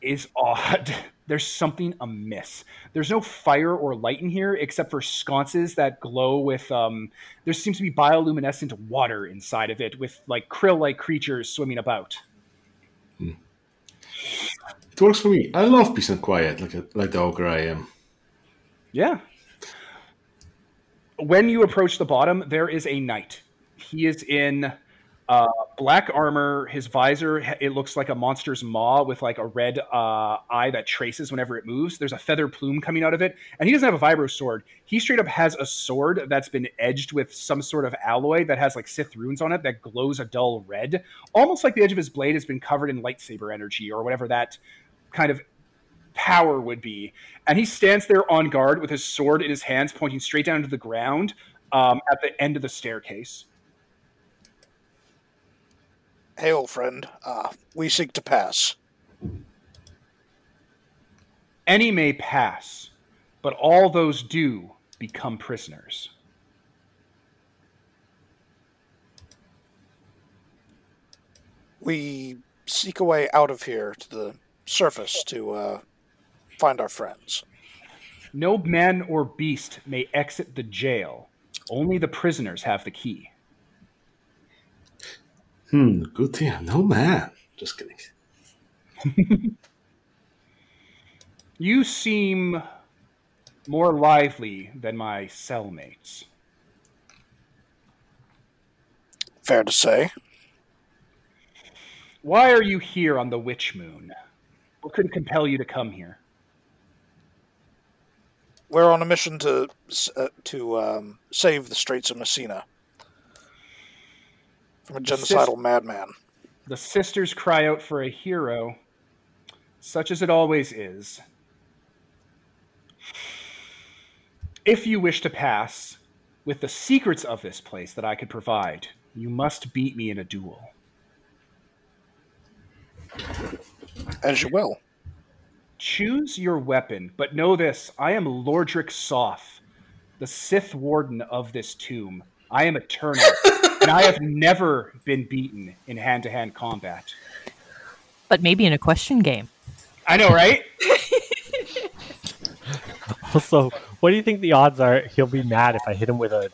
is 0.05 0.29
odd. 0.37 0.95
There's 1.27 1.47
something 1.47 1.95
amiss. 2.03 2.65
There's 2.93 3.09
no 3.09 3.19
fire 3.19 3.75
or 3.75 3.95
light 3.95 4.21
in 4.21 4.29
here 4.29 4.55
except 4.55 4.91
for 4.91 5.01
sconces 5.01 5.75
that 5.77 5.99
glow 6.01 6.39
with. 6.39 6.71
Um, 6.71 7.11
there 7.47 7.55
seems 7.55 7.79
to 7.79 7.83
be 7.83 7.91
bioluminescent 7.91 8.79
water 8.89 9.25
inside 9.25 9.71
of 9.71 9.81
it 9.81 9.99
with 9.99 10.21
like 10.27 10.51
krill-like 10.51 10.99
creatures 10.99 11.49
swimming 11.49 11.79
about. 11.79 12.15
It 14.95 15.01
works 15.01 15.21
for 15.21 15.29
me. 15.29 15.51
I 15.55 15.65
love 15.65 15.95
peace 15.95 16.09
and 16.09 16.23
quiet, 16.23 16.61
like 16.61 16.75
a, 16.75 16.85
like 16.95 17.11
the 17.11 17.19
ogre 17.19 17.49
I 17.49 17.63
am. 17.63 17.89
Yeah. 18.93 19.19
When 21.19 21.49
you 21.49 21.63
approach 21.63 21.99
the 21.99 22.05
bottom, 22.05 22.45
there 22.47 22.69
is 22.69 22.87
a 22.87 23.01
knight. 23.01 23.43
He 23.77 24.07
is 24.07 24.23
in 24.23 24.73
uh, 25.29 25.49
black 25.79 26.11
armor. 26.13 26.67
His 26.67 26.87
visor, 26.87 27.39
it 27.61 27.71
looks 27.71 27.97
like 27.97 28.09
a 28.09 28.15
monster's 28.15 28.63
maw 28.63 29.03
with 29.05 29.23
like 29.23 29.39
a 29.39 29.47
red 29.47 29.79
uh, 29.79 30.39
eye 30.51 30.71
that 30.73 30.87
traces 30.87 31.31
whenever 31.31 31.57
it 31.57 31.67
moves. 31.67 31.99
There's 31.99 32.13
a 32.13 32.19
feather 32.19 32.49
plume 32.49 32.81
coming 32.81 33.03
out 33.03 33.15
of 33.15 33.23
it, 33.23 33.37
and 33.59 33.69
he 33.69 33.73
doesn't 33.73 33.91
have 33.91 34.01
a 34.01 34.05
vibro 34.05 34.31
sword. 34.31 34.65
He 34.85 34.99
straight 34.99 35.21
up 35.21 35.27
has 35.27 35.55
a 35.57 35.67
sword 35.67 36.27
that's 36.29 36.49
been 36.49 36.69
edged 36.79 37.13
with 37.13 37.35
some 37.35 37.63
sort 37.63 37.85
of 37.85 37.95
alloy 38.05 38.45
that 38.47 38.59
has 38.59 38.77
like 38.77 38.87
Sith 38.87 39.17
runes 39.17 39.41
on 39.41 39.53
it 39.53 39.63
that 39.63 39.81
glows 39.81 40.21
a 40.21 40.25
dull 40.25 40.65
red, 40.67 41.03
almost 41.35 41.65
like 41.65 41.75
the 41.75 41.83
edge 41.83 41.93
of 41.93 41.99
his 41.99 42.11
blade 42.11 42.35
has 42.35 42.45
been 42.45 42.61
covered 42.61 42.91
in 42.91 43.03
lightsaber 43.03 43.53
energy 43.53 43.91
or 43.91 44.03
whatever 44.03 44.29
that 44.29 44.59
kind 45.13 45.31
of 45.31 45.41
power 46.13 46.61
would 46.61 46.81
be. 46.81 47.13
And 47.47 47.59
he 47.59 47.65
stands 47.65 48.07
there 48.07 48.31
on 48.31 48.49
guard 48.51 48.81
with 48.81 48.91
his 48.91 49.05
sword 49.05 49.43
in 49.43 49.51
his 49.51 49.63
hands, 49.63 49.93
pointing 49.93 50.21
straight 50.21 50.47
down 50.47 50.63
to 50.63 50.69
the 50.69 50.77
ground 50.77 51.35
um, 51.73 52.01
at 52.11 52.21
the 52.21 52.41
end 52.41 52.57
of 52.57 52.63
the 52.63 52.69
staircase. 52.69 53.47
Hey, 56.37 56.51
old 56.51 56.69
friend. 56.69 57.07
Uh, 57.25 57.51
we 57.77 57.89
seek 57.89 58.13
to 58.15 58.23
pass. 58.23 58.75
Any 61.67 61.93
may 61.93 62.13
pass, 62.13 62.91
but 63.41 63.55
all 63.55 63.89
those 63.89 64.23
do 64.23 64.73
become 64.99 65.39
prisoners. 65.39 66.11
We 71.81 72.39
seek 72.67 72.99
a 72.99 73.05
way 73.05 73.29
out 73.33 73.51
of 73.51 73.63
here 73.63 73.95
to 74.01 74.11
the 74.11 74.35
surface 74.67 75.23
to 75.25 75.53
uh, 75.53 75.81
find 76.59 76.81
our 76.81 76.89
friends. 76.89 77.45
No 78.33 78.59
man 78.59 79.03
or 79.03 79.25
beast 79.25 79.79
may 79.87 80.09
exit 80.13 80.57
the 80.57 80.65
jail. 80.65 81.29
Only 81.71 81.99
the 81.99 82.09
prisoners 82.09 82.65
have 82.65 82.83
the 82.83 82.91
key. 82.91 83.31
Hmm, 85.71 86.03
good 86.15 86.35
thing 86.35 86.53
I'm 86.53 86.65
no 86.65 86.83
man. 86.83 87.31
Just 87.57 87.79
kidding. 87.79 89.57
You 91.59 91.85
seem 91.85 92.63
more 93.69 93.93
lively 93.93 94.71
than 94.75 94.97
my 94.97 95.27
cellmates. 95.27 96.25
Fair 99.45 99.63
to 99.63 99.73
say. 99.73 100.11
Why 102.23 102.53
are 102.53 102.63
you 102.63 102.79
here 102.79 103.19
on 103.19 103.31
the 103.31 103.39
Witch 103.39 103.75
Moon? 103.75 104.13
What 104.83 104.95
could 104.95 105.13
compel 105.13 105.47
you 105.47 105.59
to 105.59 105.65
come 105.65 105.91
here? 105.93 106.19
We're 108.69 108.91
on 108.91 109.03
a 109.03 109.07
mission 109.07 109.39
to 109.41 109.69
uh, 110.17 110.29
to 110.45 110.79
um, 110.81 111.19
save 111.31 111.69
the 111.69 111.75
Straits 111.75 112.11
of 112.11 112.17
Messina 112.17 112.65
from 114.85 114.97
a 114.97 115.01
genocidal 115.01 115.59
madman. 115.59 116.09
The 116.67 116.77
sisters 116.77 117.35
cry 117.35 117.67
out 117.67 117.83
for 117.83 118.03
a 118.03 118.09
hero, 118.09 118.77
such 119.81 120.11
as 120.11 120.23
it 120.23 120.31
always 120.31 120.73
is. 120.73 121.21
If 124.65 124.87
you 124.87 125.01
wish 125.01 125.21
to 125.23 125.31
pass 125.31 125.99
with 126.45 126.61
the 126.61 126.69
secrets 126.69 127.25
of 127.25 127.43
this 127.43 127.61
place 127.61 127.93
that 127.95 128.05
I 128.05 128.15
could 128.15 128.31
provide, 128.31 128.89
you 129.15 129.29
must 129.29 129.73
beat 129.73 129.97
me 129.97 130.11
in 130.11 130.19
a 130.19 130.25
duel. 130.25 130.61
As 134.23 134.43
you 134.43 134.49
will. 134.51 134.81
Choose 135.79 136.39
your 136.39 136.59
weapon, 136.59 137.13
but 137.17 137.35
know 137.35 137.57
this 137.57 137.93
I 137.99 138.13
am 138.13 138.25
Lordric 138.25 138.91
Soth, 138.91 139.61
the 140.19 140.27
Sith 140.27 140.75
Warden 140.75 141.21
of 141.23 141.53
this 141.53 141.75
tomb. 141.75 142.25
I 142.51 142.65
am 142.65 142.77
eternal, 142.77 143.23
and 143.85 143.91
I 143.91 144.03
have 144.03 144.21
never 144.21 144.93
been 145.05 145.27
beaten 145.29 145.75
in 145.87 145.97
hand 145.97 146.23
to 146.25 146.31
hand 146.31 146.55
combat. 146.55 147.05
But 148.29 148.43
maybe 148.43 148.65
in 148.65 148.73
a 148.73 148.79
question 148.79 149.21
game. 149.21 149.49
I 150.07 150.17
know, 150.17 150.29
right? 150.29 150.63
Also, 153.35 153.71
what 153.99 154.11
do 154.11 154.17
you 154.17 154.23
think 154.23 154.41
the 154.41 154.53
odds 154.53 154.79
are 154.79 155.01
he'll 155.09 155.27
be 155.27 155.43
mad 155.43 155.75
if 155.75 155.83
I 155.89 155.95
hit 155.95 156.09
him 156.09 156.19
with 156.19 156.33
a, 156.33 156.51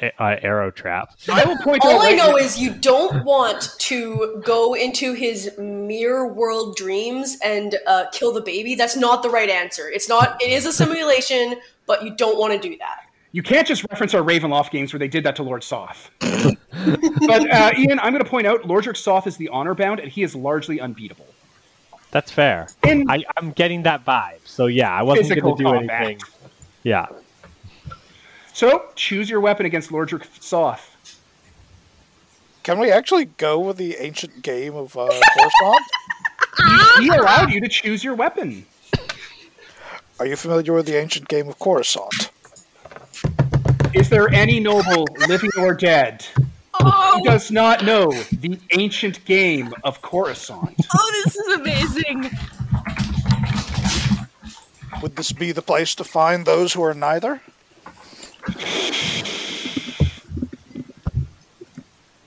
a, 0.00 0.10
a 0.18 0.42
arrow 0.42 0.70
trap? 0.70 1.10
I 1.30 1.44
will 1.44 1.58
point 1.58 1.84
All 1.84 1.92
out 1.92 2.00
I 2.00 2.04
right 2.08 2.16
know 2.16 2.30
now- 2.30 2.36
is 2.36 2.58
you 2.58 2.72
don't 2.72 3.24
want 3.24 3.74
to 3.80 4.42
go 4.44 4.72
into 4.74 5.12
his 5.12 5.50
mere 5.58 6.26
world 6.26 6.76
dreams 6.76 7.36
and 7.44 7.76
uh, 7.86 8.06
kill 8.10 8.32
the 8.32 8.40
baby. 8.40 8.74
That's 8.74 8.96
not 8.96 9.22
the 9.22 9.28
right 9.28 9.50
answer. 9.50 9.88
It's 9.88 10.08
not. 10.08 10.40
It 10.42 10.50
is 10.50 10.64
a 10.64 10.72
simulation, 10.72 11.56
but 11.86 12.02
you 12.02 12.16
don't 12.16 12.38
want 12.38 12.54
to 12.60 12.68
do 12.70 12.74
that. 12.78 13.00
You 13.32 13.42
can't 13.42 13.66
just 13.66 13.84
reference 13.90 14.14
our 14.14 14.22
Ravenloft 14.22 14.70
games 14.70 14.92
where 14.94 15.00
they 15.00 15.08
did 15.08 15.24
that 15.24 15.36
to 15.36 15.42
Lord 15.42 15.62
Soth. 15.62 16.10
but 17.26 17.50
uh, 17.50 17.72
Ian, 17.76 17.98
I'm 18.00 18.12
going 18.12 18.24
to 18.24 18.28
point 18.28 18.46
out 18.46 18.62
Lordric 18.62 18.96
Soth 18.96 19.26
is 19.26 19.36
the 19.36 19.48
honor 19.48 19.74
bound, 19.74 20.00
and 20.00 20.10
he 20.10 20.22
is 20.22 20.34
largely 20.34 20.80
unbeatable. 20.80 21.26
That's 22.10 22.30
fair. 22.30 22.68
In 22.86 23.10
I, 23.10 23.24
I'm 23.36 23.52
getting 23.52 23.82
that 23.82 24.04
vibe. 24.04 24.38
So 24.44 24.66
yeah, 24.66 24.92
I 24.92 25.02
wasn't 25.02 25.28
Physical 25.28 25.54
going 25.54 25.56
to 25.56 25.62
do 25.64 25.78
combat. 25.88 26.02
anything. 26.02 26.20
Yeah. 26.82 27.06
so, 28.52 28.86
choose 28.94 29.28
your 29.28 29.40
weapon 29.40 29.66
against 29.66 29.90
Lordric 29.90 30.24
Soth. 30.40 30.90
Can 32.62 32.78
we 32.78 32.90
actually 32.90 33.26
go 33.26 33.60
with 33.60 33.76
the 33.76 33.96
ancient 33.96 34.42
game 34.42 34.74
of 34.74 34.96
uh, 34.96 35.08
Coruscant? 35.08 35.84
He 37.00 37.08
allowed 37.08 37.50
you 37.50 37.60
to 37.60 37.68
choose 37.68 38.04
your 38.04 38.14
weapon. 38.14 38.64
Are 40.20 40.26
you 40.26 40.36
familiar 40.36 40.72
with 40.72 40.86
the 40.86 40.96
ancient 40.96 41.26
game 41.26 41.48
of 41.48 41.58
Coruscant? 41.58 42.30
Is 43.92 44.08
there 44.08 44.28
any 44.28 44.60
noble, 44.60 45.06
living 45.28 45.50
or 45.58 45.74
dead, 45.74 46.24
Oh, 46.86 47.18
who 47.18 47.24
does 47.24 47.50
not 47.50 47.84
know 47.84 48.10
the 48.32 48.58
ancient 48.76 49.24
game 49.24 49.72
of 49.82 50.02
Coruscant? 50.02 50.74
oh, 50.94 51.22
this 51.24 51.36
is 51.36 51.54
amazing. 51.54 52.30
Would 55.02 55.16
this 55.16 55.32
be 55.32 55.52
the 55.52 55.62
place 55.62 55.94
to 55.96 56.04
find 56.04 56.46
those 56.46 56.72
who 56.72 56.82
are 56.82 56.94
neither? 56.94 57.40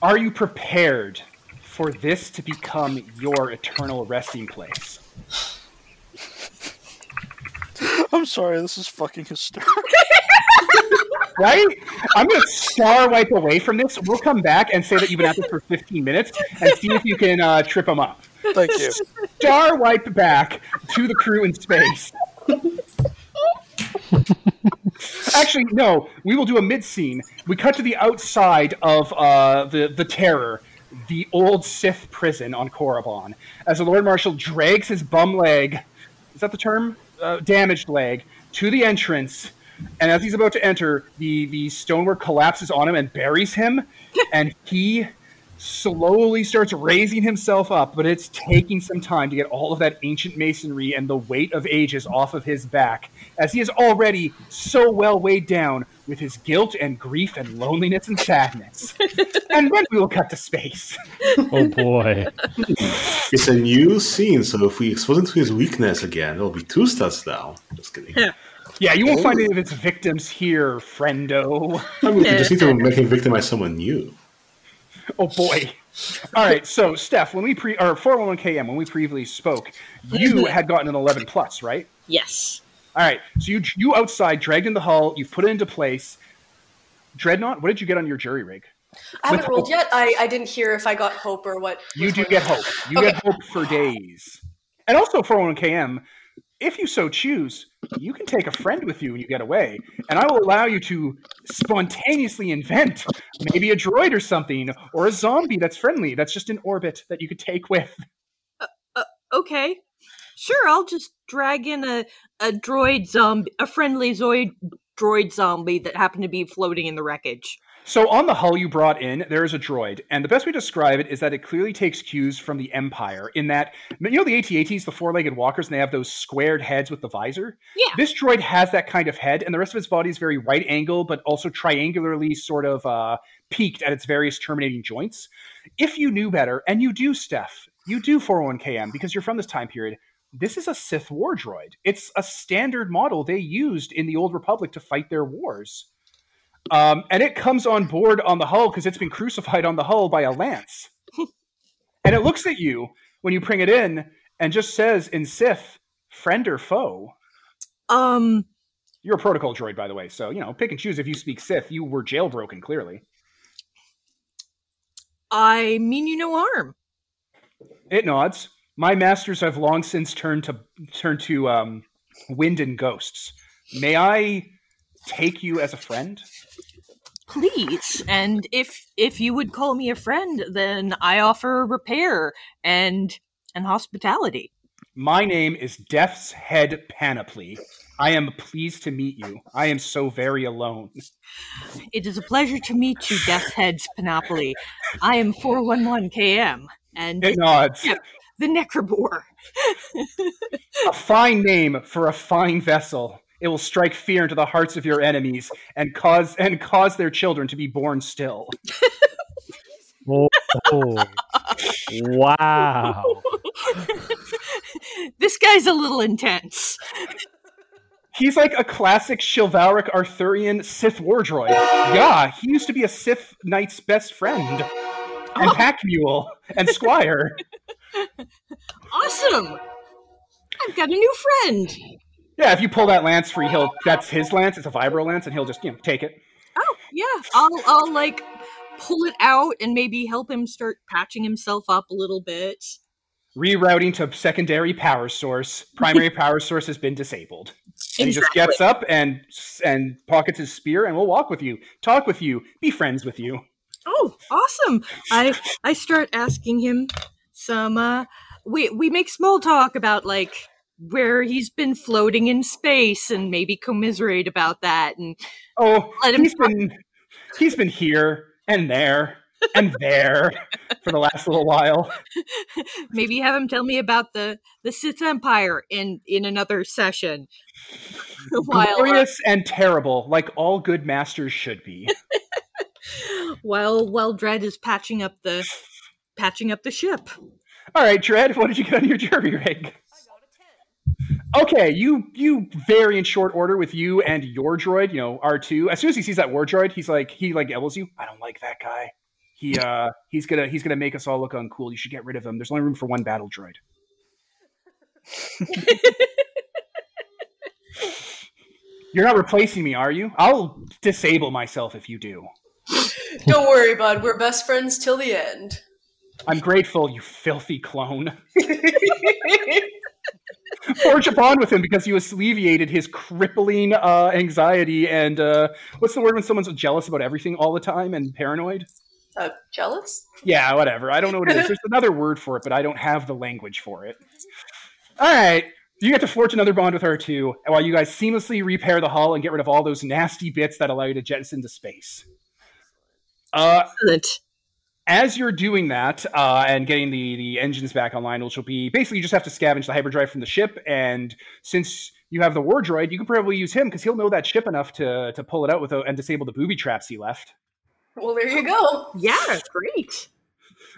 Are 0.00 0.16
you 0.16 0.30
prepared 0.30 1.22
for 1.60 1.90
this 1.90 2.30
to 2.30 2.42
become 2.42 3.04
your 3.18 3.50
eternal 3.50 4.04
resting 4.06 4.46
place? 4.46 5.00
I'm 8.12 8.26
sorry, 8.26 8.60
this 8.60 8.78
is 8.78 8.86
fucking 8.86 9.24
hysterical. 9.24 9.82
Right? 11.38 11.66
I'm 12.16 12.26
going 12.26 12.40
to 12.40 12.46
star 12.48 13.08
wipe 13.08 13.30
away 13.30 13.58
from 13.58 13.76
this. 13.76 13.98
We'll 14.02 14.18
come 14.18 14.40
back 14.40 14.70
and 14.72 14.84
say 14.84 14.96
that 14.96 15.10
you've 15.10 15.18
been 15.18 15.26
at 15.26 15.36
this 15.36 15.46
for 15.46 15.60
15 15.60 16.02
minutes 16.02 16.32
and 16.60 16.70
see 16.78 16.92
if 16.92 17.04
you 17.04 17.16
can 17.16 17.40
uh, 17.40 17.62
trip 17.62 17.86
them 17.86 18.00
up. 18.00 18.22
Thank 18.54 18.72
you. 18.78 18.90
Star 19.38 19.76
wipe 19.76 20.12
back 20.14 20.60
to 20.94 21.06
the 21.06 21.14
crew 21.14 21.44
in 21.44 21.54
space. 21.54 22.12
Actually, 25.34 25.64
no. 25.66 26.08
We 26.24 26.36
will 26.36 26.44
do 26.44 26.56
a 26.56 26.62
mid 26.62 26.84
scene. 26.84 27.22
We 27.46 27.56
cut 27.56 27.76
to 27.76 27.82
the 27.82 27.96
outside 27.96 28.74
of 28.82 29.12
uh, 29.12 29.64
the 29.66 29.88
the 29.88 30.04
Terror, 30.04 30.62
the 31.08 31.28
old 31.32 31.64
Sith 31.64 32.08
prison 32.10 32.54
on 32.54 32.68
Korriban, 32.68 33.34
as 33.66 33.78
the 33.78 33.84
Lord 33.84 34.04
Marshal 34.04 34.32
drags 34.32 34.88
his 34.88 35.02
bum 35.02 35.36
leg. 35.36 35.80
Is 36.34 36.40
that 36.40 36.50
the 36.52 36.58
term? 36.58 36.96
Uh, 37.20 37.40
damaged 37.40 37.88
leg 37.88 38.24
to 38.52 38.70
the 38.70 38.84
entrance, 38.84 39.50
and 40.00 40.10
as 40.10 40.22
he's 40.22 40.34
about 40.34 40.52
to 40.52 40.64
enter, 40.64 41.04
the 41.18 41.46
the 41.46 41.68
stonework 41.68 42.20
collapses 42.20 42.70
on 42.70 42.88
him 42.88 42.94
and 42.94 43.12
buries 43.12 43.54
him, 43.54 43.82
and 44.32 44.54
he 44.64 45.08
slowly 45.58 46.44
starts 46.44 46.72
raising 46.72 47.22
himself 47.22 47.70
up, 47.70 47.94
but 47.94 48.06
it's 48.06 48.28
taking 48.28 48.80
some 48.80 49.00
time 49.00 49.28
to 49.28 49.36
get 49.36 49.46
all 49.46 49.72
of 49.72 49.80
that 49.80 49.98
ancient 50.02 50.36
masonry 50.36 50.94
and 50.94 51.08
the 51.08 51.16
weight 51.16 51.52
of 51.52 51.66
ages 51.66 52.06
off 52.06 52.32
of 52.32 52.44
his 52.44 52.64
back, 52.64 53.10
as 53.38 53.52
he 53.52 53.60
is 53.60 53.68
already 53.70 54.32
so 54.48 54.90
well 54.90 55.18
weighed 55.18 55.46
down 55.46 55.84
with 56.06 56.18
his 56.18 56.36
guilt 56.38 56.74
and 56.80 56.98
grief 56.98 57.36
and 57.36 57.58
loneliness 57.58 58.08
and 58.08 58.18
sadness. 58.18 58.94
and 59.50 59.70
then 59.70 59.84
we 59.90 59.98
will 59.98 60.08
cut 60.08 60.30
to 60.30 60.36
space. 60.36 60.96
Oh 61.50 61.68
boy. 61.68 62.26
It's 63.32 63.48
a 63.48 63.54
new 63.54 64.00
scene, 64.00 64.44
so 64.44 64.66
if 64.66 64.78
we 64.78 64.90
expose 64.90 65.18
him 65.18 65.26
to 65.26 65.32
his 65.34 65.52
weakness 65.52 66.02
again, 66.02 66.36
it'll 66.36 66.50
be 66.50 66.62
two 66.62 66.82
stats 66.82 67.24
down. 67.24 67.56
Just 67.74 67.94
kidding. 67.94 68.14
Yeah, 68.16 68.32
you 68.78 69.06
won't 69.06 69.22
find 69.22 69.38
oh. 69.38 69.44
any 69.44 69.52
of 69.52 69.58
its 69.58 69.72
victims 69.72 70.28
here, 70.28 70.78
friendo. 70.78 71.82
I 72.02 72.10
mean, 72.10 72.18
we 72.18 72.24
just 72.24 72.50
need 72.50 72.60
to 72.60 72.74
make 72.74 72.94
him 72.94 73.06
victimize 73.06 73.48
someone 73.48 73.76
new. 73.76 74.14
Oh 75.18 75.26
boy. 75.28 75.72
All 76.36 76.44
right, 76.44 76.66
so 76.66 76.94
Steph, 76.94 77.34
when 77.34 77.42
we 77.42 77.54
pre 77.54 77.76
or 77.78 77.96
411 77.96 78.44
KM 78.44 78.66
when 78.66 78.76
we 78.76 78.84
previously 78.84 79.24
spoke, 79.24 79.72
you 80.04 80.44
had 80.44 80.68
gotten 80.68 80.86
an 80.88 80.94
11 80.94 81.24
plus, 81.26 81.62
right? 81.62 81.86
Yes. 82.06 82.60
All 82.94 83.04
right, 83.04 83.20
so 83.38 83.50
you 83.50 83.62
you 83.76 83.94
outside 83.94 84.40
dragged 84.40 84.66
in 84.66 84.74
the 84.74 84.80
hull, 84.80 85.14
you've 85.16 85.30
put 85.30 85.44
it 85.44 85.48
into 85.48 85.66
place. 85.66 86.18
Dreadnought, 87.16 87.62
what 87.62 87.68
did 87.68 87.80
you 87.80 87.86
get 87.86 87.98
on 87.98 88.06
your 88.06 88.16
jury 88.16 88.44
rig? 88.44 88.64
I 89.22 89.28
haven't 89.28 89.40
With 89.40 89.48
rolled 89.48 89.60
hope. 89.62 89.70
yet. 89.70 89.88
I, 89.92 90.14
I 90.18 90.26
didn't 90.26 90.48
hear 90.48 90.74
if 90.74 90.86
I 90.86 90.94
got 90.94 91.12
hope 91.12 91.46
or 91.46 91.58
what. 91.58 91.80
You 91.94 92.12
do 92.12 92.24
get 92.24 92.42
hope. 92.42 92.64
You 92.90 92.98
Okay. 92.98 93.10
get 93.10 93.22
hope 93.24 93.42
for 93.44 93.64
days. 93.66 94.40
And 94.86 94.96
also 94.96 95.22
411 95.22 95.56
KM, 95.62 96.02
if 96.60 96.78
you 96.78 96.86
so 96.86 97.08
choose, 97.08 97.66
you 97.98 98.12
can 98.12 98.26
take 98.26 98.46
a 98.46 98.52
friend 98.52 98.84
with 98.84 99.02
you 99.02 99.12
when 99.12 99.20
you 99.20 99.28
get 99.28 99.40
away, 99.40 99.78
and 100.10 100.18
I 100.18 100.26
will 100.26 100.42
allow 100.42 100.66
you 100.66 100.80
to 100.80 101.16
spontaneously 101.46 102.50
invent 102.50 103.06
maybe 103.52 103.70
a 103.70 103.76
droid 103.76 104.12
or 104.12 104.20
something, 104.20 104.70
or 104.92 105.06
a 105.06 105.12
zombie 105.12 105.56
that's 105.56 105.76
friendly, 105.76 106.14
that's 106.14 106.32
just 106.32 106.50
in 106.50 106.58
orbit 106.64 107.04
that 107.08 107.20
you 107.20 107.28
could 107.28 107.38
take 107.38 107.70
with. 107.70 107.94
Uh, 108.60 108.66
uh, 108.96 109.04
okay. 109.32 109.76
Sure, 110.36 110.68
I'll 110.68 110.84
just 110.84 111.10
drag 111.28 111.66
in 111.66 111.84
a, 111.84 112.04
a 112.40 112.52
droid 112.52 113.08
zombie, 113.08 113.52
a 113.58 113.66
friendly 113.66 114.12
zoid 114.12 114.50
droid 114.98 115.32
zombie 115.32 115.78
that 115.78 115.96
happened 115.96 116.22
to 116.22 116.28
be 116.28 116.44
floating 116.44 116.86
in 116.86 116.96
the 116.96 117.02
wreckage. 117.02 117.58
So 117.88 118.06
on 118.10 118.26
the 118.26 118.34
hull 118.34 118.54
you 118.54 118.68
brought 118.68 119.00
in, 119.00 119.24
there 119.30 119.44
is 119.44 119.54
a 119.54 119.58
droid, 119.58 120.00
and 120.10 120.22
the 120.22 120.28
best 120.28 120.44
way 120.44 120.52
to 120.52 120.58
describe 120.58 121.00
it 121.00 121.08
is 121.08 121.20
that 121.20 121.32
it 121.32 121.38
clearly 121.38 121.72
takes 121.72 122.02
cues 122.02 122.38
from 122.38 122.58
the 122.58 122.70
Empire. 122.74 123.30
In 123.34 123.46
that, 123.46 123.72
you 123.98 124.10
know, 124.10 124.24
the 124.24 124.36
AT-ATs, 124.36 124.84
the 124.84 124.92
four-legged 124.92 125.34
walkers, 125.34 125.68
and 125.68 125.74
they 125.74 125.78
have 125.78 125.90
those 125.90 126.12
squared 126.12 126.60
heads 126.60 126.90
with 126.90 127.00
the 127.00 127.08
visor. 127.08 127.56
Yeah. 127.74 127.94
This 127.96 128.12
droid 128.12 128.40
has 128.40 128.70
that 128.72 128.88
kind 128.88 129.08
of 129.08 129.16
head, 129.16 129.42
and 129.42 129.54
the 129.54 129.58
rest 129.58 129.72
of 129.72 129.78
its 129.78 129.86
body 129.86 130.10
is 130.10 130.18
very 130.18 130.36
right 130.36 130.66
angle, 130.68 131.04
but 131.04 131.22
also 131.24 131.48
triangularly 131.48 132.36
sort 132.36 132.66
of 132.66 132.84
uh, 132.84 133.16
peaked 133.48 133.80
at 133.80 133.94
its 133.94 134.04
various 134.04 134.38
terminating 134.38 134.82
joints. 134.82 135.30
If 135.78 135.96
you 135.96 136.10
knew 136.10 136.30
better, 136.30 136.62
and 136.68 136.82
you 136.82 136.92
do, 136.92 137.14
Steph, 137.14 137.70
you 137.86 138.02
do 138.02 138.20
411KM 138.20 138.92
because 138.92 139.14
you're 139.14 139.22
from 139.22 139.38
this 139.38 139.46
time 139.46 139.68
period. 139.68 139.96
This 140.34 140.58
is 140.58 140.68
a 140.68 140.74
Sith 140.74 141.10
war 141.10 141.34
droid. 141.34 141.72
It's 141.84 142.12
a 142.16 142.22
standard 142.22 142.90
model 142.90 143.24
they 143.24 143.38
used 143.38 143.92
in 143.92 144.06
the 144.06 144.16
Old 144.16 144.34
Republic 144.34 144.72
to 144.72 144.80
fight 144.80 145.08
their 145.08 145.24
wars. 145.24 145.86
Um, 146.70 147.04
and 147.10 147.22
it 147.22 147.34
comes 147.34 147.66
on 147.66 147.86
board 147.86 148.20
on 148.20 148.38
the 148.38 148.46
hull 148.46 148.70
because 148.70 148.86
it's 148.86 148.98
been 148.98 149.10
crucified 149.10 149.64
on 149.64 149.76
the 149.76 149.84
hull 149.84 150.08
by 150.08 150.22
a 150.22 150.32
lance. 150.32 150.88
and 152.04 152.14
it 152.14 152.20
looks 152.20 152.46
at 152.46 152.58
you 152.58 152.88
when 153.22 153.32
you 153.32 153.40
bring 153.40 153.60
it 153.60 153.68
in 153.68 154.04
and 154.40 154.52
just 154.52 154.74
says 154.74 155.08
in 155.08 155.24
Sith, 155.24 155.78
friend 156.10 156.46
or 156.48 156.58
foe. 156.58 157.10
Um, 157.88 158.44
You're 159.02 159.16
a 159.16 159.18
protocol 159.18 159.54
droid, 159.54 159.76
by 159.76 159.88
the 159.88 159.94
way, 159.94 160.08
so 160.08 160.30
you 160.30 160.40
know, 160.40 160.52
pick 160.52 160.70
and 160.70 160.80
choose 160.80 160.98
if 160.98 161.06
you 161.06 161.14
speak 161.14 161.40
Sith. 161.40 161.70
You 161.70 161.84
were 161.84 162.04
jailbroken, 162.04 162.60
clearly. 162.62 163.02
I 165.30 165.78
mean 165.78 166.06
you 166.06 166.16
no 166.16 166.32
harm. 166.32 166.74
It 167.90 168.06
nods. 168.06 168.48
My 168.76 168.94
masters 168.94 169.40
have 169.40 169.56
long 169.56 169.82
since 169.82 170.14
turned 170.14 170.44
to 170.44 170.60
turned 170.92 171.20
to 171.20 171.48
um, 171.48 171.82
wind 172.30 172.60
and 172.60 172.78
ghosts. 172.78 173.32
May 173.80 173.96
I 173.96 174.46
take 175.06 175.42
you 175.42 175.60
as 175.60 175.72
a 175.72 175.76
friend? 175.78 176.20
Please, 177.26 178.02
and 178.08 178.46
if 178.52 178.86
if 178.96 179.20
you 179.20 179.34
would 179.34 179.52
call 179.52 179.74
me 179.74 179.90
a 179.90 179.94
friend, 179.94 180.44
then 180.50 180.94
I 181.00 181.20
offer 181.20 181.66
repair 181.66 182.32
and 182.64 183.18
and 183.54 183.66
hospitality. 183.66 184.52
My 184.94 185.24
name 185.24 185.54
is 185.54 185.76
Death's 185.76 186.32
Head 186.32 186.88
Panoply. 186.88 187.58
I 188.00 188.10
am 188.10 188.30
pleased 188.38 188.82
to 188.84 188.90
meet 188.90 189.18
you. 189.18 189.40
I 189.54 189.66
am 189.66 189.78
so 189.78 190.08
very 190.08 190.44
alone. 190.44 190.90
It 191.92 192.06
is 192.06 192.16
a 192.16 192.22
pleasure 192.22 192.58
to 192.60 192.74
meet 192.74 193.10
you, 193.10 193.18
Death's 193.26 193.52
Heads 193.52 193.86
Panoply. 193.96 194.54
I 195.02 195.16
am 195.16 195.32
411 195.34 196.10
KM, 196.10 196.66
and 196.96 197.22
It 197.24 197.36
nods. 197.38 197.84
Yeah. 197.84 197.96
the 198.38 198.46
Necrobore. 198.46 199.22
A 200.88 200.92
fine 200.92 201.42
name 201.42 201.80
for 201.84 202.08
a 202.08 202.12
fine 202.12 202.60
vessel. 202.60 203.20
It 203.40 203.48
will 203.48 203.58
strike 203.58 203.94
fear 203.94 204.24
into 204.24 204.34
the 204.34 204.46
hearts 204.46 204.76
of 204.76 204.84
your 204.84 205.00
enemies 205.00 205.50
and 205.76 205.94
cause 205.94 206.34
and 206.36 206.60
cause 206.60 206.96
their 206.96 207.10
children 207.10 207.46
to 207.48 207.56
be 207.56 207.66
born 207.66 208.00
still. 208.00 208.48
Oh, 210.10 210.28
wow. 211.92 213.22
this 215.18 215.36
guy's 215.36 215.66
a 215.66 215.72
little 215.72 216.00
intense. 216.00 216.78
He's 218.14 218.36
like 218.36 218.54
a 218.58 218.64
classic 218.64 219.20
chivalric 219.22 219.88
Arthurian 219.90 220.62
Sith 220.62 221.00
war 221.00 221.22
droid. 221.22 221.50
Yeah, 221.50 222.32
he 222.40 222.50
used 222.50 222.66
to 222.66 222.72
be 222.72 222.82
a 222.84 222.88
Sith 222.88 223.34
knight's 223.44 223.80
best 223.80 224.14
friend. 224.14 224.64
And 225.36 225.50
oh. 225.50 225.54
pack 225.54 225.80
mule 225.84 226.28
and 226.56 226.68
squire. 226.68 227.36
Awesome! 228.92 229.58
I've 230.66 230.76
got 230.76 230.88
a 230.88 230.92
new 230.92 231.14
friend. 231.42 231.76
Yeah, 232.38 232.52
if 232.52 232.60
you 232.60 232.68
pull 232.68 232.86
that 232.86 233.02
lance 233.02 233.30
free, 233.32 233.48
he'll 233.48 233.72
that's 233.84 234.08
his 234.08 234.32
lance, 234.32 234.56
it's 234.56 234.66
a 234.66 234.70
vibro 234.70 235.04
lance, 235.04 235.26
and 235.26 235.34
he'll 235.34 235.44
just, 235.44 235.62
you 235.64 235.72
know, 235.72 235.78
take 235.82 236.02
it. 236.02 236.20
Oh 236.56 236.76
yeah, 236.92 237.04
I'll 237.34 237.62
I'll 237.66 237.92
like 237.92 238.22
pull 238.78 239.04
it 239.04 239.14
out 239.20 239.54
and 239.60 239.74
maybe 239.74 240.06
help 240.06 240.30
him 240.30 240.46
start 240.46 240.78
patching 240.88 241.24
himself 241.24 241.64
up 241.68 241.90
a 241.90 241.94
little 241.94 242.20
bit. 242.20 242.64
Rerouting 243.36 243.92
to 243.94 244.10
secondary 244.12 244.72
power 244.72 245.08
source. 245.08 245.66
Primary 245.76 246.10
power 246.22 246.40
source 246.40 246.66
has 246.66 246.78
been 246.78 246.94
disabled. 246.94 247.54
And 247.98 248.08
he 248.08 248.14
just 248.14 248.32
gets 248.32 248.60
up 248.60 248.84
and 248.88 249.20
and 249.64 249.96
pockets 250.06 250.38
his 250.38 250.52
spear 250.52 250.86
and 250.86 250.96
will 250.96 251.06
walk 251.06 251.30
with 251.30 251.42
you, 251.42 251.58
talk 251.82 252.06
with 252.06 252.22
you, 252.22 252.42
be 252.60 252.70
friends 252.70 253.04
with 253.04 253.18
you. 253.18 253.40
Oh, 253.86 254.16
awesome! 254.30 254.84
I 255.10 255.34
I 255.64 255.72
start 255.72 256.08
asking 256.12 256.60
him 256.60 256.88
some. 257.32 257.76
uh 257.76 258.04
We 258.44 258.70
we 258.70 258.90
make 258.90 259.08
small 259.08 259.40
talk 259.40 259.76
about 259.76 260.04
like 260.04 260.47
where 260.78 261.22
he's 261.22 261.50
been 261.50 261.74
floating 261.74 262.28
in 262.28 262.42
space 262.42 263.10
and 263.10 263.30
maybe 263.30 263.56
commiserate 263.56 264.28
about 264.28 264.60
that 264.62 264.96
and 264.98 265.16
Oh, 265.58 265.92
Let 266.02 266.14
him 266.14 266.22
he's 266.22 266.34
been 266.34 266.72
he's 267.38 267.56
been 267.56 267.68
here 267.68 268.26
and 268.46 268.70
there 268.70 269.18
and 269.54 269.74
there 269.80 270.32
for 270.82 270.92
the 270.92 270.98
last 270.98 271.26
little 271.26 271.44
while. 271.44 271.92
maybe 272.90 273.18
have 273.18 273.34
him 273.34 273.48
tell 273.48 273.64
me 273.64 273.78
about 273.78 274.12
the 274.12 274.38
the 274.62 274.72
Sith 274.72 275.02
Empire 275.02 275.64
in 275.70 276.00
in 276.06 276.24
another 276.24 276.64
session. 276.64 277.28
while 278.46 278.68
uh, 278.68 278.76
Glorious 278.76 279.18
and 279.26 279.44
terrible, 279.44 280.06
like 280.08 280.30
all 280.36 280.60
good 280.60 280.86
masters 280.86 281.32
should 281.32 281.62
be. 281.64 281.88
while 283.42 283.88
while 283.88 284.12
Dread 284.12 284.42
is 284.42 284.58
patching 284.58 285.02
up 285.02 285.16
the 285.22 285.46
patching 286.16 286.50
up 286.52 286.62
the 286.62 286.70
ship. 286.70 287.08
All 287.74 287.82
right, 287.82 288.02
Dread, 288.02 288.36
what 288.36 288.48
did 288.48 288.58
you 288.58 288.64
get 288.64 288.82
on 288.82 288.88
your 288.88 288.96
jury 288.96 289.36
rig? 289.36 289.74
Okay, 291.36 291.70
you 291.70 292.04
you 292.14 292.48
very 292.66 292.96
in 292.98 293.04
short 293.04 293.34
order 293.34 293.58
with 293.58 293.74
you 293.74 294.00
and 294.02 294.24
your 294.24 294.56
droid, 294.56 294.92
you 294.92 294.96
know, 294.96 295.18
R2. 295.22 295.70
As 295.70 295.78
soon 295.78 295.90
as 295.90 295.96
he 295.96 296.02
sees 296.02 296.16
that 296.16 296.30
war 296.30 296.46
droid, 296.46 296.72
he's 296.72 296.88
like 296.88 297.10
he 297.10 297.34
like 297.34 297.50
elbows 297.50 297.76
you. 297.76 297.86
I 297.98 298.06
don't 298.06 298.20
like 298.20 298.40
that 298.40 298.56
guy. 298.62 298.92
He 299.34 299.58
uh 299.58 299.90
he's 300.08 300.26
gonna 300.26 300.46
he's 300.48 300.62
gonna 300.62 300.76
make 300.76 300.94
us 300.94 301.06
all 301.06 301.20
look 301.20 301.32
uncool. 301.32 301.70
You 301.70 301.76
should 301.76 301.90
get 301.90 302.04
rid 302.04 302.16
of 302.16 302.24
him. 302.24 302.38
There's 302.38 302.50
only 302.50 302.62
room 302.62 302.74
for 302.74 302.86
one 302.86 303.02
battle 303.02 303.28
droid. 303.28 303.52
You're 308.94 309.04
not 309.04 309.16
replacing 309.16 309.62
me, 309.64 309.74
are 309.74 309.92
you? 309.92 310.10
I'll 310.16 310.62
disable 310.80 311.30
myself 311.30 311.74
if 311.74 311.90
you 311.90 311.98
do. 311.98 312.26
Don't 313.26 313.46
worry, 313.46 313.74
bud. 313.74 314.02
We're 314.02 314.16
best 314.16 314.46
friends 314.46 314.78
till 314.78 314.96
the 314.96 315.14
end. 315.14 315.60
forge 320.76 321.06
a 321.06 321.12
bond 321.12 321.40
with 321.40 321.52
him 321.52 321.62
because 321.62 321.86
you 321.86 321.96
alleviated 321.96 322.70
his 322.70 322.86
crippling 322.86 323.74
uh, 323.74 324.10
anxiety 324.14 324.88
and 324.88 325.20
uh, 325.20 325.48
what's 325.78 325.94
the 325.94 326.00
word 326.00 326.14
when 326.14 326.22
someone's 326.22 326.48
jealous 326.48 326.88
about 326.88 327.02
everything 327.02 327.34
all 327.36 327.52
the 327.52 327.60
time 327.60 327.94
and 327.94 328.14
paranoid? 328.14 328.66
Uh, 329.16 329.30
jealous? 329.52 330.06
Yeah, 330.24 330.54
whatever. 330.54 330.90
I 330.90 331.00
don't 331.00 331.12
know 331.12 331.18
what 331.18 331.30
it 331.30 331.36
is. 331.36 331.46
There's 331.48 331.58
another 331.64 331.90
word 331.90 332.20
for 332.20 332.36
it, 332.36 332.42
but 332.42 332.52
I 332.52 332.62
don't 332.62 332.78
have 332.78 333.06
the 333.06 333.14
language 333.14 333.60
for 333.60 333.84
it. 333.84 333.96
All 334.98 335.12
right. 335.12 335.44
You 335.80 335.90
get 335.90 336.00
to 336.00 336.08
forge 336.08 336.34
another 336.34 336.52
bond 336.52 336.74
with 336.74 336.82
her 336.82 336.96
too, 336.96 337.34
while 337.46 337.60
you 337.60 337.72
guys 337.72 337.88
seamlessly 337.90 338.44
repair 338.44 338.80
the 338.80 338.88
hull 338.88 339.14
and 339.14 339.22
get 339.22 339.32
rid 339.32 339.40
of 339.40 339.48
all 339.48 339.62
those 339.62 339.84
nasty 339.84 340.30
bits 340.30 340.58
that 340.58 340.70
allow 340.70 340.84
you 340.84 340.94
to 340.94 341.02
jettison 341.02 341.40
to 341.42 341.48
space. 341.48 342.04
Uh, 343.32 343.62
Excellent. 343.64 344.06
As 344.88 345.18
you're 345.18 345.32
doing 345.32 345.68
that 345.68 346.04
uh, 346.14 346.44
and 346.48 346.66
getting 346.66 346.90
the, 346.90 347.14
the 347.16 347.38
engines 347.38 347.72
back 347.72 347.94
online, 347.94 348.24
which 348.24 348.36
will 348.36 348.44
be 348.44 348.70
basically 348.70 348.96
you 348.96 349.02
just 349.02 349.12
have 349.12 349.22
to 349.22 349.30
scavenge 349.30 349.66
the 349.66 349.72
hyperdrive 349.72 350.10
from 350.10 350.20
the 350.20 350.26
ship. 350.26 350.58
And 350.66 351.14
since 351.42 351.92
you 352.10 352.22
have 352.22 352.32
the 352.32 352.40
war 352.40 352.62
droid, 352.62 352.90
you 352.90 352.96
can 352.96 353.06
probably 353.06 353.36
use 353.36 353.52
him 353.52 353.68
because 353.68 353.82
he'll 353.82 353.96
know 353.96 354.08
that 354.08 354.26
ship 354.26 354.46
enough 354.46 354.72
to, 354.72 355.12
to 355.12 355.22
pull 355.22 355.44
it 355.44 355.50
out 355.50 355.60
without 355.60 355.86
and 355.86 355.96
disable 355.96 356.24
the 356.24 356.32
booby 356.32 356.56
traps 356.56 356.88
he 356.88 356.96
left. 356.96 357.34
Well, 357.96 358.14
there 358.14 358.28
you 358.28 358.44
go. 358.44 358.86
Yeah, 358.96 359.38
great. 359.52 360.08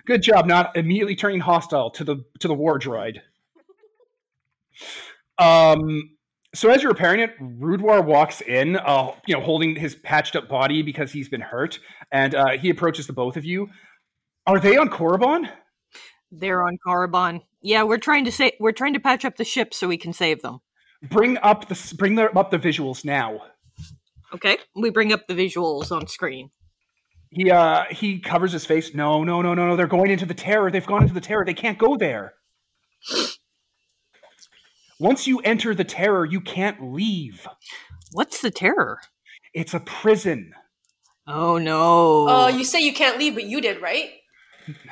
Good 0.06 0.22
job 0.22 0.46
not 0.46 0.76
immediately 0.76 1.14
turning 1.14 1.40
hostile 1.40 1.90
to 1.90 2.04
the 2.04 2.24
to 2.40 2.48
the 2.48 2.54
war 2.54 2.78
droid. 2.78 3.18
Um 5.38 6.10
so 6.54 6.68
as 6.70 6.82
you're 6.82 6.90
repairing 6.90 7.20
it, 7.20 7.38
Rudwar 7.38 8.04
walks 8.04 8.40
in, 8.40 8.76
uh, 8.76 9.12
you 9.26 9.36
know, 9.36 9.40
holding 9.40 9.76
his 9.76 9.94
patched 9.94 10.34
up 10.34 10.48
body 10.48 10.82
because 10.82 11.12
he's 11.12 11.28
been 11.28 11.40
hurt, 11.40 11.78
and 12.10 12.34
uh, 12.34 12.58
he 12.58 12.70
approaches 12.70 13.06
the 13.06 13.12
both 13.12 13.36
of 13.36 13.44
you. 13.44 13.68
Are 14.46 14.58
they 14.58 14.76
on 14.76 14.88
Korriban? 14.88 15.50
They're 16.32 16.66
on 16.66 16.78
Korriban. 16.84 17.42
Yeah, 17.62 17.82
we're 17.82 17.98
trying 17.98 18.24
to 18.24 18.32
say 18.32 18.52
we're 18.60 18.72
trying 18.72 18.94
to 18.94 19.00
patch 19.00 19.24
up 19.24 19.36
the 19.36 19.44
ship 19.44 19.74
so 19.74 19.88
we 19.88 19.96
can 19.96 20.12
save 20.12 20.42
them. 20.42 20.60
Bring 21.02 21.38
up 21.38 21.68
the 21.68 21.94
bring 21.96 22.14
the, 22.14 22.36
up 22.38 22.50
the 22.50 22.58
visuals 22.58 23.04
now. 23.04 23.40
Okay, 24.34 24.58
we 24.74 24.90
bring 24.90 25.12
up 25.12 25.26
the 25.26 25.34
visuals 25.34 25.90
on 25.90 26.06
screen. 26.06 26.50
He 27.30 27.50
uh 27.50 27.84
he 27.90 28.20
covers 28.20 28.52
his 28.52 28.64
face. 28.66 28.94
No, 28.94 29.24
no, 29.24 29.42
no, 29.42 29.54
no, 29.54 29.68
no. 29.68 29.76
They're 29.76 29.86
going 29.86 30.10
into 30.10 30.26
the 30.26 30.34
terror. 30.34 30.70
They've 30.70 30.86
gone 30.86 31.02
into 31.02 31.14
the 31.14 31.20
terror. 31.20 31.44
They 31.44 31.54
can't 31.54 31.78
go 31.78 31.96
there. 31.96 32.34
Once 34.98 35.26
you 35.26 35.40
enter 35.40 35.74
the 35.74 35.84
terror, 35.84 36.24
you 36.24 36.40
can't 36.40 36.92
leave. 36.92 37.46
What's 38.12 38.40
the 38.42 38.50
terror? 38.50 39.00
It's 39.54 39.74
a 39.74 39.80
prison. 39.80 40.52
Oh 41.26 41.58
no. 41.58 42.28
Uh, 42.28 42.48
you 42.48 42.64
say 42.64 42.80
you 42.80 42.92
can't 42.92 43.18
leave, 43.18 43.34
but 43.34 43.44
you 43.44 43.60
did, 43.60 43.80
right? 43.80 44.10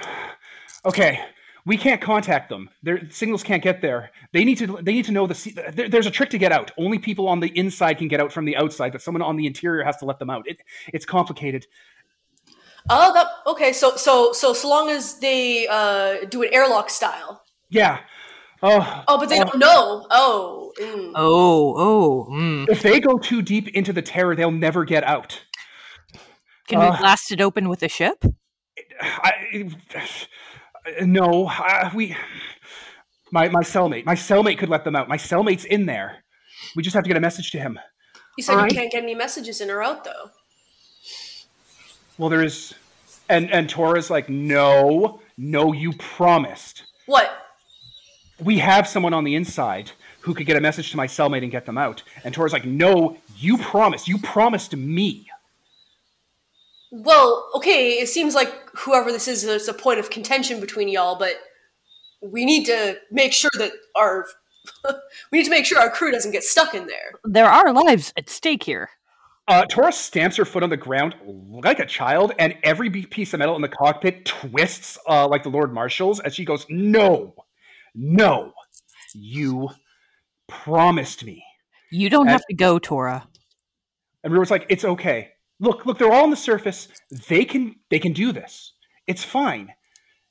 Okay, 0.85 1.19
we 1.67 1.77
can't 1.77 2.01
contact 2.01 2.49
them. 2.49 2.71
Their 2.85 3.11
signals 3.11 3.43
can't 3.43 3.63
get 3.63 3.83
there. 3.83 4.11
They 4.33 4.45
need 4.45 4.59
to. 4.59 4.79
They 4.81 4.93
need 4.93 5.05
to 5.07 5.13
know 5.13 5.27
the. 5.27 5.73
There, 5.75 5.89
there's 5.89 6.07
a 6.07 6.11
trick 6.11 6.31
to 6.31 6.39
get 6.39 6.53
out. 6.53 6.71
Only 6.79 6.99
people 6.99 7.29
on 7.29 7.41
the 7.41 7.49
inside 7.59 7.99
can 7.99 8.07
get 8.09 8.21
out 8.21 8.33
from 8.33 8.45
the 8.45 8.57
outside, 8.57 8.93
but 8.93 9.03
someone 9.03 9.21
on 9.23 9.37
the 9.37 9.45
interior 9.47 9.83
has 9.83 9.97
to 9.99 10.05
let 10.07 10.21
them 10.21 10.31
out. 10.31 10.49
It, 10.49 10.63
it's 10.95 11.05
complicated. 11.05 11.67
Oh, 12.89 13.13
that, 13.13 13.27
okay. 13.47 13.73
So, 13.73 13.97
so, 13.97 14.33
so, 14.33 14.55
so 14.55 14.69
long 14.69 14.89
as 14.89 15.19
they 15.19 15.67
uh, 15.69 16.25
do 16.31 16.43
an 16.43 16.49
airlock 16.53 16.89
style. 16.91 17.43
Yeah. 17.69 17.99
Oh, 18.63 19.05
Oh, 19.07 19.19
but 19.19 19.29
they 19.29 19.39
don't 19.39 19.59
know. 19.59 20.07
Oh, 20.11 20.73
mm. 20.81 21.13
oh, 21.15 21.75
oh. 21.77 22.29
Mm. 22.33 22.69
if 22.71 22.83
they 22.83 22.99
go 22.99 23.19
too 23.19 23.43
deep 23.43 23.69
into 23.69 23.93
the 23.93 24.03
terror, 24.03 24.35
they'll 24.35 24.51
never 24.51 24.85
get 24.85 25.05
out. 25.05 25.43
Can 26.67 26.81
Uh, 26.81 26.91
we 26.93 26.97
blast 26.99 27.31
it 27.31 27.41
open 27.41 27.69
with 27.69 27.83
a 27.83 27.89
ship? 27.89 28.25
I, 29.01 29.71
no, 31.03 31.47
uh, 31.49 31.91
we. 31.95 32.17
My 33.31 33.49
my 33.49 33.63
cellmate, 33.63 34.07
my 34.07 34.15
cellmate 34.15 34.59
could 34.59 34.71
let 34.71 34.85
them 34.85 34.97
out. 34.97 35.09
My 35.09 35.19
cellmate's 35.19 35.65
in 35.65 35.87
there. 35.87 36.25
We 36.75 36.83
just 36.83 36.95
have 36.95 37.05
to 37.05 37.09
get 37.09 37.17
a 37.17 37.21
message 37.21 37.51
to 37.53 37.59
him. 37.59 37.79
you 38.37 38.43
said 38.43 38.55
Alright. 38.55 38.73
you 38.73 38.79
can't 38.79 38.91
get 38.91 39.03
any 39.03 39.15
messages 39.15 39.61
in 39.61 39.71
or 39.71 39.83
out, 39.83 40.05
though. 40.05 40.31
Well, 42.17 42.31
there 42.31 42.43
is, 42.43 42.75
and 43.29 43.51
and 43.51 43.69
Tora's 43.69 44.11
like, 44.11 44.29
no, 44.29 45.21
no, 45.37 45.73
you 45.73 45.93
promised. 45.93 46.85
What? 47.07 47.31
We 48.43 48.59
have 48.59 48.89
someone 48.89 49.15
on 49.15 49.25
the 49.25 49.35
inside 49.35 49.93
who 50.21 50.35
could 50.35 50.47
get 50.47 50.57
a 50.57 50.61
message 50.61 50.91
to 50.91 50.97
my 50.97 51.07
cellmate 51.07 51.43
and 51.43 51.51
get 51.51 51.67
them 51.67 51.79
out. 51.79 52.03
And 52.25 52.35
Tora's 52.35 52.53
like, 52.53 52.65
no, 52.65 53.17
you 53.37 53.59
promised. 53.59 54.09
You 54.09 54.19
promised 54.19 54.75
me. 54.77 55.28
Well, 56.91 57.51
okay. 57.55 57.93
It 57.99 58.09
seems 58.09 58.35
like 58.35 58.53
whoever 58.77 59.13
this 59.13 59.29
is, 59.29 59.43
there's 59.43 59.69
a 59.69 59.75
point 59.75 60.01
of 60.01 60.11
contention 60.11 60.61
between 60.61 60.89
y'all, 60.89 61.19
but 61.19 61.35
we 62.23 62.45
need 62.45 62.65
to 62.67 62.99
make 63.11 63.33
sure 63.33 63.51
that 63.59 63.73
our 63.97 64.27
we 65.33 65.39
need 65.39 65.45
to 65.45 65.51
make 65.51 65.65
sure 65.65 65.79
our 65.81 65.91
crew 65.91 66.11
doesn't 66.11 66.33
get 66.33 66.45
stuck 66.45 66.75
in 66.75 66.87
there. 66.87 67.13
There 67.25 67.47
are 67.49 67.73
lives 67.73 68.13
at 68.17 68.29
stake 68.29 68.63
here. 68.63 68.91
Uh, 69.47 69.65
Tora 69.65 69.93
stamps 69.93 70.37
her 70.37 70.45
foot 70.45 70.63
on 70.63 70.69
the 70.69 70.77
ground 70.77 71.15
like 71.25 71.79
a 71.79 71.87
child, 71.87 72.33
and 72.39 72.55
every 72.65 72.91
piece 72.91 73.33
of 73.33 73.39
metal 73.39 73.57
in 73.57 73.63
the 73.63 73.69
cockpit 73.69 74.27
twists 74.27 74.99
uh, 75.09 75.27
like 75.27 75.43
the 75.43 75.49
Lord 75.49 75.73
Marshal's 75.73 76.21
as 76.21 76.35
she 76.35 76.45
goes, 76.45 76.67
No, 76.69 77.35
no, 77.95 78.53
you 79.15 79.71
promised 80.49 81.25
me. 81.25 81.43
You 81.91 82.11
don't 82.11 82.29
Uh, 82.29 82.33
have 82.33 82.45
to 82.51 82.55
go, 82.55 82.79
Tora. 82.79 83.27
And 84.23 84.33
River's 84.35 84.51
like, 84.51 84.67
It's 84.69 84.85
okay. 84.85 85.31
Look, 85.61 85.87
look, 85.87 85.99
they're 85.99 86.13
all 86.13 86.25
on 86.25 86.31
the 86.31 86.37
surface. 86.37 86.89
They 87.29 87.45
can 87.45 87.77
they 87.91 87.99
can 87.99 88.13
do 88.13 88.33
this. 88.33 88.73
It's 89.07 89.25
fine. 89.25 89.73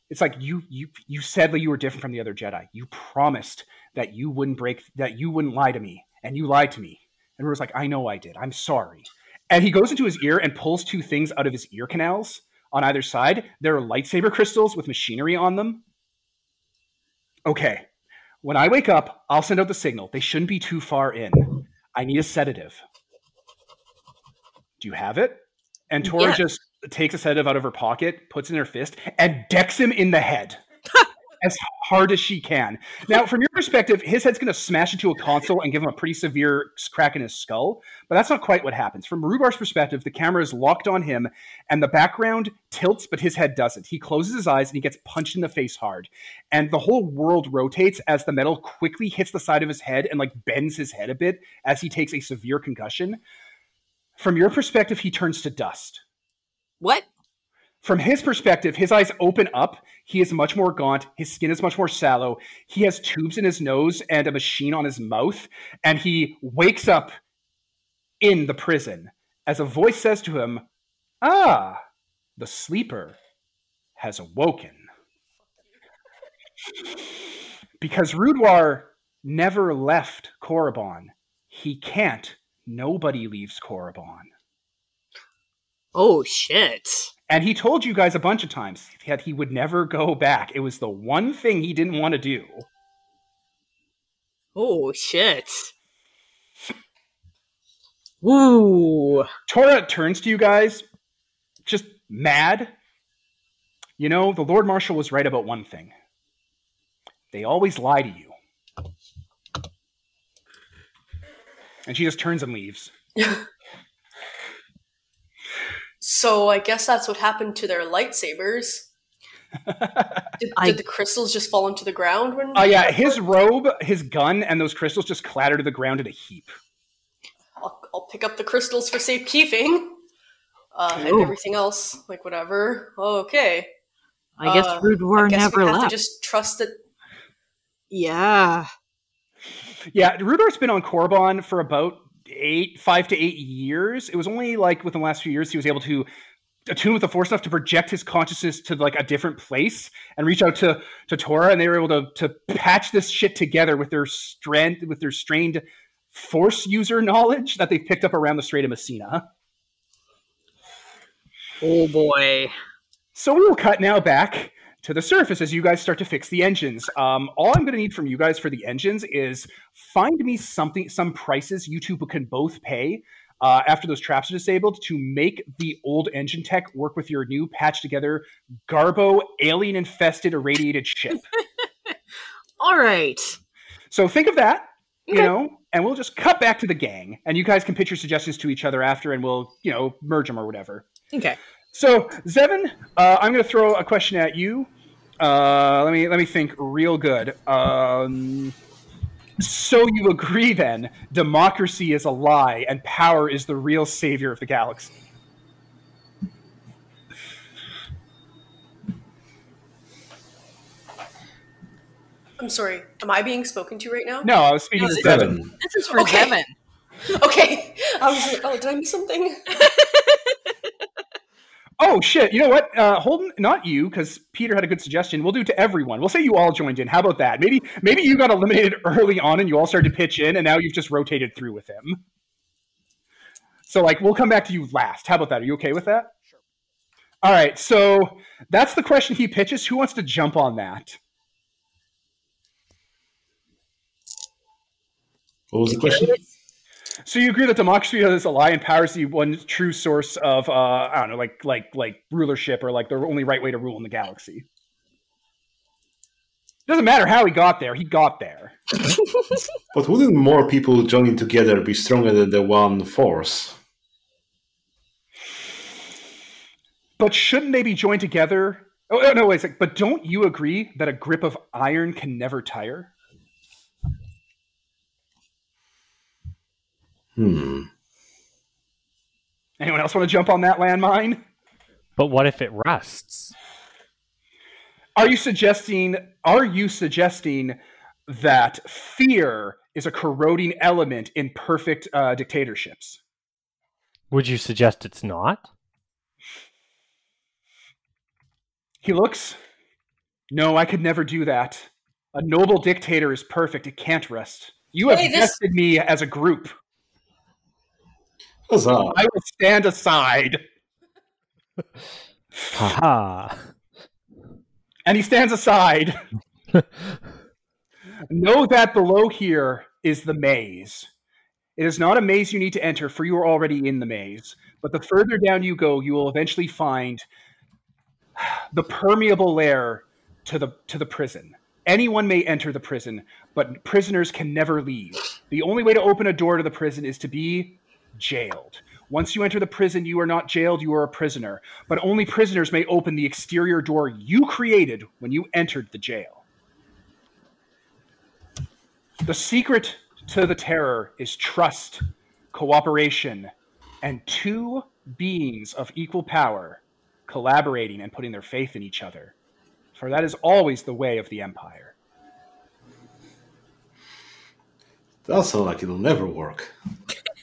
It's 0.09 0.21
like 0.21 0.35
you 0.39 0.63
you 0.69 0.87
you 1.07 1.21
said 1.21 1.51
that 1.51 1.59
you 1.59 1.69
were 1.69 1.77
different 1.77 2.01
from 2.01 2.11
the 2.11 2.21
other 2.21 2.33
Jedi. 2.33 2.67
You 2.73 2.85
promised 2.87 3.65
that 3.95 4.13
you 4.13 4.29
wouldn't 4.29 4.57
break 4.57 4.83
that 4.95 5.17
you 5.17 5.29
wouldn't 5.29 5.53
lie 5.53 5.71
to 5.71 5.79
me, 5.79 6.03
and 6.23 6.37
you 6.37 6.47
lied 6.47 6.71
to 6.73 6.81
me. 6.81 6.99
And 7.37 7.45
River's 7.45 7.59
like, 7.59 7.71
I 7.75 7.87
know 7.87 8.07
I 8.07 8.17
did. 8.17 8.35
I'm 8.37 8.51
sorry. 8.51 9.03
And 9.49 9.63
he 9.63 9.71
goes 9.71 9.91
into 9.91 10.05
his 10.05 10.17
ear 10.23 10.37
and 10.37 10.55
pulls 10.55 10.83
two 10.83 11.01
things 11.01 11.31
out 11.37 11.47
of 11.47 11.53
his 11.53 11.67
ear 11.71 11.87
canals 11.87 12.41
on 12.73 12.83
either 12.83 13.01
side. 13.01 13.45
There 13.61 13.77
are 13.77 13.81
lightsaber 13.81 14.31
crystals 14.31 14.75
with 14.75 14.87
machinery 14.87 15.35
on 15.35 15.55
them. 15.55 15.83
Okay. 17.45 17.85
When 18.41 18.57
I 18.57 18.67
wake 18.67 18.89
up, 18.89 19.25
I'll 19.29 19.41
send 19.41 19.59
out 19.59 19.67
the 19.67 19.73
signal. 19.73 20.09
They 20.11 20.19
shouldn't 20.19 20.49
be 20.49 20.59
too 20.59 20.81
far 20.81 21.13
in. 21.13 21.31
I 21.95 22.05
need 22.05 22.17
a 22.17 22.23
sedative. 22.23 22.79
Do 24.79 24.87
you 24.87 24.93
have 24.93 25.17
it? 25.17 25.37
And 25.89 26.03
Tora 26.05 26.29
Yeah. 26.29 26.35
just 26.35 26.59
takes 26.89 27.13
a 27.13 27.17
sedative 27.17 27.47
out 27.47 27.55
of 27.55 27.63
her 27.63 27.71
pocket, 27.71 28.29
puts 28.29 28.49
it 28.49 28.53
in 28.53 28.59
her 28.59 28.65
fist, 28.65 28.95
and 29.17 29.45
decks 29.49 29.79
him 29.79 29.91
in 29.91 30.11
the 30.11 30.19
head 30.19 30.57
as 31.43 31.55
hard 31.85 32.11
as 32.11 32.19
she 32.19 32.41
can. 32.41 32.77
Now, 33.07 33.25
from 33.25 33.41
your 33.41 33.49
perspective, 33.53 34.01
his 34.01 34.23
head's 34.23 34.37
going 34.37 34.47
to 34.47 34.53
smash 34.53 34.93
into 34.93 35.09
a 35.09 35.15
console 35.15 35.61
and 35.61 35.71
give 35.71 35.81
him 35.81 35.87
a 35.89 35.93
pretty 35.93 36.13
severe 36.13 36.71
crack 36.91 37.15
in 37.15 37.21
his 37.21 37.33
skull, 37.33 37.81
but 38.09 38.15
that's 38.15 38.29
not 38.29 38.41
quite 38.41 38.63
what 38.63 38.73
happens. 38.73 39.05
From 39.05 39.23
Rugar's 39.23 39.55
perspective, 39.55 40.03
the 40.03 40.11
camera 40.11 40.41
is 40.43 40.53
locked 40.53 40.87
on 40.87 41.01
him, 41.03 41.27
and 41.69 41.81
the 41.81 41.87
background 41.87 42.51
tilts, 42.69 43.07
but 43.07 43.19
his 43.19 43.35
head 43.35 43.55
doesn't. 43.55 43.87
He 43.87 43.97
closes 43.99 44.35
his 44.35 44.47
eyes 44.47 44.69
and 44.69 44.75
he 44.75 44.81
gets 44.81 44.97
punched 45.05 45.35
in 45.35 45.41
the 45.41 45.49
face 45.49 45.75
hard, 45.75 46.09
and 46.51 46.69
the 46.69 46.79
whole 46.79 47.05
world 47.05 47.47
rotates 47.51 47.99
as 48.07 48.25
the 48.25 48.33
metal 48.33 48.57
quickly 48.57 49.07
hits 49.09 49.31
the 49.31 49.39
side 49.39 49.63
of 49.63 49.69
his 49.69 49.81
head 49.81 50.07
and 50.09 50.19
like 50.19 50.33
bends 50.45 50.75
his 50.75 50.91
head 50.91 51.09
a 51.09 51.15
bit 51.15 51.39
as 51.65 51.81
he 51.81 51.89
takes 51.89 52.13
a 52.13 52.19
severe 52.19 52.59
concussion. 52.59 53.17
From 54.18 54.38
your 54.38 54.49
perspective, 54.49 54.99
he 54.99 55.11
turns 55.11 55.41
to 55.44 55.49
dust 55.49 56.02
What? 56.80 57.03
from 57.81 57.99
his 57.99 58.22
perspective, 58.22 58.76
his 58.76 58.91
eyes 58.91 59.11
open 59.19 59.48
up. 59.53 59.77
He 60.06 60.19
is 60.19 60.34
much 60.34 60.56
more 60.56 60.73
gaunt. 60.73 61.07
His 61.15 61.31
skin 61.31 61.52
is 61.52 61.61
much 61.61 61.77
more 61.77 61.88
sallow. 61.88 62.38
He 62.68 62.81
has 62.81 62.99
tubes 62.99 63.38
in 63.38 63.45
his 63.45 63.61
nose 63.61 64.02
and 64.10 64.27
a 64.27 64.31
machine 64.31 64.73
on 64.73 64.84
his 64.84 64.99
mouth. 64.99 65.48
And 65.84 65.98
he 65.99 66.38
wakes 66.41 66.88
up 66.88 67.11
in 68.19 68.45
the 68.48 68.53
prison 68.53 69.11
as 69.45 69.60
a 69.61 69.65
voice 69.65 69.95
says 69.95 70.22
to 70.23 70.38
him, 70.39 70.60
Ah, 71.22 71.80
the 72.38 72.48
sleeper 72.48 73.15
has 73.95 74.19
awoken. 74.19 74.76
Because 77.80 78.14
Rudwar 78.14 78.84
never 79.23 79.73
left 79.73 80.31
Korriban. 80.44 81.07
He 81.48 81.77
can't. 81.77 82.35
Nobody 82.68 83.27
leaves 83.27 83.60
Korriban. 83.64 84.23
Oh 85.95 86.23
shit. 86.23 86.88
And 87.30 87.44
he 87.44 87.53
told 87.53 87.85
you 87.85 87.94
guys 87.94 88.14
a 88.14 88.19
bunch 88.19 88.44
of 88.44 88.49
times 88.49 88.89
that 89.07 89.22
he 89.22 89.34
would 89.34 89.52
never 89.52 89.85
go 89.85 90.14
back. 90.14 90.52
It 90.53 90.60
was 90.60 90.80
the 90.80 90.89
one 90.89 91.34
thing 91.34 91.64
he 91.64 91.73
didn't 91.73 91.98
want 91.98 92.11
to 92.11 92.18
do. 92.18 92.44
Oh 94.56 94.91
shit. 94.91 95.49
Ooh. 98.23 99.23
Tora 99.49 99.85
turns 99.85 100.22
to 100.22 100.30
you 100.30 100.38
guys, 100.38 100.84
just 101.65 101.85
mad. 102.10 102.68
You 103.98 104.10
know, 104.10 104.34
the 104.34 104.44
Lord 104.44 104.68
Marshal 104.68 104.95
was 104.95 105.11
right 105.11 105.26
about 105.26 105.45
one 105.45 105.64
thing. 105.64 105.91
They 107.31 107.44
always 107.44 107.80
lie 107.80 108.02
to 108.02 108.10
you. 108.10 108.26
And 111.88 111.95
she 111.97 112.03
just 112.03 112.19
turns 112.19 112.43
and 112.43 112.53
leaves. 112.53 112.91
So 115.99 116.49
I 116.49 116.59
guess 116.59 116.85
that's 116.85 117.07
what 117.07 117.18
happened 117.18 117.55
to 117.57 117.68
their 117.68 117.81
lightsabers. 117.81 118.68
Did, 120.39 120.51
I- 120.57 120.68
did 120.68 120.77
the 120.77 120.84
crystals 120.84 121.31
just 121.34 121.49
fall 121.49 121.68
into 121.68 121.84
the 121.85 121.91
ground 121.91 122.35
when? 122.35 122.53
Oh 122.55 122.64
yeah, 122.64 122.91
his 122.91 123.19
robe, 123.19 123.68
his 123.81 124.03
gun, 124.03 124.43
and 124.43 124.59
those 124.61 124.73
crystals 124.73 125.05
just 125.05 125.23
clatter 125.23 125.55
to 125.57 125.64
the 125.64 125.72
ground 125.72 125.99
in 126.01 126.07
a 126.07 126.11
heap. 126.11 126.45
I'll, 127.55 127.80
I'll 127.93 128.07
pick 128.11 128.23
up 128.23 128.38
the 128.38 128.43
crystals 128.43 128.89
for 128.89 128.99
safekeeping. 128.99 129.93
Uh, 130.77 130.93
and 130.99 131.22
everything 131.22 131.55
else, 131.55 131.97
like 132.07 132.23
whatever. 132.23 132.93
Okay. 132.99 133.65
I 134.38 134.53
guess 134.53 134.68
Uh, 134.68 134.80
Rude 134.84 135.01
War 135.01 135.26
I 135.26 135.30
never 135.30 135.61
we 135.61 135.65
have 135.65 135.76
left. 135.77 135.89
to 135.89 135.95
just 135.95 136.23
trust 136.23 136.59
that. 136.59 136.69
Yeah. 137.89 138.68
Yeah, 139.93 140.17
Rudar's 140.19 140.57
been 140.57 140.69
on 140.69 140.81
Korriban 140.81 141.43
for 141.43 141.59
about 141.59 141.99
eight, 142.29 142.79
five 142.79 143.07
to 143.09 143.17
eight 143.17 143.37
years. 143.37 144.09
It 144.09 144.15
was 144.15 144.27
only 144.27 144.57
like 144.57 144.83
within 144.83 145.01
the 145.01 145.05
last 145.05 145.23
few 145.23 145.31
years 145.31 145.51
he 145.51 145.57
was 145.57 145.65
able 145.65 145.81
to 145.81 146.05
attune 146.69 146.93
with 146.93 147.01
the 147.01 147.07
Force 147.07 147.29
enough 147.29 147.41
to 147.43 147.49
project 147.49 147.89
his 147.89 148.03
consciousness 148.03 148.61
to 148.61 148.75
like 148.75 148.95
a 148.95 149.03
different 149.03 149.37
place 149.37 149.89
and 150.17 150.27
reach 150.27 150.41
out 150.41 150.55
to 150.57 150.81
to 151.07 151.17
Tora, 151.17 151.51
and 151.51 151.61
they 151.61 151.67
were 151.67 151.77
able 151.77 151.87
to 151.89 152.07
to 152.15 152.35
patch 152.49 152.91
this 152.91 153.09
shit 153.09 153.35
together 153.35 153.77
with 153.77 153.89
their 153.89 154.05
strand 154.05 154.77
with 154.87 154.99
their 154.99 155.11
strained 155.11 155.61
Force 156.11 156.65
user 156.65 157.01
knowledge 157.01 157.57
that 157.57 157.69
they 157.69 157.77
picked 157.77 158.03
up 158.03 158.13
around 158.13 158.37
the 158.37 158.43
Strait 158.43 158.65
of 158.65 158.69
Messina. 158.69 159.29
Oh 161.61 161.87
boy. 161.87 162.49
So 163.13 163.33
we 163.33 163.41
will 163.41 163.55
cut 163.55 163.81
now 163.81 163.99
back 163.99 164.51
to 164.83 164.93
the 164.93 165.01
surface 165.01 165.41
as 165.41 165.53
you 165.53 165.61
guys 165.61 165.81
start 165.81 165.97
to 165.97 166.05
fix 166.05 166.29
the 166.29 166.43
engines. 166.43 166.89
Um, 166.97 167.29
all 167.35 167.47
I'm 167.55 167.63
going 167.63 167.73
to 167.73 167.77
need 167.79 167.93
from 167.93 168.07
you 168.07 168.17
guys 168.17 168.39
for 168.39 168.49
the 168.49 168.65
engines 168.65 169.03
is 169.05 169.47
find 169.73 170.17
me 170.19 170.37
something, 170.37 170.87
some 170.89 171.13
prices 171.13 171.67
you 171.67 171.79
two 171.79 171.97
can 171.97 172.25
both 172.25 172.61
pay 172.61 173.01
uh, 173.41 173.61
after 173.67 173.87
those 173.87 173.99
traps 173.99 174.29
are 174.31 174.33
disabled 174.33 174.79
to 174.83 174.97
make 174.97 175.43
the 175.59 175.77
old 175.83 176.09
engine 176.13 176.41
tech 176.43 176.73
work 176.73 176.95
with 176.95 177.09
your 177.09 177.25
new 177.25 177.47
patch 177.47 177.81
together 177.81 178.23
Garbo 178.69 179.21
alien 179.41 179.75
infested 179.75 180.33
irradiated 180.33 180.87
ship. 180.87 181.17
All 182.59 182.77
right. 182.77 183.19
so 183.89 184.07
think 184.07 184.27
of 184.27 184.35
that, 184.35 184.65
you 185.05 185.15
Okay. 185.15 185.23
know, 185.23 185.49
and 185.73 185.85
we'll 185.85 185.95
just 185.95 186.15
cut 186.15 186.39
back 186.39 186.57
to 186.59 186.67
the 186.67 186.73
gang, 186.73 187.19
and 187.25 187.37
you 187.37 187.43
guys 187.43 187.63
can 187.63 187.75
pitch 187.75 187.89
your 187.91 187.97
suggestions 187.97 188.37
to 188.39 188.49
each 188.49 188.65
other 188.65 188.81
after, 188.81 189.13
and 189.13 189.23
we'll, 189.23 189.53
you 189.63 189.71
know, 189.71 189.95
merge 190.01 190.27
them 190.27 190.39
or 190.39 190.45
whatever. 190.45 190.85
Okay. 191.13 191.35
So, 191.77 192.05
Zevin, 192.25 192.71
uh, 192.97 193.17
I'm 193.21 193.31
going 193.31 193.43
to 193.43 193.47
throw 193.47 193.75
a 193.75 193.83
question 193.83 194.17
at 194.17 194.35
you. 194.35 194.65
Uh, 195.19 195.83
let 195.83 195.93
me 195.93 196.07
let 196.07 196.17
me 196.17 196.25
think 196.25 196.55
real 196.57 196.97
good. 196.97 197.37
Um, 197.47 198.51
so 199.39 199.85
you 199.93 200.09
agree 200.09 200.53
then? 200.53 200.89
Democracy 201.11 201.93
is 201.93 202.05
a 202.05 202.09
lie, 202.09 202.65
and 202.67 202.83
power 202.83 203.29
is 203.29 203.45
the 203.45 203.55
real 203.55 203.85
savior 203.85 204.31
of 204.31 204.39
the 204.39 204.47
galaxy. 204.47 204.95
I'm 212.39 212.49
sorry. 212.49 212.81
Am 213.01 213.09
I 213.09 213.21
being 213.21 213.45
spoken 213.45 213.79
to 213.79 213.91
right 213.91 214.05
now? 214.05 214.21
No, 214.21 214.35
I 214.35 214.51
was 214.51 214.63
speaking 214.63 214.87
No, 214.87 214.95
to 214.95 214.95
this- 214.95 215.05
Zevin. 215.05 215.19
Seven. 215.19 215.57
This 215.63 215.75
is 215.75 215.87
for 215.87 215.99
Okay. 216.01 216.23
Devin. 216.29 216.43
Okay. 217.23 217.75
I 218.01 218.09
was 218.11 218.33
like, 218.33 218.41
oh, 218.43 218.53
did 218.57 218.65
I 218.65 218.73
miss 218.75 218.89
something? 218.89 219.35
Oh 221.79 222.01
shit! 222.01 222.33
You 222.33 222.39
know 222.39 222.49
what, 222.49 222.75
uh, 222.75 222.99
Holden? 222.99 223.31
Not 223.37 223.65
you, 223.65 223.87
because 223.89 224.19
Peter 224.33 224.55
had 224.55 224.63
a 224.63 224.67
good 224.67 224.81
suggestion. 224.81 225.21
We'll 225.21 225.31
do 225.31 225.41
it 225.41 225.47
to 225.47 225.59
everyone. 225.59 225.99
We'll 225.99 226.09
say 226.09 226.21
you 226.23 226.35
all 226.35 226.51
joined 226.51 226.79
in. 226.79 226.87
How 226.87 227.01
about 227.01 227.19
that? 227.19 227.39
Maybe 227.39 227.61
maybe 227.83 228.01
you 228.01 228.17
got 228.17 228.31
eliminated 228.31 228.75
early 228.83 229.19
on, 229.19 229.39
and 229.39 229.47
you 229.47 229.59
all 229.59 229.67
started 229.67 229.91
to 229.91 229.95
pitch 229.95 230.19
in, 230.19 230.37
and 230.37 230.43
now 230.43 230.57
you've 230.57 230.73
just 230.73 230.89
rotated 230.89 231.35
through 231.35 231.53
with 231.53 231.69
him. 231.69 232.03
So 233.63 233.83
like, 233.83 234.01
we'll 234.01 234.15
come 234.15 234.29
back 234.29 234.45
to 234.45 234.53
you 234.53 234.67
last. 234.71 235.05
How 235.05 235.15
about 235.15 235.29
that? 235.29 235.41
Are 235.41 235.45
you 235.45 235.53
okay 235.55 235.73
with 235.73 235.85
that? 235.85 236.13
Sure. 236.23 236.39
All 237.21 237.31
right. 237.31 237.59
So 237.59 238.17
that's 238.49 238.73
the 238.73 238.81
question 238.81 239.15
he 239.15 239.27
pitches. 239.27 239.67
Who 239.67 239.77
wants 239.77 239.93
to 239.93 240.03
jump 240.03 240.35
on 240.35 240.55
that? 240.55 240.97
What 245.51 245.59
was 245.59 245.73
the 245.73 245.79
question? 245.79 246.09
So 247.05 247.19
you 247.19 247.29
agree 247.29 247.45
that 247.45 247.55
democracy 247.55 247.99
is 247.99 248.25
a 248.25 248.29
lie 248.29 248.49
and 248.49 248.61
power 248.61 248.85
is 248.85 248.93
the 248.93 249.05
one 249.05 249.37
true 249.45 249.71
source 249.71 250.17
of 250.17 250.49
uh, 250.49 250.51
I 250.51 250.99
don't 251.01 251.09
know, 251.09 251.15
like 251.15 251.43
like 251.43 251.75
like 251.75 252.03
rulership 252.11 252.63
or 252.63 252.71
like 252.71 252.89
the 252.89 252.95
only 252.95 253.23
right 253.23 253.41
way 253.41 253.51
to 253.51 253.57
rule 253.57 253.77
in 253.77 253.83
the 253.83 253.89
galaxy. 253.89 254.45
Doesn't 256.67 256.85
matter 256.85 257.05
how 257.05 257.25
he 257.25 257.31
got 257.31 257.59
there; 257.59 257.75
he 257.75 257.83
got 257.83 258.19
there. 258.19 258.53
But 259.75 259.87
wouldn't 259.87 260.15
more 260.15 260.47
people 260.47 260.81
joining 260.83 261.15
together 261.15 261.61
be 261.61 261.75
stronger 261.75 262.11
than 262.11 262.31
the 262.31 262.41
one 262.41 262.83
force? 262.83 263.53
But 266.97 267.13
shouldn't 267.13 267.51
they 267.51 267.61
be 267.61 267.75
joined 267.75 268.01
together? 268.01 268.65
Oh 268.89 268.99
oh, 269.05 269.13
no, 269.13 269.27
wait 269.27 269.35
a 269.35 269.39
sec. 269.39 269.59
But 269.59 269.75
don't 269.75 270.03
you 270.03 270.23
agree 270.23 270.71
that 270.77 270.87
a 270.87 270.93
grip 270.93 271.23
of 271.23 271.37
iron 271.53 271.93
can 271.93 272.17
never 272.17 272.41
tire? 272.41 272.93
Hmm. 277.18 277.64
Anyone 279.60 279.81
else 279.81 279.95
want 279.95 280.07
to 280.07 280.11
jump 280.11 280.30
on 280.30 280.41
that 280.41 280.60
landmine? 280.60 281.23
But 281.95 282.07
what 282.07 282.27
if 282.27 282.41
it 282.44 282.52
rusts? 282.65 283.34
Are 284.95 285.10
you 285.10 285.18
suggesting? 285.18 285.95
Are 286.23 286.45
you 286.45 286.69
suggesting 286.69 287.57
that 288.07 288.60
fear 288.69 289.57
is 289.73 289.88
a 289.88 289.91
corroding 289.91 290.53
element 290.61 291.10
in 291.15 291.31
perfect 291.35 291.88
uh, 291.91 292.14
dictatorships? 292.14 292.99
Would 294.11 294.27
you 294.27 294.38
suggest 294.38 294.85
it's 294.85 295.03
not? 295.03 295.39
He 298.81 298.94
looks. 298.94 299.35
No, 300.31 300.56
I 300.56 300.65
could 300.65 300.81
never 300.81 301.03
do 301.03 301.26
that. 301.26 301.60
A 302.14 302.22
noble 302.22 302.60
dictator 302.61 303.11
is 303.11 303.23
perfect. 303.23 303.65
It 303.68 303.76
can't 303.76 304.10
rust. 304.10 304.52
You 304.72 304.89
have 304.89 304.99
Hey, 304.99 305.07
this- 305.07 305.19
vested 305.31 305.52
me 305.53 305.80
as 305.80 306.02
a 306.02 306.06
group. 306.06 306.48
Huzzah. 308.49 308.91
I 308.95 309.03
will 309.03 309.21
stand 309.33 309.65
aside. 309.65 310.37
Haha. 312.31 313.35
And 314.85 314.95
he 314.95 315.03
stands 315.03 315.33
aside. 315.33 315.99
know 318.09 318.45
that 318.45 318.73
below 318.73 319.09
here 319.09 319.65
is 319.83 320.03
the 320.03 320.13
maze. 320.13 320.87
It 321.57 321.65
is 321.65 321.79
not 321.79 321.97
a 321.97 322.01
maze 322.01 322.31
you 322.31 322.39
need 322.39 322.53
to 322.53 322.63
enter, 322.63 322.87
for 322.87 323.03
you 323.03 323.17
are 323.17 323.27
already 323.27 323.67
in 323.67 323.79
the 323.79 323.85
maze. 323.85 324.35
But 324.61 324.71
the 324.71 324.81
further 324.81 325.17
down 325.17 325.43
you 325.43 325.55
go, 325.55 325.79
you 325.79 325.93
will 325.93 326.09
eventually 326.09 326.47
find 326.47 326.99
the 328.53 328.63
permeable 328.63 329.33
layer 329.33 329.83
to 330.25 330.39
the 330.39 330.49
to 330.67 330.77
the 330.77 330.85
prison. 330.85 331.35
Anyone 331.65 332.07
may 332.07 332.23
enter 332.23 332.53
the 332.53 332.59
prison, 332.59 333.03
but 333.33 333.63
prisoners 333.65 334.11
can 334.11 334.33
never 334.33 334.61
leave. 334.61 334.95
The 335.29 335.41
only 335.41 335.63
way 335.63 335.73
to 335.73 335.81
open 335.81 336.07
a 336.07 336.13
door 336.13 336.37
to 336.37 336.43
the 336.43 336.51
prison 336.51 336.85
is 336.85 336.97
to 336.99 337.07
be 337.07 337.59
jailed. 337.97 338.61
Once 338.89 339.15
you 339.15 339.23
enter 339.23 339.39
the 339.39 339.47
prison, 339.47 339.85
you 339.85 339.99
are 339.99 340.05
not 340.05 340.27
jailed, 340.27 340.61
you 340.61 340.73
are 340.73 340.83
a 340.83 340.87
prisoner. 340.87 341.41
But 341.67 341.79
only 341.83 342.05
prisoners 342.05 342.51
may 342.51 342.65
open 342.65 342.95
the 342.95 343.05
exterior 343.05 343.61
door 343.61 343.89
you 343.89 344.25
created 344.25 344.83
when 344.99 345.11
you 345.11 345.25
entered 345.33 345.69
the 345.71 345.77
jail. 345.77 346.23
The 349.05 349.13
secret 349.13 349.75
to 350.07 350.25
the 350.25 350.35
terror 350.35 350.93
is 350.97 351.15
trust, 351.15 351.81
cooperation, 352.31 353.29
and 353.83 354.05
two 354.07 354.63
beings 354.97 355.53
of 355.53 355.71
equal 355.75 356.03
power 356.03 356.61
collaborating 357.07 357.81
and 357.81 357.91
putting 357.91 358.11
their 358.11 358.21
faith 358.21 358.55
in 358.55 358.63
each 358.63 358.83
other. 358.83 359.15
For 359.79 359.89
that 359.89 360.03
is 360.03 360.13
always 360.15 360.63
the 360.63 360.73
way 360.73 360.97
of 360.97 361.09
the 361.09 361.21
empire. 361.21 361.75
That 365.05 365.23
sounds 365.23 365.45
like 365.45 365.63
it'll 365.63 365.77
never 365.77 366.05
work. 366.05 366.51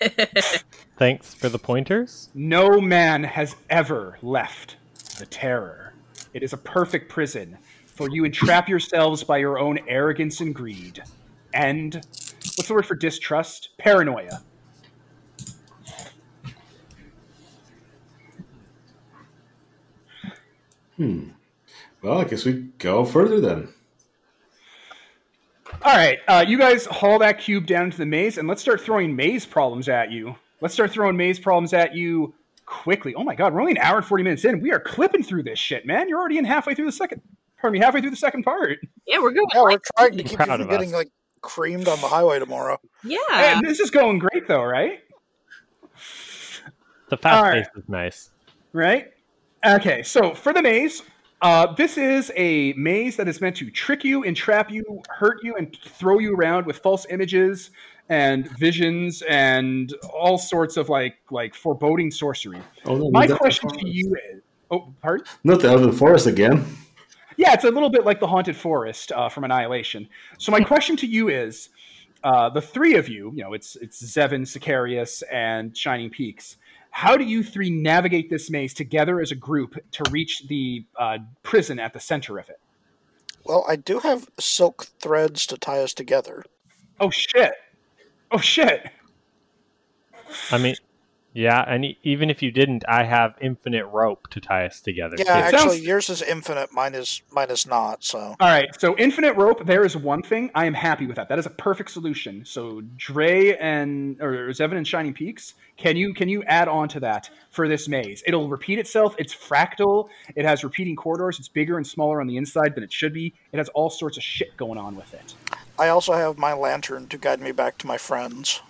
Thanks 0.99 1.35
for 1.35 1.49
the 1.49 1.59
pointers. 1.59 2.29
No 2.35 2.81
man 2.81 3.25
has 3.25 3.57
ever 3.71 4.19
left 4.23 4.77
the 5.19 5.27
terror. 5.27 5.95
It 6.33 6.43
is 6.43 6.53
a 6.53 6.57
perfect 6.57 7.11
prison, 7.11 7.57
for 7.87 8.09
you 8.11 8.25
entrap 8.25 8.69
yourselves 8.69 9.23
by 9.23 9.39
your 9.39 9.59
own 9.59 9.79
arrogance 9.87 10.41
and 10.41 10.55
greed. 10.55 11.03
And 11.53 11.95
what's 11.95 12.67
the 12.67 12.75
word 12.75 12.87
for 12.87 12.97
distrust? 12.97 13.71
Paranoia. 13.79 14.43
Hmm. 20.97 21.31
Well, 22.03 22.21
I 22.21 22.25
guess 22.25 22.45
we 22.45 22.71
go 22.79 23.05
further 23.05 23.41
then. 23.41 23.74
All 25.85 25.95
right, 25.95 26.19
uh, 26.29 26.43
you 26.49 26.57
guys 26.57 26.87
haul 26.87 27.19
that 27.19 27.39
cube 27.39 27.67
down 27.67 27.85
into 27.85 27.99
the 27.99 28.07
maze, 28.07 28.39
and 28.39 28.49
let's 28.49 28.63
start 28.63 28.81
throwing 28.81 29.15
maze 29.15 29.45
problems 29.45 29.87
at 29.89 30.11
you. 30.11 30.35
Let's 30.63 30.73
start 30.73 30.91
throwing 30.91 31.15
maze 31.15 31.39
problems 31.39 31.75
at 31.75 31.95
you 31.95 32.33
quickly. 32.65 33.15
Oh 33.15 33.23
my 33.23 33.35
god, 33.35 33.53
we're 33.53 33.61
only 33.61 33.73
an 33.73 33.79
hour 33.79 33.99
and 33.99 34.07
40 34.07 34.25
minutes 34.25 34.47
in. 34.47 34.61
We 34.61 34.73
are 34.73 34.81
clipping 34.81 35.23
through 35.23 35.43
this 35.43 35.59
shit, 35.59 35.85
man. 35.85 36.09
You're 36.09 36.19
already 36.19 36.39
in 36.39 36.47
halfway 36.47 36.75
through 36.75 36.87
the 36.87 36.93
second, 36.93 37.21
pardon 37.61 37.79
me, 37.79 37.85
halfway 37.85 38.01
through 38.01 38.11
the 38.13 38.17
second 38.17 38.45
part. 38.45 38.79
Yeah, 39.07 39.19
we're 39.19 39.33
going. 39.33 39.47
Yeah, 39.53 39.63
we're 39.63 39.79
trying 39.99 40.17
to 40.17 40.23
keep 40.23 40.39
you 40.41 40.47
from 40.47 40.69
getting 40.69 40.89
us. 40.89 40.95
like 40.95 41.11
creamed 41.43 41.87
on 41.87 42.01
the 42.01 42.09
highway 42.09 42.39
tomorrow. 42.39 42.79
Yeah. 43.03 43.19
Hey, 43.29 43.61
this 43.63 43.79
is 43.79 43.91
going 43.91 44.19
great, 44.19 44.49
though, 44.49 44.65
right? 44.65 45.01
The 47.11 47.19
fast 47.19 47.37
All 47.37 47.43
right. 47.43 47.63
pace 47.65 47.71
is 47.77 47.89
nice. 47.91 48.31
right? 48.73 49.13
Okay, 49.67 50.03
so 50.03 50.35
for 50.35 50.55
the 50.55 50.63
maze, 50.63 51.03
Uh, 51.45 51.71
this 51.75 51.99
is 51.99 52.33
a 52.37 52.73
maze 52.73 53.17
that 53.17 53.29
is 53.29 53.43
meant 53.43 53.55
to 53.55 53.71
trick 53.71 54.03
you, 54.03 54.23
entrap 54.23 54.71
you, 54.71 55.03
hurt 55.11 55.45
you, 55.45 55.55
and 55.57 55.77
throw 55.85 56.19
you 56.19 56.35
around 56.35 56.65
with 56.65 56.79
false 56.79 57.05
images 57.11 57.69
and 58.09 58.49
visions 58.57 59.23
and 59.29 59.93
all 60.11 60.39
sorts 60.39 60.79
of 60.79 60.89
like 60.89 61.19
like 61.31 61.55
foreboding 61.55 62.11
sorcery. 62.11 62.63
Oh, 62.87 62.97
no, 62.97 63.11
My 63.11 63.27
question 63.27 63.69
to 63.69 63.87
you 63.87 64.17
is, 64.33 64.41
oh, 64.71 64.95
pardon? 65.03 65.27
Not 65.45 65.61
the 65.61 65.69
Elven 65.69 65.93
Forest 65.93 66.29
again. 66.29 66.65
Yeah, 67.37 67.53
it's 67.53 67.65
a 67.65 67.71
little 67.71 67.91
bit 67.91 68.07
like 68.07 68.21
the 68.21 68.27
haunted 68.27 68.57
forest 68.57 69.13
uh, 69.13 69.29
from 69.29 69.45
Annihilation. 69.45 70.09
So 70.39 70.51
my 70.51 70.63
question 70.63 70.97
to 70.97 71.07
you 71.07 71.29
is, 71.29 71.69
uh, 72.23 72.49
the 72.49 72.63
three 72.63 72.95
of 72.95 73.07
you, 73.07 73.31
you 73.35 73.43
know, 73.45 73.53
it's 73.53 73.77
it's 73.77 74.03
Zevin, 74.03 74.47
Sicarius, 74.47 75.23
and 75.31 75.77
Shining 75.77 76.09
Peaks. 76.09 76.57
How 76.95 77.17
do 77.17 77.25
you 77.25 77.43
three 77.43 77.71
navigate 77.71 78.31
this 78.31 78.51
maze 78.51 78.73
together 78.73 79.21
as 79.21 79.33
a 79.33 79.35
group 79.35 79.75
to 79.91 80.05
reach 80.13 80.45
the 80.47 80.87
uh, 80.97 81.19
prison 81.43 81.81
at 81.81 81.93
the 81.93 81.99
center 81.99 82.39
of 82.39 82.49
it? 82.49 82.61
Well, 83.43 83.65
I 83.69 83.75
do 83.75 83.99
have 83.99 84.29
silk 84.39 84.87
threads 85.01 85.45
to 85.49 85.59
tie 85.59 85.81
us 85.81 85.93
together. 85.93 86.45
Oh 87.01 87.11
shit! 87.11 87.51
Oh 88.31 88.39
shit! 88.39 88.89
I 90.53 90.59
mean, 90.59 90.77
yeah, 91.35 91.65
and 91.67 91.85
e- 91.85 91.99
even 92.05 92.31
if 92.31 92.43
you 92.43 92.53
didn't, 92.53 92.85
I 92.89 93.03
have 93.03 93.35
infinite 93.41 93.87
rope 93.87 94.29
to 94.31 94.41
tie 94.41 94.67
us 94.67 94.81
together. 94.81 95.17
Yeah, 95.19 95.25
too. 95.25 95.31
actually, 95.31 95.59
sounds- 95.59 95.81
yours 95.87 96.09
is 96.09 96.23
infinite. 96.23 96.73
Mine 96.73 96.95
is 96.95 97.23
mine 97.31 97.51
is 97.51 97.67
not. 97.67 98.05
So 98.05 98.19
All 98.19 98.49
right, 98.49 98.69
so 98.81 98.97
infinite 98.97 99.37
rope. 99.37 99.67
There 99.67 99.85
is 99.85 99.97
one 99.97 100.23
thing 100.23 100.51
I 100.55 100.65
am 100.65 100.75
happy 100.75 101.07
with 101.07 101.17
that. 101.17 101.29
That 101.29 101.39
is 101.41 101.47
a 101.47 101.51
perfect 101.51 101.91
solution. 101.91 102.45
So 102.45 102.83
Dre 102.97 103.57
and 103.59 104.21
or 104.23 104.49
Zevin 104.51 104.77
and 104.77 104.87
Shining 104.87 105.13
Peaks, 105.13 105.55
can 105.77 105.97
you 105.97 106.15
can 106.15 106.29
you 106.29 106.45
add 106.45 106.69
on 106.69 106.89
to 106.91 107.01
that 107.01 107.29
for 107.51 107.67
this 107.69 107.89
maze? 107.89 108.23
It'll 108.27 108.49
repeat 108.49 108.79
itself. 108.79 109.17
It's 109.19 109.35
fractal. 109.35 110.09
It 110.37 110.45
has 110.45 110.63
repeating 110.63 110.95
corridors. 110.95 111.39
It's 111.41 111.49
bigger 111.49 111.77
and 111.77 111.87
smaller 111.87 112.21
on 112.21 112.29
the 112.29 112.37
inside 112.37 112.77
than 112.77 112.85
it 112.85 112.93
should 112.93 113.13
be. 113.13 113.35
It 113.53 113.57
has 113.59 113.69
all 113.71 113.91
sorts 113.91 114.17
of 114.17 114.23
shit 114.23 114.57
going 114.57 114.79
on 114.79 114.95
with 114.95 115.13
it. 115.13 115.35
I 115.77 115.89
also 115.89 116.13
have 116.13 116.39
my 116.39 116.53
lantern 116.53 117.09
to 117.09 117.19
guide 117.19 117.41
me 117.41 117.51
back 117.51 117.79
to 117.79 117.89
my 117.89 117.99
friends. 117.99 118.61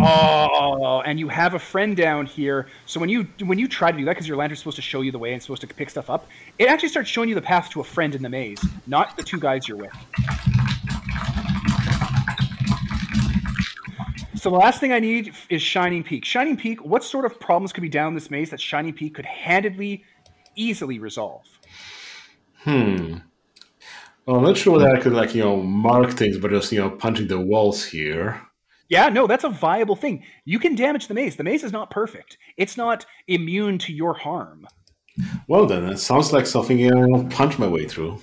Oh, 0.00 1.02
and 1.06 1.18
you 1.18 1.28
have 1.28 1.54
a 1.54 1.58
friend 1.58 1.96
down 1.96 2.26
here. 2.26 2.66
So 2.86 2.98
when 2.98 3.08
you 3.08 3.28
when 3.44 3.58
you 3.58 3.68
try 3.68 3.92
to 3.92 3.96
do 3.96 4.04
that, 4.04 4.12
because 4.12 4.28
your 4.28 4.36
lantern's 4.36 4.58
supposed 4.58 4.76
to 4.76 4.82
show 4.82 5.00
you 5.00 5.12
the 5.12 5.18
way 5.18 5.32
and 5.32 5.42
supposed 5.42 5.60
to 5.62 5.66
pick 5.68 5.90
stuff 5.90 6.10
up, 6.10 6.26
it 6.58 6.68
actually 6.68 6.88
starts 6.88 7.08
showing 7.08 7.28
you 7.28 7.34
the 7.34 7.42
path 7.42 7.70
to 7.70 7.80
a 7.80 7.84
friend 7.84 8.14
in 8.14 8.22
the 8.22 8.28
maze, 8.28 8.64
not 8.86 9.16
the 9.16 9.22
two 9.22 9.38
guys 9.38 9.68
you're 9.68 9.78
with. 9.78 9.92
So 14.46 14.50
the 14.50 14.58
last 14.58 14.78
thing 14.78 14.92
I 14.92 15.00
need 15.00 15.34
is 15.48 15.60
Shining 15.60 16.04
Peak. 16.04 16.24
Shining 16.24 16.56
Peak, 16.56 16.84
what 16.84 17.02
sort 17.02 17.24
of 17.24 17.40
problems 17.40 17.72
could 17.72 17.80
be 17.80 17.88
down 17.88 18.14
this 18.14 18.30
maze 18.30 18.50
that 18.50 18.60
Shining 18.60 18.92
Peak 18.92 19.14
could 19.14 19.24
handedly, 19.24 20.04
easily 20.54 21.00
resolve? 21.00 21.42
Hmm. 22.58 23.16
Well, 24.24 24.36
I'm 24.36 24.44
not 24.44 24.56
sure 24.56 24.74
whether 24.74 24.88
I 24.88 25.00
could, 25.00 25.14
like, 25.14 25.34
you 25.34 25.42
know, 25.42 25.56
mark 25.56 26.12
things 26.12 26.38
by 26.38 26.48
just, 26.48 26.70
you 26.70 26.78
know, 26.78 26.90
punching 26.90 27.26
the 27.26 27.40
walls 27.40 27.84
here. 27.84 28.40
Yeah, 28.88 29.08
no, 29.08 29.26
that's 29.26 29.44
a 29.44 29.48
viable 29.48 29.96
thing. 29.96 30.24
You 30.44 30.58
can 30.58 30.74
damage 30.74 31.08
the 31.08 31.14
maze. 31.14 31.36
The 31.36 31.44
maze 31.44 31.64
is 31.64 31.72
not 31.72 31.90
perfect. 31.90 32.38
It's 32.56 32.76
not 32.76 33.04
immune 33.26 33.78
to 33.78 33.92
your 33.92 34.14
harm. 34.14 34.66
Well, 35.48 35.66
then, 35.66 35.84
it 35.84 35.98
sounds 35.98 36.32
like 36.32 36.46
something 36.46 36.78
you 36.78 36.90
know, 36.90 37.24
punch 37.30 37.58
my 37.58 37.66
way 37.66 37.86
through. 37.86 38.20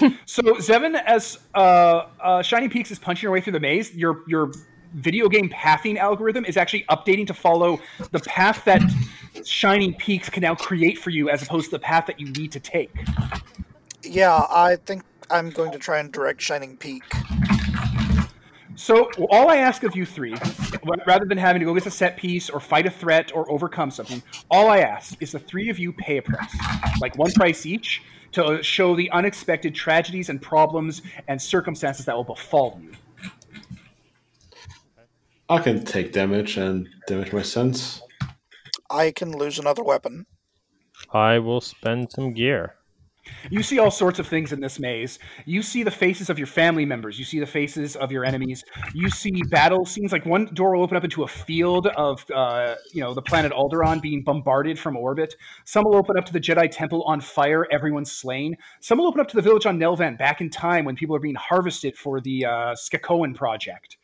So 0.26 0.42
Zevin, 0.42 1.02
as 1.06 1.38
uh, 1.54 2.08
uh, 2.20 2.42
Shiny 2.42 2.68
Peaks 2.68 2.90
is 2.90 2.98
punching 2.98 3.22
your 3.22 3.32
way 3.32 3.40
through 3.40 3.54
the 3.54 3.60
maze, 3.60 3.94
your 3.94 4.22
your 4.28 4.52
video 4.94 5.28
game 5.28 5.48
pathing 5.48 5.98
algorithm 5.98 6.44
is 6.44 6.58
actually 6.58 6.84
updating 6.90 7.26
to 7.26 7.34
follow 7.34 7.80
the 8.10 8.20
path 8.20 8.64
that 8.66 8.82
Shining 9.44 9.94
Peaks 9.94 10.28
can 10.28 10.42
now 10.42 10.54
create 10.54 10.98
for 10.98 11.08
you, 11.08 11.30
as 11.30 11.42
opposed 11.42 11.66
to 11.66 11.70
the 11.70 11.78
path 11.78 12.06
that 12.06 12.20
you 12.20 12.30
need 12.32 12.52
to 12.52 12.60
take. 12.60 12.94
Yeah, 14.02 14.44
I 14.50 14.76
think 14.76 15.02
I'm 15.30 15.50
going 15.50 15.72
to 15.72 15.78
try 15.78 15.98
and 15.98 16.12
direct 16.12 16.40
Shining 16.40 16.76
Peak. 16.76 17.02
So 18.78 19.10
all 19.28 19.50
I 19.50 19.56
ask 19.56 19.82
of 19.82 19.96
you 19.96 20.06
three, 20.06 20.36
rather 21.04 21.24
than 21.24 21.36
having 21.36 21.58
to 21.58 21.66
go 21.66 21.74
get 21.74 21.84
a 21.86 21.90
set 21.90 22.16
piece 22.16 22.48
or 22.48 22.60
fight 22.60 22.86
a 22.86 22.90
threat 22.90 23.34
or 23.34 23.50
overcome 23.50 23.90
something, 23.90 24.22
all 24.52 24.70
I 24.70 24.78
ask 24.78 25.20
is 25.20 25.32
the 25.32 25.40
three 25.40 25.68
of 25.68 25.80
you 25.80 25.92
pay 25.92 26.18
a 26.18 26.22
price, 26.22 26.54
like 27.00 27.18
one 27.18 27.32
price 27.32 27.66
each, 27.66 28.02
to 28.32 28.44
uh, 28.44 28.62
show 28.62 28.94
the 28.94 29.10
unexpected 29.10 29.74
tragedies 29.74 30.28
and 30.28 30.40
problems 30.40 31.02
and 31.26 31.42
circumstances 31.42 32.06
that 32.06 32.14
will 32.14 32.22
befall 32.22 32.80
you. 32.80 32.92
I 35.48 35.58
can 35.58 35.84
take 35.84 36.12
damage 36.12 36.56
and 36.56 36.88
damage 37.08 37.32
my 37.32 37.42
sense. 37.42 38.00
I 38.88 39.10
can 39.10 39.32
lose 39.32 39.58
another 39.58 39.82
weapon. 39.82 40.24
I 41.12 41.40
will 41.40 41.60
spend 41.60 42.12
some 42.12 42.32
gear. 42.32 42.77
You 43.50 43.62
see 43.62 43.78
all 43.78 43.90
sorts 43.90 44.18
of 44.18 44.26
things 44.26 44.52
in 44.52 44.60
this 44.60 44.78
maze. 44.78 45.18
You 45.44 45.62
see 45.62 45.82
the 45.82 45.90
faces 45.90 46.30
of 46.30 46.38
your 46.38 46.46
family 46.46 46.84
members. 46.84 47.18
You 47.18 47.24
see 47.24 47.40
the 47.40 47.46
faces 47.46 47.96
of 47.96 48.12
your 48.12 48.24
enemies. 48.24 48.64
You 48.94 49.10
see 49.10 49.42
battle 49.50 49.84
scenes. 49.84 50.12
Like 50.12 50.26
one 50.26 50.46
door 50.54 50.76
will 50.76 50.82
open 50.82 50.96
up 50.96 51.04
into 51.04 51.22
a 51.22 51.28
field 51.28 51.86
of, 51.88 52.24
uh, 52.34 52.74
you 52.92 53.00
know, 53.00 53.14
the 53.14 53.22
planet 53.22 53.52
Alderaan 53.52 54.00
being 54.00 54.22
bombarded 54.22 54.78
from 54.78 54.96
orbit. 54.96 55.34
Some 55.64 55.84
will 55.84 55.96
open 55.96 56.16
up 56.16 56.24
to 56.26 56.32
the 56.32 56.40
Jedi 56.40 56.70
Temple 56.70 57.02
on 57.04 57.20
fire, 57.20 57.66
everyone 57.70 58.04
slain. 58.04 58.56
Some 58.80 58.98
will 58.98 59.06
open 59.06 59.20
up 59.20 59.28
to 59.28 59.36
the 59.36 59.42
village 59.42 59.66
on 59.66 59.78
Nelvaan 59.78 60.18
back 60.18 60.40
in 60.40 60.50
time 60.50 60.84
when 60.84 60.96
people 60.96 61.16
are 61.16 61.20
being 61.20 61.34
harvested 61.34 61.96
for 61.96 62.20
the 62.20 62.44
uh, 62.44 62.74
Skakoan 62.74 63.34
project. 63.34 63.96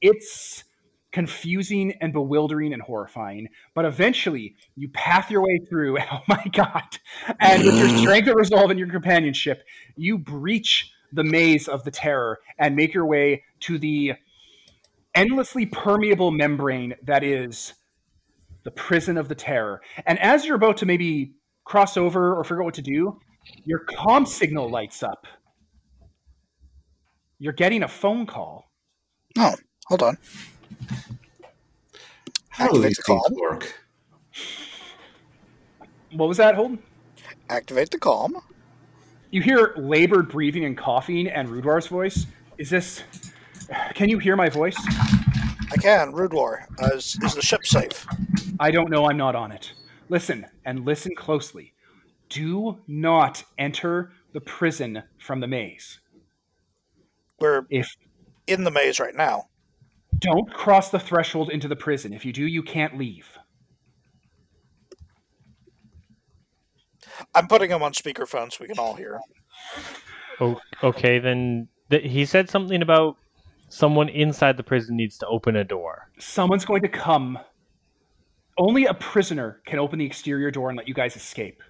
It's 0.00 0.64
confusing 1.12 1.92
and 2.00 2.12
bewildering 2.12 2.72
and 2.72 2.82
horrifying. 2.82 3.48
But 3.74 3.84
eventually, 3.84 4.56
you 4.74 4.88
path 4.88 5.30
your 5.30 5.42
way 5.42 5.60
through. 5.68 5.98
Oh 6.12 6.20
my 6.28 6.44
god! 6.52 6.98
And 7.40 7.64
with 7.64 7.78
your 7.78 7.88
strength 7.98 8.28
of 8.28 8.34
resolve 8.34 8.70
and 8.70 8.78
your 8.78 8.88
companionship, 8.88 9.62
you 9.96 10.18
breach 10.18 10.90
the 11.12 11.24
maze 11.24 11.68
of 11.68 11.84
the 11.84 11.90
terror 11.90 12.38
and 12.58 12.76
make 12.76 12.92
your 12.92 13.06
way 13.06 13.44
to 13.60 13.78
the 13.78 14.14
endlessly 15.14 15.66
permeable 15.66 16.30
membrane 16.30 16.94
that 17.02 17.22
is 17.22 17.74
the 18.64 18.70
prison 18.70 19.16
of 19.16 19.28
the 19.28 19.34
terror. 19.34 19.80
And 20.06 20.18
as 20.18 20.44
you're 20.44 20.56
about 20.56 20.78
to 20.78 20.86
maybe 20.86 21.34
cross 21.64 21.96
over 21.96 22.34
or 22.34 22.44
figure 22.44 22.62
out 22.62 22.66
what 22.66 22.74
to 22.74 22.82
do, 22.82 23.18
your 23.64 23.84
comm 23.86 24.26
signal 24.26 24.70
lights 24.70 25.02
up. 25.02 25.26
You're 27.38 27.52
getting 27.52 27.82
a 27.82 27.88
phone 27.88 28.26
call. 28.26 28.70
Oh, 29.38 29.54
hold 29.86 30.02
on. 30.02 30.18
How 32.48 32.68
do 32.68 32.82
Activate 32.82 32.88
these 32.88 32.96
the 32.98 33.02
things 33.04 33.22
comm. 33.28 33.40
work? 33.40 33.80
What 36.12 36.28
was 36.28 36.36
that, 36.36 36.54
Holden? 36.54 36.82
Activate 37.48 37.90
the 37.90 37.98
comm. 37.98 38.32
You 39.30 39.40
hear 39.40 39.72
labored 39.76 40.28
breathing 40.28 40.64
and 40.64 40.76
coughing 40.76 41.28
and 41.28 41.48
Rudwar's 41.48 41.86
voice. 41.86 42.26
Is 42.58 42.68
this. 42.68 43.02
Can 43.94 44.08
you 44.10 44.18
hear 44.18 44.36
my 44.36 44.50
voice? 44.50 44.76
I 45.72 45.76
can. 45.80 46.12
Rude 46.12 46.34
War. 46.34 46.66
Uh, 46.82 46.88
is, 46.94 47.18
is 47.22 47.34
the 47.34 47.40
ship 47.40 47.64
safe? 47.64 48.06
I 48.60 48.70
don't 48.70 48.90
know. 48.90 49.08
I'm 49.08 49.16
not 49.16 49.34
on 49.34 49.52
it. 49.52 49.72
Listen 50.10 50.46
and 50.66 50.84
listen 50.84 51.14
closely. 51.14 51.72
Do 52.28 52.78
not 52.86 53.42
enter 53.56 54.12
the 54.34 54.40
prison 54.42 55.02
from 55.18 55.40
the 55.40 55.46
maze. 55.46 56.00
We're 57.40 57.64
If 57.70 57.96
in 58.46 58.64
the 58.64 58.70
maze 58.70 59.00
right 59.00 59.14
now. 59.14 59.48
Don't 60.22 60.52
cross 60.52 60.90
the 60.90 60.98
threshold 60.98 61.50
into 61.50 61.68
the 61.68 61.76
prison. 61.76 62.12
If 62.12 62.24
you 62.24 62.32
do, 62.32 62.46
you 62.46 62.62
can't 62.62 62.96
leave. 62.96 63.38
I'm 67.34 67.48
putting 67.48 67.70
him 67.70 67.82
on 67.82 67.92
speakerphone 67.92 68.50
so 68.50 68.58
we 68.60 68.68
can 68.68 68.78
all 68.78 68.94
hear. 68.94 69.20
Oh, 70.40 70.58
okay, 70.82 71.18
then 71.18 71.68
th- 71.90 72.10
he 72.10 72.24
said 72.24 72.48
something 72.48 72.80
about 72.82 73.16
someone 73.68 74.08
inside 74.08 74.56
the 74.56 74.62
prison 74.62 74.96
needs 74.96 75.18
to 75.18 75.26
open 75.26 75.56
a 75.56 75.64
door. 75.64 76.10
Someone's 76.18 76.64
going 76.64 76.82
to 76.82 76.88
come. 76.88 77.38
Only 78.58 78.86
a 78.86 78.94
prisoner 78.94 79.60
can 79.66 79.78
open 79.78 79.98
the 79.98 80.06
exterior 80.06 80.50
door 80.50 80.68
and 80.70 80.76
let 80.76 80.88
you 80.88 80.94
guys 80.94 81.16
escape. 81.16 81.62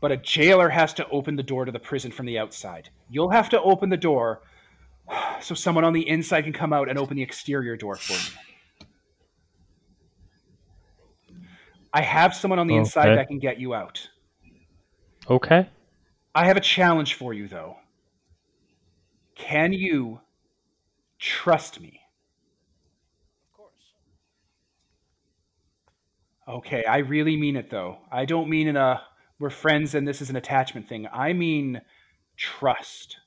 But 0.00 0.12
a 0.12 0.16
jailer 0.16 0.68
has 0.68 0.94
to 0.94 1.08
open 1.08 1.36
the 1.36 1.42
door 1.42 1.64
to 1.64 1.72
the 1.72 1.80
prison 1.80 2.10
from 2.10 2.26
the 2.26 2.38
outside. 2.38 2.90
You'll 3.10 3.30
have 3.30 3.48
to 3.50 3.60
open 3.60 3.88
the 3.90 3.96
door 3.96 4.42
so 5.40 5.54
someone 5.54 5.84
on 5.84 5.92
the 5.92 6.08
inside 6.08 6.42
can 6.42 6.52
come 6.52 6.72
out 6.72 6.88
and 6.88 6.98
open 6.98 7.16
the 7.16 7.22
exterior 7.22 7.76
door 7.76 7.96
for 7.96 8.12
you. 8.12 8.86
I 11.92 12.02
have 12.02 12.34
someone 12.34 12.58
on 12.58 12.66
the 12.66 12.76
inside 12.76 13.16
that 13.16 13.28
can 13.28 13.38
get 13.38 13.58
you 13.58 13.74
out. 13.74 14.08
Okay. 15.28 15.68
I 16.34 16.46
have 16.46 16.56
a 16.56 16.60
challenge 16.60 17.14
for 17.14 17.32
you, 17.32 17.48
though. 17.48 17.76
Can 19.34 19.72
you 19.72 20.20
trust 21.18 21.80
me? 21.80 22.00
Of 23.50 23.56
course. 23.56 23.72
Okay, 26.46 26.84
I 26.84 26.98
really 26.98 27.36
mean 27.36 27.56
it, 27.56 27.70
though. 27.70 27.98
I 28.12 28.24
don't 28.24 28.48
mean 28.48 28.68
in 28.68 28.76
a 28.76 29.02
we're 29.38 29.50
friends 29.50 29.94
and 29.94 30.06
this 30.06 30.20
is 30.20 30.30
an 30.30 30.36
attachment 30.36 30.88
thing. 30.88 31.06
I 31.12 31.32
mean 31.32 31.80
trust. 32.36 33.18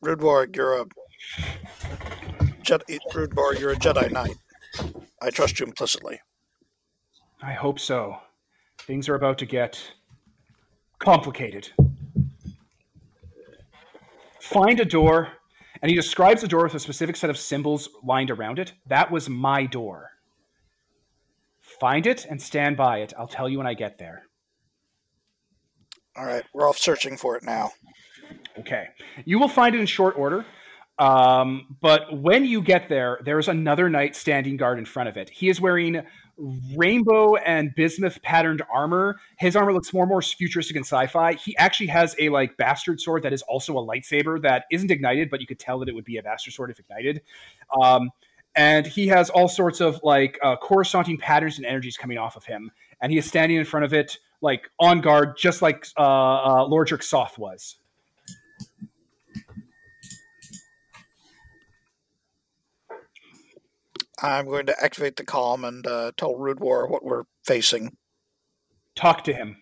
War, 0.00 0.48
you're 0.54 0.80
a 0.80 0.86
Jedi. 2.62 3.34
War, 3.34 3.54
you're 3.54 3.72
a 3.72 3.76
Jedi 3.76 4.10
Knight. 4.12 4.36
I 5.20 5.30
trust 5.30 5.58
you 5.58 5.66
implicitly. 5.66 6.20
I 7.42 7.52
hope 7.52 7.80
so. 7.80 8.16
Things 8.82 9.08
are 9.08 9.16
about 9.16 9.38
to 9.38 9.46
get 9.46 9.80
complicated. 10.98 11.70
Find 14.40 14.80
a 14.80 14.84
door, 14.84 15.28
and 15.82 15.90
he 15.90 15.96
describes 15.96 16.42
the 16.42 16.48
door 16.48 16.62
with 16.64 16.74
a 16.74 16.80
specific 16.80 17.16
set 17.16 17.28
of 17.28 17.36
symbols 17.36 17.88
lined 18.04 18.30
around 18.30 18.58
it. 18.58 18.72
That 18.86 19.10
was 19.10 19.28
my 19.28 19.66
door. 19.66 20.10
Find 21.80 22.06
it 22.06 22.24
and 22.24 22.40
stand 22.40 22.76
by 22.76 22.98
it. 22.98 23.12
I'll 23.18 23.26
tell 23.26 23.48
you 23.48 23.58
when 23.58 23.66
I 23.66 23.74
get 23.74 23.98
there. 23.98 24.22
All 26.16 26.24
right, 26.24 26.44
we're 26.54 26.68
off 26.68 26.78
searching 26.78 27.16
for 27.16 27.36
it 27.36 27.42
now. 27.42 27.72
Okay. 28.60 28.88
You 29.24 29.38
will 29.38 29.48
find 29.48 29.74
it 29.74 29.80
in 29.80 29.86
short 29.86 30.16
order. 30.18 30.44
Um, 30.98 31.76
but 31.80 32.20
when 32.20 32.44
you 32.44 32.60
get 32.60 32.88
there, 32.88 33.20
there's 33.24 33.48
another 33.48 33.88
knight 33.88 34.16
standing 34.16 34.56
guard 34.56 34.78
in 34.78 34.84
front 34.84 35.08
of 35.08 35.16
it. 35.16 35.30
He 35.30 35.48
is 35.48 35.60
wearing 35.60 36.02
rainbow 36.76 37.36
and 37.36 37.72
bismuth 37.74 38.20
patterned 38.22 38.62
armor. 38.72 39.20
His 39.38 39.56
armor 39.56 39.72
looks 39.72 39.92
more 39.92 40.04
and 40.04 40.10
more 40.10 40.22
futuristic 40.22 40.76
and 40.76 40.84
sci-fi. 40.84 41.34
He 41.34 41.56
actually 41.56 41.88
has 41.88 42.16
a 42.18 42.28
like 42.30 42.56
bastard 42.56 43.00
sword 43.00 43.22
that 43.22 43.32
is 43.32 43.42
also 43.42 43.76
a 43.78 43.82
lightsaber 43.84 44.40
that 44.42 44.64
isn't 44.72 44.90
ignited, 44.90 45.30
but 45.30 45.40
you 45.40 45.46
could 45.46 45.58
tell 45.58 45.78
that 45.80 45.88
it 45.88 45.94
would 45.94 46.04
be 46.04 46.16
a 46.16 46.22
bastard 46.22 46.52
sword 46.52 46.70
if 46.70 46.80
ignited. 46.80 47.22
Um, 47.80 48.10
and 48.56 48.86
he 48.86 49.06
has 49.08 49.30
all 49.30 49.48
sorts 49.48 49.80
of 49.80 50.00
like 50.02 50.38
uh, 50.42 50.56
coruscanting 50.56 51.18
patterns 51.18 51.58
and 51.58 51.66
energies 51.66 51.96
coming 51.96 52.18
off 52.18 52.34
of 52.34 52.44
him. 52.44 52.72
And 53.00 53.12
he 53.12 53.18
is 53.18 53.26
standing 53.26 53.56
in 53.56 53.64
front 53.64 53.84
of 53.84 53.92
it, 53.92 54.18
like 54.40 54.68
on 54.80 55.00
guard, 55.00 55.36
just 55.36 55.62
like 55.62 55.86
uh, 55.96 56.66
uh, 56.66 56.96
Soth 57.00 57.38
was. 57.38 57.76
I'm 64.22 64.46
going 64.46 64.66
to 64.66 64.82
activate 64.82 65.16
the 65.16 65.24
comm 65.24 65.66
and 65.66 65.86
uh, 65.86 66.12
tell 66.16 66.36
Rude 66.36 66.60
War 66.60 66.88
what 66.88 67.04
we're 67.04 67.24
facing. 67.44 67.96
Talk 68.94 69.24
to 69.24 69.32
him. 69.32 69.56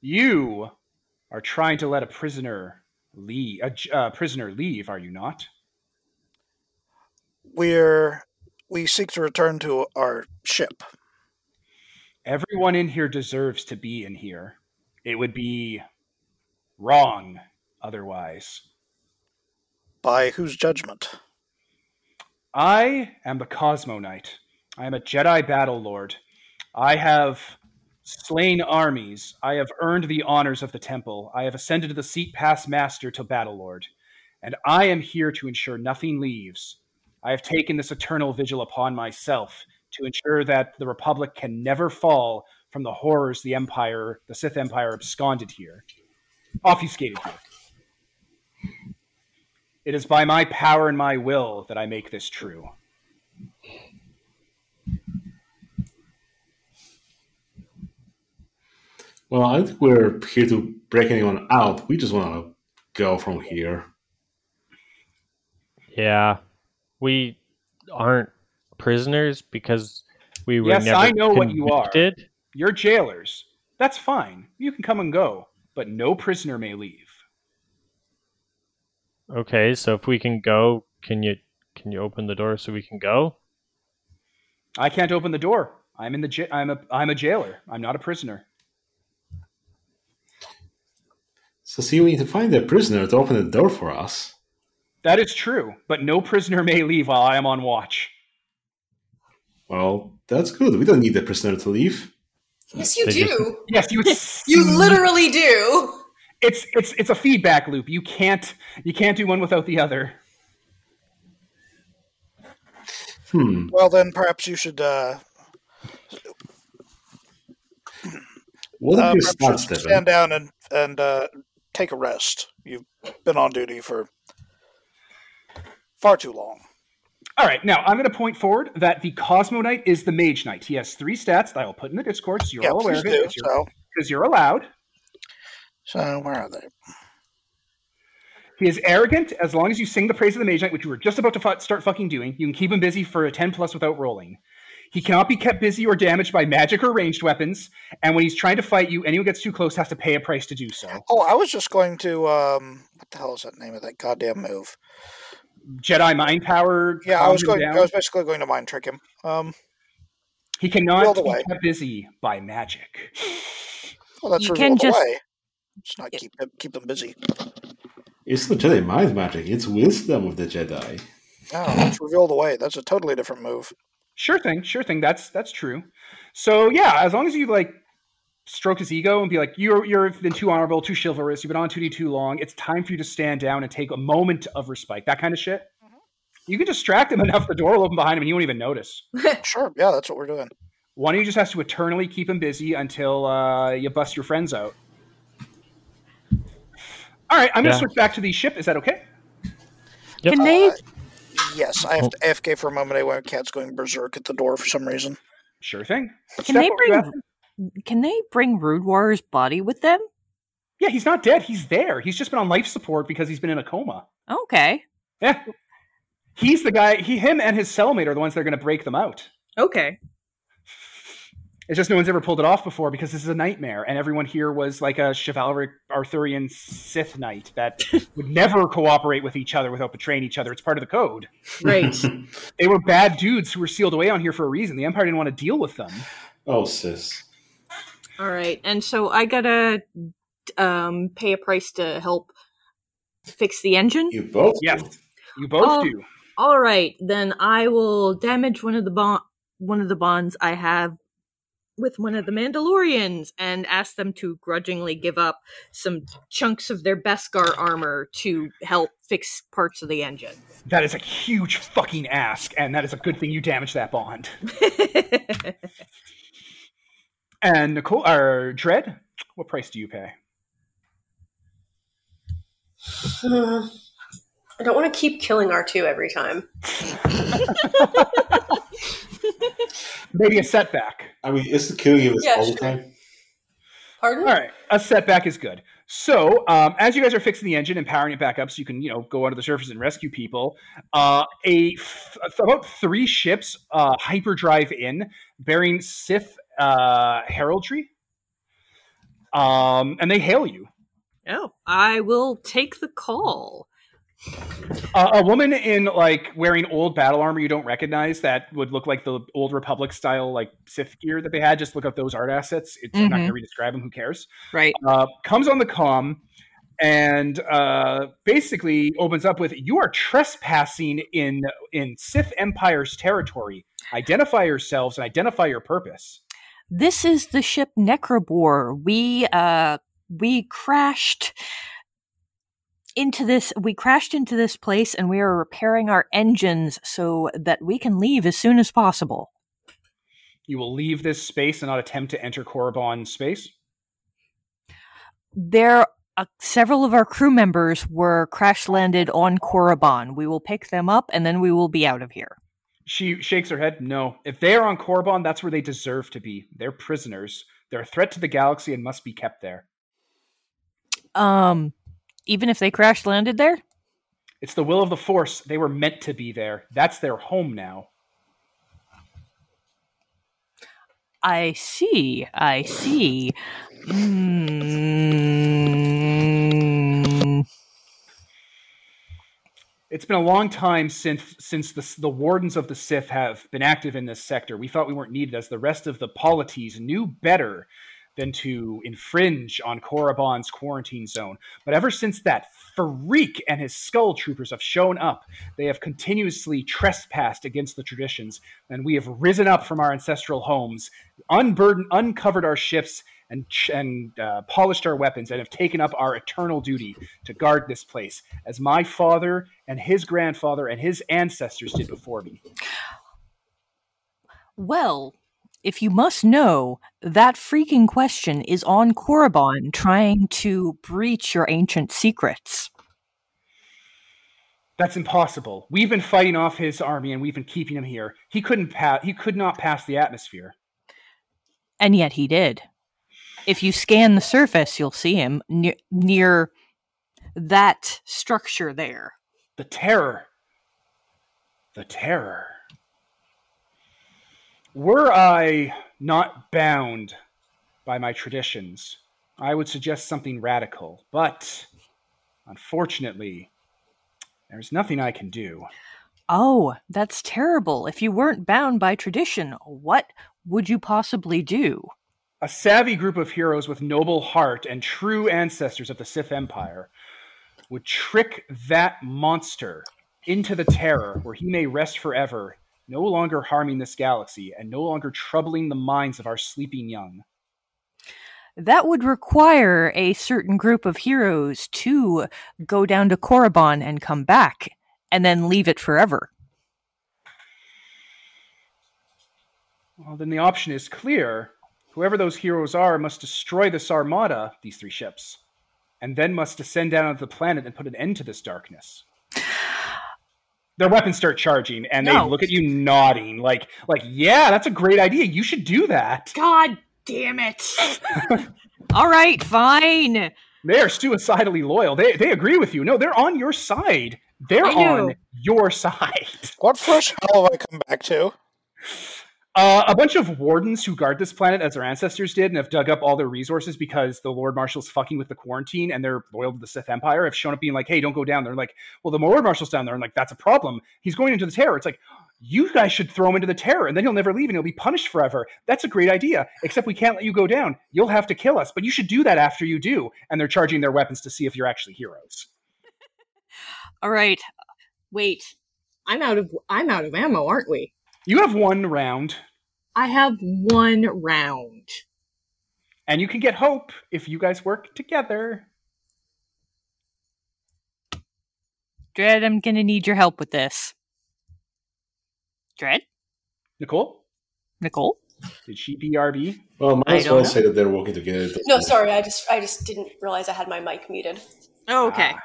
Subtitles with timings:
[0.00, 0.70] You
[1.30, 2.82] are trying to let a prisoner
[3.14, 3.60] leave.
[3.62, 5.46] A uh, prisoner leave, are you not?
[7.44, 8.22] We're
[8.68, 10.82] we seek to return to our ship.
[12.24, 14.54] Everyone in here deserves to be in here.
[15.04, 15.82] It would be
[16.78, 17.40] wrong
[17.82, 18.62] otherwise.
[20.02, 21.10] By whose judgment?
[22.54, 24.38] I am the Cosmo Knight.
[24.76, 26.16] I am a Jedi battle lord.
[26.74, 27.40] I have
[28.02, 29.34] slain armies.
[29.42, 31.30] I have earned the honors of the temple.
[31.34, 33.86] I have ascended to the seat past master to battle lord.
[34.42, 36.78] And I am here to ensure nothing leaves.
[37.22, 41.90] I have taken this eternal vigil upon myself to ensure that the Republic can never
[41.90, 45.84] fall from the horrors the Empire, the Sith Empire, absconded here,
[46.64, 47.34] obfuscated here.
[49.84, 52.68] It is by my power and my will that I make this true.
[59.30, 61.88] Well, I think we're here to break anyone out.
[61.88, 62.54] We just want to
[62.94, 63.86] go from here.
[65.96, 66.38] Yeah,
[66.98, 67.38] we
[67.92, 68.28] aren't
[68.76, 70.02] prisoners because
[70.46, 71.90] we were Yes, never I know what you are.
[72.54, 73.46] You're jailers.
[73.78, 74.48] That's fine.
[74.58, 77.09] You can come and go, but no prisoner may leave.
[79.34, 81.36] Okay, so if we can go, can you
[81.76, 83.36] can you open the door so we can go?
[84.78, 85.72] I can't open the door.
[85.98, 87.58] I'm in the j- I'm a I'm a jailer.
[87.68, 88.46] I'm not a prisoner.
[91.62, 94.34] So, see, we need to find a prisoner to open the door for us.
[95.04, 98.10] That is true, but no prisoner may leave while I am on watch.
[99.68, 100.76] Well, that's good.
[100.76, 102.12] We don't need the prisoner to leave.
[102.74, 103.56] Yes, you They just- do.
[103.68, 104.02] Yes, you
[104.48, 105.99] You literally do.
[106.42, 107.88] It's it's it's a feedback loop.
[107.88, 108.54] You can't
[108.84, 110.12] you can't do one without the other.
[113.30, 113.68] Hmm.
[113.70, 114.80] Well, then perhaps you should.
[114.80, 115.18] Uh,
[118.80, 121.28] What uh, you perhaps start, you should stand down and and uh,
[121.74, 122.48] take a rest.
[122.64, 122.84] You've
[123.24, 124.08] been on duty for
[126.00, 126.60] far too long.
[127.36, 130.44] All right, now I'm going to point forward that the Cosmo Knight is the Mage
[130.44, 130.64] Knight.
[130.64, 132.80] He has three stats that I will put in the Discord, so you're yeah, all
[132.80, 134.66] aware of it because you're, So, 'cause you're allowed.
[135.90, 136.66] So where are they?
[138.58, 140.84] He is arrogant as long as you sing the praise of the Mage Knight, which
[140.84, 142.34] you were just about to fu- start fucking doing.
[142.38, 144.36] You can keep him busy for a 10 plus without rolling.
[144.92, 147.70] He cannot be kept busy or damaged by magic or ranged weapons,
[148.02, 150.20] and when he's trying to fight you, anyone gets too close has to pay a
[150.20, 150.88] price to do so.
[151.08, 152.26] Oh, I was just going to.
[152.26, 154.76] Um, what the hell is that name of that goddamn move?
[155.80, 157.00] Jedi mind power.
[157.06, 157.60] Yeah, I was going.
[157.60, 157.76] down.
[157.76, 158.98] I was basically going to mind trick him.
[159.22, 159.54] Um,
[160.58, 163.12] He cannot Roll be kept busy by magic.
[164.22, 165.18] well, that's You reveal can just- way.
[165.80, 167.14] Let's not keep them, keep them busy.
[168.26, 171.00] It's not Jedi mind magic, it's wisdom of the Jedi.
[171.52, 172.56] No, let's reveal the way.
[172.56, 173.72] That's a totally different move.
[174.14, 175.00] Sure thing, sure thing.
[175.00, 175.82] That's that's true.
[176.34, 177.72] So yeah, as long as you like
[178.46, 181.56] stroke his ego and be like, you're you've been too honorable, too chivalrous, you've been
[181.56, 182.38] on duty too long.
[182.38, 185.06] It's time for you to stand down and take a moment of respite.
[185.06, 185.62] That kind of shit.
[186.46, 188.58] You can distract him enough, the door will open behind him, and he won't even
[188.58, 189.06] notice.
[189.42, 189.72] Sure.
[189.76, 190.48] Yeah, that's what we're doing.
[190.94, 194.24] One of you just has to eternally keep him busy until uh, you bust your
[194.24, 194.74] friends out.
[197.30, 197.78] All right, I'm going to Yeah.
[197.78, 198.56] switch back to the ship.
[198.56, 199.02] Is that okay?
[200.22, 200.34] Yep.
[200.34, 200.72] Can they Uh,
[201.54, 202.98] yes, I have to AFK for a moment.
[202.98, 205.16] I went cat's going berserk at the door for some reason.
[205.60, 206.12] Sure thing.
[206.44, 207.22] can they what were you bring
[207.84, 210.00] can they bring Rude Warrior's body with them?
[210.78, 211.42] Yeah, he's not dead.
[211.42, 212.00] He's there.
[212.00, 214.06] He's just been on life support because he's been in a coma.
[214.30, 214.82] Okay.
[215.20, 215.44] Yeah.
[216.34, 218.62] He's the guy, he, him and his cellmate are the ones that are going to
[218.64, 219.28] break them out.
[219.58, 219.98] Okay.
[221.70, 223.96] It's just no one's ever pulled it off before because this is a nightmare, and
[223.96, 227.80] everyone here was like a chivalric Arthurian Sith Knight that
[228.16, 230.50] would never cooperate with each other without betraying each other.
[230.50, 231.28] It's part of the code.
[231.62, 231.96] Right.
[232.58, 234.76] They were bad dudes who were sealed away on here for a reason.
[234.76, 235.90] The Empire didn't want to deal with them.
[236.44, 237.22] Oh, sis.
[238.18, 238.60] All right.
[238.64, 239.80] And so I gotta
[240.58, 242.32] um, pay a price to help
[243.24, 244.08] fix the engine.
[244.10, 244.56] You both?
[244.60, 244.98] Yes,
[245.38, 245.84] you both Oh.
[245.84, 246.02] do.
[246.36, 249.20] All right, then I will damage one of the bond
[249.58, 250.96] one of the bonds I have
[251.80, 255.40] with one of the Mandalorians and ask them to grudgingly give up
[255.72, 260.34] some chunks of their Beskar armor to help fix parts of the engine.
[260.66, 263.90] That is a huge fucking ask, and that is a good thing you damaged that
[263.90, 264.28] bond.
[267.42, 269.00] And Nicole or Dread,
[269.34, 270.10] what price do you pay?
[273.24, 276.46] I don't want to keep killing R2 every time.
[280.12, 281.04] Maybe a setback.
[281.22, 282.54] I mean, it's the killing you this Yeah, all sure.
[282.54, 282.84] the time?
[284.00, 284.26] Pardon?
[284.26, 285.62] All right, a setback is good.
[285.86, 288.58] So, um, as you guys are fixing the engine and powering it back up, so
[288.60, 290.56] you can, you know, go under the surface and rescue people,
[290.92, 297.90] uh, a f- about three ships uh, hyperdrive in, bearing Sith uh, heraldry,
[299.32, 300.66] um, and they hail you.
[301.28, 303.68] oh, I will take the call.
[304.94, 308.86] Uh, a woman in like wearing old battle armor you don't recognize that would look
[308.86, 311.58] like the old Republic style like Sith gear that they had.
[311.58, 312.76] Just look up those art assets.
[312.82, 313.82] It's, I'm not going to re-describe them.
[313.82, 314.28] Who cares?
[314.52, 314.74] Right.
[314.86, 316.20] uh, comes on the com
[316.80, 321.42] and uh, basically opens up with you are trespassing in
[321.72, 323.66] in Sith Empire's territory.
[323.92, 326.22] Identify yourselves and identify your purpose.
[326.70, 328.80] This is the ship Necrobor.
[328.82, 329.78] We uh
[330.08, 331.32] we crashed
[332.96, 337.62] into this we crashed into this place and we are repairing our engines so that
[337.62, 339.32] we can leave as soon as possible.
[340.46, 343.48] You will leave this space and not attempt to enter Korriban space.
[345.32, 345.86] There
[346.16, 350.16] uh, several of our crew members were crash landed on Korriban.
[350.16, 352.36] We will pick them up and then we will be out of here.
[352.84, 353.80] She shakes her head.
[353.80, 356.48] No, if they are on Korriban, that's where they deserve to be.
[356.56, 357.44] They're prisoners.
[357.70, 359.66] They're a threat to the galaxy and must be kept there.
[361.14, 361.72] Um
[362.26, 363.58] even if they crash landed there?
[364.40, 365.40] It's the will of the Force.
[365.40, 366.64] They were meant to be there.
[366.72, 367.88] That's their home now.
[371.22, 372.26] I see.
[372.32, 373.32] I see.
[373.86, 374.60] Mm.
[379.90, 383.60] It's been a long time since since the the wardens of the Sith have been
[383.62, 384.56] active in this sector.
[384.56, 387.66] We thought we weren't needed, as the rest of the polities knew better
[388.16, 391.38] than to infringe on Korriban's quarantine zone.
[391.64, 395.24] But ever since that freak and his skull troopers have shown up,
[395.56, 400.40] they have continuously trespassed against the traditions, and we have risen up from our ancestral
[400.40, 400.90] homes,
[401.30, 403.02] unburdened, uncovered our ships.
[403.32, 406.96] And, and uh, polished our weapons and have taken up our eternal duty
[407.26, 412.22] to guard this place, as my father and his grandfather and his ancestors did before
[412.22, 412.42] me.
[414.56, 415.14] Well,
[415.62, 421.92] if you must know, that freaking question is on Korriban trying to breach your ancient
[421.92, 422.70] secrets.
[424.78, 425.66] That's impossible.
[425.70, 428.14] We've been fighting off his army and we've been keeping him here.
[428.30, 429.02] He couldn't pass.
[429.02, 430.54] He could not pass the atmosphere.
[431.78, 432.62] And yet he did.
[433.46, 436.50] If you scan the surface, you'll see him near, near
[437.34, 439.12] that structure there.
[439.56, 440.26] The terror.
[441.74, 442.46] The terror.
[444.74, 447.14] Were I not bound
[447.84, 448.98] by my traditions,
[449.38, 451.04] I would suggest something radical.
[451.10, 451.66] But
[452.46, 453.50] unfortunately,
[454.48, 455.66] there's nothing I can do.
[456.28, 457.88] Oh, that's terrible.
[457.88, 460.06] If you weren't bound by tradition, what
[460.46, 461.82] would you possibly do?
[462.40, 466.88] A savvy group of heroes with noble heart and true ancestors of the Sith Empire
[467.68, 469.84] would trick that monster
[470.26, 472.56] into the terror where he may rest forever,
[472.90, 477.22] no longer harming this galaxy and no longer troubling the minds of our sleeping young.
[478.56, 482.26] That would require a certain group of heroes to
[482.66, 484.70] go down to Korriban and come back,
[485.12, 486.30] and then leave it forever.
[489.96, 491.52] Well, then the option is clear.
[491.92, 495.38] Whoever those heroes are must destroy this armada, these three ships,
[496.02, 499.04] and then must descend down onto the planet and put an end to this darkness.
[500.80, 504.70] Their weapons start charging, and they look at you nodding, like, like, yeah, that's a
[504.70, 505.24] great idea.
[505.24, 506.32] You should do that.
[506.34, 507.62] God damn it!
[508.94, 510.32] All right, fine.
[510.64, 511.96] They are suicidally loyal.
[511.96, 512.82] They they agree with you.
[512.82, 514.20] No, they're on your side.
[514.48, 516.28] They're on your side.
[516.60, 518.32] What fresh hell have I come back to?
[519.56, 522.70] Uh, a bunch of wardens who guard this planet as their ancestors did and have
[522.70, 526.22] dug up all their resources because the Lord Marshal's fucking with the quarantine and they're
[526.32, 528.44] loyal to the Sith Empire have shown up being like, hey, don't go down.
[528.44, 529.94] They're like, well, the Lord Marshal's down there.
[529.94, 530.80] And like, that's a problem.
[531.00, 531.76] He's going into the terror.
[531.76, 531.98] It's like,
[532.40, 534.62] you guys should throw him into the terror and then he'll never leave and he'll
[534.62, 535.46] be punished forever.
[535.66, 536.46] That's a great idea.
[536.62, 537.76] Except we can't let you go down.
[537.90, 540.10] You'll have to kill us, but you should do that after you do.
[540.30, 542.46] And they're charging their weapons to see if you're actually heroes.
[544.02, 544.40] All right.
[545.10, 545.56] Wait.
[546.06, 547.92] I'm out of I'm out of ammo, aren't we?
[548.26, 549.36] You have one round
[549.96, 551.88] I have one round.
[553.08, 555.66] and you can get hope if you guys work together.
[559.14, 560.94] Dread, I'm gonna need your help with this.
[562.78, 563.02] Dread?
[563.80, 564.24] Nicole,
[564.80, 565.18] Nicole?
[565.66, 566.60] did she BRB?
[566.78, 567.44] Well, might I as well know.
[567.44, 568.48] say that they're working together.
[568.66, 571.40] No, sorry, I just I just didn't realize I had my mic muted.
[571.88, 572.32] Oh, okay.
[572.34, 572.40] Ah.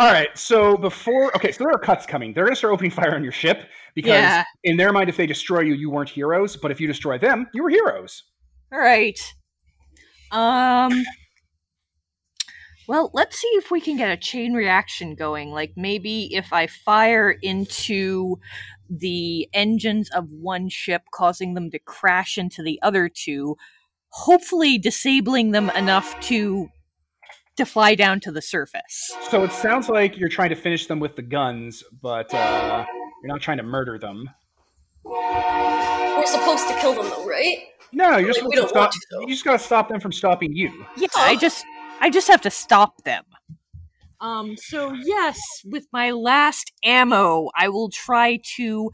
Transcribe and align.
All 0.00 0.12
right. 0.12 0.28
So 0.38 0.76
before, 0.76 1.34
okay, 1.36 1.50
so 1.50 1.64
there 1.64 1.72
are 1.72 1.78
cuts 1.78 2.06
coming. 2.06 2.32
They're 2.32 2.44
going 2.44 2.54
to 2.54 2.58
start 2.58 2.72
opening 2.72 2.92
fire 2.92 3.14
on 3.16 3.22
your 3.24 3.32
ship 3.32 3.68
because, 3.94 4.10
Yeah. 4.10 4.44
in 4.62 4.76
their 4.76 4.92
mind, 4.92 5.08
if 5.08 5.16
they 5.16 5.26
destroy 5.26 5.60
you, 5.60 5.74
you 5.74 5.90
weren't 5.90 6.08
heroes. 6.10 6.56
But 6.56 6.70
if 6.70 6.80
you 6.80 6.86
destroy 6.86 7.18
them, 7.18 7.48
you 7.52 7.64
were 7.64 7.70
heroes. 7.70 8.24
All 8.72 8.78
right. 8.78 9.18
Um. 10.30 11.04
Well, 12.86 13.10
let's 13.12 13.38
see 13.38 13.48
if 13.54 13.70
we 13.70 13.80
can 13.82 13.96
get 13.98 14.08
a 14.10 14.16
chain 14.16 14.54
reaction 14.54 15.14
going. 15.14 15.50
Like 15.50 15.72
maybe 15.76 16.34
if 16.34 16.52
I 16.52 16.68
fire 16.68 17.32
into 17.42 18.38
the 18.88 19.46
engines 19.52 20.08
of 20.10 20.30
one 20.32 20.68
ship, 20.70 21.02
causing 21.12 21.52
them 21.54 21.70
to 21.72 21.78
crash 21.80 22.38
into 22.38 22.62
the 22.62 22.80
other 22.82 23.10
two, 23.10 23.56
hopefully 24.10 24.78
disabling 24.78 25.50
them 25.50 25.68
enough 25.70 26.18
to 26.28 26.68
to 27.58 27.66
fly 27.66 27.94
down 27.94 28.18
to 28.20 28.32
the 28.32 28.42
surface. 28.42 29.12
So 29.30 29.44
it 29.44 29.52
sounds 29.52 29.88
like 29.88 30.16
you're 30.18 30.28
trying 30.30 30.48
to 30.50 30.56
finish 30.56 30.86
them 30.86 30.98
with 30.98 31.14
the 31.14 31.22
guns, 31.22 31.84
but 32.02 32.32
uh, 32.34 32.84
you're 33.22 33.28
not 33.32 33.40
trying 33.42 33.58
to 33.58 33.62
murder 33.62 33.98
them. 33.98 34.28
We're 35.04 36.26
supposed 36.26 36.66
to 36.68 36.74
kill 36.80 36.94
them 36.94 37.08
though, 37.10 37.26
right? 37.26 37.58
No, 37.92 38.16
you're 38.18 38.28
just 38.28 38.42
We- 38.42 38.48
we 38.48 38.56
supposed 38.56 38.68
to 38.68 38.74
don't 38.74 38.80
want 38.82 38.92
stop. 38.94 39.20
to, 39.20 39.26
you 39.28 39.28
just 39.34 39.44
got 39.44 39.52
to 39.52 39.58
stop 39.58 39.88
them 39.88 40.00
from 40.00 40.12
stopping 40.12 40.52
you. 40.54 40.84
Yeah, 40.96 41.06
I 41.16 41.36
just 41.36 41.64
I 42.00 42.10
just 42.10 42.28
have 42.28 42.40
to 42.42 42.50
stop 42.50 43.02
them. 43.04 43.24
Um 44.20 44.56
so 44.56 44.92
yes, 44.92 45.38
with 45.64 45.86
my 45.92 46.10
last 46.10 46.72
ammo, 46.84 47.50
I 47.56 47.68
will 47.68 47.88
try 47.90 48.40
to 48.56 48.90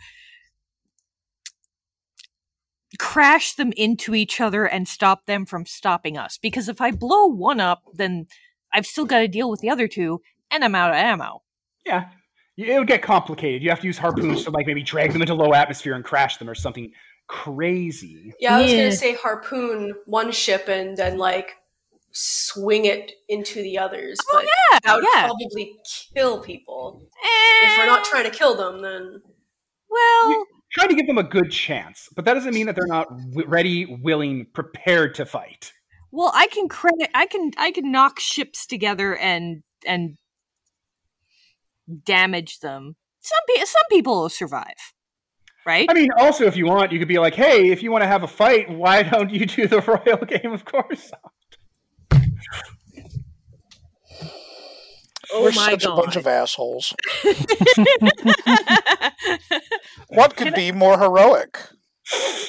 crash 2.99 3.55
them 3.55 3.73
into 3.77 4.15
each 4.15 4.41
other 4.41 4.67
and 4.67 4.87
stop 4.87 5.27
them 5.27 5.45
from 5.47 5.67
stopping 5.67 6.17
us 6.17 6.39
because 6.39 6.69
if 6.69 6.81
I 6.81 6.93
blow 6.93 7.27
one 7.27 7.59
up, 7.59 7.83
then 7.93 8.27
I've 8.75 8.87
still 8.87 9.05
got 9.07 9.21
to 9.21 9.29
deal 9.29 9.49
with 9.51 9.61
the 9.61 9.71
other 9.71 9.89
two 9.89 10.21
and 10.51 10.65
I'm 10.65 10.75
out 10.75 10.91
of 10.91 10.97
ammo. 10.97 11.43
Yeah, 11.87 12.09
it 12.57 12.79
would 12.79 12.89
get 12.89 13.03
complicated. 13.03 13.63
You 13.63 13.71
have 13.71 13.81
to 13.81 13.87
use 13.87 13.99
harpoons 13.99 14.45
to 14.45 14.51
like 14.51 14.67
maybe 14.67 14.83
drag 14.83 15.13
them 15.13 15.23
into 15.23 15.35
low 15.35 15.55
atmosphere 15.55 15.95
and 15.95 16.05
crash 16.05 16.37
them 16.39 16.49
or 16.51 16.55
something 16.55 16.93
crazy. 17.27 18.33
Yeah, 18.41 18.57
I 18.59 18.63
was 18.63 18.73
Yeah. 18.73 18.79
gonna 18.79 18.93
say 18.93 19.15
harpoon 19.15 19.95
one 20.07 20.31
ship 20.33 20.69
and 20.69 20.97
then 20.97 21.17
like 21.19 21.57
swing 22.13 22.85
it 22.85 23.13
into 23.29 23.63
the 23.63 23.79
others, 23.79 24.19
but 24.33 24.45
yeah, 24.45 24.51
that 24.73 24.83
Yeah, 24.87 24.95
would 24.97 25.05
yeah. 25.15 25.25
probably 25.27 25.79
kill 26.15 26.41
people. 26.43 27.03
If 27.63 27.79
we're 27.79 27.87
not 27.87 28.01
Eh, 28.07 28.11
trying 28.11 28.25
to 28.25 28.31
kill 28.31 28.57
them, 28.57 28.83
then 28.83 29.23
well, 29.89 30.45
Trying 30.73 30.89
to 30.89 30.95
give 30.97 31.07
them 31.07 31.19
a 31.19 31.23
good 31.23 31.53
chance, 31.53 32.09
but 32.17 32.25
that 32.25 32.35
doesn't 32.35 32.53
mean 32.53 32.67
that 32.67 32.75
they're 32.75 32.87
not 32.89 33.09
w- 33.09 33.47
ready, 33.47 33.85
willing, 34.03 34.47
prepared 34.53 35.15
to 35.17 35.25
fight. 35.27 35.73
Well, 36.17 36.31
I 36.33 36.47
can 36.47 36.69
credit. 36.69 37.11
I 37.13 37.27
can. 37.27 37.51
I 37.59 37.73
can 37.73 37.91
knock 37.91 38.21
ships 38.21 38.67
together 38.67 39.17
and 39.17 39.65
and 39.85 40.17
damage 42.05 42.61
them. 42.61 42.95
Some 43.19 43.41
pe- 43.49 43.65
some 43.65 43.83
people 43.91 44.21
will 44.21 44.29
survive, 44.29 44.77
right? 45.67 45.89
I 45.91 45.95
mean, 45.95 46.11
also, 46.17 46.45
if 46.45 46.57
you 46.57 46.67
want, 46.67 46.93
you 46.93 47.01
could 47.01 47.09
be 47.09 47.19
like, 47.19 47.35
hey, 47.35 47.71
if 47.71 47.83
you 47.83 47.91
want 47.91 48.03
to 48.03 48.07
have 48.07 48.23
a 48.23 48.29
fight, 48.29 48.71
why 48.71 49.03
don't 49.03 49.31
you 49.31 49.45
do 49.45 49.67
the 49.67 49.81
royal 50.07 50.25
game 50.25 50.53
of 50.53 50.65
course? 50.65 51.11
oh 55.33 55.43
We're 55.43 55.51
my 55.53 55.71
such 55.71 55.85
a 55.85 55.89
bunch 55.97 56.15
of 56.15 56.29
assholes. 56.29 56.95
What 60.09 60.37
could 60.37 60.47
Can 60.47 60.55
I- 60.55 60.57
be 60.57 60.71
more 60.73 60.97
heroic? 60.99 61.59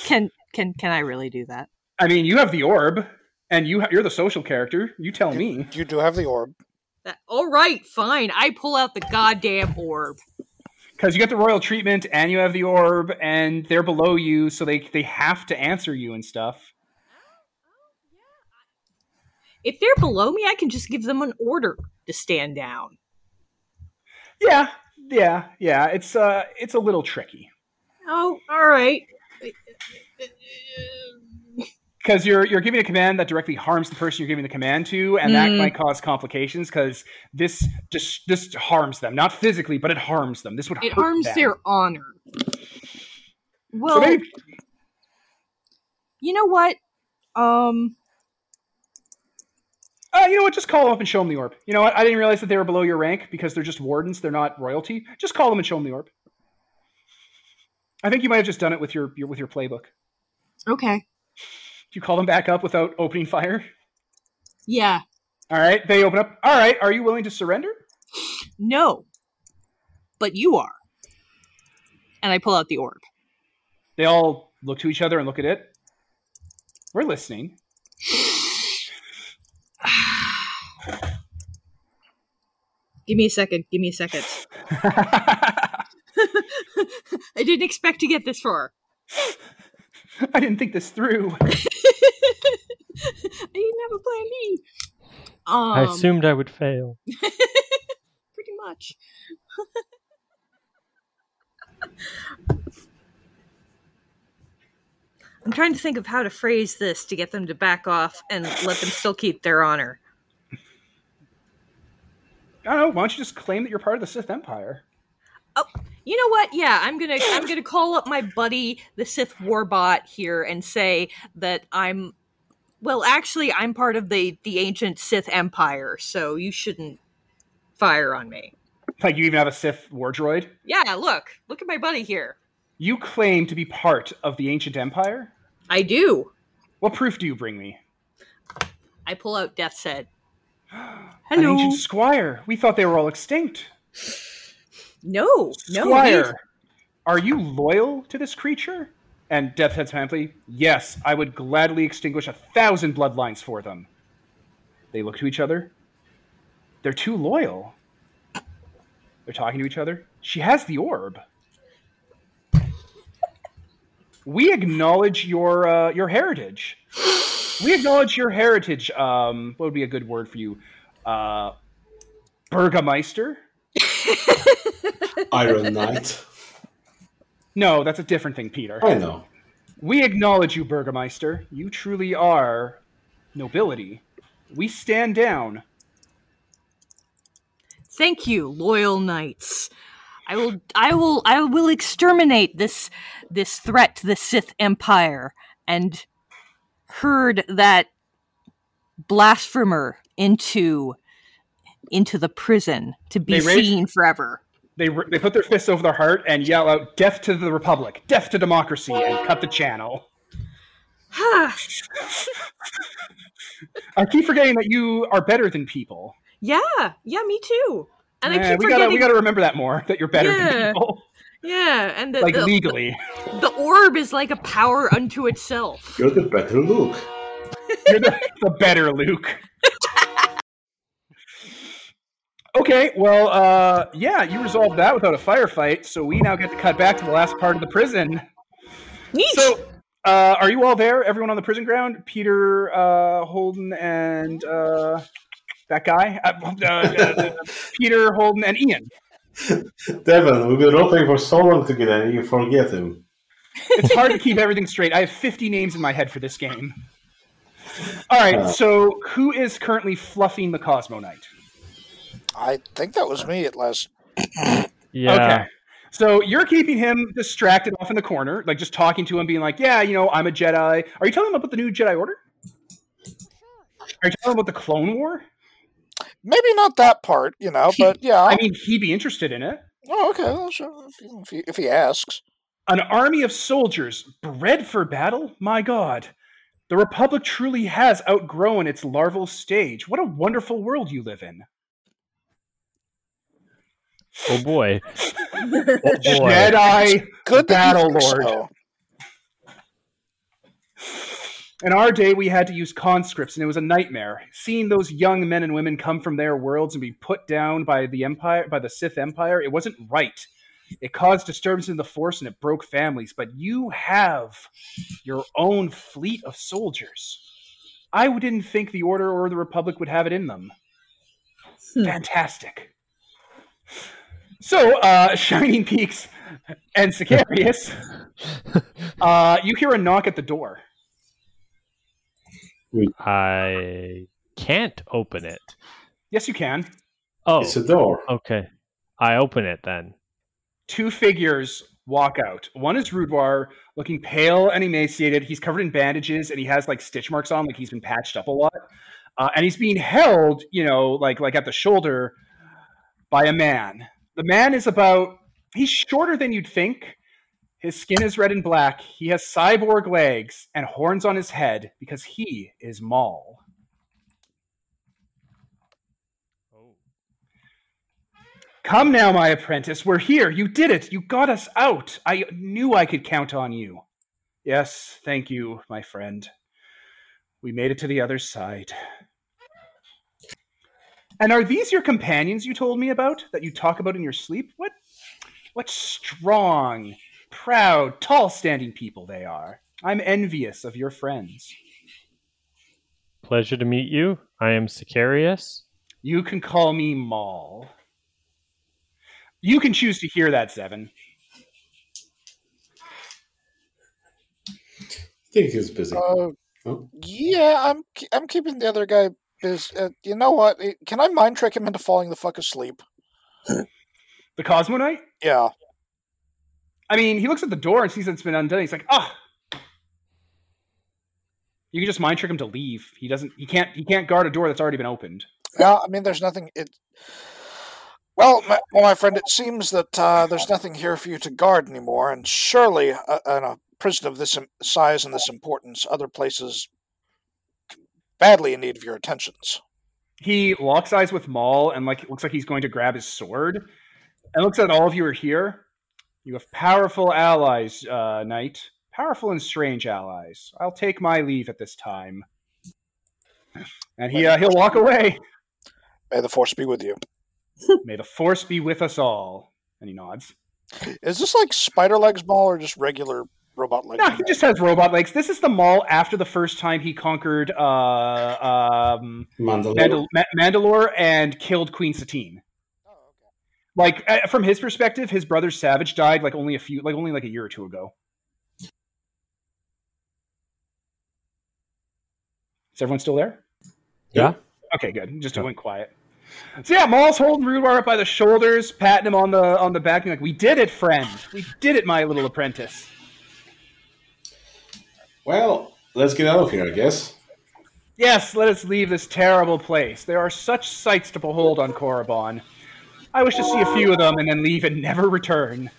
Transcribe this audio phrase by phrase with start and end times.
[0.03, 1.69] can can can I really do that?
[1.99, 3.05] I mean, you have the orb,
[3.49, 4.91] and you ha- you're the social character.
[4.97, 5.67] You tell me.
[5.73, 6.53] You do have the orb.
[7.03, 7.17] that?
[7.27, 8.31] All right, fine.
[8.33, 10.17] I pull out the goddamn orb.
[10.93, 14.49] Because you get the royal treatment, and you have the orb, and they're below you,
[14.49, 16.73] so they they have to answer you and stuff.
[19.63, 22.97] If they're below me, I can just give them an order to stand down.
[24.39, 24.69] Yeah,
[25.09, 25.87] yeah, yeah.
[25.87, 27.49] It's uh, it's a little tricky
[28.07, 29.03] Oh, all right.
[32.05, 34.85] Because you're you're giving a command that directly harms the person you're giving the command
[34.87, 35.57] to, and that Mm.
[35.57, 37.03] might cause complications because
[37.33, 40.55] this just this harms them, not physically, but it harms them.
[40.55, 41.33] This would It harms them.
[41.35, 42.05] their honor.
[43.71, 44.23] Well, So maybe
[46.21, 46.75] you know what?
[47.35, 47.95] Um,
[50.13, 50.53] Uh, you know what?
[50.53, 51.55] Just call them up and show them the orb.
[51.65, 51.93] You know what?
[51.97, 54.21] I didn't realize that they were below your rank because they're just wardens.
[54.21, 55.05] They're not royalty.
[55.19, 56.09] Just call them and show them the orb.
[58.01, 59.85] I think you might have just done it with your, your with your playbook.
[60.67, 61.05] okay.
[61.95, 63.63] You call them back up without opening fire?
[64.67, 64.99] Yeah.
[65.49, 66.37] All right, they open up.
[66.43, 67.69] All right, are you willing to surrender?
[68.59, 69.05] No.
[70.19, 70.73] But you are.
[72.21, 72.99] And I pull out the orb.
[73.95, 75.73] They all look to each other and look at it.
[76.93, 77.57] We're listening.
[83.07, 83.65] Give me a second.
[83.71, 84.25] Give me a second.
[87.35, 88.71] I didn't expect to get this far.
[90.33, 91.35] I didn't think this through.
[93.05, 94.59] I didn't have a plan B.
[95.47, 96.97] Um, I assumed I would fail.
[98.33, 98.97] pretty much.
[105.45, 108.19] I'm trying to think of how to phrase this to get them to back off
[108.31, 109.99] and let them still keep their honor.
[112.65, 112.87] I don't know.
[112.87, 114.81] Why don't you just claim that you're part of the Sith Empire?
[115.55, 115.65] Oh,
[116.03, 116.49] You know what?
[116.51, 121.09] Yeah, I'm gonna I'm gonna call up my buddy, the Sith Warbot here, and say
[121.35, 122.13] that I'm.
[122.85, 126.99] Well, actually, I'm part of the the ancient Sith Empire, so you shouldn't
[127.73, 128.53] fire on me.
[129.01, 130.47] Like you even have a Sith war droid.
[130.63, 132.37] Yeah, look, look at my buddy here.
[132.77, 135.33] You claim to be part of the ancient empire?
[135.67, 136.31] I do.
[136.79, 137.79] What proof do you bring me?
[139.07, 140.07] I pull out Death's Head.
[140.71, 141.53] An Hello.
[141.53, 142.43] ancient squire.
[142.45, 143.65] We thought they were all extinct.
[145.01, 145.85] No, no.
[145.85, 146.35] Squire,
[147.07, 148.89] are you loyal to this creature?
[149.29, 153.87] And Death Head's family, yes, I would gladly extinguish a thousand bloodlines for them.
[154.91, 155.71] They look to each other.
[156.83, 157.73] They're too loyal.
[159.25, 160.05] They're talking to each other.
[160.21, 161.19] She has the orb.
[164.25, 166.77] We acknowledge your uh, your heritage.
[167.63, 168.91] We acknowledge your heritage.
[168.91, 170.57] Um, what would be a good word for you?
[171.05, 171.53] Uh,
[172.51, 173.37] Burgermeister.
[175.31, 176.23] Iron Knight.
[177.55, 178.83] No, that's a different thing, Peter.
[178.83, 179.23] I know.
[179.81, 181.45] We acknowledge you, Burgermeister.
[181.51, 182.79] You truly are
[183.33, 184.01] nobility.
[184.53, 185.63] We stand down.
[187.89, 189.69] Thank you, loyal knights.
[190.27, 192.89] I will I will I will exterminate this
[193.29, 195.33] this threat to the Sith Empire
[195.67, 196.05] and
[196.87, 197.87] herd that
[199.07, 200.95] blasphemer into
[201.91, 204.41] into the prison to be They raise- seen forever.
[204.77, 208.03] They, they put their fists over their heart and yell out, Death to the Republic,
[208.07, 210.09] death to democracy, and cut the channel.
[213.97, 216.13] I keep forgetting that you are better than people.
[216.41, 216.59] yeah,
[217.03, 217.87] yeah, me too.
[218.21, 218.77] And I keep we forgetting.
[218.85, 219.83] gotta we gotta remember that more.
[219.87, 220.49] That you're better Yeah.
[220.49, 221.01] than people,
[221.43, 222.97] yeah, and the, like the, legally.
[223.39, 225.97] the orb is like a power unto itself.
[225.99, 226.97] You're the better Luke.
[227.87, 229.35] You're the, the better Luke.
[232.57, 236.57] Okay, well, uh, yeah, you resolved that without a firefight, so we now get to
[236.57, 238.21] cut back to the last part of the prison.
[239.13, 239.27] Neat.
[239.35, 239.59] So,
[240.05, 241.03] uh, are you all there?
[241.03, 242.05] Everyone on the prison ground?
[242.05, 245.01] Peter, uh, Holden, and uh,
[245.69, 246.19] that guy?
[246.23, 247.33] Uh, uh,
[247.77, 248.87] Peter, Holden, and Ian.
[250.05, 253.03] Devin, we've been role-playing for so long together and you forget him.
[253.71, 254.93] It's hard to keep everything straight.
[254.93, 256.73] I have 50 names in my head for this game.
[258.09, 258.47] All right, Uh.
[258.47, 261.27] so who is currently fluffing the Cosmo Knight?
[262.35, 263.89] I think that was me at last.
[264.91, 265.13] Yeah.
[265.13, 265.45] Okay.
[265.91, 269.39] So you're keeping him distracted off in the corner, like just talking to him, being
[269.39, 271.97] like, "Yeah, you know, I'm a Jedi." Are you telling him about the new Jedi
[271.97, 272.17] Order?
[274.03, 275.21] Are you telling him about the Clone War?
[276.23, 278.23] Maybe not that part, you know, but yeah.
[278.23, 279.59] I mean, he'd be interested in it.
[279.89, 280.23] oh, okay.
[280.23, 280.87] Well, sure.
[280.87, 282.21] If he, if, he, if he asks.
[282.67, 285.33] An army of soldiers bred for battle?
[285.39, 286.07] My God.
[286.69, 289.87] The Republic truly has outgrown its larval stage.
[289.87, 291.43] What a wonderful world you live in.
[294.29, 294.81] Oh boy.
[295.37, 296.31] Oh boy.
[296.31, 298.23] Jedi Good Battle Lord.
[298.23, 298.49] so.
[301.63, 304.21] In our day, we had to use conscripts, and it was a nightmare.
[304.33, 307.85] Seeing those young men and women come from their worlds and be put down by
[307.87, 310.25] the empire, by the Sith Empire, it wasn't right.
[310.81, 313.13] It caused disturbance in the Force, and it broke families.
[313.15, 314.35] But you have
[315.03, 317.19] your own fleet of soldiers.
[317.93, 320.51] I didn't think the Order or the Republic would have it in them.
[321.73, 321.85] Hmm.
[321.85, 322.75] Fantastic.
[324.45, 326.07] So, uh, Shining Peaks
[326.75, 327.73] and Sicarius,
[329.01, 330.59] uh, you hear a knock at the door.
[332.99, 334.05] I
[334.35, 335.41] can't open it.
[336.11, 336.63] Yes, you can.
[337.25, 338.03] Oh, It's a door.
[338.07, 338.47] okay.
[338.99, 339.95] I open it then.
[340.67, 342.47] Two figures walk out.
[342.53, 345.23] One is Rudwar, looking pale and emaciated.
[345.23, 348.15] He's covered in bandages and he has like stitch marks on, like he's been patched
[348.15, 348.53] up a lot.
[349.17, 352.13] Uh, and he's being held, you know, like like at the shoulder
[353.09, 353.87] by a man.
[354.15, 355.19] The man is about
[355.53, 356.97] he's shorter than you'd think.
[357.59, 358.81] His skin is red and black.
[358.81, 363.39] He has cyborg legs and horns on his head because he is Maul.
[368.63, 369.85] Come now, my apprentice.
[369.85, 370.31] We're here.
[370.31, 370.91] You did it.
[370.91, 371.99] You got us out.
[372.05, 373.81] I knew I could count on you.
[374.43, 376.27] Yes, thank you, my friend.
[377.43, 378.71] We made it to the other side.
[381.19, 384.13] And are these your companions you told me about that you talk about in your
[384.13, 384.51] sleep?
[384.57, 384.71] What
[385.53, 386.95] what strong,
[387.29, 389.61] proud, tall standing people they are.
[389.83, 391.53] I'm envious of your friends.
[393.21, 394.19] Pleasure to meet you.
[394.41, 395.61] I am Sicarius.
[396.01, 397.69] You can call me Maul.
[399.41, 400.89] You can choose to hear that, Zevin.
[404.49, 404.93] I
[405.31, 405.95] think he's busy.
[405.95, 406.31] Uh,
[406.67, 406.89] Oh.
[407.03, 409.11] yeah, I'm I'm keeping the other guy
[409.45, 409.75] busy.
[409.77, 410.57] Uh, you know what?
[410.59, 412.81] Eh, Can I mind trick him into falling the fuck asleep?
[413.47, 414.99] The Cosmo Knight?
[415.23, 415.49] Yeah.
[416.89, 418.59] I mean, he looks at the door and sees it's been undone.
[418.59, 419.15] He's like, ah.
[421.71, 422.89] You can just mind trick him to leave.
[422.97, 423.33] He doesn't.
[423.37, 423.69] He can't.
[423.75, 425.25] He can't guard a door that's already been opened.
[425.59, 426.49] Yeah, I mean, there's nothing.
[426.55, 426.69] It.
[428.15, 431.29] Well, my, well, my friend, it seems that uh, there's nothing here for you to
[431.29, 436.07] guard anymore, and surely, uh, in a prison of this size and this importance, other
[436.07, 436.69] places
[438.19, 439.61] badly in need of your attentions.
[440.17, 443.69] He locks eyes with Maul and like looks like he's going to grab his sword,
[444.33, 445.65] and looks at all of you are here.
[446.23, 448.69] You have powerful allies, uh, Knight.
[448.93, 450.51] Powerful and strange allies.
[450.59, 452.23] I'll take my leave at this time.
[453.97, 455.19] And he uh, he'll walk away.
[456.11, 456.95] May the force be with you.
[457.85, 459.53] May the force be with us all.
[459.81, 460.33] And he nods.
[461.03, 463.23] Is this like spider legs Maul or just regular
[463.55, 463.99] robot legs?
[464.03, 465.11] No, he just has robot legs.
[465.11, 469.75] This is the Maul after the first time he conquered uh, um, Mandalore.
[469.75, 472.41] Mandal- Ma- Mandalore and killed Queen Satine.
[473.77, 477.11] Like uh, from his perspective, his brother Savage died like only a few, like only
[477.11, 477.93] like a year or two ago.
[482.73, 483.43] Is everyone still there?
[484.11, 484.33] Yeah.
[484.75, 485.21] Okay, good.
[485.21, 485.95] Just went quiet.
[486.63, 489.79] So yeah, Maul's holding Rudwar up by the shoulders, patting him on the on the
[489.79, 491.07] back, being like, "We did it, friend.
[491.33, 492.89] We did it, my little apprentice."
[495.25, 497.15] Well, let's get out of here, I guess.
[497.97, 500.03] Yes, let us leave this terrible place.
[500.03, 502.41] There are such sights to behold on Korriban.
[503.13, 505.71] I wish to see a few of them and then leave and never return.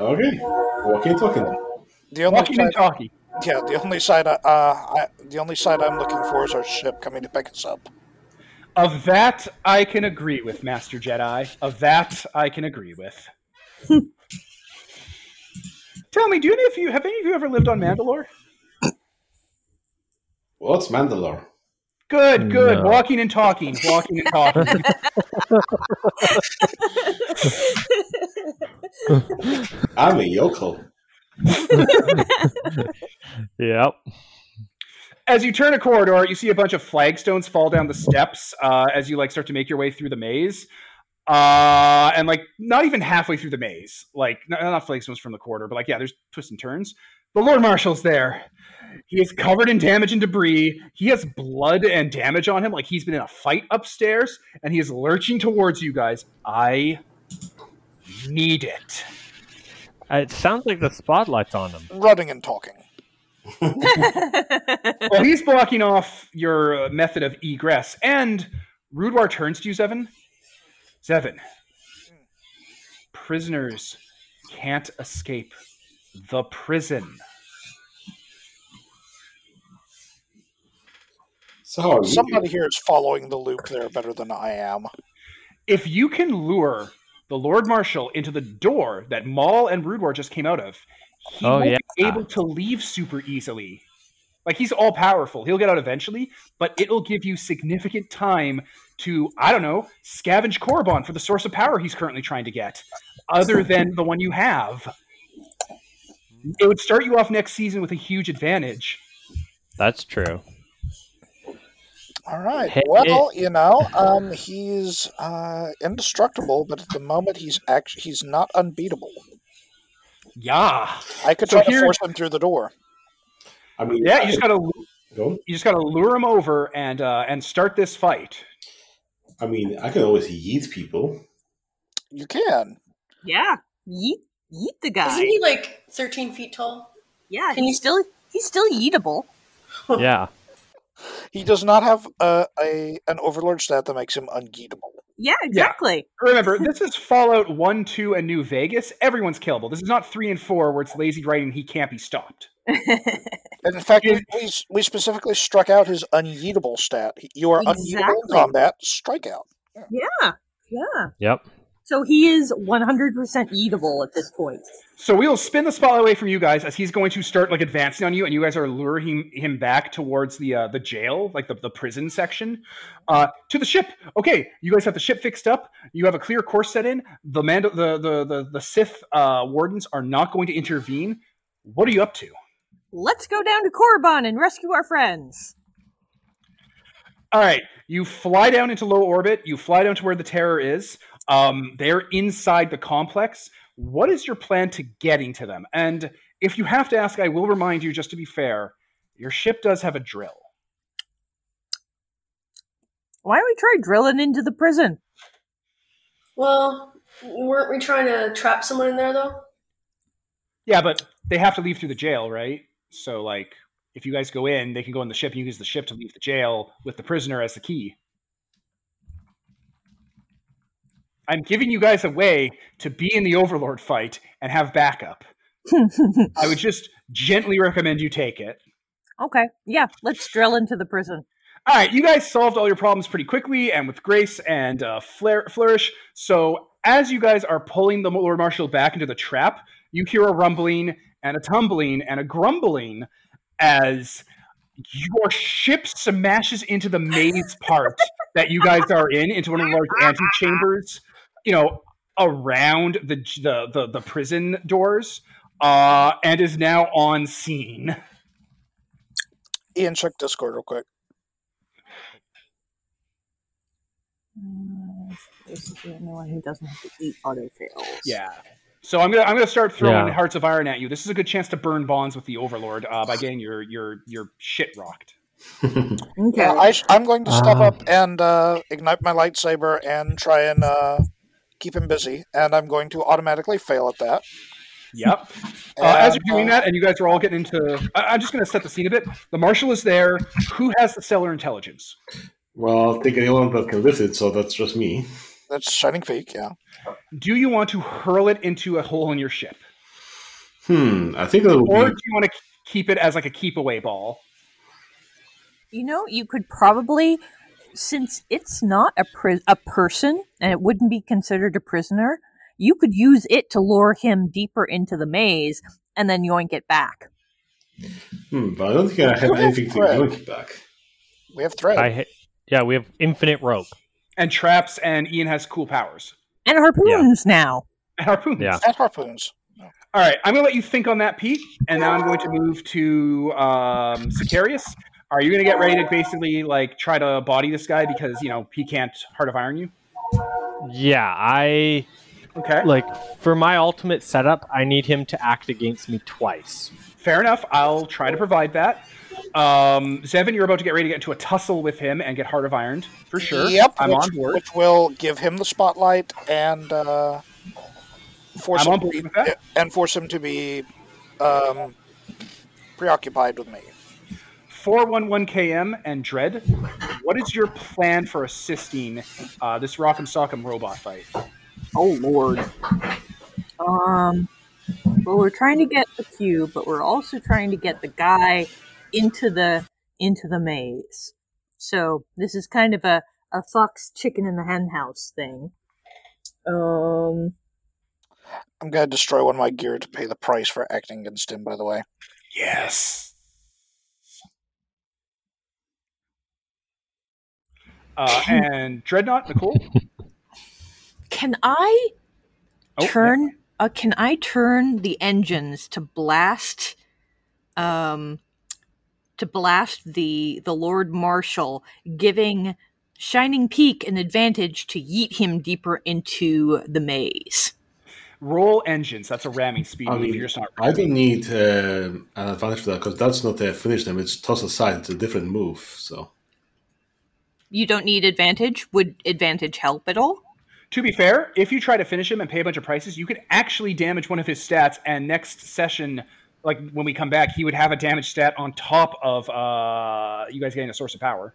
[0.00, 0.38] Okay.
[0.40, 1.42] Walking and talking.
[2.12, 3.10] The only Walking side, and talking.
[3.44, 7.00] yeah, the only side, uh, I, the only side I'm looking for is our ship
[7.02, 7.88] coming to pick us up.
[8.76, 11.56] Of that, I can agree with, Master Jedi.
[11.60, 13.28] Of that, I can agree with.
[16.14, 18.26] Tell me, do any of you have any of you ever lived on Mandalore?
[20.58, 21.44] What's Mandalore?
[22.08, 22.84] Good, good.
[22.84, 22.88] No.
[22.88, 24.62] Walking and talking, walking and talking.
[29.96, 30.84] I'm a yokel.
[33.58, 33.94] Yep.
[35.26, 38.54] as you turn a corridor, you see a bunch of flagstones fall down the steps
[38.62, 40.68] uh, as you like start to make your way through the maze.
[41.26, 45.38] Uh, and like not even halfway through the maze, like not, not flagstones from the
[45.38, 46.94] corridor, but like yeah, there's twists and turns.
[47.34, 48.42] The Lord Marshal's there.
[49.06, 50.80] He is covered in damage and debris.
[50.92, 54.72] He has blood and damage on him, like he's been in a fight upstairs, and
[54.72, 56.26] he is lurching towards you guys.
[56.44, 57.00] I
[58.28, 59.04] need it.
[60.10, 61.82] Uh, It sounds like the spotlight's on him.
[61.92, 62.74] Running and talking.
[63.60, 67.96] well, he's blocking off your uh, method of egress.
[68.02, 68.46] And
[68.94, 70.08] Rudwar turns to you, Zevin.
[71.06, 72.14] Zevin, hmm.
[73.12, 73.96] prisoners
[74.50, 75.52] can't escape
[76.30, 77.18] the prison.
[81.62, 82.08] So how are you?
[82.08, 84.86] Somebody here is following the loop there better than I am.
[85.66, 86.90] If you can lure
[87.28, 90.78] the Lord Marshal into the door that Maul and Rudwar just came out of,
[91.32, 91.78] he Oh, won't yeah.
[91.96, 93.82] be able to leave super easily.
[94.46, 95.44] Like he's all powerful.
[95.44, 98.60] He'll get out eventually, but it'll give you significant time
[98.98, 102.50] to, I don't know, scavenge Korriban for the source of power he's currently trying to
[102.50, 102.82] get,
[103.28, 104.94] other than the one you have.
[106.60, 108.98] It would start you off next season with a huge advantage.
[109.76, 110.42] That's true.
[112.26, 112.82] All right.
[112.86, 118.50] Well, you know, um, he's uh, indestructible, but at the moment he's actually he's not
[118.54, 119.12] unbeatable.
[120.34, 120.90] Yeah,
[121.24, 122.72] I could So try to force him through the door.
[123.78, 124.22] I mean, yeah.
[124.22, 124.58] You just gotta
[125.16, 128.42] you just gotta lure him over and uh, and start this fight.
[129.40, 131.20] I mean, I can always yeet people.
[132.10, 132.78] You can.
[133.24, 133.56] yeah,
[133.88, 135.12] yeet, yeet the guy.
[135.12, 136.92] Isn't he like 13 feet tall?
[137.28, 138.02] yeah, Can you- he's still
[138.32, 139.26] he's still eatable.
[139.88, 140.28] Yeah.
[141.32, 144.93] He does not have a, a an overlord stat that makes him ungeatable.
[145.16, 146.06] Yeah, exactly.
[146.20, 148.92] Remember, this is Fallout 1, 2, and New Vegas.
[149.00, 149.70] Everyone's killable.
[149.70, 152.48] This is not 3 and 4 where it's lazy writing he can't be stopped.
[153.66, 157.16] And in fact, we, we, we specifically struck out his unyeatable stat.
[157.34, 158.74] You are unyeatable in combat.
[158.82, 159.46] Strike out.
[159.90, 160.32] yeah,
[160.70, 161.06] yeah.
[161.18, 161.46] Yep.
[161.86, 164.62] So he is 100% eatable at this point.
[164.96, 167.60] So we'll spin the spotlight away from you guys as he's going to start like
[167.60, 171.30] advancing on you, and you guys are luring him back towards the uh, the jail,
[171.34, 172.62] like the, the prison section,
[173.08, 173.86] uh, to the ship.
[174.16, 175.70] Okay, you guys have the ship fixed up.
[175.92, 177.02] You have a clear course set in.
[177.22, 181.20] The Mando- the the the, the Sith uh, wardens are not going to intervene.
[181.64, 182.30] What are you up to?
[182.92, 185.54] Let's go down to Korriban and rescue our friends.
[187.32, 189.42] All right, you fly down into low orbit.
[189.44, 190.96] You fly down to where the Terror is.
[191.28, 193.50] Um, they're inside the complex.
[193.76, 195.66] What is your plan to getting to them?
[195.72, 196.10] And
[196.40, 198.74] if you have to ask, I will remind you, just to be fair,
[199.16, 200.36] your ship does have a drill.
[203.22, 204.98] Why don't we try drilling into the prison?
[206.36, 206.92] Well,
[207.22, 209.40] weren't we trying to trap someone in there though?
[210.66, 212.62] Yeah, but they have to leave through the jail, right?
[212.90, 213.54] So, like,
[213.94, 215.34] if you guys go in, they can go in the ship.
[215.34, 217.96] You use the ship to leave the jail with the prisoner as the key.
[221.28, 225.24] I'm giving you guys a way to be in the Overlord fight and have backup.
[226.36, 228.58] I would just gently recommend you take it.
[229.20, 231.24] okay, yeah, let's drill into the prison.
[231.66, 235.00] All right, you guys solved all your problems pretty quickly and with grace and uh,
[235.00, 235.92] flair- flourish.
[236.12, 239.60] So as you guys are pulling the Lord Marshal back into the trap,
[239.90, 243.04] you hear a rumbling and a tumbling and a grumbling
[243.58, 244.24] as
[244.92, 247.98] your ship smashes into the maze part
[248.34, 249.88] that you guys are in, into one of the large
[250.42, 251.00] antechambers,
[251.44, 251.82] you know,
[252.18, 255.20] around the the the, the prison doors,
[255.60, 257.96] uh, and is now on scene.
[259.76, 260.84] Ian, check Discord real quick.
[265.46, 267.86] This is the only one who doesn't have to eat auto fails.
[268.04, 268.30] Yeah.
[268.82, 270.12] So I'm gonna I'm gonna start throwing Yeah.
[270.14, 270.88] hearts of iron at you.
[270.88, 273.62] This is a good chance to burn bonds with the Overlord uh, by getting your
[273.62, 275.14] your your shit rocked.
[276.16, 276.42] Okay.
[276.42, 277.64] Yeah, I sh- I'm going to step Ah.
[277.64, 280.98] up and uh, ignite my lightsaber and try and uh,
[281.64, 284.22] keep him busy, and I'm going to automatically fail at that.
[284.94, 285.30] Yep.
[285.76, 288.20] Uh, as you're doing uh, that, and you guys are all getting into, I, I'm
[288.20, 289.02] just going to set the scene a bit.
[289.32, 290.18] The marshal is there.
[290.52, 291.96] Who has the stellar intelligence?
[292.54, 295.04] Well, I think anyone that can lift it, so that's just me.
[295.50, 296.50] that's Shining fake, yeah.
[297.18, 299.56] Do you want to hurl it into a hole in your ship,
[300.66, 302.30] Hmm, I think that would or be do you want to
[302.64, 304.20] keep it as like a keep away ball?
[305.70, 307.18] You know, you could probably,
[307.74, 312.20] since it's not a pri- a person and it wouldn't be considered a prisoner,
[312.56, 315.60] you could use it to lure him deeper into the maze
[315.96, 317.10] and then yoink it back.
[318.30, 320.00] Hmm, but I don't think I have Look at anything to Fred.
[320.00, 320.60] yoink back.
[321.36, 321.78] We have thread.
[321.78, 322.04] I ha-
[322.50, 323.66] yeah, we have infinite rope.
[324.16, 326.14] And traps, and Ian has cool powers
[326.46, 327.64] And harpoons now.
[327.98, 328.40] and harpoons.
[328.40, 328.58] Yeah.
[328.64, 329.32] and harpoons.
[329.92, 332.18] All right, I'm going to let you think on that, Pete, and now I'm going
[332.20, 334.64] to move to um, Sicarius.
[335.14, 338.20] Are you going to get ready to basically like try to body this guy because
[338.20, 339.70] you know he can't heart of iron you?
[340.72, 341.86] Yeah, I
[342.36, 342.84] Okay, like
[343.20, 346.72] for my ultimate setup, I need him to act against me twice.
[346.96, 347.44] fair enough.
[347.52, 348.88] I'll try to provide that.
[349.36, 352.16] Um, Zevin, you're about to get ready to get into a tussle with him and
[352.16, 353.48] get heart of ironed for sure.
[353.48, 354.34] Yep, I'm which, on board.
[354.34, 357.20] which will give him the spotlight and uh,
[358.40, 359.40] force I'm him on to board be, with that.
[359.54, 360.64] and force him to be
[361.20, 361.72] um,
[362.76, 363.60] preoccupied with me.
[364.64, 366.42] 411KM and Dread,
[367.02, 369.02] what is your plan for assisting
[369.42, 371.04] uh, this Rock'em Sock'em robot fight?
[371.76, 372.38] Oh lord.
[373.58, 374.26] Um.
[375.04, 378.46] Well, we're trying to get the cube, but we're also trying to get the guy
[378.90, 379.66] into the
[380.00, 381.12] into the maze.
[381.58, 383.02] So this is kind of a
[383.34, 385.50] a fox chicken in the hen house thing.
[386.46, 387.34] Um.
[388.62, 391.30] I'm going to destroy one of my gear to pay the price for acting against
[391.30, 391.82] him, by the way.
[392.34, 393.03] Yes.
[397.96, 399.56] Uh, and Dreadnought, Nicole.
[401.10, 401.88] Can I
[402.76, 403.36] Oh, turn?
[403.60, 406.76] Uh, can I turn the engines to blast?
[407.56, 408.18] Um,
[409.16, 411.64] to blast the the Lord Marshal,
[411.96, 412.56] giving
[412.98, 417.52] Shining Peak an advantage to yeet him deeper into the maze.
[418.20, 419.08] Roll engines.
[419.08, 420.02] That's a ramming speed I move.
[420.02, 420.48] mean, You're just not.
[420.58, 423.98] I don't need uh, an advantage for that because that's not a finish them.
[423.98, 424.78] It's toss aside.
[424.78, 425.58] It's a different move.
[425.58, 426.10] So
[427.50, 428.66] You don't need advantage.
[428.72, 430.22] Would advantage help at all?
[430.70, 432.98] To be fair, if you try to finish him and pay a bunch of prices,
[432.98, 434.78] you could actually damage one of his stats.
[434.84, 436.02] And next session,
[436.42, 440.26] like when we come back, he would have a damage stat on top of uh,
[440.30, 441.34] you guys getting a source of power.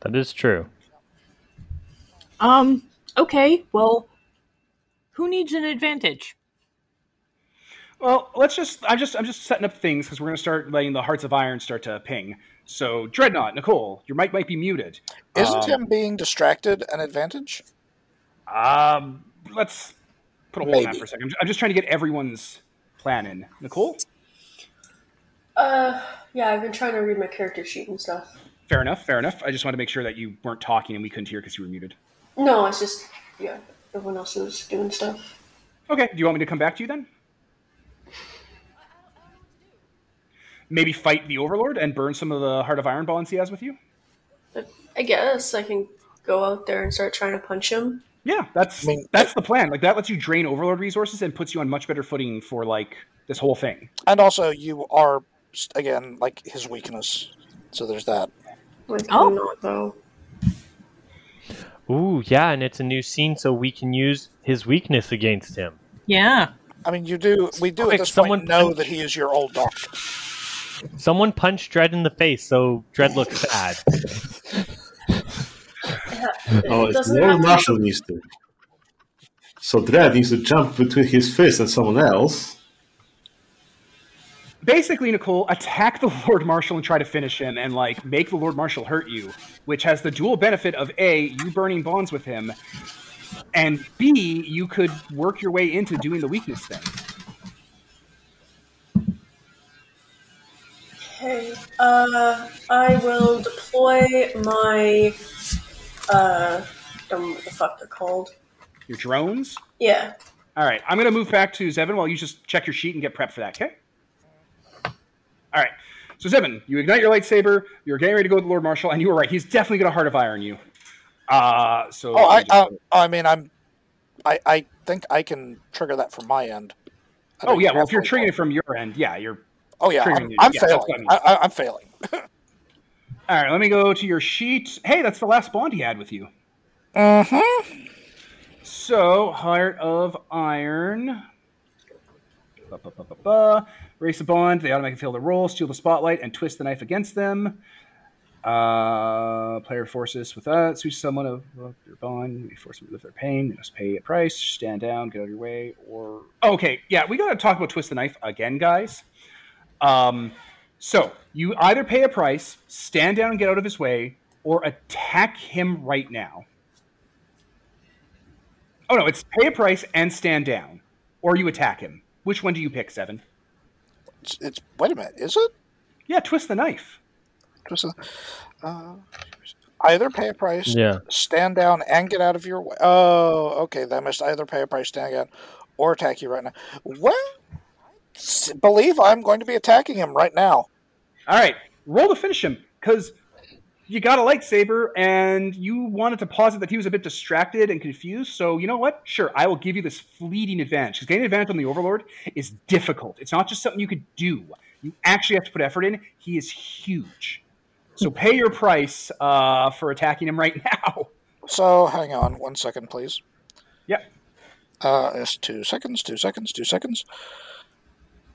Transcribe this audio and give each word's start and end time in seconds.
That 0.00 0.14
is 0.16 0.32
true. 0.32 0.66
Um. 2.40 2.82
Okay. 3.16 3.64
Well, 3.72 4.08
who 5.12 5.28
needs 5.28 5.52
an 5.52 5.64
advantage? 5.64 6.36
Well, 8.00 8.30
let's 8.36 8.54
just. 8.54 8.78
I'm 8.88 8.98
just. 8.98 9.16
I'm 9.16 9.24
just 9.24 9.42
setting 9.42 9.64
up 9.64 9.76
things 9.76 10.06
because 10.06 10.20
we're 10.20 10.28
going 10.28 10.36
to 10.36 10.40
start 10.40 10.70
letting 10.70 10.92
the 10.92 11.02
hearts 11.02 11.24
of 11.24 11.32
iron 11.32 11.58
start 11.58 11.82
to 11.84 12.00
ping. 12.00 12.36
So, 12.70 13.06
Dreadnought, 13.06 13.54
Nicole, 13.54 14.02
your 14.06 14.14
mic 14.14 14.30
might 14.34 14.46
be 14.46 14.54
muted. 14.54 15.00
Isn't 15.34 15.64
Um, 15.64 15.70
him 15.70 15.86
being 15.86 16.18
distracted 16.18 16.84
an 16.92 17.00
advantage? 17.00 17.62
Um, 18.46 19.24
let's 19.54 19.94
put 20.52 20.62
a 20.62 20.66
hold 20.66 20.76
on 20.76 20.82
that 20.82 20.96
for 20.96 21.04
a 21.04 21.08
second. 21.08 21.24
I'm 21.24 21.34
I'm 21.40 21.46
just 21.46 21.58
trying 21.58 21.70
to 21.70 21.74
get 21.80 21.86
everyone's 21.86 22.60
plan 22.98 23.24
in. 23.24 23.46
Nicole, 23.62 23.96
Uh, 25.56 25.98
yeah, 26.34 26.50
I've 26.50 26.60
been 26.60 26.70
trying 26.72 26.92
to 26.92 26.98
read 26.98 27.18
my 27.18 27.26
character 27.26 27.64
sheet 27.64 27.88
and 27.88 27.98
stuff. 27.98 28.36
fair 28.68 28.82
enough. 28.82 29.06
Fair 29.06 29.18
enough. 29.18 29.42
I 29.42 29.50
just 29.50 29.64
wanted 29.64 29.76
to 29.76 29.78
make 29.78 29.88
sure 29.88 30.02
that 30.04 30.16
you 30.16 30.36
weren't 30.44 30.60
talking 30.60 30.94
and 30.94 31.02
we 31.02 31.08
couldn't 31.08 31.28
hear 31.28 31.40
because 31.40 31.56
you 31.56 31.64
were 31.64 31.70
muted. 31.70 31.94
No, 32.36 32.66
it's 32.66 32.80
just 32.80 33.08
yeah, 33.38 33.56
everyone 33.94 34.18
else 34.18 34.36
is 34.36 34.68
doing 34.68 34.90
stuff. 34.90 35.40
Okay. 35.88 36.08
Do 36.12 36.18
you 36.18 36.26
want 36.26 36.34
me 36.38 36.44
to 36.44 36.46
come 36.50 36.58
back 36.58 36.76
to 36.76 36.82
you 36.82 36.86
then? 36.86 37.06
Maybe 40.70 40.92
fight 40.92 41.26
the 41.28 41.38
Overlord 41.38 41.78
and 41.78 41.94
burn 41.94 42.12
some 42.14 42.30
of 42.30 42.40
the 42.40 42.62
Heart 42.62 42.78
of 42.78 42.86
Iron 42.86 43.06
bonds 43.06 43.30
he 43.30 43.36
has 43.36 43.50
with 43.50 43.62
you. 43.62 43.76
I 44.96 45.02
guess 45.02 45.54
I 45.54 45.62
can 45.62 45.86
go 46.24 46.44
out 46.44 46.66
there 46.66 46.82
and 46.82 46.92
start 46.92 47.14
trying 47.14 47.32
to 47.32 47.38
punch 47.38 47.70
him. 47.72 48.02
Yeah, 48.24 48.46
that's 48.54 48.84
I 48.84 48.88
mean- 48.88 49.06
that's 49.12 49.32
the 49.32 49.40
plan. 49.42 49.70
Like 49.70 49.80
that 49.82 49.96
lets 49.96 50.10
you 50.10 50.16
drain 50.16 50.44
Overlord 50.44 50.80
resources 50.80 51.22
and 51.22 51.34
puts 51.34 51.54
you 51.54 51.60
on 51.60 51.68
much 51.68 51.86
better 51.88 52.02
footing 52.02 52.40
for 52.40 52.64
like 52.66 52.96
this 53.28 53.38
whole 53.38 53.54
thing. 53.54 53.88
And 54.06 54.20
also, 54.20 54.50
you 54.50 54.86
are, 54.88 55.22
again, 55.74 56.18
like 56.20 56.42
his 56.44 56.68
weakness. 56.68 57.30
So 57.70 57.86
there's 57.86 58.04
that. 58.06 58.30
Like 58.88 59.02
Oh. 59.10 59.28
Not 59.30 59.60
though. 59.62 59.94
Ooh, 61.90 62.22
yeah, 62.26 62.50
and 62.50 62.62
it's 62.62 62.80
a 62.80 62.84
new 62.84 63.00
scene, 63.00 63.34
so 63.36 63.52
we 63.52 63.70
can 63.70 63.94
use 63.94 64.28
his 64.42 64.66
weakness 64.66 65.10
against 65.12 65.56
him. 65.56 65.78
Yeah. 66.06 66.50
I 66.84 66.90
mean, 66.90 67.06
you 67.06 67.16
do. 67.16 67.50
We 67.60 67.70
do 67.70 67.84
Quick, 67.84 67.94
at 67.94 68.00
this 68.00 68.10
someone 68.10 68.40
point 68.40 68.48
know 68.48 68.64
punch- 68.66 68.76
that 68.78 68.86
he 68.86 69.00
is 69.00 69.16
your 69.16 69.30
old 69.30 69.54
doctor. 69.54 69.88
Someone 70.96 71.32
punched 71.32 71.72
Dread 71.72 71.92
in 71.92 72.02
the 72.02 72.10
face, 72.10 72.46
so 72.46 72.84
Dread 72.92 73.16
looks 73.16 73.40
sad. 73.40 73.76
oh, 76.68 76.86
it's 76.86 76.94
Doesn't 76.96 77.20
Lord 77.20 77.44
have 77.44 77.60
to- 77.64 77.78
to. 78.08 78.20
So 79.60 79.80
Dread 79.84 80.14
needs 80.14 80.30
to 80.30 80.38
jump 80.38 80.76
between 80.76 81.06
his 81.06 81.34
fist 81.34 81.60
and 81.60 81.68
someone 81.68 81.98
else. 81.98 82.56
Basically, 84.64 85.10
Nicole, 85.12 85.46
attack 85.48 86.00
the 86.00 86.12
Lord 86.28 86.44
Marshal 86.44 86.76
and 86.76 86.84
try 86.84 86.98
to 86.98 87.04
finish 87.04 87.40
him, 87.40 87.58
and 87.58 87.74
like 87.74 88.04
make 88.04 88.30
the 88.30 88.36
Lord 88.36 88.56
Marshal 88.56 88.84
hurt 88.84 89.08
you, 89.08 89.32
which 89.66 89.82
has 89.82 90.02
the 90.02 90.10
dual 90.10 90.36
benefit 90.36 90.74
of 90.74 90.90
a 90.98 91.26
you 91.26 91.50
burning 91.50 91.82
bonds 91.82 92.12
with 92.12 92.24
him, 92.24 92.52
and 93.54 93.84
b 93.98 94.42
you 94.46 94.66
could 94.66 94.90
work 95.12 95.40
your 95.42 95.50
way 95.52 95.72
into 95.72 95.96
doing 95.98 96.20
the 96.20 96.28
weakness 96.28 96.66
thing. 96.66 96.80
Okay. 101.20 101.52
Uh, 101.80 102.48
I 102.70 102.96
will 102.98 103.42
deploy 103.42 104.30
my. 104.36 105.12
Uh, 106.08 106.64
don't 107.08 107.22
know 107.22 107.30
what 107.30 107.44
the 107.44 107.50
fuck 107.50 107.78
they're 107.78 107.88
called. 107.88 108.30
Your 108.86 108.98
drones. 108.98 109.56
Yeah. 109.80 110.12
All 110.56 110.64
right, 110.64 110.80
I'm 110.88 110.96
gonna 110.96 111.10
move 111.10 111.30
back 111.30 111.52
to 111.54 111.68
Zevin 111.68 111.96
while 111.96 112.06
you 112.06 112.16
just 112.16 112.44
check 112.46 112.66
your 112.66 112.74
sheet 112.74 112.94
and 112.94 113.02
get 113.02 113.14
prepped 113.14 113.32
for 113.32 113.40
that. 113.40 113.60
Okay. 113.60 113.74
All 114.84 114.92
right. 115.62 115.70
So 116.18 116.28
Zevin, 116.28 116.62
you 116.66 116.78
ignite 116.78 117.00
your 117.00 117.10
lightsaber. 117.10 117.64
You're 117.84 117.98
getting 117.98 118.14
ready 118.14 118.24
to 118.24 118.28
go 118.28 118.36
with 118.36 118.44
the 118.44 118.48
Lord 118.48 118.62
Marshal, 118.62 118.92
and 118.92 119.00
you 119.00 119.08
were 119.08 119.14
right. 119.14 119.30
He's 119.30 119.44
definitely 119.44 119.78
gonna 119.78 119.90
heart 119.90 120.06
of 120.06 120.14
iron 120.14 120.40
you. 120.40 120.56
Uh, 121.28 121.90
so. 121.90 122.16
Oh, 122.16 122.28
I, 122.28 122.44
uh, 122.48 122.66
I 122.90 123.08
mean, 123.08 123.26
I'm, 123.26 123.50
I, 124.24 124.38
I 124.46 124.66
think 124.86 125.04
I 125.10 125.22
can 125.22 125.58
trigger 125.72 125.96
that 125.96 126.12
from 126.12 126.26
my 126.26 126.46
end. 126.46 126.74
I 127.40 127.46
oh 127.48 127.58
yeah. 127.58 127.72
Well, 127.72 127.84
if 127.84 127.92
you're 127.92 128.02
triggering 128.02 128.28
it 128.28 128.34
from 128.34 128.50
your 128.50 128.76
end, 128.76 128.96
yeah, 128.96 129.16
you're 129.16 129.40
oh 129.80 129.90
yeah, 129.90 130.04
I'm. 130.04 130.30
I'm 130.38 130.52
Yeah, 130.52 130.60
failing. 130.60 130.94
I 130.94 130.98
mean. 130.98 131.06
I, 131.08 131.16
I, 131.16 131.42
I'm 131.42 131.50
failing. 131.50 131.86
All 132.12 133.42
right, 133.42 133.50
let 133.50 133.60
me 133.60 133.68
go 133.68 133.92
to 133.92 134.06
your 134.06 134.20
sheet. 134.20 134.78
Hey, 134.84 135.02
that's 135.02 135.18
the 135.18 135.26
last 135.26 135.52
bond 135.52 135.74
he 135.74 135.80
had 135.80 135.98
with 135.98 136.12
you. 136.12 136.28
Mm-hmm. 136.94 137.86
So, 138.62 139.32
Heart 139.32 139.78
of 139.78 140.16
Iron. 140.30 141.22
Ba, 142.70 142.78
ba, 142.78 143.04
ba. 143.22 143.66
Race 143.98 144.20
a 144.20 144.24
bond. 144.24 144.60
They 144.60 144.72
automatically 144.72 145.00
fail 145.00 145.12
the 145.12 145.20
roll, 145.20 145.48
steal 145.48 145.66
the 145.66 145.74
spotlight, 145.74 146.20
and 146.22 146.32
twist 146.32 146.58
the 146.58 146.64
knife 146.64 146.82
against 146.82 147.14
them. 147.14 147.58
Uh, 148.44 149.60
player 149.60 149.84
forces 149.84 150.34
with 150.36 150.44
that. 150.44 150.78
Switch 150.78 150.96
someone 150.96 151.26
of 151.26 151.44
your 151.56 151.96
bond. 152.00 152.48
You 152.50 152.56
force 152.56 152.78
them 152.78 152.88
to 152.88 152.92
lift 152.92 153.02
their 153.02 153.12
pain. 153.12 153.48
They 153.48 153.56
must 153.56 153.74
pay 153.74 153.96
a 153.96 154.00
price. 154.00 154.36
Stand 154.36 154.80
down. 154.80 155.08
Get 155.08 155.20
out 155.20 155.24
of 155.24 155.30
your 155.30 155.38
way. 155.38 155.74
Or 155.88 156.22
okay, 156.42 156.80
yeah, 156.88 157.04
we 157.08 157.16
gotta 157.16 157.36
talk 157.36 157.56
about 157.56 157.70
twist 157.70 157.88
the 157.88 157.96
knife 157.96 158.16
again, 158.22 158.56
guys. 158.58 159.02
Um, 159.80 160.32
so 160.78 161.12
you 161.32 161.54
either 161.58 161.84
pay 161.84 162.02
a 162.02 162.08
price, 162.08 162.56
stand 162.68 163.16
down 163.16 163.30
and 163.30 163.38
get 163.38 163.48
out 163.48 163.58
of 163.58 163.64
his 163.64 163.78
way, 163.78 164.16
or 164.44 164.62
attack 164.64 165.36
him 165.36 165.84
right 165.84 166.10
now. 166.10 166.44
Oh 168.90 168.96
no, 168.96 169.06
it's 169.06 169.24
pay 169.38 169.48
a 169.48 169.52
price 169.52 169.84
and 169.94 170.12
stand 170.12 170.46
down, 170.46 170.80
or 171.22 171.36
you 171.36 171.46
attack 171.48 171.80
him. 171.80 172.02
Which 172.24 172.42
one 172.42 172.54
do 172.54 172.60
you 172.60 172.70
pick, 172.70 172.90
Zevin? 172.90 173.20
It's, 174.22 174.38
it's 174.40 174.58
wait 174.78 174.92
a 174.92 174.94
minute, 174.94 175.14
is 175.16 175.36
it? 175.36 175.54
Yeah, 176.06 176.20
twist 176.20 176.48
the 176.48 176.54
knife. 176.54 176.98
Just 177.68 177.84
a- 177.84 177.92
uh, 178.62 178.94
either 179.82 180.08
pay 180.10 180.28
a 180.28 180.34
price, 180.34 180.74
Yeah. 180.74 180.98
stand 181.10 181.56
down, 181.56 181.82
and 181.88 182.08
get 182.08 182.20
out 182.20 182.34
of 182.34 182.46
your 182.46 182.62
way. 182.62 182.76
Oh, 182.80 183.62
okay. 183.64 183.84
That 183.84 184.02
must 184.02 184.22
either 184.22 184.46
pay 184.46 184.62
a 184.62 184.66
price, 184.66 184.88
stand 184.88 185.12
down, 185.12 185.28
or 185.76 185.92
attack 185.92 186.22
you 186.22 186.30
right 186.30 186.42
now. 186.42 186.52
Well, 186.84 187.12
s- 187.14 187.37
believe 188.60 188.98
I'm 189.00 189.20
going 189.20 189.40
to 189.40 189.46
be 189.46 189.54
attacking 189.54 189.96
him 189.96 190.12
right 190.12 190.34
now. 190.34 190.66
All 191.26 191.38
right, 191.38 191.56
roll 191.86 192.08
to 192.08 192.16
finish 192.16 192.44
him 192.44 192.58
because 192.80 193.12
you 193.86 194.00
got 194.00 194.18
a 194.18 194.22
lightsaber 194.22 194.88
and 194.96 195.54
you 195.54 195.84
wanted 195.84 196.18
to 196.18 196.26
posit 196.26 196.60
that 196.60 196.70
he 196.70 196.76
was 196.76 196.86
a 196.86 196.90
bit 196.90 197.02
distracted 197.02 197.70
and 197.70 197.80
confused. 197.80 198.32
So 198.32 198.58
you 198.58 198.66
know 198.66 198.76
what? 198.76 199.00
Sure, 199.04 199.30
I 199.34 199.46
will 199.46 199.56
give 199.56 199.76
you 199.76 199.82
this 199.82 199.98
fleeting 199.98 200.60
advantage 200.60 200.96
because 200.96 201.06
getting 201.06 201.24
advantage 201.24 201.50
on 201.50 201.56
the 201.56 201.64
Overlord 201.64 202.04
is 202.34 202.50
difficult. 202.66 203.16
It's 203.18 203.32
not 203.32 203.48
just 203.48 203.62
something 203.62 203.80
you 203.80 203.88
could 203.88 204.04
do. 204.16 204.44
You 204.82 204.92
actually 205.04 205.36
have 205.36 205.44
to 205.44 205.50
put 205.50 205.62
effort 205.62 205.84
in. 205.84 206.00
He 206.18 206.36
is 206.36 206.50
huge. 206.50 207.42
So 207.96 208.10
pay 208.10 208.36
your 208.36 208.50
price 208.50 209.10
uh, 209.20 209.70
for 209.70 209.90
attacking 209.90 210.28
him 210.28 210.38
right 210.38 210.60
now. 210.86 211.08
So 211.48 211.86
hang 211.86 212.12
on 212.12 212.38
one 212.38 212.54
second, 212.54 212.90
please. 212.90 213.22
Yep. 213.86 214.04
Uh, 214.80 215.10
it's 215.14 215.36
two 215.36 215.64
seconds, 215.64 216.02
two 216.02 216.16
seconds, 216.16 216.52
two 216.52 216.64
seconds. 216.64 217.04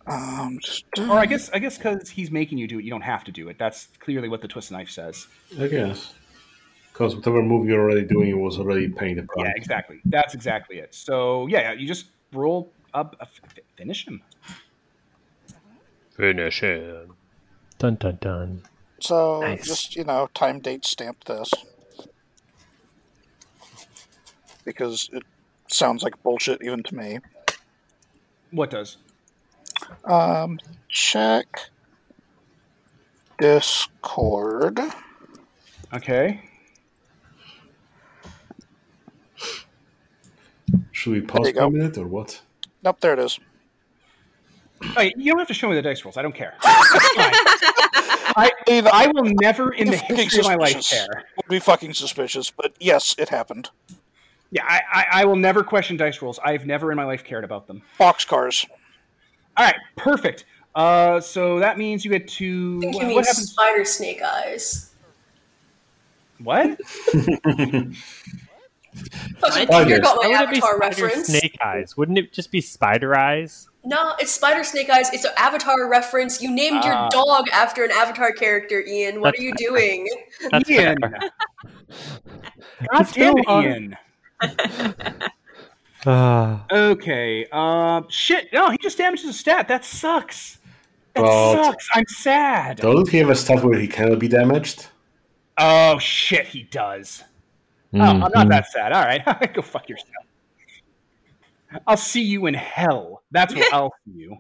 Um, 0.05 0.59
just, 0.61 0.83
Or 0.99 1.17
I 1.19 1.25
guess 1.25 1.49
I 1.51 1.59
guess 1.59 1.77
because 1.77 2.09
he's 2.09 2.29
making 2.29 2.57
you 2.57 2.67
do 2.67 2.79
it, 2.79 2.83
you 2.83 2.91
don't 2.91 3.01
have 3.01 3.23
to 3.25 3.31
do 3.31 3.47
it. 3.49 3.57
That's 3.57 3.87
clearly 3.99 4.27
what 4.27 4.41
the 4.41 4.47
twist 4.47 4.71
knife 4.71 4.89
says. 4.89 5.27
I 5.59 5.67
guess. 5.67 6.13
Because 6.91 7.15
whatever 7.15 7.41
move 7.41 7.67
you're 7.67 7.81
already 7.81 8.05
doing 8.05 8.29
it 8.29 8.37
was 8.37 8.59
already 8.59 8.87
paying 8.89 9.15
the 9.15 9.23
price. 9.23 9.45
Yeah, 9.47 9.53
exactly. 9.55 10.01
That's 10.05 10.33
exactly 10.33 10.77
it. 10.77 10.93
So 10.93 11.47
yeah, 11.47 11.71
you 11.73 11.87
just 11.87 12.07
roll 12.33 12.71
up, 12.93 13.15
uh, 13.19 13.25
f- 13.25 13.63
finish 13.77 14.05
him. 14.07 14.21
Finish 16.15 16.59
him. 16.61 17.15
Dun 17.79 17.95
dun 17.95 18.17
dun. 18.21 18.61
so 18.99 19.41
Nice. 19.41 19.65
just 19.65 19.95
you 19.95 20.03
know, 20.03 20.29
time 20.33 20.59
date 20.59 20.85
stamp 20.85 21.23
this 21.23 21.51
because 24.65 25.09
it 25.13 25.23
sounds 25.67 26.03
like 26.03 26.21
bullshit 26.23 26.61
even 26.63 26.83
to 26.83 26.95
me. 26.95 27.19
What 28.51 28.69
does? 28.69 28.97
Um, 30.05 30.59
check 30.89 31.69
Discord. 33.39 34.79
Okay. 35.93 36.41
Should 40.91 41.13
we 41.13 41.21
pause 41.21 41.51
for 41.51 41.59
a 41.63 41.69
minute 41.69 41.97
or 41.97 42.07
what? 42.07 42.41
Nope, 42.83 42.99
there 42.99 43.13
it 43.13 43.19
is. 43.19 43.39
Hey, 44.95 45.13
you 45.15 45.31
don't 45.31 45.39
have 45.39 45.47
to 45.47 45.53
show 45.53 45.69
me 45.69 45.75
the 45.75 45.81
dice 45.81 46.03
rolls. 46.03 46.17
I 46.17 46.21
don't 46.21 46.35
care. 46.35 46.55
I, 48.35 48.51
I 48.67 49.11
will 49.13 49.31
never 49.39 49.71
in 49.73 49.89
the 49.89 49.97
Fucking 49.97 50.15
history 50.15 50.39
of 50.39 50.45
my 50.45 50.55
life 50.55 50.71
suspicious. 50.73 51.07
care. 51.07 51.23
would 51.37 51.49
be 51.49 51.59
fucking 51.59 51.93
suspicious, 51.93 52.51
but 52.51 52.73
yes, 52.79 53.15
it 53.17 53.29
happened. 53.29 53.69
Yeah, 54.51 54.65
I, 54.65 54.81
I, 54.91 55.05
I 55.21 55.25
will 55.25 55.35
never 55.35 55.63
question 55.63 55.97
dice 55.97 56.21
rolls. 56.21 56.39
I've 56.43 56.65
never 56.65 56.91
in 56.91 56.97
my 56.97 57.05
life 57.05 57.23
cared 57.23 57.43
about 57.43 57.67
them. 57.67 57.81
Boxcars. 57.99 58.67
All 59.57 59.65
right, 59.65 59.75
perfect. 59.95 60.45
Uh, 60.75 61.19
so 61.19 61.59
that 61.59 61.77
means 61.77 62.03
you 62.03 62.09
get 62.11 62.27
to 62.27 62.77
I 62.79 62.81
think 62.81 62.93
you 62.93 62.97
what, 62.99 63.07
mean 63.07 63.15
what 63.15 63.25
happens? 63.25 63.51
spider 63.51 63.85
snake 63.85 64.21
eyes. 64.23 64.89
What? 66.39 66.79
Fucking 66.83 67.95
Spiders. 69.39 69.85
Peter 69.85 69.99
got 69.99 70.17
my 70.21 70.27
Why 70.29 70.39
would 70.41 70.49
it 70.49 70.51
be 70.51 70.57
Avatar 70.61 70.75
spider 70.77 71.03
reference. 71.05 71.27
snake 71.27 71.57
eyes? 71.63 71.97
Wouldn't 71.97 72.17
it 72.17 72.31
just 72.33 72.51
be 72.51 72.61
spider 72.61 73.17
eyes? 73.17 73.67
No, 73.85 74.13
it's 74.17 74.31
Spider 74.31 74.63
Snake 74.63 74.89
Eyes. 74.89 75.11
It's 75.11 75.25
an 75.25 75.33
Avatar 75.35 75.89
reference. 75.89 76.41
You 76.41 76.49
named 76.51 76.79
Ah. 76.83 76.87
your 76.87 77.09
dog 77.09 77.49
after 77.51 77.83
an 77.83 77.91
Avatar 77.91 78.31
character, 78.31 78.81
Ian. 78.81 79.19
What 79.19 79.37
are 79.37 79.41
you 79.41 79.53
doing? 79.55 80.07
That's 80.51 80.69
Ian. 80.69 80.95
fair. 81.01 81.19
God 82.93 83.07
damn 83.11 83.33
it, 83.37 83.49
Ian. 83.49 83.97
Ah. 86.05 86.65
Okay. 86.71 87.45
Uh, 87.51 88.01
shit. 88.09 88.51
No, 88.51 88.69
he 88.69 88.77
just 88.81 88.97
damages 88.97 89.29
a 89.29 89.33
stat. 89.33 89.67
That 89.67 89.85
sucks. 89.85 90.59
That 91.13 91.23
Well, 91.23 91.53
sucks. 91.63 91.87
I'm 91.93 92.05
sad. 92.07 92.77
Doesn't 92.77 93.09
he 93.09 93.17
have 93.19 93.29
a 93.29 93.35
stat 93.35 93.63
where 93.63 93.79
he 93.79 93.87
cannot 93.87 94.19
be 94.19 94.27
damaged? 94.27 94.87
Oh 95.57 95.99
shit, 95.99 96.47
he 96.47 96.63
does. 96.63 97.23
Oh, 97.93 97.97
Mm-hmm. 97.97 98.23
I'm 98.23 98.31
not 98.33 98.49
that 98.49 98.71
sad. 98.71 98.91
All 98.91 99.03
right, 99.03 99.53
go 99.53 99.61
fuck 99.61 99.87
yourself. 99.87 100.09
I'll 101.87 101.95
see 101.97 102.23
you 102.23 102.47
in 102.47 102.53
hell. 102.55 103.21
That's 103.31 103.53
what 103.53 103.71
I'll 103.73 103.93
see 104.05 104.19
you. 104.19 104.37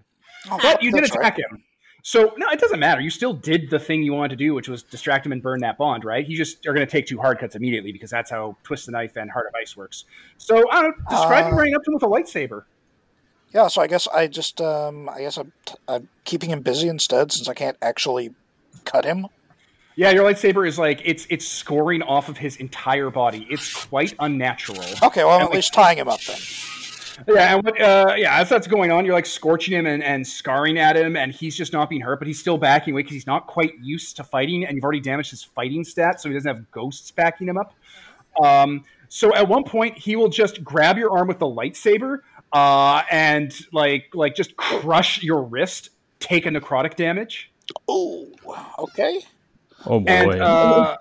Oh, 0.49 0.57
But 0.61 0.81
you 0.81 0.91
did 0.91 1.03
that's 1.03 1.15
attack 1.15 1.37
right. 1.37 1.45
him. 1.51 1.63
So 2.05 2.33
no, 2.37 2.49
it 2.49 2.59
doesn't 2.59 2.79
matter. 2.81 2.99
You 2.99 3.09
still 3.09 3.33
did 3.33 3.69
the 3.69 3.79
thing 3.79 4.03
you 4.03 4.13
wanted 4.13 4.29
to 4.31 4.35
do, 4.35 4.53
which 4.53 4.67
was 4.67 4.83
distract 4.83 5.25
him 5.25 5.31
and 5.31 5.41
burn 5.41 5.61
that 5.61 5.77
bond, 5.77 6.03
right? 6.03 6.27
You 6.27 6.35
just 6.35 6.65
are 6.67 6.73
going 6.73 6.85
to 6.85 6.91
take 6.91 7.07
two 7.07 7.17
hard 7.17 7.39
cuts 7.39 7.55
immediately 7.55 7.93
because 7.93 8.09
that's 8.09 8.29
how 8.29 8.57
twist 8.63 8.85
the 8.87 8.91
knife 8.91 9.15
and 9.15 9.31
heart 9.31 9.47
of 9.47 9.53
ice 9.55 9.77
works. 9.77 10.03
So 10.37 10.69
I 10.69 10.81
don't 10.81 10.97
know. 10.97 11.05
Describe 11.09 11.45
you 11.47 11.53
Uh, 11.53 11.55
running 11.55 11.75
up 11.75 11.83
to 11.85 11.89
him 11.91 11.93
with 11.95 12.03
a 12.03 12.07
lightsaber. 12.07 12.63
Yeah, 13.53 13.67
so 13.69 13.81
I 13.81 13.87
guess 13.87 14.07
I 14.09 14.27
just, 14.27 14.59
um, 14.59 15.07
I 15.07 15.19
guess 15.21 15.37
I'm, 15.37 15.53
t- 15.65 15.75
I'm 15.87 16.09
keeping 16.25 16.49
him 16.49 16.61
busy 16.61 16.89
instead 16.89 17.31
since 17.31 17.47
I 17.47 17.53
can't 17.53 17.77
actually 17.81 18.33
cut 18.83 19.05
him. 19.05 19.27
Yeah, 19.95 20.09
your 20.09 20.23
lightsaber 20.29 20.67
is 20.67 20.77
like 20.79 21.01
it's 21.05 21.25
it's 21.29 21.47
scoring 21.47 22.01
off 22.01 22.27
of 22.27 22.35
his 22.37 22.57
entire 22.57 23.11
body. 23.11 23.47
It's 23.49 23.85
quite 23.85 24.13
unnatural. 24.19 24.83
Okay, 25.03 25.23
well, 25.23 25.29
I'm 25.35 25.41
And 25.41 25.43
at 25.43 25.49
we- 25.51 25.57
least 25.57 25.73
tying 25.73 25.99
him 25.99 26.09
up 26.09 26.19
then. 26.21 26.39
Yeah, 27.27 27.55
and 27.55 27.63
what, 27.63 27.79
uh, 27.81 28.15
yeah, 28.17 28.39
as 28.39 28.49
that's 28.49 28.67
going 28.67 28.91
on, 28.91 29.05
you're 29.05 29.13
like 29.13 29.25
scorching 29.25 29.73
him 29.73 29.85
and, 29.85 30.03
and 30.03 30.25
scarring 30.25 30.77
at 30.77 30.95
him, 30.95 31.15
and 31.15 31.31
he's 31.31 31.55
just 31.55 31.73
not 31.73 31.89
being 31.89 32.01
hurt, 32.01 32.19
but 32.19 32.27
he's 32.27 32.39
still 32.39 32.57
backing 32.57 32.93
away 32.93 33.01
because 33.01 33.13
he's 33.13 33.27
not 33.27 33.47
quite 33.47 33.73
used 33.79 34.15
to 34.17 34.23
fighting, 34.23 34.65
and 34.65 34.75
you've 34.75 34.83
already 34.83 34.99
damaged 34.99 35.31
his 35.31 35.43
fighting 35.43 35.83
stats, 35.83 36.19
so 36.19 36.29
he 36.29 36.35
doesn't 36.35 36.55
have 36.55 36.71
ghosts 36.71 37.11
backing 37.11 37.47
him 37.47 37.57
up. 37.57 37.73
Um, 38.43 38.83
so 39.09 39.33
at 39.35 39.47
one 39.47 39.63
point, 39.63 39.97
he 39.97 40.15
will 40.15 40.29
just 40.29 40.63
grab 40.63 40.97
your 40.97 41.11
arm 41.17 41.27
with 41.27 41.39
the 41.39 41.45
lightsaber, 41.45 42.19
uh, 42.51 43.03
and 43.11 43.53
like 43.71 44.09
like 44.13 44.35
just 44.35 44.55
crush 44.57 45.21
your 45.23 45.43
wrist, 45.43 45.89
take 46.19 46.45
a 46.45 46.49
necrotic 46.49 46.95
damage, 46.95 47.51
Oh, 47.87 48.27
okay. 48.79 49.21
Oh 49.85 49.99
boy. 49.99 50.11
and 50.11 50.41
uh, 50.41 50.97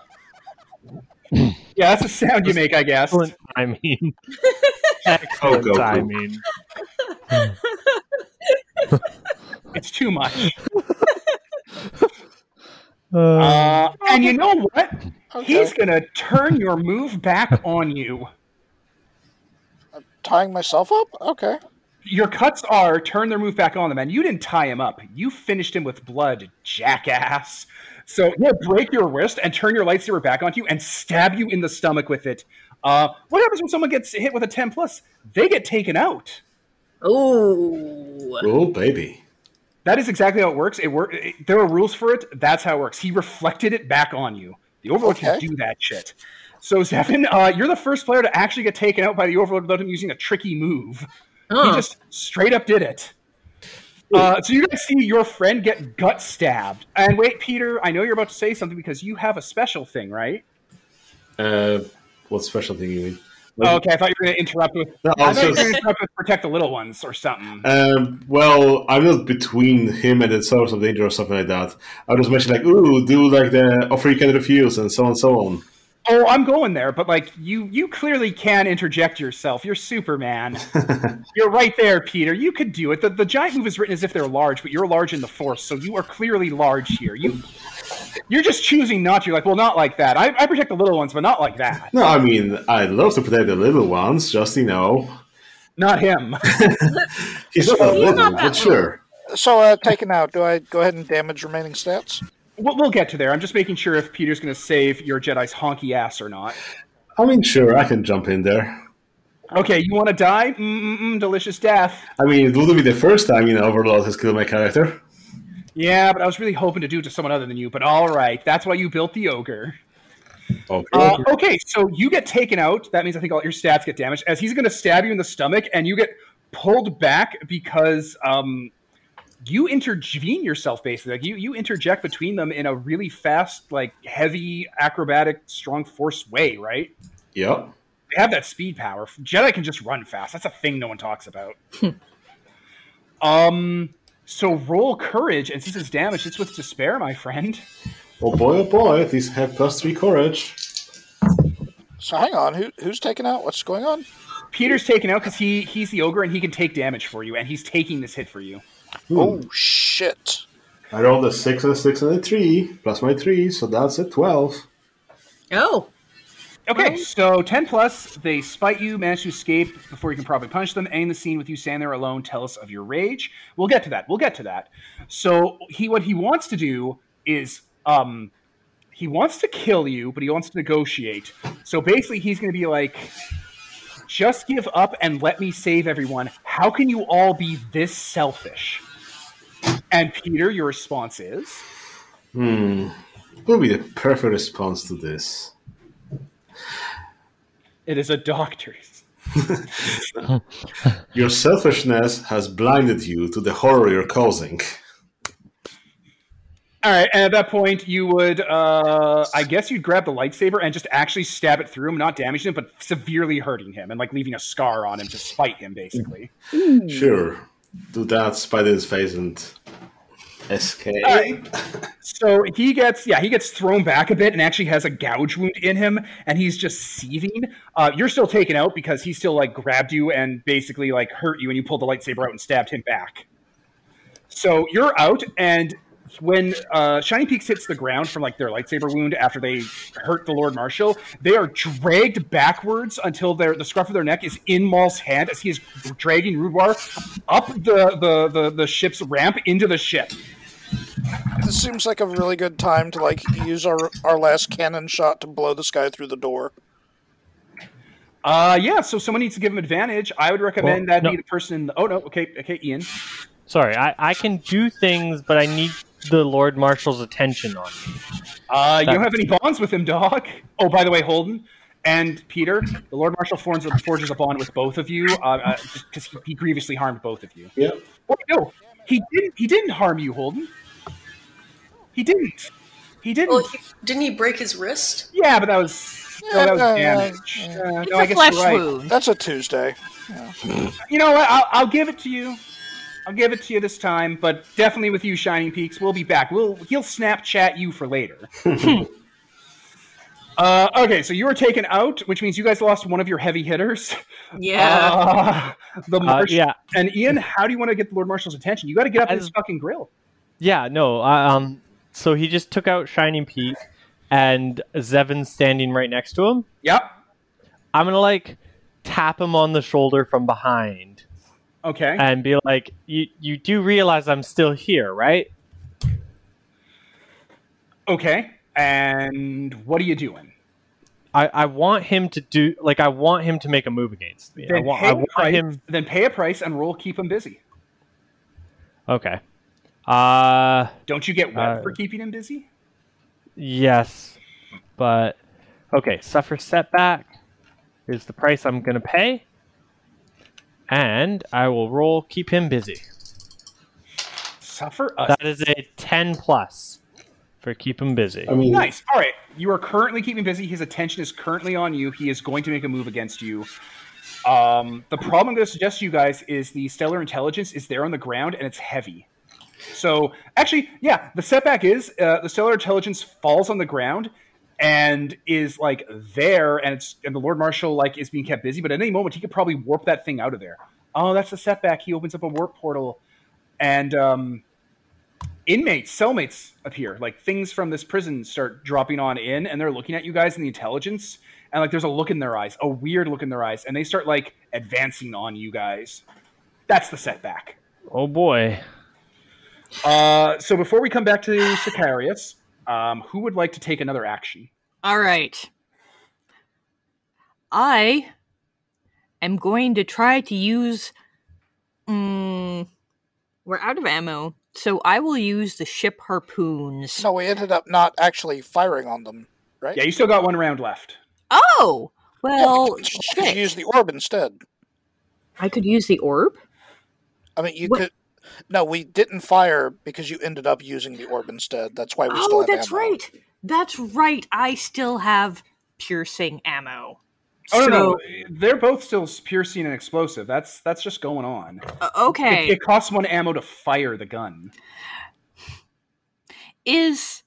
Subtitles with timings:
[1.31, 3.15] yeah, that's the sound you make, I guess.
[3.15, 4.15] I timing.
[5.07, 5.77] Excellent Goku.
[5.77, 6.39] timing.
[9.75, 10.55] It's too much.
[13.15, 14.91] Uh, Uh, and you know what?
[15.35, 15.45] Okay.
[15.45, 18.27] He's gonna turn your move back on you.
[19.93, 21.09] I'm tying myself up?
[21.21, 21.59] Okay.
[22.05, 24.99] Your cuts are turn their move back on them, and you didn't tie him up.
[25.15, 27.67] You finished him with blood, jackass.
[28.07, 31.49] So he'll break your wrist and turn your lightsaber back onto you and stab you
[31.49, 32.47] in the stomach with it.
[32.85, 35.03] Uh, what happens when someone gets hit with a 10 plus?
[35.35, 36.43] They get taken out.
[37.03, 38.41] Oh.
[38.45, 39.23] Oh, baby.
[39.85, 40.79] That is exactly how it works.
[40.79, 41.13] It work.
[41.13, 42.25] It, there are rules for it.
[42.41, 42.99] That's how it works.
[42.99, 44.55] He reflected it back on you.
[44.83, 45.47] The Overlord can Okay.
[45.47, 46.15] do that shit.
[46.61, 49.65] So, Zevin, uh, you're the first player to actually get taken out by the Overlord
[49.65, 51.05] without him using a tricky move.
[51.51, 53.13] He just straight up did it.
[54.15, 56.87] Uh, so you guys see your friend get gut stabbed.
[56.97, 59.85] And wait, Peter, I know you're about to say something because you have a special
[59.85, 60.45] thing, right?
[61.39, 61.81] Uh,
[62.33, 63.19] what special thing you mean?
[63.61, 64.89] Oh, okay, I thought you were going to interrupt with.
[65.05, 67.61] No, I thought you were going to interrupt with protect the little ones or something.
[67.65, 71.77] Um, well, I'm not between him and the source of danger or something like that.
[72.09, 75.03] I was just mentioned like, ooh, do like the offer you can refuse and so
[75.05, 75.63] on and so on.
[76.09, 79.65] Oh, I'm going there, but like you, you clearly can interject yourself.
[79.65, 80.59] You're Superman.
[81.37, 82.33] you're right there, Peter.
[82.33, 83.01] You could do it.
[83.01, 85.29] The, the giant move is written as if they're large, but you're large in the
[85.29, 87.15] Force, so you are clearly large here.
[87.15, 87.41] You,
[88.29, 89.27] you're just choosing not to.
[89.29, 90.17] You're like, well, not like that.
[90.17, 91.93] I, I protect the little ones, but not like that.
[91.93, 95.09] No, I mean, I'd love to protect the little ones, just, you know,
[95.77, 96.37] Not him.
[97.53, 99.03] he's not He's little, not but sure.
[99.35, 102.23] So, uh, taken out, do I go ahead and damage remaining stats?
[102.57, 103.33] we'll, we'll get to there.
[103.33, 106.55] I'm just making sure if Peter's going to save your Jedi's honky ass or not.
[107.19, 108.79] I mean, sure, I can jump in there.
[109.55, 110.53] Okay, you want to die?
[110.53, 112.03] Mm-mm-mm, delicious death.
[112.19, 115.01] I mean, it wouldn't be the first time, you know, Overlord has killed my character.
[115.75, 117.71] Yeah, but I was really hoping to do it to someone other than you.
[117.71, 119.75] But all right, that's why you built the ogre.
[120.69, 120.87] Okay.
[120.93, 122.91] Uh, okay, so you get taken out.
[122.93, 124.25] That means I think all your stats get damaged.
[124.27, 126.11] As he's going to stab you in the stomach, and you get
[126.51, 128.71] pulled back because um,
[129.47, 130.83] you intervene yourself.
[130.83, 135.85] Basically, like you you interject between them in a really fast, like heavy, acrobatic, strong
[135.85, 136.57] force way.
[136.57, 136.95] Right?
[137.35, 137.69] yep.
[138.15, 139.07] They have that speed power.
[139.23, 140.35] Jedi can just run fast.
[140.35, 141.55] That's a thing no one talks about.
[143.23, 143.95] um.
[144.25, 147.61] So roll courage, and since it's damaged, it's with despair, my friend.
[148.21, 150.55] Oh boy, oh boy, these have plus three courage.
[151.99, 152.55] So, hang on.
[152.55, 153.45] Who, who's taken out?
[153.45, 154.05] What's going on?
[154.51, 157.37] Peter's taken out because he he's the ogre and he can take damage for you,
[157.37, 158.61] and he's taking this hit for you.
[159.09, 159.19] Hmm.
[159.19, 160.47] Oh, shit.
[160.93, 163.99] I rolled a six and a six and a three, plus my three, so that's
[163.99, 164.67] a 12.
[165.53, 165.89] Oh.
[166.69, 170.75] Okay, so ten plus, they spite you, manage to escape before you can probably punish
[170.75, 170.87] them.
[170.93, 172.23] Ending the scene with you standing there alone.
[172.23, 173.33] Tell us of your rage.
[173.57, 174.09] We'll get to that.
[174.09, 174.69] We'll get to that.
[175.09, 178.31] So he, what he wants to do is, um,
[178.93, 181.33] he wants to kill you, but he wants to negotiate.
[181.65, 182.97] So basically, he's going to be like,
[184.07, 186.31] just give up and let me save everyone.
[186.45, 188.81] How can you all be this selfish?
[189.91, 191.51] And Peter, your response is.
[192.33, 192.89] Hmm.
[193.47, 195.52] What would be the perfect response to this?
[197.87, 199.05] It is a doctor's.
[201.15, 204.61] Your selfishness has blinded you to the horror you're causing.
[206.85, 210.59] All right, and at that point, you would, uh, I guess, you'd grab the lightsaber
[210.61, 214.01] and just actually stab it through him, not damaging him, but severely hurting him and
[214.01, 216.29] like leaving a scar on him to spite him, basically.
[216.89, 217.39] Sure.
[217.93, 219.39] Do that, spite in his face, and
[220.51, 221.49] escape.
[222.01, 225.37] So he gets, yeah, he gets thrown back a bit and actually has a gouge
[225.37, 227.45] wound in him, and he's just seething.
[227.77, 231.41] Uh, you're still taken out because he still like grabbed you and basically like hurt
[231.41, 233.27] you, and you pulled the lightsaber out and stabbed him back.
[234.29, 235.75] So you're out, and
[236.21, 239.63] when uh, Shiny Peaks hits the ground from like their lightsaber wound after they
[239.97, 244.25] hurt the Lord Marshal, they are dragged backwards until their the scruff of their neck
[244.25, 245.61] is in Maul's hand as he is
[245.97, 246.75] dragging Rudwar
[247.29, 250.13] up the, the, the, the ship's ramp into the ship.
[251.45, 255.21] This seems like a really good time to like use our our last cannon shot
[255.21, 256.53] to blow this guy through the door.
[258.25, 260.13] Uh, yeah, so someone needs to give him advantage.
[260.17, 261.11] I would recommend Well, that no.
[261.11, 261.75] be the person in the.
[261.77, 262.83] Oh, no, okay, okay, Ian.
[263.47, 265.73] Sorry, I, I can do things, but I need
[266.11, 267.95] the Lord Marshal's attention on me.
[268.51, 270.27] Uh, you don't have any bonds with him, dog.
[270.59, 271.45] Oh, by the way, Holden
[271.85, 275.57] and Peter, the Lord Marshal forges, forges a bond with both of you uh,
[275.91, 277.51] because he, he grievously harmed both of you.
[277.57, 277.75] Yep.
[278.09, 278.53] Wait, no,
[278.87, 279.35] he didn't.
[279.37, 280.49] He didn't harm you, Holden.
[281.93, 282.51] He didn't.
[283.03, 283.31] He didn't.
[283.35, 285.11] Well, he, didn't he break his wrist?
[285.13, 287.41] yeah, but that was no, that was Yeah, yeah, damage.
[287.49, 287.59] yeah.
[287.61, 288.55] Uh, no, I a guess flesh you're right.
[288.55, 288.91] wound.
[288.91, 289.75] That's a Tuesday.
[290.89, 291.29] You know what?
[291.29, 292.37] I'll, I'll give it to you.
[293.07, 295.81] I'll give it to you this time, but definitely with you, Shining Peaks.
[295.81, 296.31] We'll be back.
[296.31, 298.19] We'll he'll Snapchat you for later.
[300.39, 303.19] Uh, okay, so you were taken out, which means you guys lost one of your
[303.19, 303.95] heavy hitters.
[304.39, 304.91] Yeah.
[304.91, 305.53] Uh,
[305.89, 308.35] the Uh, Marsh- yeah, And Ian, how do you want to get the Lord Marshal's
[308.35, 308.67] attention?
[308.71, 309.91] You got to get up in As- his fucking grill.
[310.39, 311.03] yeah, no.
[311.03, 311.05] uh,
[311.37, 311.61] Um,
[311.93, 313.57] so he just took out Shining Peak,
[314.11, 316.47] and Zevin's standing right next to him.
[316.63, 316.83] Yep.
[317.75, 318.39] I'm gonna like
[318.85, 321.05] tap him on the shoulder from behind
[321.65, 321.97] Okay.
[321.99, 325.31] and be like, "You you do realize I'm still here, right?"
[327.89, 328.31] Okay.
[328.55, 330.33] And what are you doing?
[331.15, 334.37] I, I want him to do like I want him to make a move against
[334.37, 334.45] me.
[334.45, 335.61] I Then want, pay I want price- him.
[335.67, 337.41] Then pay a price and roll keep him busy.
[338.89, 339.21] Okay.
[339.87, 342.47] Uh, Don't you get web Uh, for keeping him busy?
[343.35, 344.17] yes,
[344.77, 345.17] but
[345.73, 345.99] okay.
[346.01, 347.19] Suffer setback
[347.89, 349.25] is the price I'm gonna pay,
[350.69, 352.81] and I will roll keep him busy.
[354.41, 356.81] Suffer a That is a ten plus
[357.41, 358.29] for keep him busy.
[358.29, 358.83] I mean, Nice.
[358.95, 359.15] All right.
[359.37, 360.47] You are currently keeping busy.
[360.47, 361.91] His attention is currently on you.
[361.91, 363.45] He is going to make a move against you.
[364.25, 367.67] Um, the problem I'm going to suggest to you guys is the stellar intelligence is
[367.67, 369.09] there on the ground and it's heavy.
[369.75, 374.11] So actually, yeah, the setback is uh, the stellar intelligence falls on the ground
[374.63, 378.61] and is like there, and it's and the Lord Marshal like is being kept busy.
[378.63, 380.57] But at any moment, he could probably warp that thing out of there.
[380.95, 381.83] Oh, that's the setback.
[381.83, 383.01] He opens up a warp portal,
[383.59, 384.43] and um,
[385.47, 386.97] inmates, cellmates appear.
[387.01, 390.37] Like things from this prison start dropping on in, and they're looking at you guys
[390.37, 391.19] in the intelligence,
[391.53, 393.75] and like there's a look in their eyes, a weird look in their eyes, and
[393.77, 396.03] they start like advancing on you guys.
[396.69, 397.57] That's the setback.
[397.91, 398.61] oh boy.
[399.85, 402.35] Uh, so before we come back to Sicarius,
[402.67, 404.49] um, who would like to take another action?
[404.85, 405.49] All right.
[407.51, 408.09] I
[409.21, 410.93] am going to try to use.
[411.89, 412.67] Mm,
[413.45, 417.03] we're out of ammo, so I will use the ship harpoons.
[417.03, 419.27] No, we ended up not actually firing on them,
[419.61, 419.77] right?
[419.77, 420.97] Yeah, you still got one round left.
[421.31, 421.91] Oh,
[422.23, 424.39] well, but you could use the orb instead.
[425.39, 426.35] I could use the orb.
[427.37, 427.91] I mean, you What- could.
[428.49, 431.75] No, we didn't fire because you ended up using the orb instead.
[431.77, 432.79] That's why we still Oh, have that's ammo.
[432.81, 433.11] right.
[433.43, 434.27] That's right.
[434.33, 435.43] I still have
[435.79, 437.01] piercing ammo.
[437.53, 437.99] Oh so, no, no,
[438.31, 440.27] they're both still piercing and explosive.
[440.27, 441.61] That's that's just going on.
[441.81, 442.47] uh, It, okay.
[442.49, 444.53] it costs one ammo to fire the gun.
[446.65, 447.23] is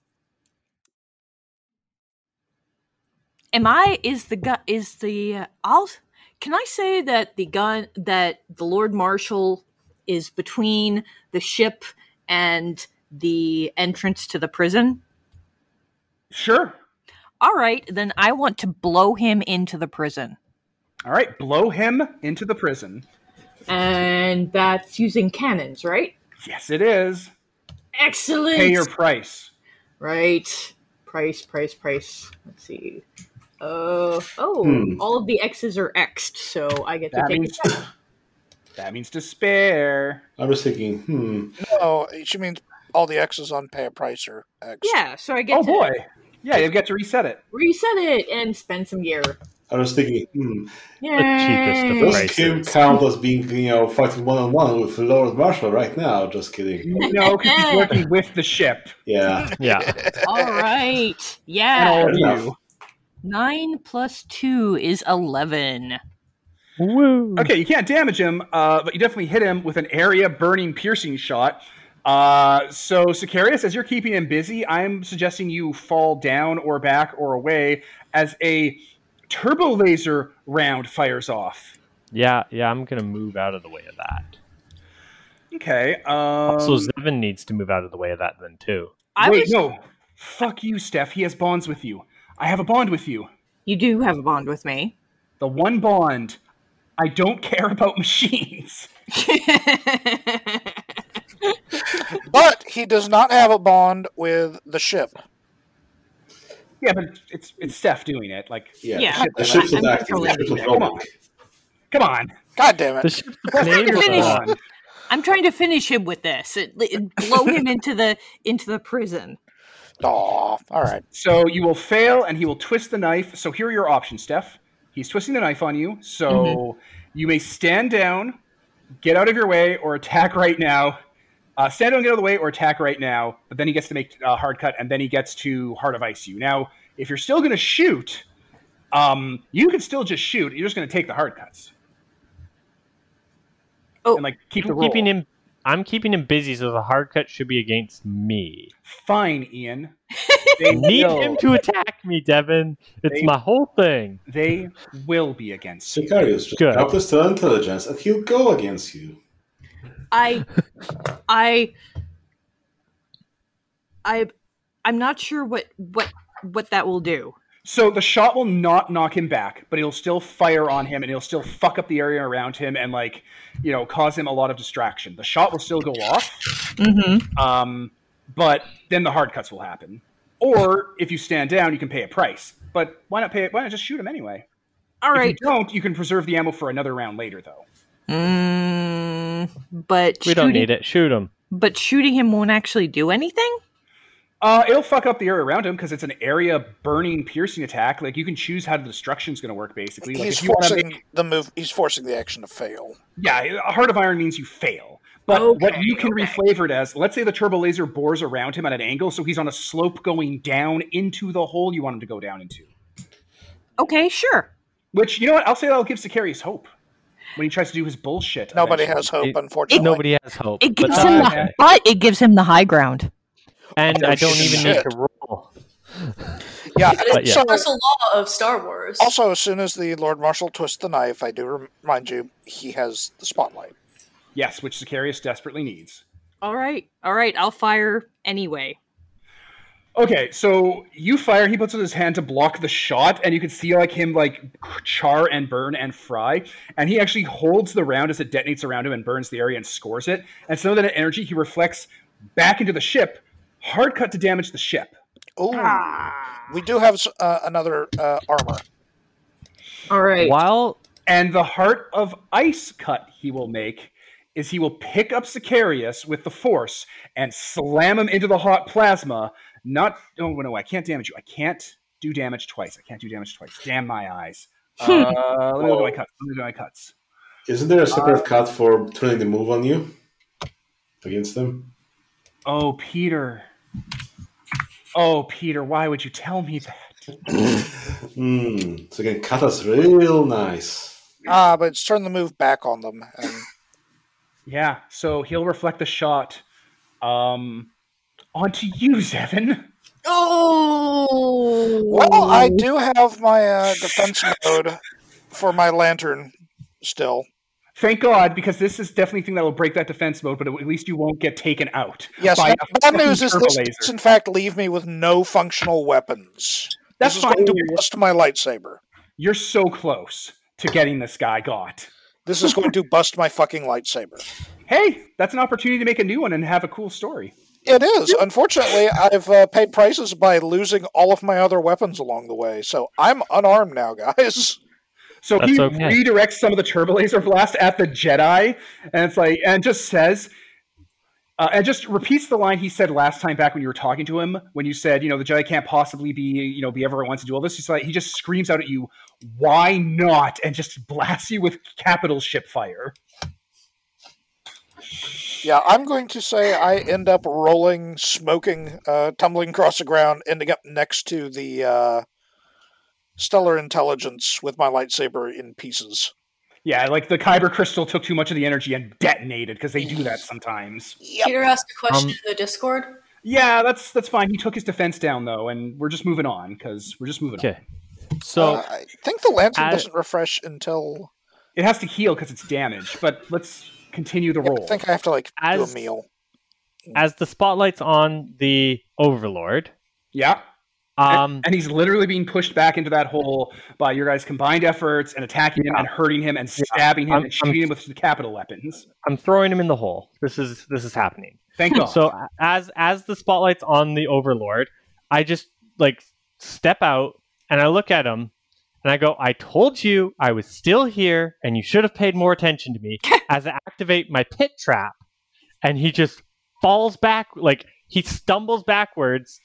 [3.54, 5.90] am i is the gun is the uh, i'll
[6.40, 9.66] can i say that the gun that the lord marshal
[10.08, 11.84] is between the ship
[12.28, 15.02] and the entrance to the prison
[16.32, 16.74] Sure.
[17.40, 20.38] all right then i want to blow him into the prison
[21.06, 23.04] All right, blow him into the prison.
[23.68, 26.16] and that's using cannons right
[26.48, 27.32] Yes, it is.
[28.00, 29.52] excellent Pay your price.
[30.00, 30.74] right
[31.06, 33.02] price price price let's see
[33.62, 35.00] uh, oh Hmm.
[35.00, 37.80] all of the x's are xed so i get to That take means a check.
[38.78, 40.24] That means despair.
[40.38, 42.60] I was thinking, hmm, No, she means
[42.94, 44.80] all the X's on pay a price are X.
[44.94, 45.92] Yeah, so I get Oh to boy.
[46.44, 47.44] Yeah, you get to reset it.
[47.52, 49.24] reset it and spend some gear.
[49.72, 50.66] I was thinking, hmm,
[51.02, 51.08] The
[51.48, 52.00] cheapest of Yay.
[52.02, 52.36] does prices.
[52.36, 56.28] Kim count as being, you know, fighting one on one with Lord Marshal right now?
[56.28, 56.94] Just kidding.
[57.14, 59.50] No, because he's working with the ship Yeah.
[59.60, 59.80] Yeah.
[60.28, 61.16] All right.
[61.18, 61.90] and Yeah.
[61.90, 62.44] all of Fair enough.
[62.46, 62.56] you.
[63.24, 65.98] Nine plus two is eleven.
[66.80, 67.36] Woo.
[67.40, 70.74] Okay, you can't damage him, uh, but you definitely hit him with an area burning
[70.74, 71.62] piercing shot.
[72.04, 77.16] Uh, so, Sicarius, as you're keeping him busy, I'm suggesting you fall down or back
[77.18, 78.78] or away as a
[79.30, 81.78] turbo laser round fires off.
[82.12, 84.38] Yeah, yeah, I'm gonna move out of the way of that.
[85.56, 85.96] Okay.
[86.04, 88.90] Um, So Zevin needs to move out of the way of that then too.
[89.16, 89.52] I wait, was.
[89.52, 89.80] no.
[90.16, 91.12] Fuck you, Steph.
[91.12, 92.04] He has bonds with you.
[92.38, 93.28] I have a bond with you.
[93.66, 94.98] You do have a bond with me.
[95.40, 96.38] The one bond.
[96.98, 98.88] I don't care about machines.
[102.32, 105.12] But he does not have a bond with the ship.
[106.82, 108.50] Yeah, but it's it's Steph doing it.
[108.50, 109.00] Like, Yeah.
[109.00, 110.08] Yeah, The ship's I'm not active.
[110.22, 110.66] The controlling ship was it.
[110.66, 111.06] come on, rolling.
[111.92, 112.34] come on.
[112.58, 113.12] God damn The it!
[113.14, 114.26] ship's trying name to finish.
[114.26, 114.50] on.
[114.50, 114.56] on.
[115.12, 116.58] I'm trying to finish him with this.
[116.58, 119.38] It, it- blow him into the into the prison.
[120.04, 121.04] Aw, all right.
[121.12, 123.36] So you will fail, and he will twist the knife.
[123.36, 124.58] So here are your options, Steph.
[124.96, 126.80] He's twisting the knife on you, so Mm-hmm.
[127.14, 128.40] you may stand down,
[129.02, 131.00] get out of your way, or attack right now.
[131.58, 133.38] Uh, stand down, get out of the way, or attack right now.
[133.50, 135.96] But then he gets to make a hard cut, and then he gets to heart
[135.96, 136.40] of ice you.
[136.40, 138.24] Now, if you're still going to shoot,
[138.94, 140.54] um, you can still just shoot.
[140.54, 141.72] You're just going to take the hard cuts.
[144.08, 144.16] Oh.
[144.16, 144.84] and like keep the roll.
[144.88, 145.26] keeping him
[145.66, 148.70] I'm keeping him busy, so the hard cut should be against me.
[149.08, 149.90] Fine, Ian.
[150.58, 152.78] They need will, him to attack me, Devin.
[153.04, 154.20] It's They- my whole thing.
[154.26, 154.70] They
[155.06, 156.04] will be against you.
[156.04, 156.74] Sicarius, just Good.
[156.74, 159.18] drop this to intelligence and he'll go against you.
[160.14, 160.46] I,
[161.28, 161.74] I,
[164.06, 164.28] I,
[164.86, 166.10] I'm not sure what what
[166.44, 167.34] what that will do.
[167.68, 171.10] So the shot will not knock him back, but it'll still fire on him and
[171.10, 173.24] it'll still fuck up the area around him and like,
[173.64, 175.16] you know, cause him a lot of distraction.
[175.16, 176.30] The shot will still go off,
[176.78, 177.38] Mm-hmm.
[177.40, 177.90] um,
[178.36, 180.00] but then the hard cuts will happen.
[180.40, 182.54] Or if you stand down, you can pay a price.
[182.72, 183.54] But why not pay it?
[183.54, 184.46] Why not just shoot him anyway?
[185.02, 185.30] All If right.
[185.40, 187.66] you don't, you can preserve the ammo for another round later, though.
[188.14, 190.86] Mm, but We don't need it.
[190.86, 191.32] Shoot him.
[191.52, 193.58] But shooting him won't actually do anything.
[194.46, 198.04] Uh, it'll fuck up the area around him because it's an area burning, piercing attack.
[198.04, 199.74] Like you can choose how the destruction's going to work.
[199.74, 201.52] Basically, like he's if you forcing make the move.
[201.56, 202.96] He's forcing the action to fail.
[203.18, 205.02] Yeah, a heart of iron means you fail.
[205.26, 206.26] But what you can okay.
[206.26, 209.24] reflavor it as, let's say the turbo laser bores around him at an angle, so
[209.24, 212.42] he's on a slope going down into the hole you want him to go down
[212.42, 212.62] into.
[213.80, 214.52] Okay, sure.
[214.92, 216.68] Which, you know what, I'll say that'll give Sicarius hope
[217.38, 218.54] when he tries to do his bullshit.
[218.54, 218.98] Nobody eventually.
[218.98, 219.84] has hope, It- unfortunately.
[219.84, 220.64] Nobody has hope.
[220.64, 223.12] It gives that's him uh, the, but it gives him the high ground.
[223.78, 224.90] And Oh, I don't even need shit.
[224.90, 225.52] to roll.
[226.78, 226.92] Yeah.
[227.14, 227.34] But yeah.
[227.34, 229.00] So Universal law of Star Wars.
[229.00, 232.74] also, as soon as the Lord Marshal twists the knife, I do remind you he
[232.74, 233.74] has the spotlight.
[234.34, 236.04] Yes, which Sicarius desperately needs.
[236.42, 237.34] All right, all right.
[237.38, 238.78] I'll fire anyway.
[239.98, 243.40] Okay, so you fire, he puts out his hand to block the shot, and you
[243.40, 244.44] can see like him like
[244.84, 246.44] char and burn and fry.
[246.76, 249.56] And he actually holds the round as it detonates around him and burns the area
[249.56, 250.26] and scores it.
[250.50, 251.88] And some of that energy he reflects
[252.36, 253.20] back into the ship,
[253.66, 254.96] hard cut to damage the ship.
[255.40, 255.60] Ooh.
[256.54, 258.60] We do have uh, another uh, armor.
[259.90, 260.30] All right.
[260.30, 260.78] While
[261.08, 263.92] And the heart of ice cut he will make
[264.36, 266.86] is he will pick up Sicarius with the force
[267.16, 269.32] and slam him into the hot plasma.
[269.64, 271.16] Not oh no, I can't damage you.
[271.18, 272.78] I can't do damage twice.
[272.78, 273.58] I can't do damage twice.
[273.64, 274.48] Damn my eyes.
[274.78, 276.12] Uh, let me look at my cuts.
[276.20, 276.96] Let me look at my cuts.
[277.48, 279.90] Isn't there a separate cut for turning the move on you
[281.06, 281.72] against them?
[282.46, 283.44] Oh, Peter.
[284.96, 286.76] Oh, Peter, why would you tell me that?
[288.16, 288.78] Hmm.
[288.92, 291.02] So you can cut us real nice.
[291.28, 293.04] Ah, but it's turn the move back on them.
[293.18, 293.32] And
[294.46, 296.42] Yeah, so he'll reflect the shot
[297.02, 297.72] um,
[298.34, 299.66] onto you, Zevin.
[300.06, 301.82] Oh.
[301.84, 304.78] well, I do have my uh, defense mode
[305.30, 306.32] for my lantern
[306.84, 307.26] still.
[307.78, 310.48] Thank God, because this is definitely a thing that will break that defense mode, but
[310.48, 312.08] at least you won't get taken out.
[312.22, 313.72] Yes, by bad, news is this laser.
[313.80, 316.70] does in fact leave me with no functional weapons.
[317.00, 317.34] That's this is fine.
[317.34, 318.78] going to bust my lightsaber.
[319.18, 321.90] You're so close to getting this guy got.
[322.26, 324.24] This is going to bust my fucking lightsaber.
[324.68, 327.34] Hey, that's an opportunity to make a new one and have a cool story.
[327.64, 328.12] It is.
[328.12, 332.62] Unfortunately, I've uh, paid prices by losing all of my other weapons along the way,
[332.62, 334.60] so I'm unarmed now, guys.
[335.26, 335.78] So That's he okay.
[335.80, 338.56] redirects some of the turbo laser blast at the Jedi,
[338.94, 340.30] and it's like, and just says,
[341.40, 344.06] uh, and just repeats the line he said last time back when you were talking
[344.06, 346.86] to him, when you said, you know, the Jedi can't possibly be, you know, be
[346.86, 347.56] everyone wants to do all this.
[347.56, 348.88] He's like, he just screams out at you,
[349.40, 352.94] "Why not?" and just blasts you with capital ship fire.
[355.42, 360.22] Yeah, I'm going to say I end up rolling, smoking, uh, tumbling across the ground,
[360.28, 362.02] ending up next to the uh,
[363.16, 366.14] stellar intelligence with my lightsaber in pieces.
[366.64, 369.86] Yeah, like the Kyber crystal took too much of the energy and detonated because they
[369.86, 370.96] do that sometimes.
[371.00, 371.28] Yep.
[371.28, 372.84] Peter asked a question Um, in the Discord.
[373.24, 374.30] Yeah, that's that's fine.
[374.32, 377.40] He took his defense down though, and we're just moving on because we're just moving
[377.40, 377.46] on.
[377.46, 377.60] okay,
[378.24, 381.12] so Uh, I think the lantern I- doesn't refresh until.
[381.56, 384.64] It has to heal because it's damaged, but let's continue the Yeah, roll.
[384.64, 386.06] I think I have to like do a meal.
[386.96, 389.72] as the spotlight's on the Overlord,
[390.12, 390.42] yeah,
[390.98, 395.14] um, and he's literally being pushed back into that hole by your guys' combined efforts
[395.14, 397.94] and attacking him and hurting him and stabbing him I'm- and shooting him with the
[397.94, 398.88] capital weapons.
[399.08, 400.12] I'm throwing him in the hole.
[400.22, 401.38] This is this is happening.
[401.58, 401.86] Thank God.
[401.86, 404.70] So as as the spotlight's on the Overlord,
[405.12, 406.04] I just like
[406.40, 407.14] step out
[407.50, 408.32] and I look at him
[408.84, 412.16] and I go, "I told you I was still here, and you should have paid
[412.16, 413.00] more attention to me."
[413.30, 414.94] as I activate my pit trap,
[415.64, 416.22] and he just
[416.62, 419.40] falls back, like he stumbles backwards,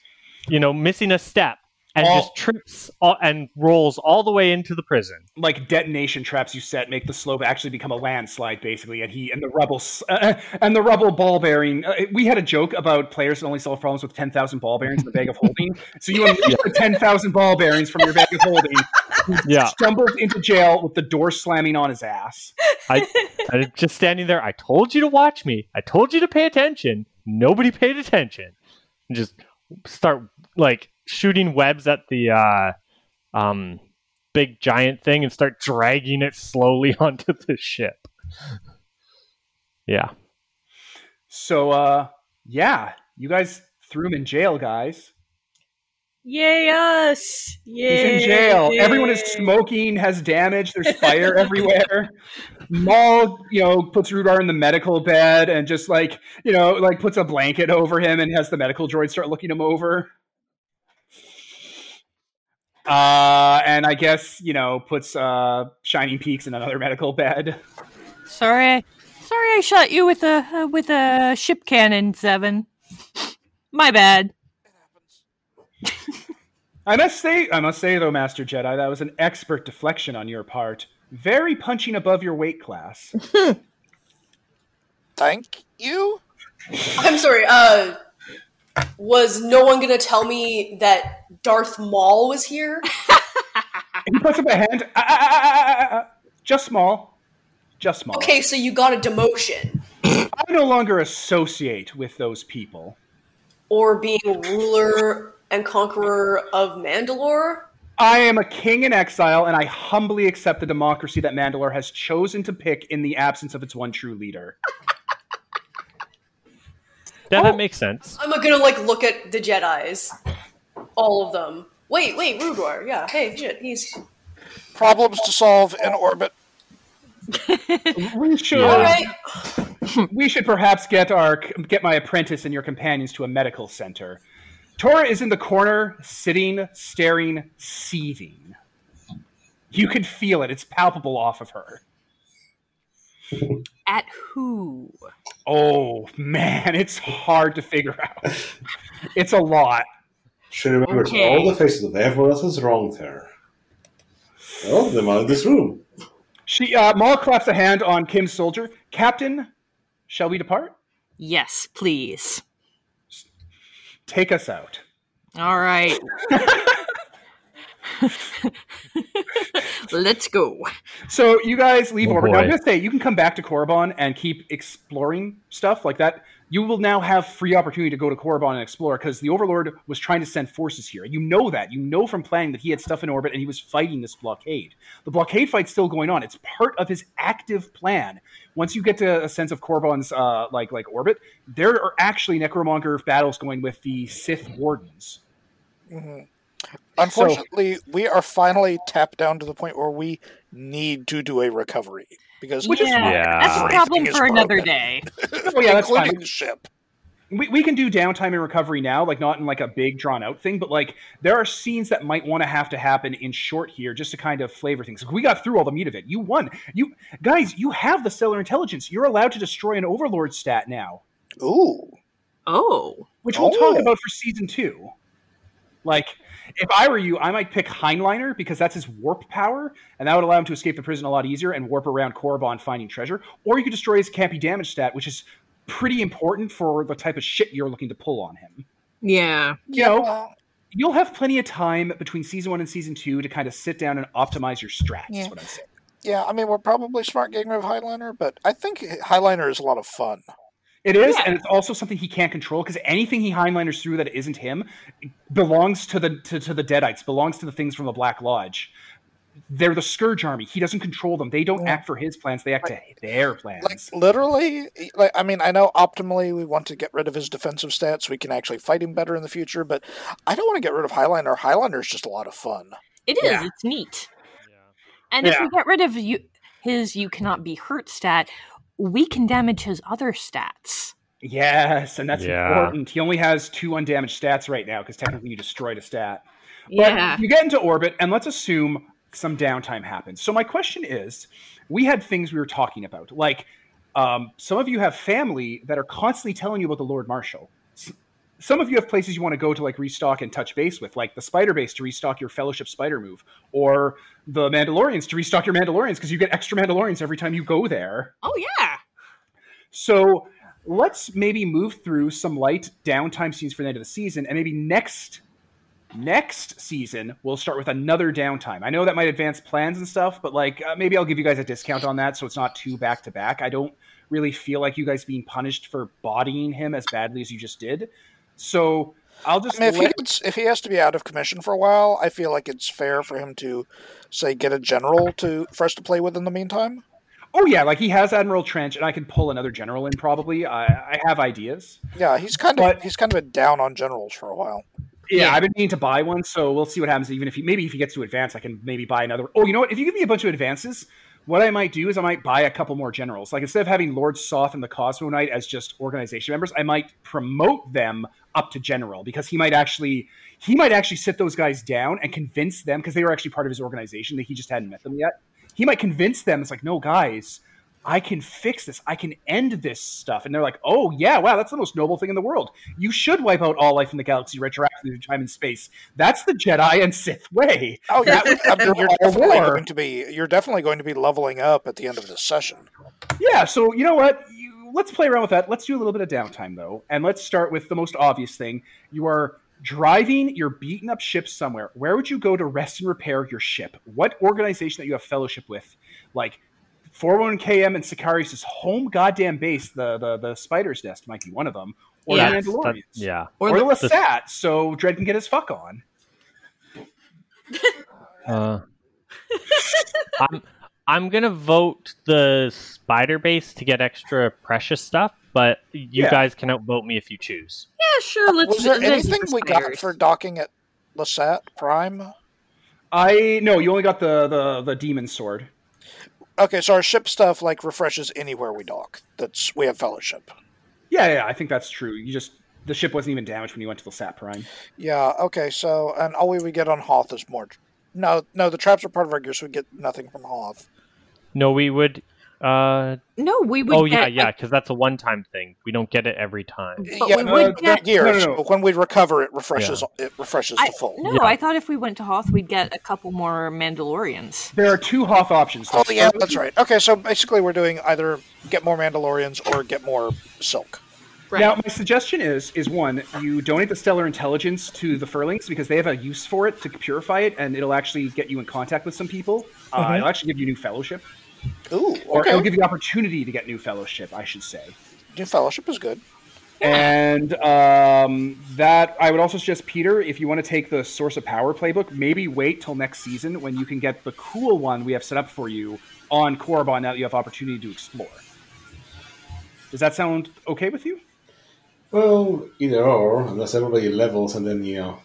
[0.49, 1.57] you know, missing a step,
[1.95, 5.17] and All- just trips all, and rolls all the way into the prison.
[5.37, 9.29] like detonation traps you set make the slope actually become a landslide basically and he
[9.31, 13.11] and the rebels uh, and the rebel ball bearing uh, we had a joke about
[13.11, 16.13] players that only solve problems with 10,000 ball bearings in the bag of holding so
[16.13, 18.71] you unleash the 10,000 ball bearings from your bag of holding
[19.47, 22.53] Yeah, stumbles into jail with the door slamming on his ass.
[22.89, 23.05] I,
[23.51, 24.43] I'm just standing there.
[24.43, 25.67] I told you to watch me.
[25.75, 27.05] I told you to pay attention.
[27.23, 28.53] Nobody paid attention.
[29.09, 29.35] And just
[29.85, 30.23] start
[30.57, 32.71] like shooting webs at the uh,
[33.33, 33.79] um,
[34.33, 38.07] big giant thing and start dragging it slowly onto the ship.
[39.87, 40.11] Yeah.
[41.27, 42.07] So, uh,
[42.45, 45.13] yeah, you guys threw him in jail, guys.
[46.23, 47.57] Yay us!
[47.65, 48.13] Yay!
[48.13, 48.71] He's in jail.
[48.79, 50.71] Everyone is smoking, has damage.
[50.73, 52.11] There's fire everywhere.
[52.69, 56.99] Maul, you know, puts Rudwar in the medical bed and just like, you know, like
[56.99, 60.11] puts a blanket over him and has the medical droid start looking him over.
[62.85, 67.59] Uh, and I guess you know puts uh, Shining Peaks in another medical bed.
[68.25, 68.85] Sorry,
[69.21, 72.65] sorry, I shot you with a uh, with a ship cannon, Zevin.
[73.71, 74.33] My bad.
[76.85, 80.27] I must say, I must say though, Master Jedi, that was an expert deflection on
[80.27, 80.87] your part.
[81.11, 83.13] Very punching above your weight class.
[85.15, 86.19] Thank you.
[86.99, 87.43] I'm sorry.
[87.47, 87.95] Uh,
[88.97, 92.81] was no one gonna tell me that Darth Maul was here?
[94.11, 94.87] he puts up a hand.
[94.95, 96.07] Ah, ah, ah,
[96.43, 97.17] just small.
[97.79, 98.17] Just small.
[98.17, 102.97] Okay, so you got a demotion I no longer associate with those people.
[103.69, 107.63] or being ruler and conqueror of Mandalore.
[107.97, 111.91] I am a king in exile, and I humbly accept the democracy that Mandalore has
[111.91, 114.57] chosen to pick in the absence of its one true leader.
[117.31, 117.57] Yeah, that oh.
[117.57, 118.17] makes sense.
[118.21, 120.13] I'm gonna like look at the Jedi's,
[120.95, 121.65] all of them.
[121.89, 122.85] Wait, wait, Rudwar.
[122.85, 123.07] Yeah.
[123.07, 123.61] Hey, shit.
[123.61, 123.97] He's
[124.73, 126.33] Problems to solve in orbit.
[128.15, 129.05] We should, all right.
[130.11, 134.21] we should perhaps get our get my apprentice and your companions to a medical center.
[134.77, 138.55] Tora is in the corner, sitting, staring, seething.
[139.69, 141.81] You can feel it; it's palpable off of her.
[143.87, 144.91] At who?
[145.53, 148.33] Oh man, it's hard to figure out.
[149.17, 149.83] It's a lot.
[150.49, 151.27] She remembers Okay.
[151.37, 153.27] all the faces of everyone else has wronged her.
[154.67, 155.81] All of them are in this room.
[156.45, 158.69] She uh, Maul claps a hand on Kim's soldier.
[158.91, 159.47] Captain,
[160.07, 160.73] shall we depart?
[161.17, 162.41] Yes, please.
[164.07, 164.79] Take us out.
[165.37, 165.97] All right.
[169.91, 170.57] Let's go.
[171.07, 172.31] So you guys leave Oh, orbit.
[172.31, 172.51] Now I'm boy.
[172.51, 176.23] gonna say you can come back to Korriban and keep exploring stuff like that.
[176.49, 179.71] You will now have free opportunity to go to Korriban and explore because the Overlord
[179.87, 181.05] was trying to send forces here.
[181.05, 181.71] You know that.
[181.71, 184.15] You know from planning that he had stuff in orbit and he was fighting this
[184.15, 184.75] blockade.
[185.05, 186.23] The blockade fight's still going on.
[186.23, 188.19] It's part of his active plan.
[188.55, 192.37] Once you get to a sense of Korriban's uh, like like orbit, there are actually
[192.39, 195.19] Necromonger battles going with the Sith Wardens.
[196.97, 200.19] Unfortunately, we are finally tapped down to the point where we
[200.51, 202.07] need to do a recovery
[202.39, 204.65] because Which is yeah, that's a problem for another broken.
[204.65, 205.01] day.
[205.55, 206.19] Oh yeah, that's including fine.
[206.19, 206.67] the ship.
[207.31, 210.21] we, we can do downtime and recovery now, like not in like a big drawn
[210.21, 213.31] out thing, but like there are scenes that might want to have to happen in
[213.31, 215.05] short here just to kind of flavor things.
[215.09, 216.05] We got through all the meat of it.
[216.07, 216.49] You won.
[216.73, 218.91] You guys, you have the stellar intelligence.
[218.91, 221.01] You're allowed to destroy an overlord stat now,
[221.41, 221.89] Ooh,
[222.45, 223.07] Oh.
[223.23, 223.79] which we'll talk Oh.
[223.81, 224.89] about for season two.
[225.83, 226.09] Like,
[226.55, 230.15] if I were you, I might pick Heinleiner because that's his warp power, and that
[230.15, 232.87] would allow him to escape the prison a lot easier and warp around Korriban finding
[232.87, 233.21] treasure.
[233.45, 235.23] Or you could destroy his can't damage stat, which is
[235.67, 238.65] pretty important for the type of shit you're looking to pull on him.
[239.01, 239.55] Yeah.
[239.67, 240.35] You know, well,
[240.71, 243.79] you'll have plenty of time between season one and season two to kind of sit
[243.79, 245.05] down and optimize your strats.
[245.09, 245.23] Yeah.
[245.23, 245.67] Is what I'm saying.
[246.03, 246.23] yeah.
[246.23, 249.63] I mean, we're probably smart getting rid of Highliner, but I think Highliner is a
[249.63, 250.21] lot of fun.
[250.83, 251.23] It is, Yeah.
[251.27, 254.63] and it's also something he can't control because anything he Heinleiners through that isn't him
[255.31, 258.71] belongs to the to, to the Deadites, belongs to the things from the Black Lodge.
[259.49, 260.43] They're the Scourge Army.
[260.45, 261.29] He doesn't control them.
[261.29, 261.73] They don't Yeah.
[261.73, 262.43] act for his plans.
[262.43, 263.63] They act to their plans.
[263.63, 267.29] Like literally, like I mean, I know optimally we want to get rid of his
[267.29, 269.83] defensive stats so we can actually fight him better in the future, but
[270.25, 271.37] I don't want to get rid of Highliner.
[271.37, 272.71] Highliner is just a lot of fun.
[273.07, 273.23] It is.
[273.23, 273.45] Yeah.
[273.45, 274.09] It's neat.
[275.11, 275.43] And if Yeah.
[275.43, 276.19] we get rid of you,
[276.63, 278.29] his "you cannot be hurt" stat,
[278.81, 280.95] we can damage his other stats.
[281.23, 282.47] yes, and that's Yeah.
[282.47, 282.89] important.
[282.89, 286.23] He only has two undamaged stats right now because technically you destroyed a stat.
[286.65, 287.15] But Yeah.
[287.19, 290.19] you get into orbit, and let's assume some downtime happens.
[290.19, 291.27] So my question is,
[291.69, 293.45] we had things we were talking about, like
[293.93, 297.51] um, some of you have family that are constantly telling you about the Lord Marshal.
[298.41, 300.81] Some of you have places you want to go to like restock and touch base
[300.81, 303.95] with, like the Spider Base to restock your Fellowship Spider move, or
[304.27, 307.67] the Mandalorians to restock your Mandalorians because you get extra Mandalorians every time you go
[307.67, 308.15] there.
[308.23, 308.77] Oh yeah.
[309.69, 310.27] So
[310.65, 314.35] let's maybe move through some light downtime scenes for the end of the season, and
[314.35, 315.21] maybe next
[315.95, 318.61] Next season, we'll start with another downtime.
[318.63, 321.23] I know that might advance plans and stuff, but like uh, maybe I'll give you
[321.23, 323.41] guys a discount on that so it's not too back to back.
[323.41, 323.73] I don't
[324.09, 327.59] really feel like you guys being punished for bodying him as badly as you just
[327.59, 327.89] did.
[328.41, 328.95] So
[329.25, 331.41] I'll just I mean, if he, gets, if he has to be out of commission
[331.41, 333.67] for a while, I feel like it's fair for him to,
[334.09, 336.83] say, get a general to for us to play with in the meantime.
[337.33, 340.45] Oh yeah, like he has Admiral Trench, and I can pull another general in probably.
[340.45, 341.79] I, I have ideas.
[341.97, 344.63] Yeah, he's kind of But- he's kind of been down on generals for a while.
[345.09, 345.33] Yeah, Yeah.
[345.35, 347.11] I've been meaning to buy one, so we'll see what happens.
[347.11, 349.25] Even if he maybe if he gets to advance, I can maybe buy another.
[349.35, 349.71] Oh, you know what?
[349.71, 350.87] If you give me a bunch of advances,
[351.25, 353.31] what I might do is I might buy a couple more generals.
[353.31, 356.63] Like instead of having Lord Soth and the Cosmo Knight as just organization members, I
[356.63, 360.07] might promote them up to general because he might actually
[360.39, 363.45] he might actually sit those guys down and convince them because they were actually part
[363.45, 365.21] of his organization that he just hadn't met them yet.
[365.53, 366.41] He might convince them.
[366.41, 367.41] It's like, no, guys.
[367.83, 368.81] I can fix this.
[368.85, 370.25] I can end this stuff.
[370.25, 372.51] And they're like, oh, yeah, wow, that's the most noble thing in the world.
[372.77, 375.69] You should wipe out all life in the galaxy retroactively through time and space.
[375.95, 377.79] That's the Jedi and Sith way.
[377.89, 379.51] Oh, yeah, That I mean, you're definitely war.
[379.51, 382.21] going to be you're definitely going to be leveling up at the end of this
[382.21, 382.57] session.
[383.19, 384.25] Yeah, so you know what?
[384.31, 385.49] You, let's play around with that.
[385.49, 386.83] Let's do a little bit of downtime, though.
[386.89, 388.61] And let's start with the most obvious thing.
[388.91, 391.71] You are driving your beaten up ship somewhere.
[391.73, 393.77] Where would you go to rest and repair your ship?
[393.95, 395.75] What organization that you have fellowship with?
[396.13, 396.39] Like
[396.93, 401.53] 411KM and Sicarius' home goddamn base, the, the, the Spider's Nest might be one of
[401.53, 401.73] them.
[402.05, 402.29] Or Yeah.
[402.29, 402.83] the That's- that- Mandalorians.
[402.93, 403.27] yeah.
[403.39, 405.83] Or, Or the the- Lasat, so Dread can get his fuck on.
[408.27, 408.59] Uh,
[410.19, 410.43] I'm
[410.87, 416.11] I'm gonna vote the spider base to get extra precious stuff, but you Yeah.
[416.11, 417.67] guys can outvote me if you choose.
[417.79, 418.33] Yeah, sure.
[418.33, 418.55] Let's.
[418.55, 420.49] Was there let's anything do we got for docking at
[420.97, 422.13] Lasat Prime?
[422.91, 425.47] I no, you only got the the the demon sword.
[426.41, 429.03] Okay, so our ship stuff like refreshes anywhere we dock.
[429.17, 430.31] That's we have fellowship.
[430.89, 431.93] Yeah, yeah, I think that's true.
[431.93, 432.31] You just
[432.65, 434.43] the ship wasn't even damaged when you went to Lasat Prime.
[434.75, 435.13] Yeah.
[435.19, 435.51] Okay.
[435.51, 437.47] So and all we would get on Hoth is more.
[437.93, 440.67] No, no, the traps are part of our gear, so we get nothing from Hoth.
[441.35, 442.01] No, we would.
[442.41, 443.75] Uh, No, we would.
[443.75, 445.55] oh yeah, get- yeah, because that's a one-time thing.
[445.65, 446.77] We don't get it every time.
[446.97, 448.05] But yeah, we no, would the get- gear.
[448.05, 448.43] No, no, no.
[448.47, 449.83] when we recover, it refreshes.
[449.99, 450.95] It refreshes I, to full.
[450.99, 451.19] no, Yeah.
[451.23, 454.51] I thought if we went to Hoth, we'd get a couple more Mandalorians.
[454.53, 455.69] There are two Hoth options.
[455.73, 456.57] Oh yeah, that's right.
[456.57, 460.81] Okay, so basically we're doing either get more Mandalorians or get more silk.
[461.29, 461.39] Right.
[461.39, 465.65] Now, my suggestion is is one, you donate the stellar intelligence to the Furlings because
[465.69, 468.45] they have a use for it to purify it, and it'll actually get you in
[468.45, 469.45] contact with some people.
[469.71, 471.01] Uh, it'll actually give you new fellowship,
[471.71, 472.29] Ooh, or okay.
[472.29, 474.63] it'll give you opportunity to get new fellowship, I should say.
[475.17, 475.99] New fellowship is good.
[476.61, 481.17] And um, that I would also suggest, Peter, if you want to take the Source
[481.17, 484.85] of Power playbook, maybe wait till next season when you can get the cool one
[484.85, 485.79] we have set up for you
[486.11, 488.07] on Korriban now that you have opportunity to explore.
[489.71, 490.99] Does that sound okay with you?
[491.89, 494.99] Well, either or, unless everybody levels and then, you know.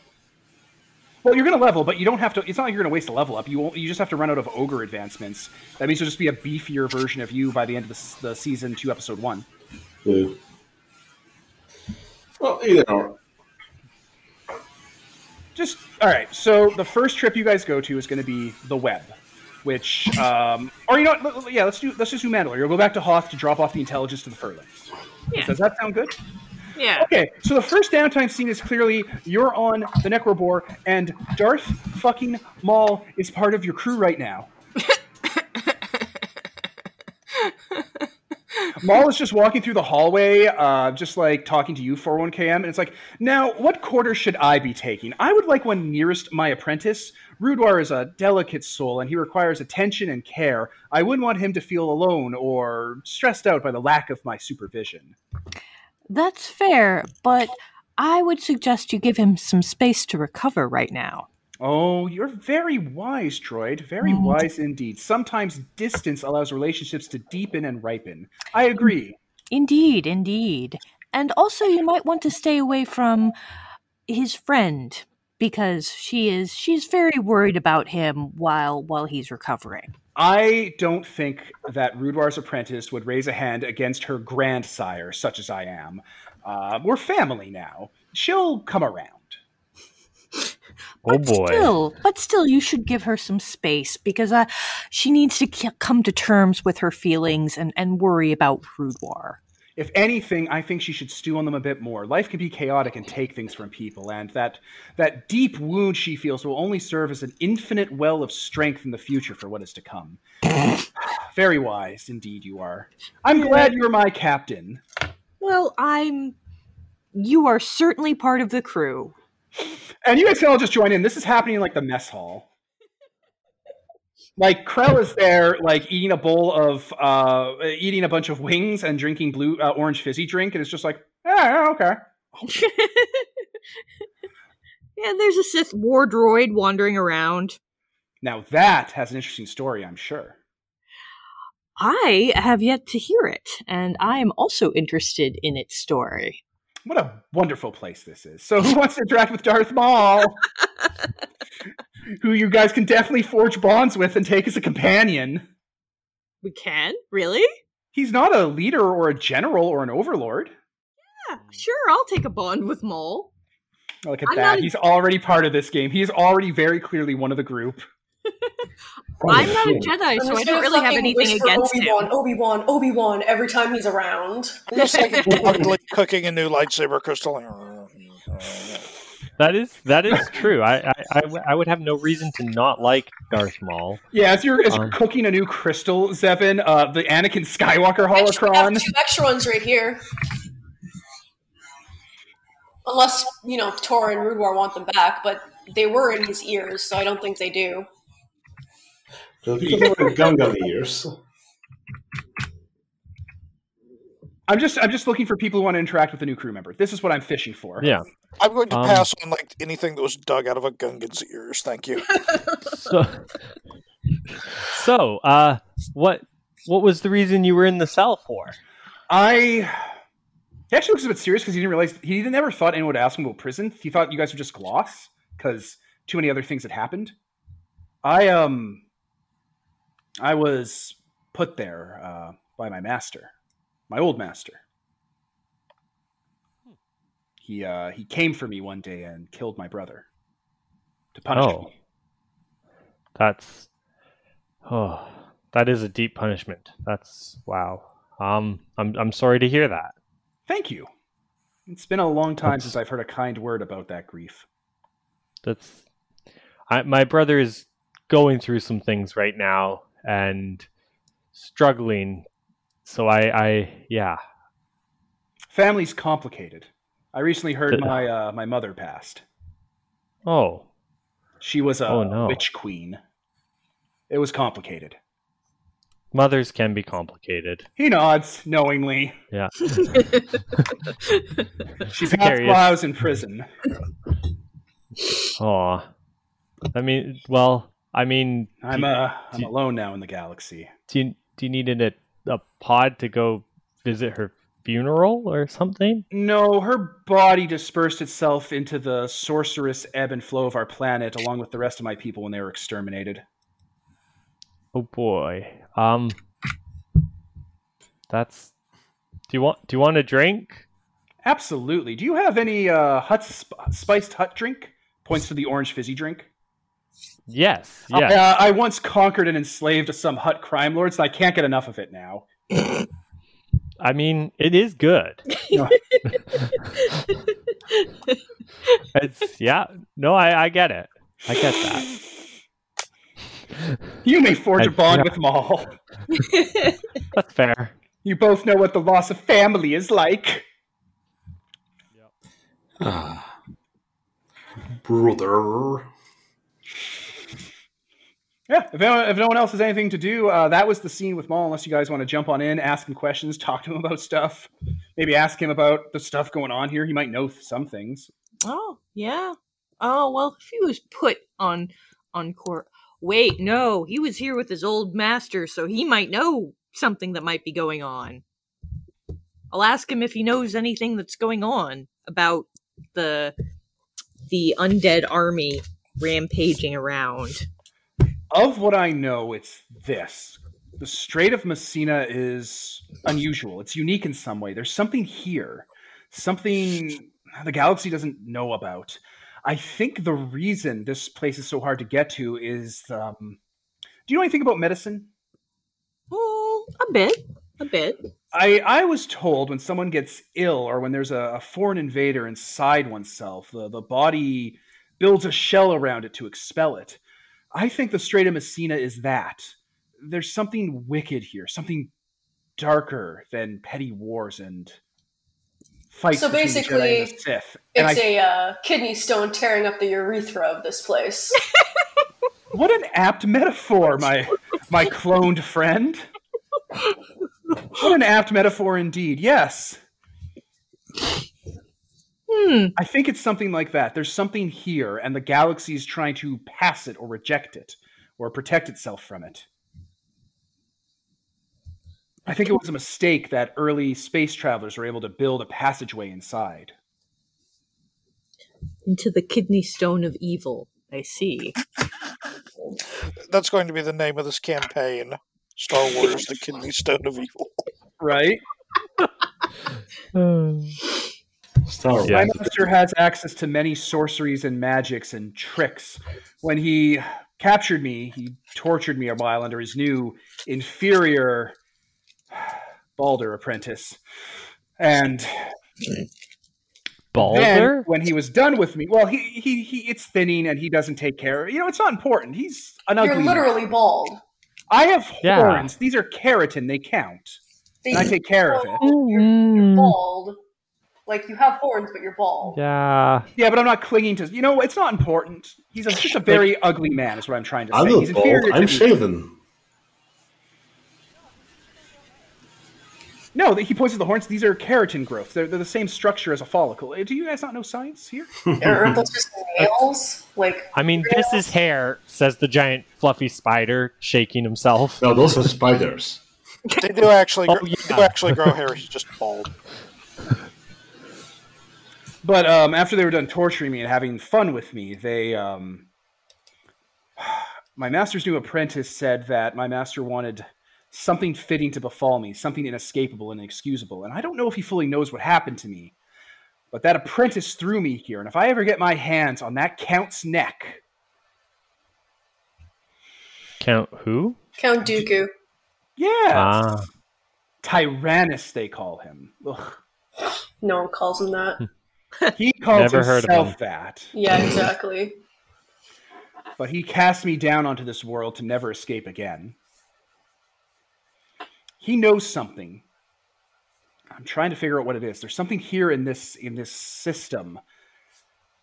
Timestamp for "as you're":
184.32-184.64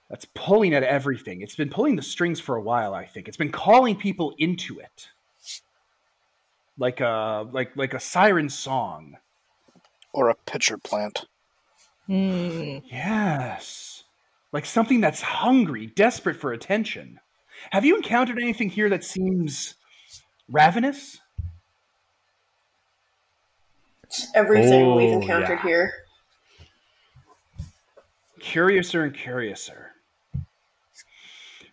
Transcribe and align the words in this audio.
that's 0.09 0.25
pulling 0.33 0.73
at 0.73 0.83
everything. 0.83 1.41
It's 1.41 1.55
been 1.55 1.69
pulling 1.69 1.95
the 1.95 2.01
strings 2.01 2.39
for 2.39 2.55
a 2.55 2.61
while, 2.61 2.93
I 2.93 3.05
think. 3.05 3.27
It's 3.27 3.37
been 3.37 3.51
calling 3.51 3.95
people 3.95 4.33
into 4.39 4.79
it. 4.79 5.09
Like 6.77 7.01
a 7.01 7.47
like 7.51 7.75
like 7.77 7.93
a 7.93 7.99
siren 7.99 8.49
song. 8.49 9.17
Or 10.13 10.29
a 10.29 10.35
pitcher 10.35 10.77
plant. 10.77 11.25
Hmm. 12.07 12.79
Yes. 12.85 14.03
Like 14.51 14.65
something 14.65 15.01
that's 15.01 15.21
hungry, 15.21 15.87
desperate 15.87 16.35
for 16.35 16.51
attention. 16.53 17.19
Have 17.71 17.85
you 17.85 17.95
encountered 17.95 18.39
anything 18.39 18.69
here 18.69 18.89
that 18.89 19.03
seems 19.03 19.75
ravenous? 20.49 21.19
Everything 24.35 24.95
we've 24.95 25.09
Oh, 25.13 25.21
encountered 25.21 25.59
yeah. 25.63 25.63
here. 25.63 25.93
Curiouser 28.39 29.03
and 29.03 29.13
curiouser. 29.15 29.91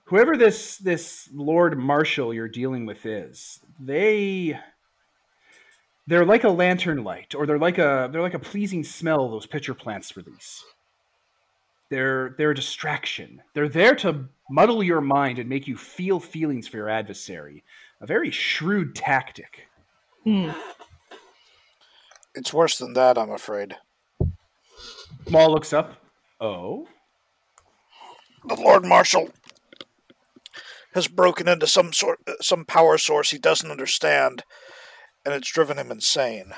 Whoever 0.05 0.37
this 0.37 0.79
this 0.79 1.29
Lord 1.33 1.79
Marshal 1.79 2.33
you're 2.33 2.49
dealing 2.49 2.87
with 2.87 3.05
is, 3.05 3.61
they 3.79 4.59
they're 6.11 6.25
like 6.25 6.43
a 6.43 6.49
lantern 6.49 7.05
light, 7.05 7.37
or 7.37 7.47
they're 7.47 7.59
like 7.59 7.79
a 7.79 8.09
they're 8.11 8.21
like 8.21 8.35
a 8.35 8.39
pleasing 8.41 8.83
smell 8.83 9.29
those 9.31 9.47
pitcher 9.47 9.75
plants 9.75 10.17
release. 10.17 10.65
They're 11.89 12.35
they're 12.37 12.51
a 12.51 12.55
distraction. 12.55 13.43
They're 13.55 13.69
there 13.69 13.95
to 13.97 14.25
muddle 14.51 14.83
your 14.83 15.01
mind 15.01 15.39
and 15.39 15.49
make 15.49 15.69
you 15.69 15.77
feel 15.77 16.19
feelings 16.19 16.67
for 16.67 16.79
your 16.79 16.89
adversary. 16.89 17.63
A 18.01 18.07
very 18.07 18.31
shrewd 18.33 18.97
tactic. 18.97 19.69
Hmm. 20.25 20.51
It's 22.35 22.53
worse 22.53 22.77
than 22.79 22.93
that, 22.95 23.17
I'm 23.17 23.31
afraid. 23.31 23.77
Maul 25.29 25.53
looks 25.53 25.73
up. 25.73 25.95
Oh, 26.41 26.89
The 28.49 28.55
Lord 28.57 28.85
Marshal 28.85 29.31
has 30.95 31.07
broken 31.07 31.47
into 31.47 31.67
some 31.67 31.93
sort, 31.93 32.19
some 32.41 32.65
power 32.65 32.99
source 32.99 33.31
he 33.31 33.39
doesn't 33.39 33.71
understand, 33.71 34.43
and 35.25 35.35
it's 35.35 35.51
driven 35.51 35.79
him 35.79 35.91
insane. 35.91 36.53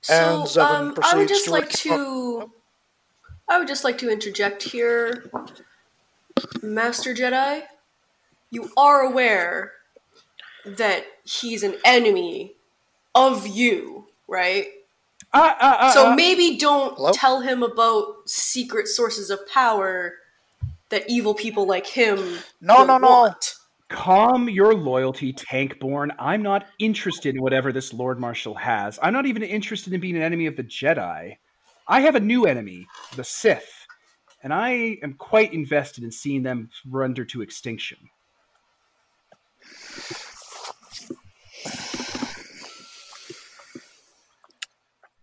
So, 0.00 0.44
Zevin 0.46 0.60
um, 0.70 0.94
I 1.02 1.16
would 1.16 1.28
just 1.28 1.46
to 1.46 1.50
like 1.50 1.64
recount- 1.64 1.82
to. 1.82 2.52
I 3.48 3.58
would 3.58 3.68
just 3.68 3.82
like 3.84 3.98
to 3.98 4.10
interject 4.10 4.62
here, 4.62 5.30
Master 6.62 7.14
Jedi. 7.14 7.62
You 8.50 8.70
are 8.76 9.00
aware 9.02 9.72
that 10.64 11.04
he's 11.24 11.62
an 11.62 11.74
enemy 11.84 12.54
of 13.14 13.46
you, 13.46 14.06
right? 14.26 14.66
ah, 15.34 15.56
ah, 15.60 15.76
ah, 15.80 15.90
So 15.92 16.06
ah. 16.08 16.14
maybe 16.14 16.56
don't 16.56 16.94
Hello? 16.94 17.10
tell 17.12 17.40
him 17.40 17.62
about 17.62 18.28
secret 18.28 18.86
sources 18.88 19.28
of 19.30 19.46
power 19.48 20.14
that 20.90 21.04
evil 21.08 21.34
people 21.34 21.66
like 21.66 21.86
him 21.86 22.38
No, 22.62 22.84
no, 22.84 22.96
no. 22.96 23.08
want. 23.10 23.54
Calm 23.88 24.50
your 24.50 24.74
loyalty, 24.74 25.32
Tankborn. 25.32 26.10
I'm 26.18 26.42
not 26.42 26.66
interested 26.78 27.34
in 27.34 27.42
whatever 27.42 27.72
this 27.72 27.94
Lord 27.94 28.20
Marshal 28.20 28.54
has. 28.54 28.98
I'm 29.02 29.14
not 29.14 29.24
even 29.24 29.42
interested 29.42 29.94
in 29.94 30.00
being 30.00 30.16
an 30.16 30.22
enemy 30.22 30.46
of 30.46 30.56
the 30.56 30.62
Jedi. 30.62 31.36
I 31.86 32.00
have 32.00 32.14
a 32.14 32.20
new 32.20 32.44
enemy, 32.44 32.86
the 33.16 33.24
Sith, 33.24 33.86
and 34.42 34.52
I 34.52 34.98
am 35.02 35.14
quite 35.14 35.54
invested 35.54 36.04
in 36.04 36.12
seeing 36.12 36.42
them 36.42 36.68
render 36.86 37.24
to 37.26 37.40
extinction. 37.40 37.98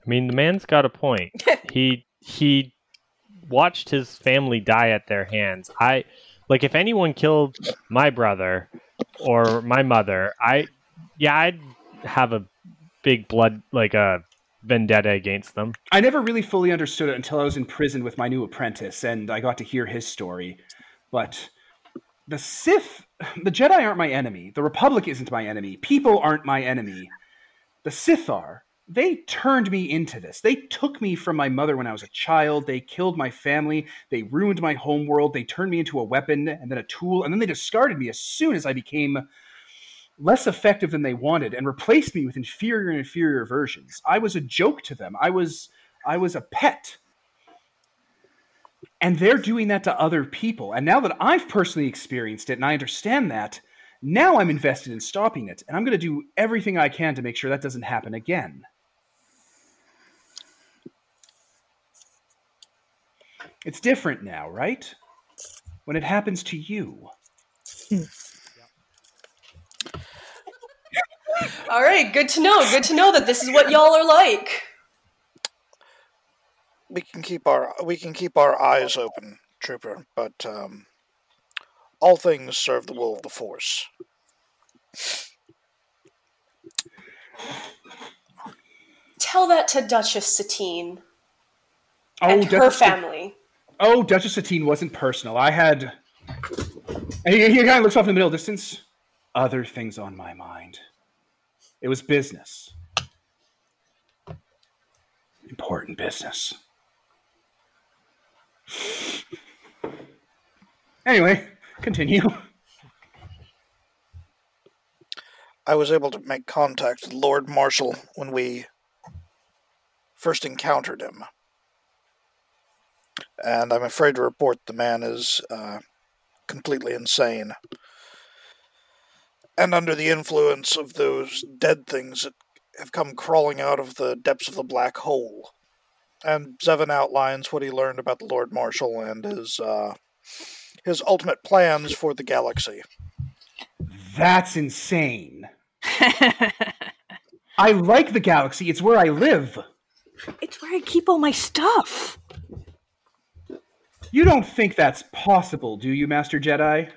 I 0.06 0.10
mean, 0.10 0.28
the 0.28 0.34
man's 0.34 0.66
got 0.66 0.86
a 0.86 0.90
point. 0.90 1.32
he 1.72 2.06
he 2.20 2.74
watched 3.48 3.90
his 3.90 4.18
family 4.18 4.60
die 4.60 4.90
at 4.90 5.08
their 5.08 5.26
hands. 5.26 5.70
I 5.80 6.06
like 6.50 6.64
if 6.64 6.76
anyone 6.76 7.14
killed 7.14 7.58
my 7.90 8.10
brother 8.10 8.70
or 9.20 9.62
my 9.62 9.84
mother, 9.84 10.34
I 10.40 10.68
yeah, 11.18 11.38
I'd 11.38 11.60
have 12.04 12.34
a 12.34 12.46
big 13.04 13.28
blood 13.28 13.62
like 13.72 13.94
a 13.94 14.24
vendetta 14.64 15.12
against 15.12 15.56
them. 15.56 15.74
I 15.92 16.02
never 16.02 16.22
really 16.22 16.42
fully 16.42 16.72
understood 16.72 17.10
it 17.10 17.16
until 17.16 17.40
I 17.40 17.44
was 17.44 17.58
in 17.58 17.66
prison 17.66 18.04
with 18.04 18.18
my 18.18 18.28
new 18.28 18.44
apprentice 18.44 19.04
and 19.04 19.30
I 19.30 19.40
got 19.40 19.58
to 19.60 19.64
hear 19.64 19.86
his 19.86 20.08
story. 20.08 20.58
But 21.12 21.50
the 22.28 22.38
Sith, 22.38 23.06
the 23.44 23.52
Jedi 23.52 23.82
aren't 23.84 23.98
my 23.98 24.10
enemy. 24.10 24.52
The 24.54 24.64
Republic 24.64 25.08
isn't 25.08 25.32
my 25.32 25.46
enemy. 25.46 25.78
People 25.78 26.20
aren't 26.20 26.46
my 26.46 26.62
enemy. 26.62 27.08
The 27.84 27.92
Sith 27.92 28.30
are. 28.30 28.65
They 28.88 29.18
turned 29.28 29.72
me 29.72 29.90
into 29.90 30.20
this. 30.20 30.42
They 30.42 30.56
took 30.56 31.02
me 31.02 31.16
from 31.16 31.36
my 31.36 31.50
mother 31.50 31.76
when 31.76 31.88
I 31.88 31.92
was 31.92 32.04
a 32.04 32.08
child. 32.10 32.68
They 32.68 32.80
killed 32.80 33.18
my 33.18 33.32
family. 33.32 33.88
They 34.12 34.24
ruined 34.24 34.62
my 34.62 34.76
home 34.76 35.08
world. 35.08 35.34
They 35.34 35.44
turned 35.44 35.72
me 35.72 35.80
into 35.80 36.00
a 36.00 36.04
weapon 36.04 36.48
and 36.48 36.70
then 36.70 36.78
a 36.78 36.84
tool. 36.84 37.24
And 37.24 37.34
then 37.34 37.40
they 37.40 37.48
discarded 37.48 37.98
me 37.98 38.10
as 38.10 38.20
soon 38.20 38.56
as 38.56 38.66
I 38.66 38.74
became 38.74 39.28
less 40.20 40.46
effective 40.46 40.92
than 40.92 41.02
they 41.02 41.16
wanted 41.16 41.54
and 41.54 41.66
replaced 41.66 42.14
me 42.14 42.26
with 42.26 42.38
inferior 42.38 42.90
and 42.90 43.00
inferior 43.00 43.46
versions. 43.46 44.02
I 44.06 44.20
was 44.20 44.36
a 44.36 44.42
joke 44.42 44.84
to 44.84 44.96
them. 44.96 45.16
I 45.20 45.32
was 45.32 45.70
I 46.06 46.18
was 46.18 46.36
a 46.36 46.42
pet. 46.42 46.98
And 49.02 49.18
they're 49.18 49.38
doing 49.38 49.68
that 49.70 49.84
to 49.86 50.00
other 50.00 50.24
people. 50.24 50.74
And 50.74 50.86
now 50.86 51.00
that 51.00 51.18
I've 51.20 51.50
personally 51.50 51.88
experienced 51.88 52.52
it 52.52 52.54
and 52.54 52.66
I 52.66 52.74
understand 52.74 53.32
that, 53.32 53.60
now 54.02 54.38
I'm 54.38 54.52
invested 54.52 54.94
in 54.94 55.00
stopping 55.00 55.50
it. 55.50 55.64
And 55.68 55.76
I'm 55.76 55.84
going 55.84 56.00
to 56.00 56.06
do 56.06 56.24
everything 56.38 56.78
I 56.78 56.90
can 56.90 57.16
to 57.16 57.24
make 57.24 57.36
sure 57.36 57.50
that 57.50 57.62
doesn't 57.62 57.82
happen 57.82 58.14
again. 58.14 58.64
It's 63.66 63.80
different 63.80 64.24
now, 64.24 64.50
right? 64.50 64.94
When 65.86 65.98
it 65.98 66.04
happens 66.04 66.44
to 66.44 66.58
you. 66.58 67.10
All 71.70 71.82
right, 71.82 72.14
good 72.14 72.30
to 72.30 72.42
know. 72.42 72.64
Good 72.72 72.84
to 72.84 72.94
know 72.96 73.12
that 73.12 73.26
this 73.26 73.44
is 73.44 73.52
what 73.52 73.70
y'all 73.70 73.94
are 73.94 74.06
like. 74.06 74.62
We 76.90 77.02
can 77.02 77.22
keep 77.22 77.48
our 77.48 77.74
we 77.84 77.98
can 77.98 78.14
keep 78.14 78.38
our 78.38 78.62
eyes 78.62 78.96
open, 78.96 79.40
Trooper, 79.60 80.06
but 80.16 80.46
um, 80.46 80.86
all 82.00 82.16
things 82.16 82.58
serve 82.58 82.88
the 82.88 82.94
will 82.94 83.16
of 83.16 83.24
the 83.24 83.30
Force. 83.30 83.88
Tell 89.20 89.48
that 89.48 89.68
to 89.70 89.82
Duchess 89.82 90.38
Satine 90.38 91.02
Oh, 92.22 92.28
and 92.30 92.46
her 92.46 92.60
Duchess, 92.60 92.80
family. 92.80 93.36
Oh, 93.80 94.04
Duchess 94.04 94.34
Satine 94.34 94.66
wasn't 94.66 94.94
personal. 94.94 95.38
I 95.38 95.52
had. 95.52 95.92
And 97.26 97.34
he, 97.34 97.50
he 97.50 97.58
kind 97.58 97.70
of 97.70 97.84
looks 97.84 97.96
off 97.96 98.04
in 98.04 98.08
the 98.08 98.14
middle 98.14 98.30
distance. 98.30 98.84
Other 99.34 99.66
things 99.66 99.98
on 99.98 100.16
my 100.16 100.34
mind. 100.34 100.80
It 101.82 101.88
was 101.88 102.02
business. 102.02 102.74
Important 105.50 105.98
business. 105.98 106.54
Anyway, 111.06 111.48
continue. 111.82 112.22
I 115.68 115.76
was 115.76 115.92
able 115.92 116.12
to 116.12 116.20
make 116.20 116.46
contact 116.46 117.02
with 117.04 117.14
Lord 117.14 117.50
Marshal 117.50 117.96
when 118.16 118.32
we 118.32 118.66
first 120.16 120.46
encountered 120.46 121.02
him. 121.02 121.24
And 123.44 123.72
I'm 123.72 123.84
afraid 123.84 124.16
to 124.16 124.22
report 124.22 124.60
the 124.66 124.74
man 124.74 125.04
is 125.04 125.42
uh, 125.50 125.80
completely 126.48 126.94
insane. 126.94 127.54
And 129.58 129.74
under 129.74 129.96
the 129.96 130.10
influence 130.10 130.76
of 130.76 130.94
those 130.94 131.44
dead 131.58 131.88
things 131.88 132.24
that 132.24 132.34
have 132.78 132.92
come 132.92 133.16
crawling 133.16 133.62
out 133.62 133.80
of 133.80 133.96
the 133.96 134.16
depths 134.16 134.48
of 134.48 134.56
the 134.56 134.64
black 134.64 134.98
hole. 134.98 135.52
And 136.24 136.58
Zevin 136.64 136.90
outlines 136.90 137.52
what 137.52 137.64
he 137.64 137.72
learned 137.72 138.00
about 138.00 138.20
the 138.20 138.26
Lord 138.26 138.52
Marshal 138.52 139.00
and 139.00 139.24
his 139.24 139.60
uh, 139.60 139.94
his 140.84 141.02
ultimate 141.08 141.44
plans 141.44 141.94
for 141.94 142.14
the 142.14 142.24
galaxy. 142.24 142.82
That's 144.16 144.56
insane. 144.56 145.48
I 147.58 147.72
like 147.72 148.14
the 148.14 148.20
galaxy. 148.20 148.70
It's 148.70 148.82
where 148.82 148.98
I 148.98 149.06
live. 149.06 149.58
It's 150.42 150.62
where 150.62 150.76
I 150.76 150.80
keep 150.80 151.10
all 151.10 151.20
my 151.20 151.32
stuff. 151.32 152.18
You 154.16 154.24
don't 154.24 154.46
think 154.46 154.78
that's 154.78 155.04
possible, 155.12 155.76
do 155.76 155.90
you, 155.90 156.08
Master 156.08 156.40
Jedi? 156.40 156.90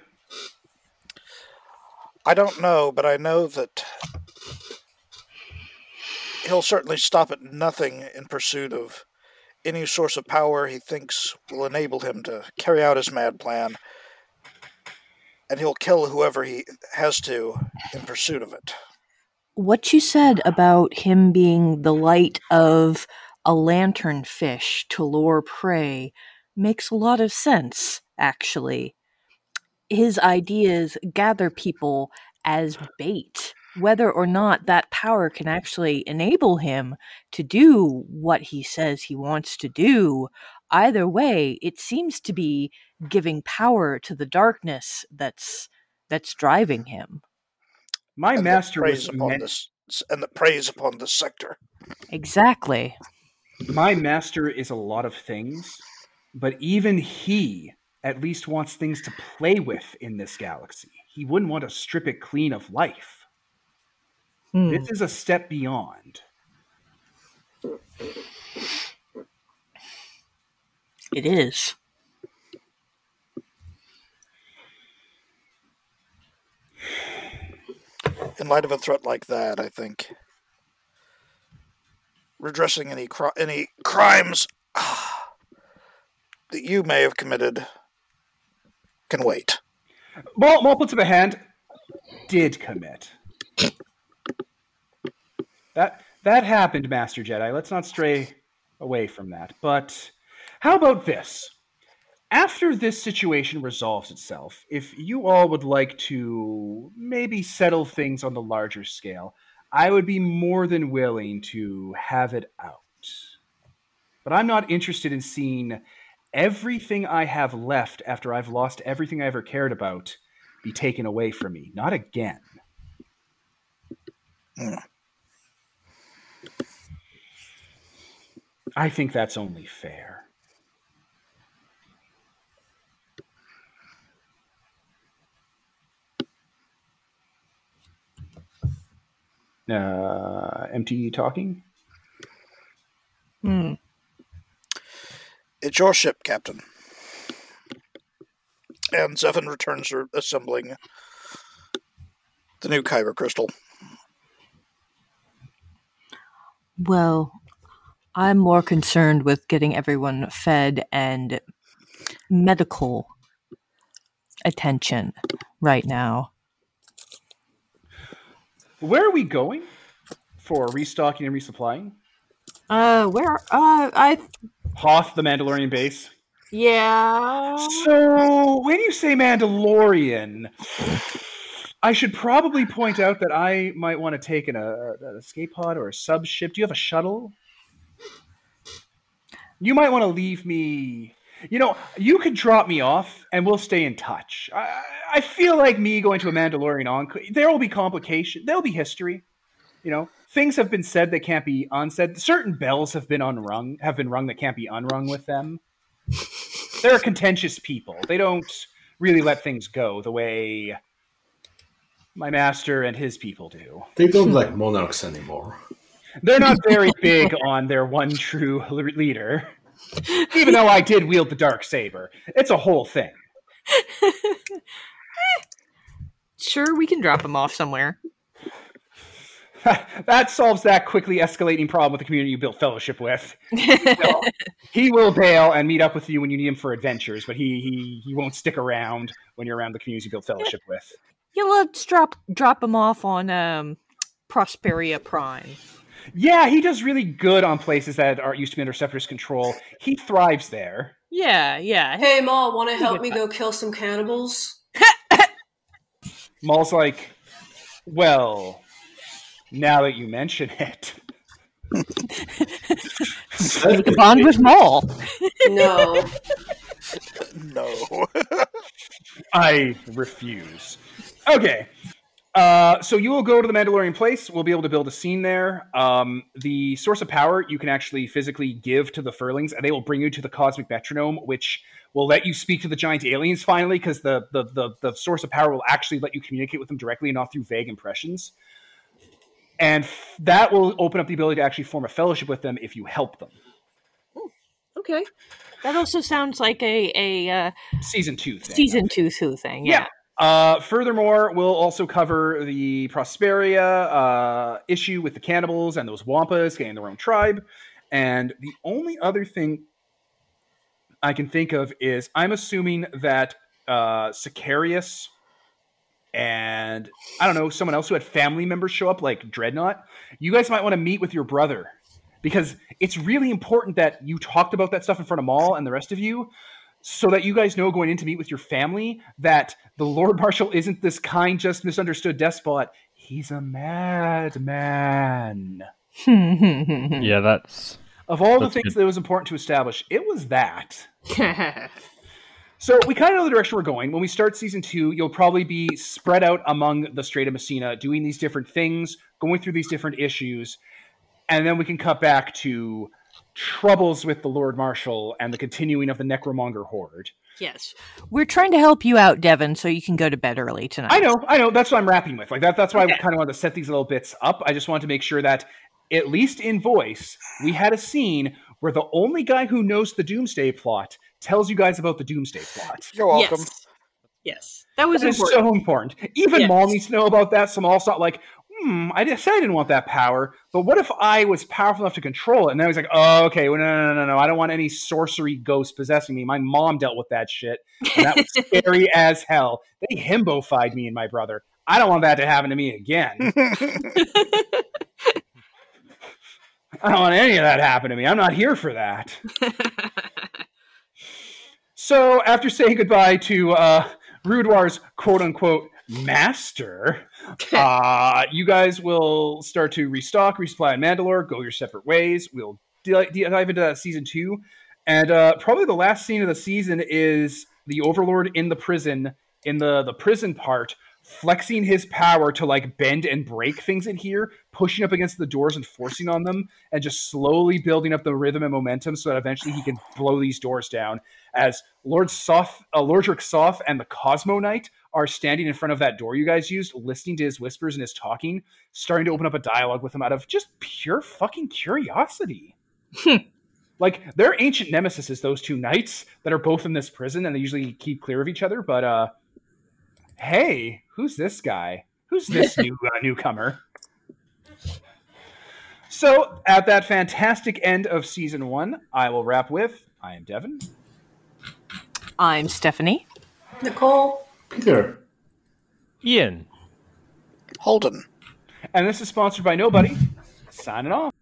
I 2.25 2.33
don't 2.33 2.61
know, 2.61 2.93
but 2.93 3.05
I 3.05 3.17
know 3.17 3.49
that 3.49 3.85
he'll 6.45 6.63
certainly 6.63 6.97
stop 6.97 7.33
at 7.33 7.43
nothing 7.43 8.05
in 8.15 8.27
pursuit 8.27 8.73
of 8.73 9.05
any 9.65 9.85
source 9.85 10.17
of 10.17 10.27
power 10.27 10.69
he 10.69 10.79
thinks 10.79 11.35
will 11.51 11.67
enable 11.67 11.99
him 11.99 12.23
to 12.23 12.45
carry 12.57 12.85
out 12.85 12.97
his 12.97 13.11
mad 13.11 13.41
plan. 13.41 13.75
And 15.51 15.59
he'll 15.59 15.75
kill 15.75 16.07
whoever 16.07 16.45
he 16.45 16.67
has 16.95 17.21
to 17.23 17.59
in 17.95 18.03
pursuit 18.03 18.43
of 18.43 18.53
it. 18.53 18.75
What 19.55 19.93
you 19.93 19.99
said 19.99 20.41
about 20.45 20.95
him 20.95 21.33
being 21.33 21.83
the 21.83 21.95
light 21.95 22.39
of 22.53 23.09
a 23.45 23.55
lantern 23.55 24.23
fish 24.23 24.87
to 24.91 25.03
lure 25.03 25.43
prey 25.43 26.13
makes 26.59 26.91
a 26.91 26.95
lot 26.97 27.20
of 27.20 27.33
sense, 27.33 28.03
actually. 28.19 28.95
His 29.89 30.19
ideas 30.19 30.99
gather 31.15 31.49
people 31.49 32.11
as 32.45 32.77
bait, 32.99 33.55
whether 33.78 34.11
or 34.11 34.27
not 34.27 34.67
that 34.67 34.91
power 34.91 35.31
can 35.31 35.49
actually 35.49 36.03
enable 36.07 36.59
him 36.59 36.97
to 37.33 37.43
do 37.43 38.05
what 38.09 38.43
he 38.43 38.62
says 38.62 39.03
he 39.05 39.15
wants 39.17 39.57
to 39.59 39.69
do. 39.69 40.28
Either 40.70 41.07
way, 41.09 41.59
it 41.62 41.78
seems 41.78 42.20
to 42.20 42.33
be 42.33 42.70
giving 43.09 43.43
power 43.43 43.99
to 43.99 44.15
the 44.15 44.27
darkness 44.27 45.05
that's 45.11 45.69
that's 46.11 46.35
driving 46.35 46.87
him. 46.87 47.20
My 48.17 48.35
and 48.35 48.45
master 48.45 48.81
that 48.81 48.91
was 48.91 49.09
upon 49.09 49.28
meant, 49.28 49.43
this 49.43 49.69
and 50.11 50.23
that 50.23 50.35
preys 50.35 50.69
upon 50.69 50.99
this 50.99 51.12
sector. 51.12 51.59
Exactly. 52.11 52.97
my 53.69 53.95
master 53.95 54.49
is 54.49 54.70
a 54.70 54.75
lot 54.75 55.05
of 55.05 55.15
things, 55.15 55.75
but 56.39 56.57
even 56.60 56.99
he 56.99 57.73
at 58.05 58.20
least 58.20 58.47
wants 58.47 58.75
things 58.75 59.02
to 59.02 59.12
play 59.36 59.57
with 59.57 59.97
in 60.00 60.17
this 60.17 60.36
galaxy. 60.36 60.91
He 61.08 61.25
wouldn't 61.25 61.50
want 61.50 61.62
to 61.62 61.70
strip 61.70 62.07
it 62.07 62.20
clean 62.20 62.52
of 62.52 62.70
life. 62.73 63.26
Hmm. 64.52 64.70
This 64.70 64.91
is 64.91 65.00
a 65.00 65.08
step 65.08 65.49
beyond. 65.49 66.20
It 71.15 71.26
is. 71.26 71.75
in 78.41 78.49
light 78.49 78.65
of 78.65 78.73
a 78.73 78.78
threat 78.78 79.05
like 79.05 79.26
that, 79.26 79.58
I 79.58 79.68
think 79.68 80.12
redressing 82.39 82.91
any 82.91 83.07
cri- 83.07 83.31
any 83.36 83.68
crimes 83.84 84.47
ah, 84.76 85.28
that 86.51 86.62
you 86.62 86.83
may 86.83 87.02
have 87.02 87.17
committed 87.17 87.67
can 89.09 89.25
wait. 89.25 89.60
Maul, 90.36 90.62
Maul 90.62 90.77
puts 90.77 90.93
up 90.93 90.99
a 90.99 91.05
hand. 91.05 91.39
Did 92.28 92.59
commit. 92.59 93.10
That 95.75 96.02
that 96.25 96.44
happened, 96.44 96.89
Master 96.89 97.23
Jedi. 97.23 97.52
Let's 97.55 97.70
not 97.70 97.86
stray 97.86 98.35
away 98.81 99.07
from 99.07 99.31
that. 99.31 99.55
But 99.62 100.10
how 100.60 100.77
about 100.77 101.05
this? 101.05 101.49
After 102.31 102.77
this 102.77 103.02
situation 103.02 103.62
resolves 103.62 104.10
itself, 104.10 104.67
if 104.68 104.99
you 104.99 105.27
all 105.27 105.49
would 105.49 105.65
like 105.65 105.97
to 105.99 106.93
maybe 106.94 107.43
settle 107.43 107.86
things 107.86 108.23
on 108.23 108.35
the 108.35 108.43
larger 108.43 108.85
scale, 108.85 109.35
I 109.73 109.91
would 109.91 110.05
be 110.05 110.18
more 110.18 110.67
than 110.67 110.91
willing 110.91 111.41
to 111.52 111.94
have 111.99 112.35
it 112.35 112.52
out. 112.62 112.81
But 114.25 114.33
I'm 114.35 114.47
not 114.47 114.70
interested 114.70 115.12
in 115.12 115.23
seeing 115.23 115.81
everything 116.33 117.07
I 117.07 117.25
have 117.25 117.55
left 117.55 118.03
after 118.07 118.35
I've 118.35 118.49
lost 118.49 118.81
everything 118.85 119.23
I 119.23 119.27
ever 119.27 119.43
cared 119.43 119.73
about 119.73 120.17
be 120.63 120.73
taken 120.73 121.07
away 121.07 121.31
from 121.31 121.53
me. 121.53 121.71
Not 121.75 121.93
again. 121.93 122.41
I 128.77 128.89
think 128.89 129.13
that's 129.13 129.37
only 129.37 129.67
fair. 129.67 130.25
Uh, 139.71 140.67
MT 140.73 141.11
talking? 141.11 141.63
Hmm. 143.43 143.75
It's 145.61 145.78
your 145.78 145.95
ship, 145.95 146.23
Captain. 146.25 146.61
And 148.93 149.17
Zevin 149.17 149.49
returns 149.49 149.89
to 149.89 150.09
assembling 150.15 150.77
the 152.61 152.69
new 152.69 152.83
Kyber 152.83 153.15
crystal. 153.15 153.51
Well, 156.78 157.33
I'm 158.15 158.39
more 158.39 158.62
concerned 158.62 159.25
with 159.25 159.49
getting 159.49 159.77
everyone 159.77 160.31
fed 160.31 160.85
and 160.91 161.41
medical 162.31 163.07
attention 164.45 165.12
right 165.61 165.85
now. 165.85 166.31
Where 168.81 169.07
are 169.07 169.11
we 169.12 169.25
going? 169.25 169.62
for 170.49 170.67
restocking 170.69 171.27
and 171.27 171.37
resupplying. 171.37 171.93
Uh, 172.69 173.07
where? 173.07 173.37
Uh, 173.51 173.91
I. 173.95 174.19
Hoth, 174.75 175.15
the 175.15 175.23
Mandalorian 175.23 175.71
base. 175.71 176.11
Yeah. 176.51 177.57
So 177.85 178.63
when 178.65 178.81
you 178.81 178.93
say 178.93 179.15
Mandalorian, 179.15 180.49
I 181.83 181.93
should 181.93 182.15
probably 182.15 182.65
point 182.67 182.99
out 182.99 183.21
that 183.21 183.33
I 183.33 183.73
might 183.77 184.01
want 184.01 184.21
to 184.21 184.27
take 184.27 184.49
an, 184.49 184.57
a, 184.57 184.93
an 185.01 185.17
escape 185.19 185.53
pod 185.53 185.77
or 185.77 185.89
a 185.89 185.95
sub 185.95 186.27
ship. 186.27 186.55
Do 186.55 186.61
you 186.61 186.65
have 186.65 186.71
a 186.71 186.75
shuttle? 186.75 187.33
You 189.61 189.75
might 189.75 189.91
want 189.91 190.03
to 190.03 190.09
leave 190.09 190.47
me. 190.47 191.15
You 191.51 191.59
know, 191.59 191.77
you 191.97 192.19
could 192.19 192.35
drop 192.35 192.67
me 192.67 192.81
off, 192.81 193.25
and 193.33 193.47
we'll 193.47 193.59
stay 193.59 193.85
in 193.85 193.95
touch. 193.95 194.51
I, 194.53 194.83
I 195.15 195.21
feel 195.21 195.57
like 195.57 195.79
me 195.79 196.01
going 196.01 196.21
to 196.21 196.29
a 196.29 196.33
Mandalorian 196.33 196.89
on. 196.89 197.09
There 197.31 197.49
will 197.51 197.59
be 197.59 197.69
complication. 197.69 198.43
There 198.45 198.57
will 198.57 198.63
be 198.63 198.73
history. 198.73 199.23
You 199.85 199.91
know, 199.93 200.09
things 200.31 200.57
have 200.57 200.71
been 200.71 200.83
said 200.83 201.11
that 201.11 201.21
can't 201.21 201.45
be 201.45 201.69
unsaid. 201.71 202.19
Certain 202.19 202.55
bells 202.55 202.93
have 202.93 203.09
been 203.09 203.23
unrung, 203.23 203.79
have 203.81 203.97
been 203.97 204.09
rung 204.09 204.27
that 204.27 204.39
can't 204.39 204.57
be 204.57 204.67
unrung 204.67 205.09
with 205.09 205.27
them. 205.27 205.61
They're 206.83 206.99
contentious 206.99 207.59
people. 207.59 207.97
They 208.07 208.17
don't 208.17 208.67
really 208.99 209.23
let 209.23 209.43
things 209.43 209.69
go 209.69 210.03
the 210.03 210.13
way 210.13 210.77
my 212.15 212.31
master 212.31 212.83
and 212.83 212.97
his 212.97 213.17
people 213.17 213.49
do. 213.49 213.83
They 213.97 214.09
don't 214.09 214.33
like 214.33 214.55
monarchs 214.57 215.05
anymore. 215.05 215.57
They're 216.23 216.41
not 216.41 216.59
very 216.67 216.91
big 217.01 217.35
on 217.47 217.67
their 217.67 217.87
one 217.87 218.11
true 218.11 218.65
leader. 218.71 219.49
Even 220.35 220.55
though 220.55 220.67
I 220.67 220.81
did 220.81 221.05
wield 221.05 221.31
the 221.31 221.37
dark 221.37 221.63
saber, 221.63 222.11
it's 222.35 222.51
a 222.51 222.57
whole 222.57 222.85
thing. 222.85 223.13
Eh, 225.21 225.43
sure, 226.39 226.77
we 226.77 226.87
can 226.87 227.01
drop 227.01 227.25
him 227.25 227.35
off 227.35 227.53
somewhere. 227.53 227.99
that 230.07 230.31
solves 230.31 230.62
that 230.62 230.87
quickly 230.87 231.19
escalating 231.19 231.69
problem 231.69 231.93
with 231.93 231.99
the 231.99 232.05
community 232.05 232.31
you 232.31 232.39
built 232.39 232.59
fellowship 232.59 233.01
with. 233.01 233.37
No, 234.01 234.23
he 234.73 234.91
will 234.91 235.11
bail 235.11 235.53
and 235.53 235.67
meet 235.67 235.81
up 235.81 235.95
with 235.95 236.09
you 236.09 236.20
when 236.20 236.31
you 236.31 236.37
need 236.37 236.47
him 236.47 236.55
for 236.55 236.73
adventures, 236.73 237.25
but 237.27 237.37
he 237.37 237.61
he, 237.61 238.03
he 238.05 238.15
won't 238.15 238.35
stick 238.35 238.57
around 238.59 239.12
when 239.37 239.47
you're 239.47 239.57
around 239.57 239.73
the 239.73 239.78
community 239.78 240.07
you 240.07 240.11
built 240.11 240.27
fellowship 240.27 240.61
with. 240.69 240.85
Yeah, 241.35 241.45
let's 241.45 241.85
drop 241.85 242.17
drop 242.33 242.62
him 242.62 242.75
off 242.75 243.05
on 243.05 243.31
um 243.31 243.77
Prosperia 244.31 245.03
Prime. 245.03 245.49
Yeah, 246.15 246.49
he 246.49 246.61
does 246.61 246.83
really 246.83 247.05
good 247.05 247.45
on 247.45 247.59
places 247.59 247.97
that 247.97 248.20
are 248.20 248.35
used 248.35 248.53
to 248.53 248.57
be 248.57 248.62
under 248.62 248.73
Scepter's 248.73 249.07
control. 249.07 249.55
He 249.81 249.97
thrives 249.97 250.49
there. 250.49 250.97
Yeah, 251.11 251.59
yeah. 251.59 251.97
Hey, 251.97 252.20
Ma, 252.20 252.55
want 252.55 252.70
to 252.70 252.77
help 252.77 253.01
me 253.01 253.11
go 253.11 253.28
kill 253.28 253.53
some 253.53 253.73
cannibals? 253.73 254.61
Maul's 256.43 256.73
like, 256.73 257.11
well, 257.87 258.62
now 259.52 259.83
that 259.83 259.94
you 259.97 260.07
mention 260.09 260.51
it. 260.51 260.94
Bond 263.97 264.25
with 264.25 264.41
Maul. 264.41 264.89
No. 265.49 266.05
No. 267.44 268.07
I 269.35 269.75
refuse. 269.93 270.78
Okay. 271.28 271.67
Uh, 272.35 272.81
so 272.83 272.97
you 272.97 273.10
will 273.10 273.23
go 273.23 273.43
to 273.43 273.49
the 273.49 273.52
Mandalorian 273.52 273.94
place. 273.94 274.31
We'll 274.31 274.44
be 274.44 274.52
able 274.52 274.62
to 274.62 274.68
build 274.68 274.86
a 274.86 274.93
scene 274.93 275.23
there. 275.23 275.68
Um, 275.75 276.23
the 276.36 276.77
source 276.77 277.02
of 277.02 277.09
power 277.09 277.44
you 277.49 277.59
can 277.59 277.68
actually 277.68 278.07
physically 278.07 278.52
give 278.52 278.93
to 278.93 279.02
the 279.02 279.10
Furlings, 279.10 279.52
and 279.52 279.65
they 279.65 279.70
will 279.70 279.81
bring 279.81 280.01
you 280.01 280.10
to 280.10 280.23
the 280.23 280.28
cosmic 280.28 280.70
metronome, 280.70 281.17
which 281.17 281.62
will 281.94 282.07
let 282.07 282.25
you 282.25 282.33
speak 282.33 282.62
to 282.62 282.68
the 282.68 282.77
giant 282.77 283.05
aliens 283.05 283.43
finally, 283.43 283.78
because 283.78 284.02
the, 284.02 284.28
the 284.33 284.44
the 284.44 284.70
the 284.83 284.94
source 284.94 285.25
of 285.25 285.31
power 285.31 285.51
will 285.52 285.65
actually 285.67 285.99
let 285.99 286.15
you 286.15 286.20
communicate 286.20 286.60
with 286.60 286.68
them 286.68 286.77
directly 286.77 287.09
and 287.09 287.15
not 287.15 287.33
through 287.33 287.44
vague 287.44 287.68
impressions. 287.68 288.33
And 289.59 289.85
f- 289.85 290.15
that 290.20 290.53
will 290.53 290.75
open 290.78 291.01
up 291.01 291.07
the 291.09 291.15
ability 291.15 291.41
to 291.41 291.43
actually 291.43 291.65
form 291.65 291.85
a 291.85 291.89
fellowship 291.89 292.28
with 292.28 292.43
them 292.43 292.59
if 292.62 292.77
you 292.77 292.85
help 292.85 293.19
them. 293.19 293.31
Okay. 294.78 295.05
That 295.62 295.75
also 295.75 296.01
sounds 296.01 296.39
like 296.39 296.62
a 296.62 296.93
a 296.95 297.31
uh, 297.31 297.51
Season 297.81 298.17
two 298.17 298.39
thing. 298.39 298.55
season 298.55 298.89
two 298.89 299.11
two 299.11 299.37
thing. 299.37 299.67
Yeah. 299.67 299.87
Yeah. 300.20 300.27
Uh, 300.27 300.61
furthermore, 300.61 301.33
we'll 301.33 301.55
also 301.55 301.87
cover 301.87 302.45
the 302.45 302.89
Prosperia 302.89 303.87
uh, 303.87 304.59
issue 304.67 305.01
with 305.01 305.15
the 305.15 305.20
cannibals 305.20 305.77
and 305.77 305.89
those 305.89 306.03
Wampas 306.03 306.57
getting 306.57 306.75
their 306.75 306.89
own 306.89 306.97
tribe. 306.97 307.45
And 307.93 308.35
the 308.41 308.53
only 308.65 308.99
other 308.99 309.25
thing 309.25 309.62
I 311.03 311.12
can 311.12 311.28
think 311.28 311.53
of 311.53 311.73
is 311.81 312.11
I'm 312.15 312.33
assuming 312.33 312.87
that 312.95 313.37
uh, 313.69 314.11
Sicarius 314.11 315.07
and 316.15 316.89
I 317.20 317.27
don't 317.27 317.35
know 317.35 317.51
someone 317.51 317.75
else 317.75 317.89
who 317.89 317.95
had 317.95 318.03
family 318.05 318.47
members 318.47 318.73
show 318.73 318.89
up, 318.89 319.03
like 319.03 319.31
Dreadnought. 319.31 319.85
You 320.19 320.33
guys 320.33 320.51
might 320.51 320.62
want 320.62 320.73
to 320.73 320.77
meet 320.78 321.01
with 321.01 321.15
your 321.15 321.25
brother 321.25 321.67
because 322.23 322.57
it's 322.81 322.97
really 322.99 323.31
important 323.31 323.77
that 323.77 324.01
you 324.05 324.19
talked 324.19 324.55
about 324.55 324.70
that 324.73 324.85
stuff 324.85 324.99
in 324.99 325.05
front 325.05 325.19
of 325.19 325.25
Maul 325.25 325.55
and 325.55 325.67
the 325.67 325.70
rest 325.70 325.93
of 325.93 325.99
you 325.99 326.31
so 326.81 327.09
that 327.11 327.25
you 327.25 327.35
guys 327.35 327.57
know 327.57 327.70
going 327.70 327.91
in 327.91 327.97
to 327.97 328.07
meet 328.07 328.19
with 328.19 328.31
your 328.31 328.39
family 328.39 329.01
that 329.19 329.55
the 329.77 329.87
Lord 329.87 330.19
Marshal 330.20 330.51
isn't 330.53 330.83
this 330.83 330.99
kind, 330.99 331.39
just 331.39 331.65
misunderstood 331.65 332.17
despot. 332.17 332.70
He's 332.95 333.31
a 333.31 333.41
madman. 333.41 334.33
Yeah, 336.07 337.20
that's 337.20 337.78
Of 338.07 338.23
all 338.23 338.39
the 338.39 338.51
things 338.51 338.75
good. 338.75 338.81
that 338.81 338.87
was 338.87 338.97
important 338.97 339.27
to 339.28 339.35
establish, 339.35 339.85
it 339.91 340.07
was 340.07 340.28
that. 340.28 340.87
So 342.59 342.78
we 342.87 342.95
kind 342.95 343.12
of 343.12 343.19
know 343.19 343.25
the 343.25 343.31
direction 343.31 343.57
we're 343.57 343.62
going. 343.62 343.93
When 343.93 344.01
we 344.01 344.09
start 344.09 344.37
season 344.37 344.61
two, 344.61 344.91
you'll 344.93 345.09
probably 345.09 345.45
be 345.45 345.69
spread 345.77 346.25
out 346.25 346.41
among 346.47 346.89
the 346.95 347.03
Strait 347.05 347.28
of 347.28 347.33
Messina, 347.33 347.77
doing 347.77 348.03
these 348.03 348.19
different 348.19 348.49
things, 348.49 348.97
going 349.20 349.41
through 349.41 349.53
these 349.53 349.69
different 349.69 349.99
issues, 350.01 350.59
and 351.28 351.47
then 351.47 351.57
we 351.57 351.65
can 351.65 351.78
cut 351.78 352.01
back 352.01 352.35
to 352.35 352.91
troubles 353.35 354.05
with 354.05 354.23
the 354.23 354.28
Lord 354.28 354.57
Marshal 354.57 355.15
and 355.20 355.33
the 355.33 355.39
continuing 355.39 355.89
of 355.89 355.99
the 355.99 356.05
Necromonger 356.05 356.67
horde. 356.67 357.11
yes. 357.41 357.75
We're 358.11 358.25
trying 358.25 358.51
to 358.53 358.59
help 358.59 358.85
you 358.85 358.99
out, 358.99 359.20
Devin, 359.20 359.55
so 359.55 359.69
you 359.69 359.81
can 359.83 359.95
go 359.95 360.09
to 360.09 360.17
bed 360.17 360.39
early 360.41 360.67
tonight. 360.67 360.93
I 360.93 360.99
know, 360.99 361.15
I 361.28 361.39
know. 361.39 361.51
That's 361.51 361.70
what 361.70 361.78
I'm 361.78 361.89
wrapping 361.89 362.17
with. 362.17 362.31
Like 362.33 362.41
that. 362.43 362.57
That's 362.57 362.75
why 362.75 362.85
Okay. 362.85 362.95
I 362.95 362.99
kind 362.99 363.15
of 363.15 363.19
wanted 363.19 363.33
to 363.35 363.39
set 363.39 363.55
these 363.55 363.69
little 363.69 363.85
bits 363.85 364.15
up. 364.20 364.43
I 364.47 364.53
just 364.53 364.67
wanted 364.67 364.81
to 364.83 364.87
make 364.89 365.03
sure 365.03 365.23
that, 365.23 365.45
at 365.93 366.09
least 366.09 366.41
in 366.41 366.61
voice, 366.61 367.17
we 367.45 367.53
had 367.53 367.73
a 367.73 367.78
scene 367.78 368.37
where 368.61 368.73
the 368.73 368.85
only 368.93 369.23
guy 369.23 369.47
who 369.47 369.62
knows 369.62 369.93
the 369.95 370.03
Doomsday 370.03 370.53
plot 370.53 370.99
tells 371.21 371.49
you 371.51 371.57
guys 371.57 371.79
about 371.79 371.99
the 371.99 372.05
Doomsday 372.05 372.41
plot. 372.41 372.89
You're 372.93 373.07
welcome. 373.07 373.39
Yes. 373.41 373.67
Yes. 374.25 374.65
That 374.77 374.89
was 374.89 375.03
That 375.03 375.09
is 375.09 375.17
important. 375.19 375.41
so 375.41 375.55
important. 375.55 375.95
Even 376.15 376.41
Yes. 376.43 376.49
Maul 376.49 376.67
needs 376.69 376.87
to 376.87 376.93
know 376.93 377.07
about 377.07 377.31
that. 377.31 377.51
So 377.51 377.61
Maul's 377.61 377.87
not 377.87 377.99
like, 378.01 378.21
hmm, 378.61 378.91
I 378.95 379.05
just 379.05 379.25
said 379.25 379.33
I 379.35 379.41
didn't 379.41 379.55
want 379.55 379.69
that 379.69 379.87
power, 379.87 380.35
but 380.53 380.63
what 380.63 380.79
if 380.79 380.91
I 381.01 381.25
was 381.25 381.45
powerful 381.45 381.85
enough 381.85 381.95
to 381.95 382.01
control 382.01 382.49
it? 382.49 382.53
And 382.53 382.61
then 382.61 382.67
he's 382.69 382.77
like, 382.77 382.89
oh, 382.93 383.25
okay, 383.27 383.49
well, 383.49 383.59
no, 383.59 383.65
no, 383.65 383.89
no, 383.89 383.95
no, 383.95 384.07
no, 384.07 384.19
I 384.19 384.27
don't 384.27 384.37
want 384.37 384.53
any 384.53 384.69
sorcery 384.69 385.37
ghost 385.37 385.77
possessing 385.77 386.15
me. 386.15 386.25
My 386.25 386.39
mom 386.39 386.79
dealt 386.79 386.97
with 386.97 387.09
that 387.11 387.31
shit, 387.31 387.59
and 387.97 388.05
that 388.05 388.17
was 388.17 388.27
scary 388.47 388.89
as 388.95 389.23
hell. 389.23 389.61
They 389.89 389.97
himbofied 389.97 390.75
me 390.75 390.87
and 390.87 390.95
my 390.95 391.07
brother. 391.07 391.43
I 391.67 391.79
don't 391.79 391.89
want 391.91 392.03
that 392.03 392.17
to 392.17 392.27
happen 392.27 392.51
to 392.51 392.57
me 392.57 392.75
again. 392.75 393.17
I 396.81 396.91
don't 396.93 397.01
want 397.01 397.15
any 397.15 397.37
of 397.37 397.45
that 397.45 397.61
happen 397.61 397.91
to 397.91 397.97
me. 397.97 398.07
I'm 398.07 398.17
not 398.17 398.33
here 398.33 398.55
for 398.57 398.73
that. 398.75 399.17
so 401.81 402.21
after 402.25 402.51
saying 402.51 402.75
goodbye 402.75 403.19
to 403.19 403.53
uh, 403.53 403.89
Rudwar's 404.25 404.81
quote 404.97 405.23
unquote 405.23 405.71
master, 405.89 407.07
uh, 407.53 408.25
you 408.33 408.45
guys 408.45 408.81
will 408.81 409.43
start 409.43 409.71
to 409.73 409.89
restock, 409.89 410.39
resupply 410.39 410.73
on 410.73 410.81
Mandalore, 410.81 411.29
go 411.29 411.41
your 411.41 411.53
separate 411.53 411.87
ways. 411.87 412.31
We'll 412.33 412.59
di- 412.83 413.07
di- 413.13 413.23
dive 413.23 413.49
into 413.49 413.61
that 413.61 413.79
season 413.79 414.05
two. 414.05 414.39
And 414.89 415.13
uh, 415.13 415.37
probably 415.37 415.67
the 415.67 415.73
last 415.73 416.05
scene 416.05 416.21
of 416.21 416.27
the 416.27 416.35
season 416.35 416.83
is 416.85 417.47
the 417.69 417.81
Overlord 417.83 418.33
in 418.35 418.49
the 418.49 418.57
prison, 418.57 419.13
in 419.45 419.59
the, 419.59 419.85
the 419.85 419.95
prison 419.95 420.35
part, 420.35 420.75
flexing 421.09 421.65
his 421.65 421.87
power 421.87 422.31
to 422.31 422.45
like 422.45 422.77
bend 422.77 423.07
and 423.07 423.25
break 423.25 423.62
things 423.62 423.87
in 423.87 423.97
here, 423.97 424.31
pushing 424.53 424.85
up 424.85 424.93
against 424.93 425.17
the 425.17 425.27
doors 425.27 425.57
and 425.57 425.65
forcing 425.65 426.09
on 426.09 426.23
them, 426.23 426.49
and 426.70 426.83
just 426.83 427.11
slowly 427.11 427.59
building 427.59 427.95
up 427.95 428.05
the 428.05 428.15
rhythm 428.15 428.43
and 428.43 428.53
momentum 428.53 428.95
so 428.95 429.09
that 429.09 429.17
eventually 429.17 429.53
he 429.53 429.62
can 429.62 429.78
blow 429.97 430.20
these 430.20 430.39
doors 430.39 430.69
down. 430.69 431.01
As 431.35 431.62
Lord 431.83 432.11
Soth, 432.11 432.62
uh, 432.75 432.81
Lordric 432.81 433.23
Soth 433.23 433.62
and 433.67 433.81
the 433.81 433.87
Cosmo 433.87 434.39
Knight 434.39 434.69
are 434.93 435.07
standing 435.07 435.47
in 435.47 435.55
front 435.55 435.73
of 435.73 435.78
that 435.78 435.97
door 435.97 436.15
you 436.15 436.27
guys 436.27 436.51
used, 436.51 436.75
listening 436.75 437.17
to 437.17 437.25
his 437.25 437.41
whispers 437.41 437.75
and 437.75 437.81
his 437.81 437.95
talking, 437.95 438.43
starting 438.73 439.07
to 439.07 439.12
open 439.12 439.25
up 439.25 439.35
a 439.35 439.39
dialogue 439.39 439.83
with 439.83 439.95
him 439.95 440.03
out 440.03 440.12
of 440.12 440.27
just 440.27 440.49
pure 440.61 441.01
fucking 441.01 441.49
curiosity. 441.49 442.55
like 443.78 444.15
they're 444.15 444.37
ancient 444.39 444.70
nemesis, 444.70 445.20
those 445.20 445.41
two 445.41 445.57
knights 445.57 446.05
that 446.23 446.33
are 446.35 446.39
both 446.39 446.67
in 446.67 446.75
this 446.75 446.91
prison, 446.91 447.25
and 447.25 447.35
they 447.35 447.41
usually 447.41 447.73
keep 447.73 448.03
clear 448.03 448.20
of 448.20 448.28
each 448.28 448.43
other. 448.43 448.61
But 448.61 448.85
uh, 448.85 449.09
hey, 450.19 450.83
who's 450.95 451.17
this 451.17 451.41
guy? 451.41 451.85
Who's 452.07 452.27
this 452.27 452.59
new 452.59 452.77
uh, 452.85 452.99
newcomer? 453.03 453.61
So, 455.89 456.41
at 456.47 456.67
that 456.67 456.85
fantastic 456.85 457.59
end 457.63 457.87
of 457.87 458.05
season 458.05 458.49
one, 458.49 458.83
I 458.93 459.09
will 459.09 459.25
wrap 459.25 459.51
with 459.51 459.89
I 460.03 460.15
am 460.15 460.25
Devin. 460.25 460.61
I'm 462.19 462.49
Stephanie. 462.49 463.07
Nicole? 463.63 464.29
Peter. 464.49 465.01
Ian. 466.05 466.47
Holden. 467.59 468.05
And 468.75 468.87
this 468.87 469.01
is 469.01 469.09
sponsored 469.09 469.45
by 469.45 469.57
nobody. 469.57 469.97
signing 470.51 470.93
off. 470.93 471.15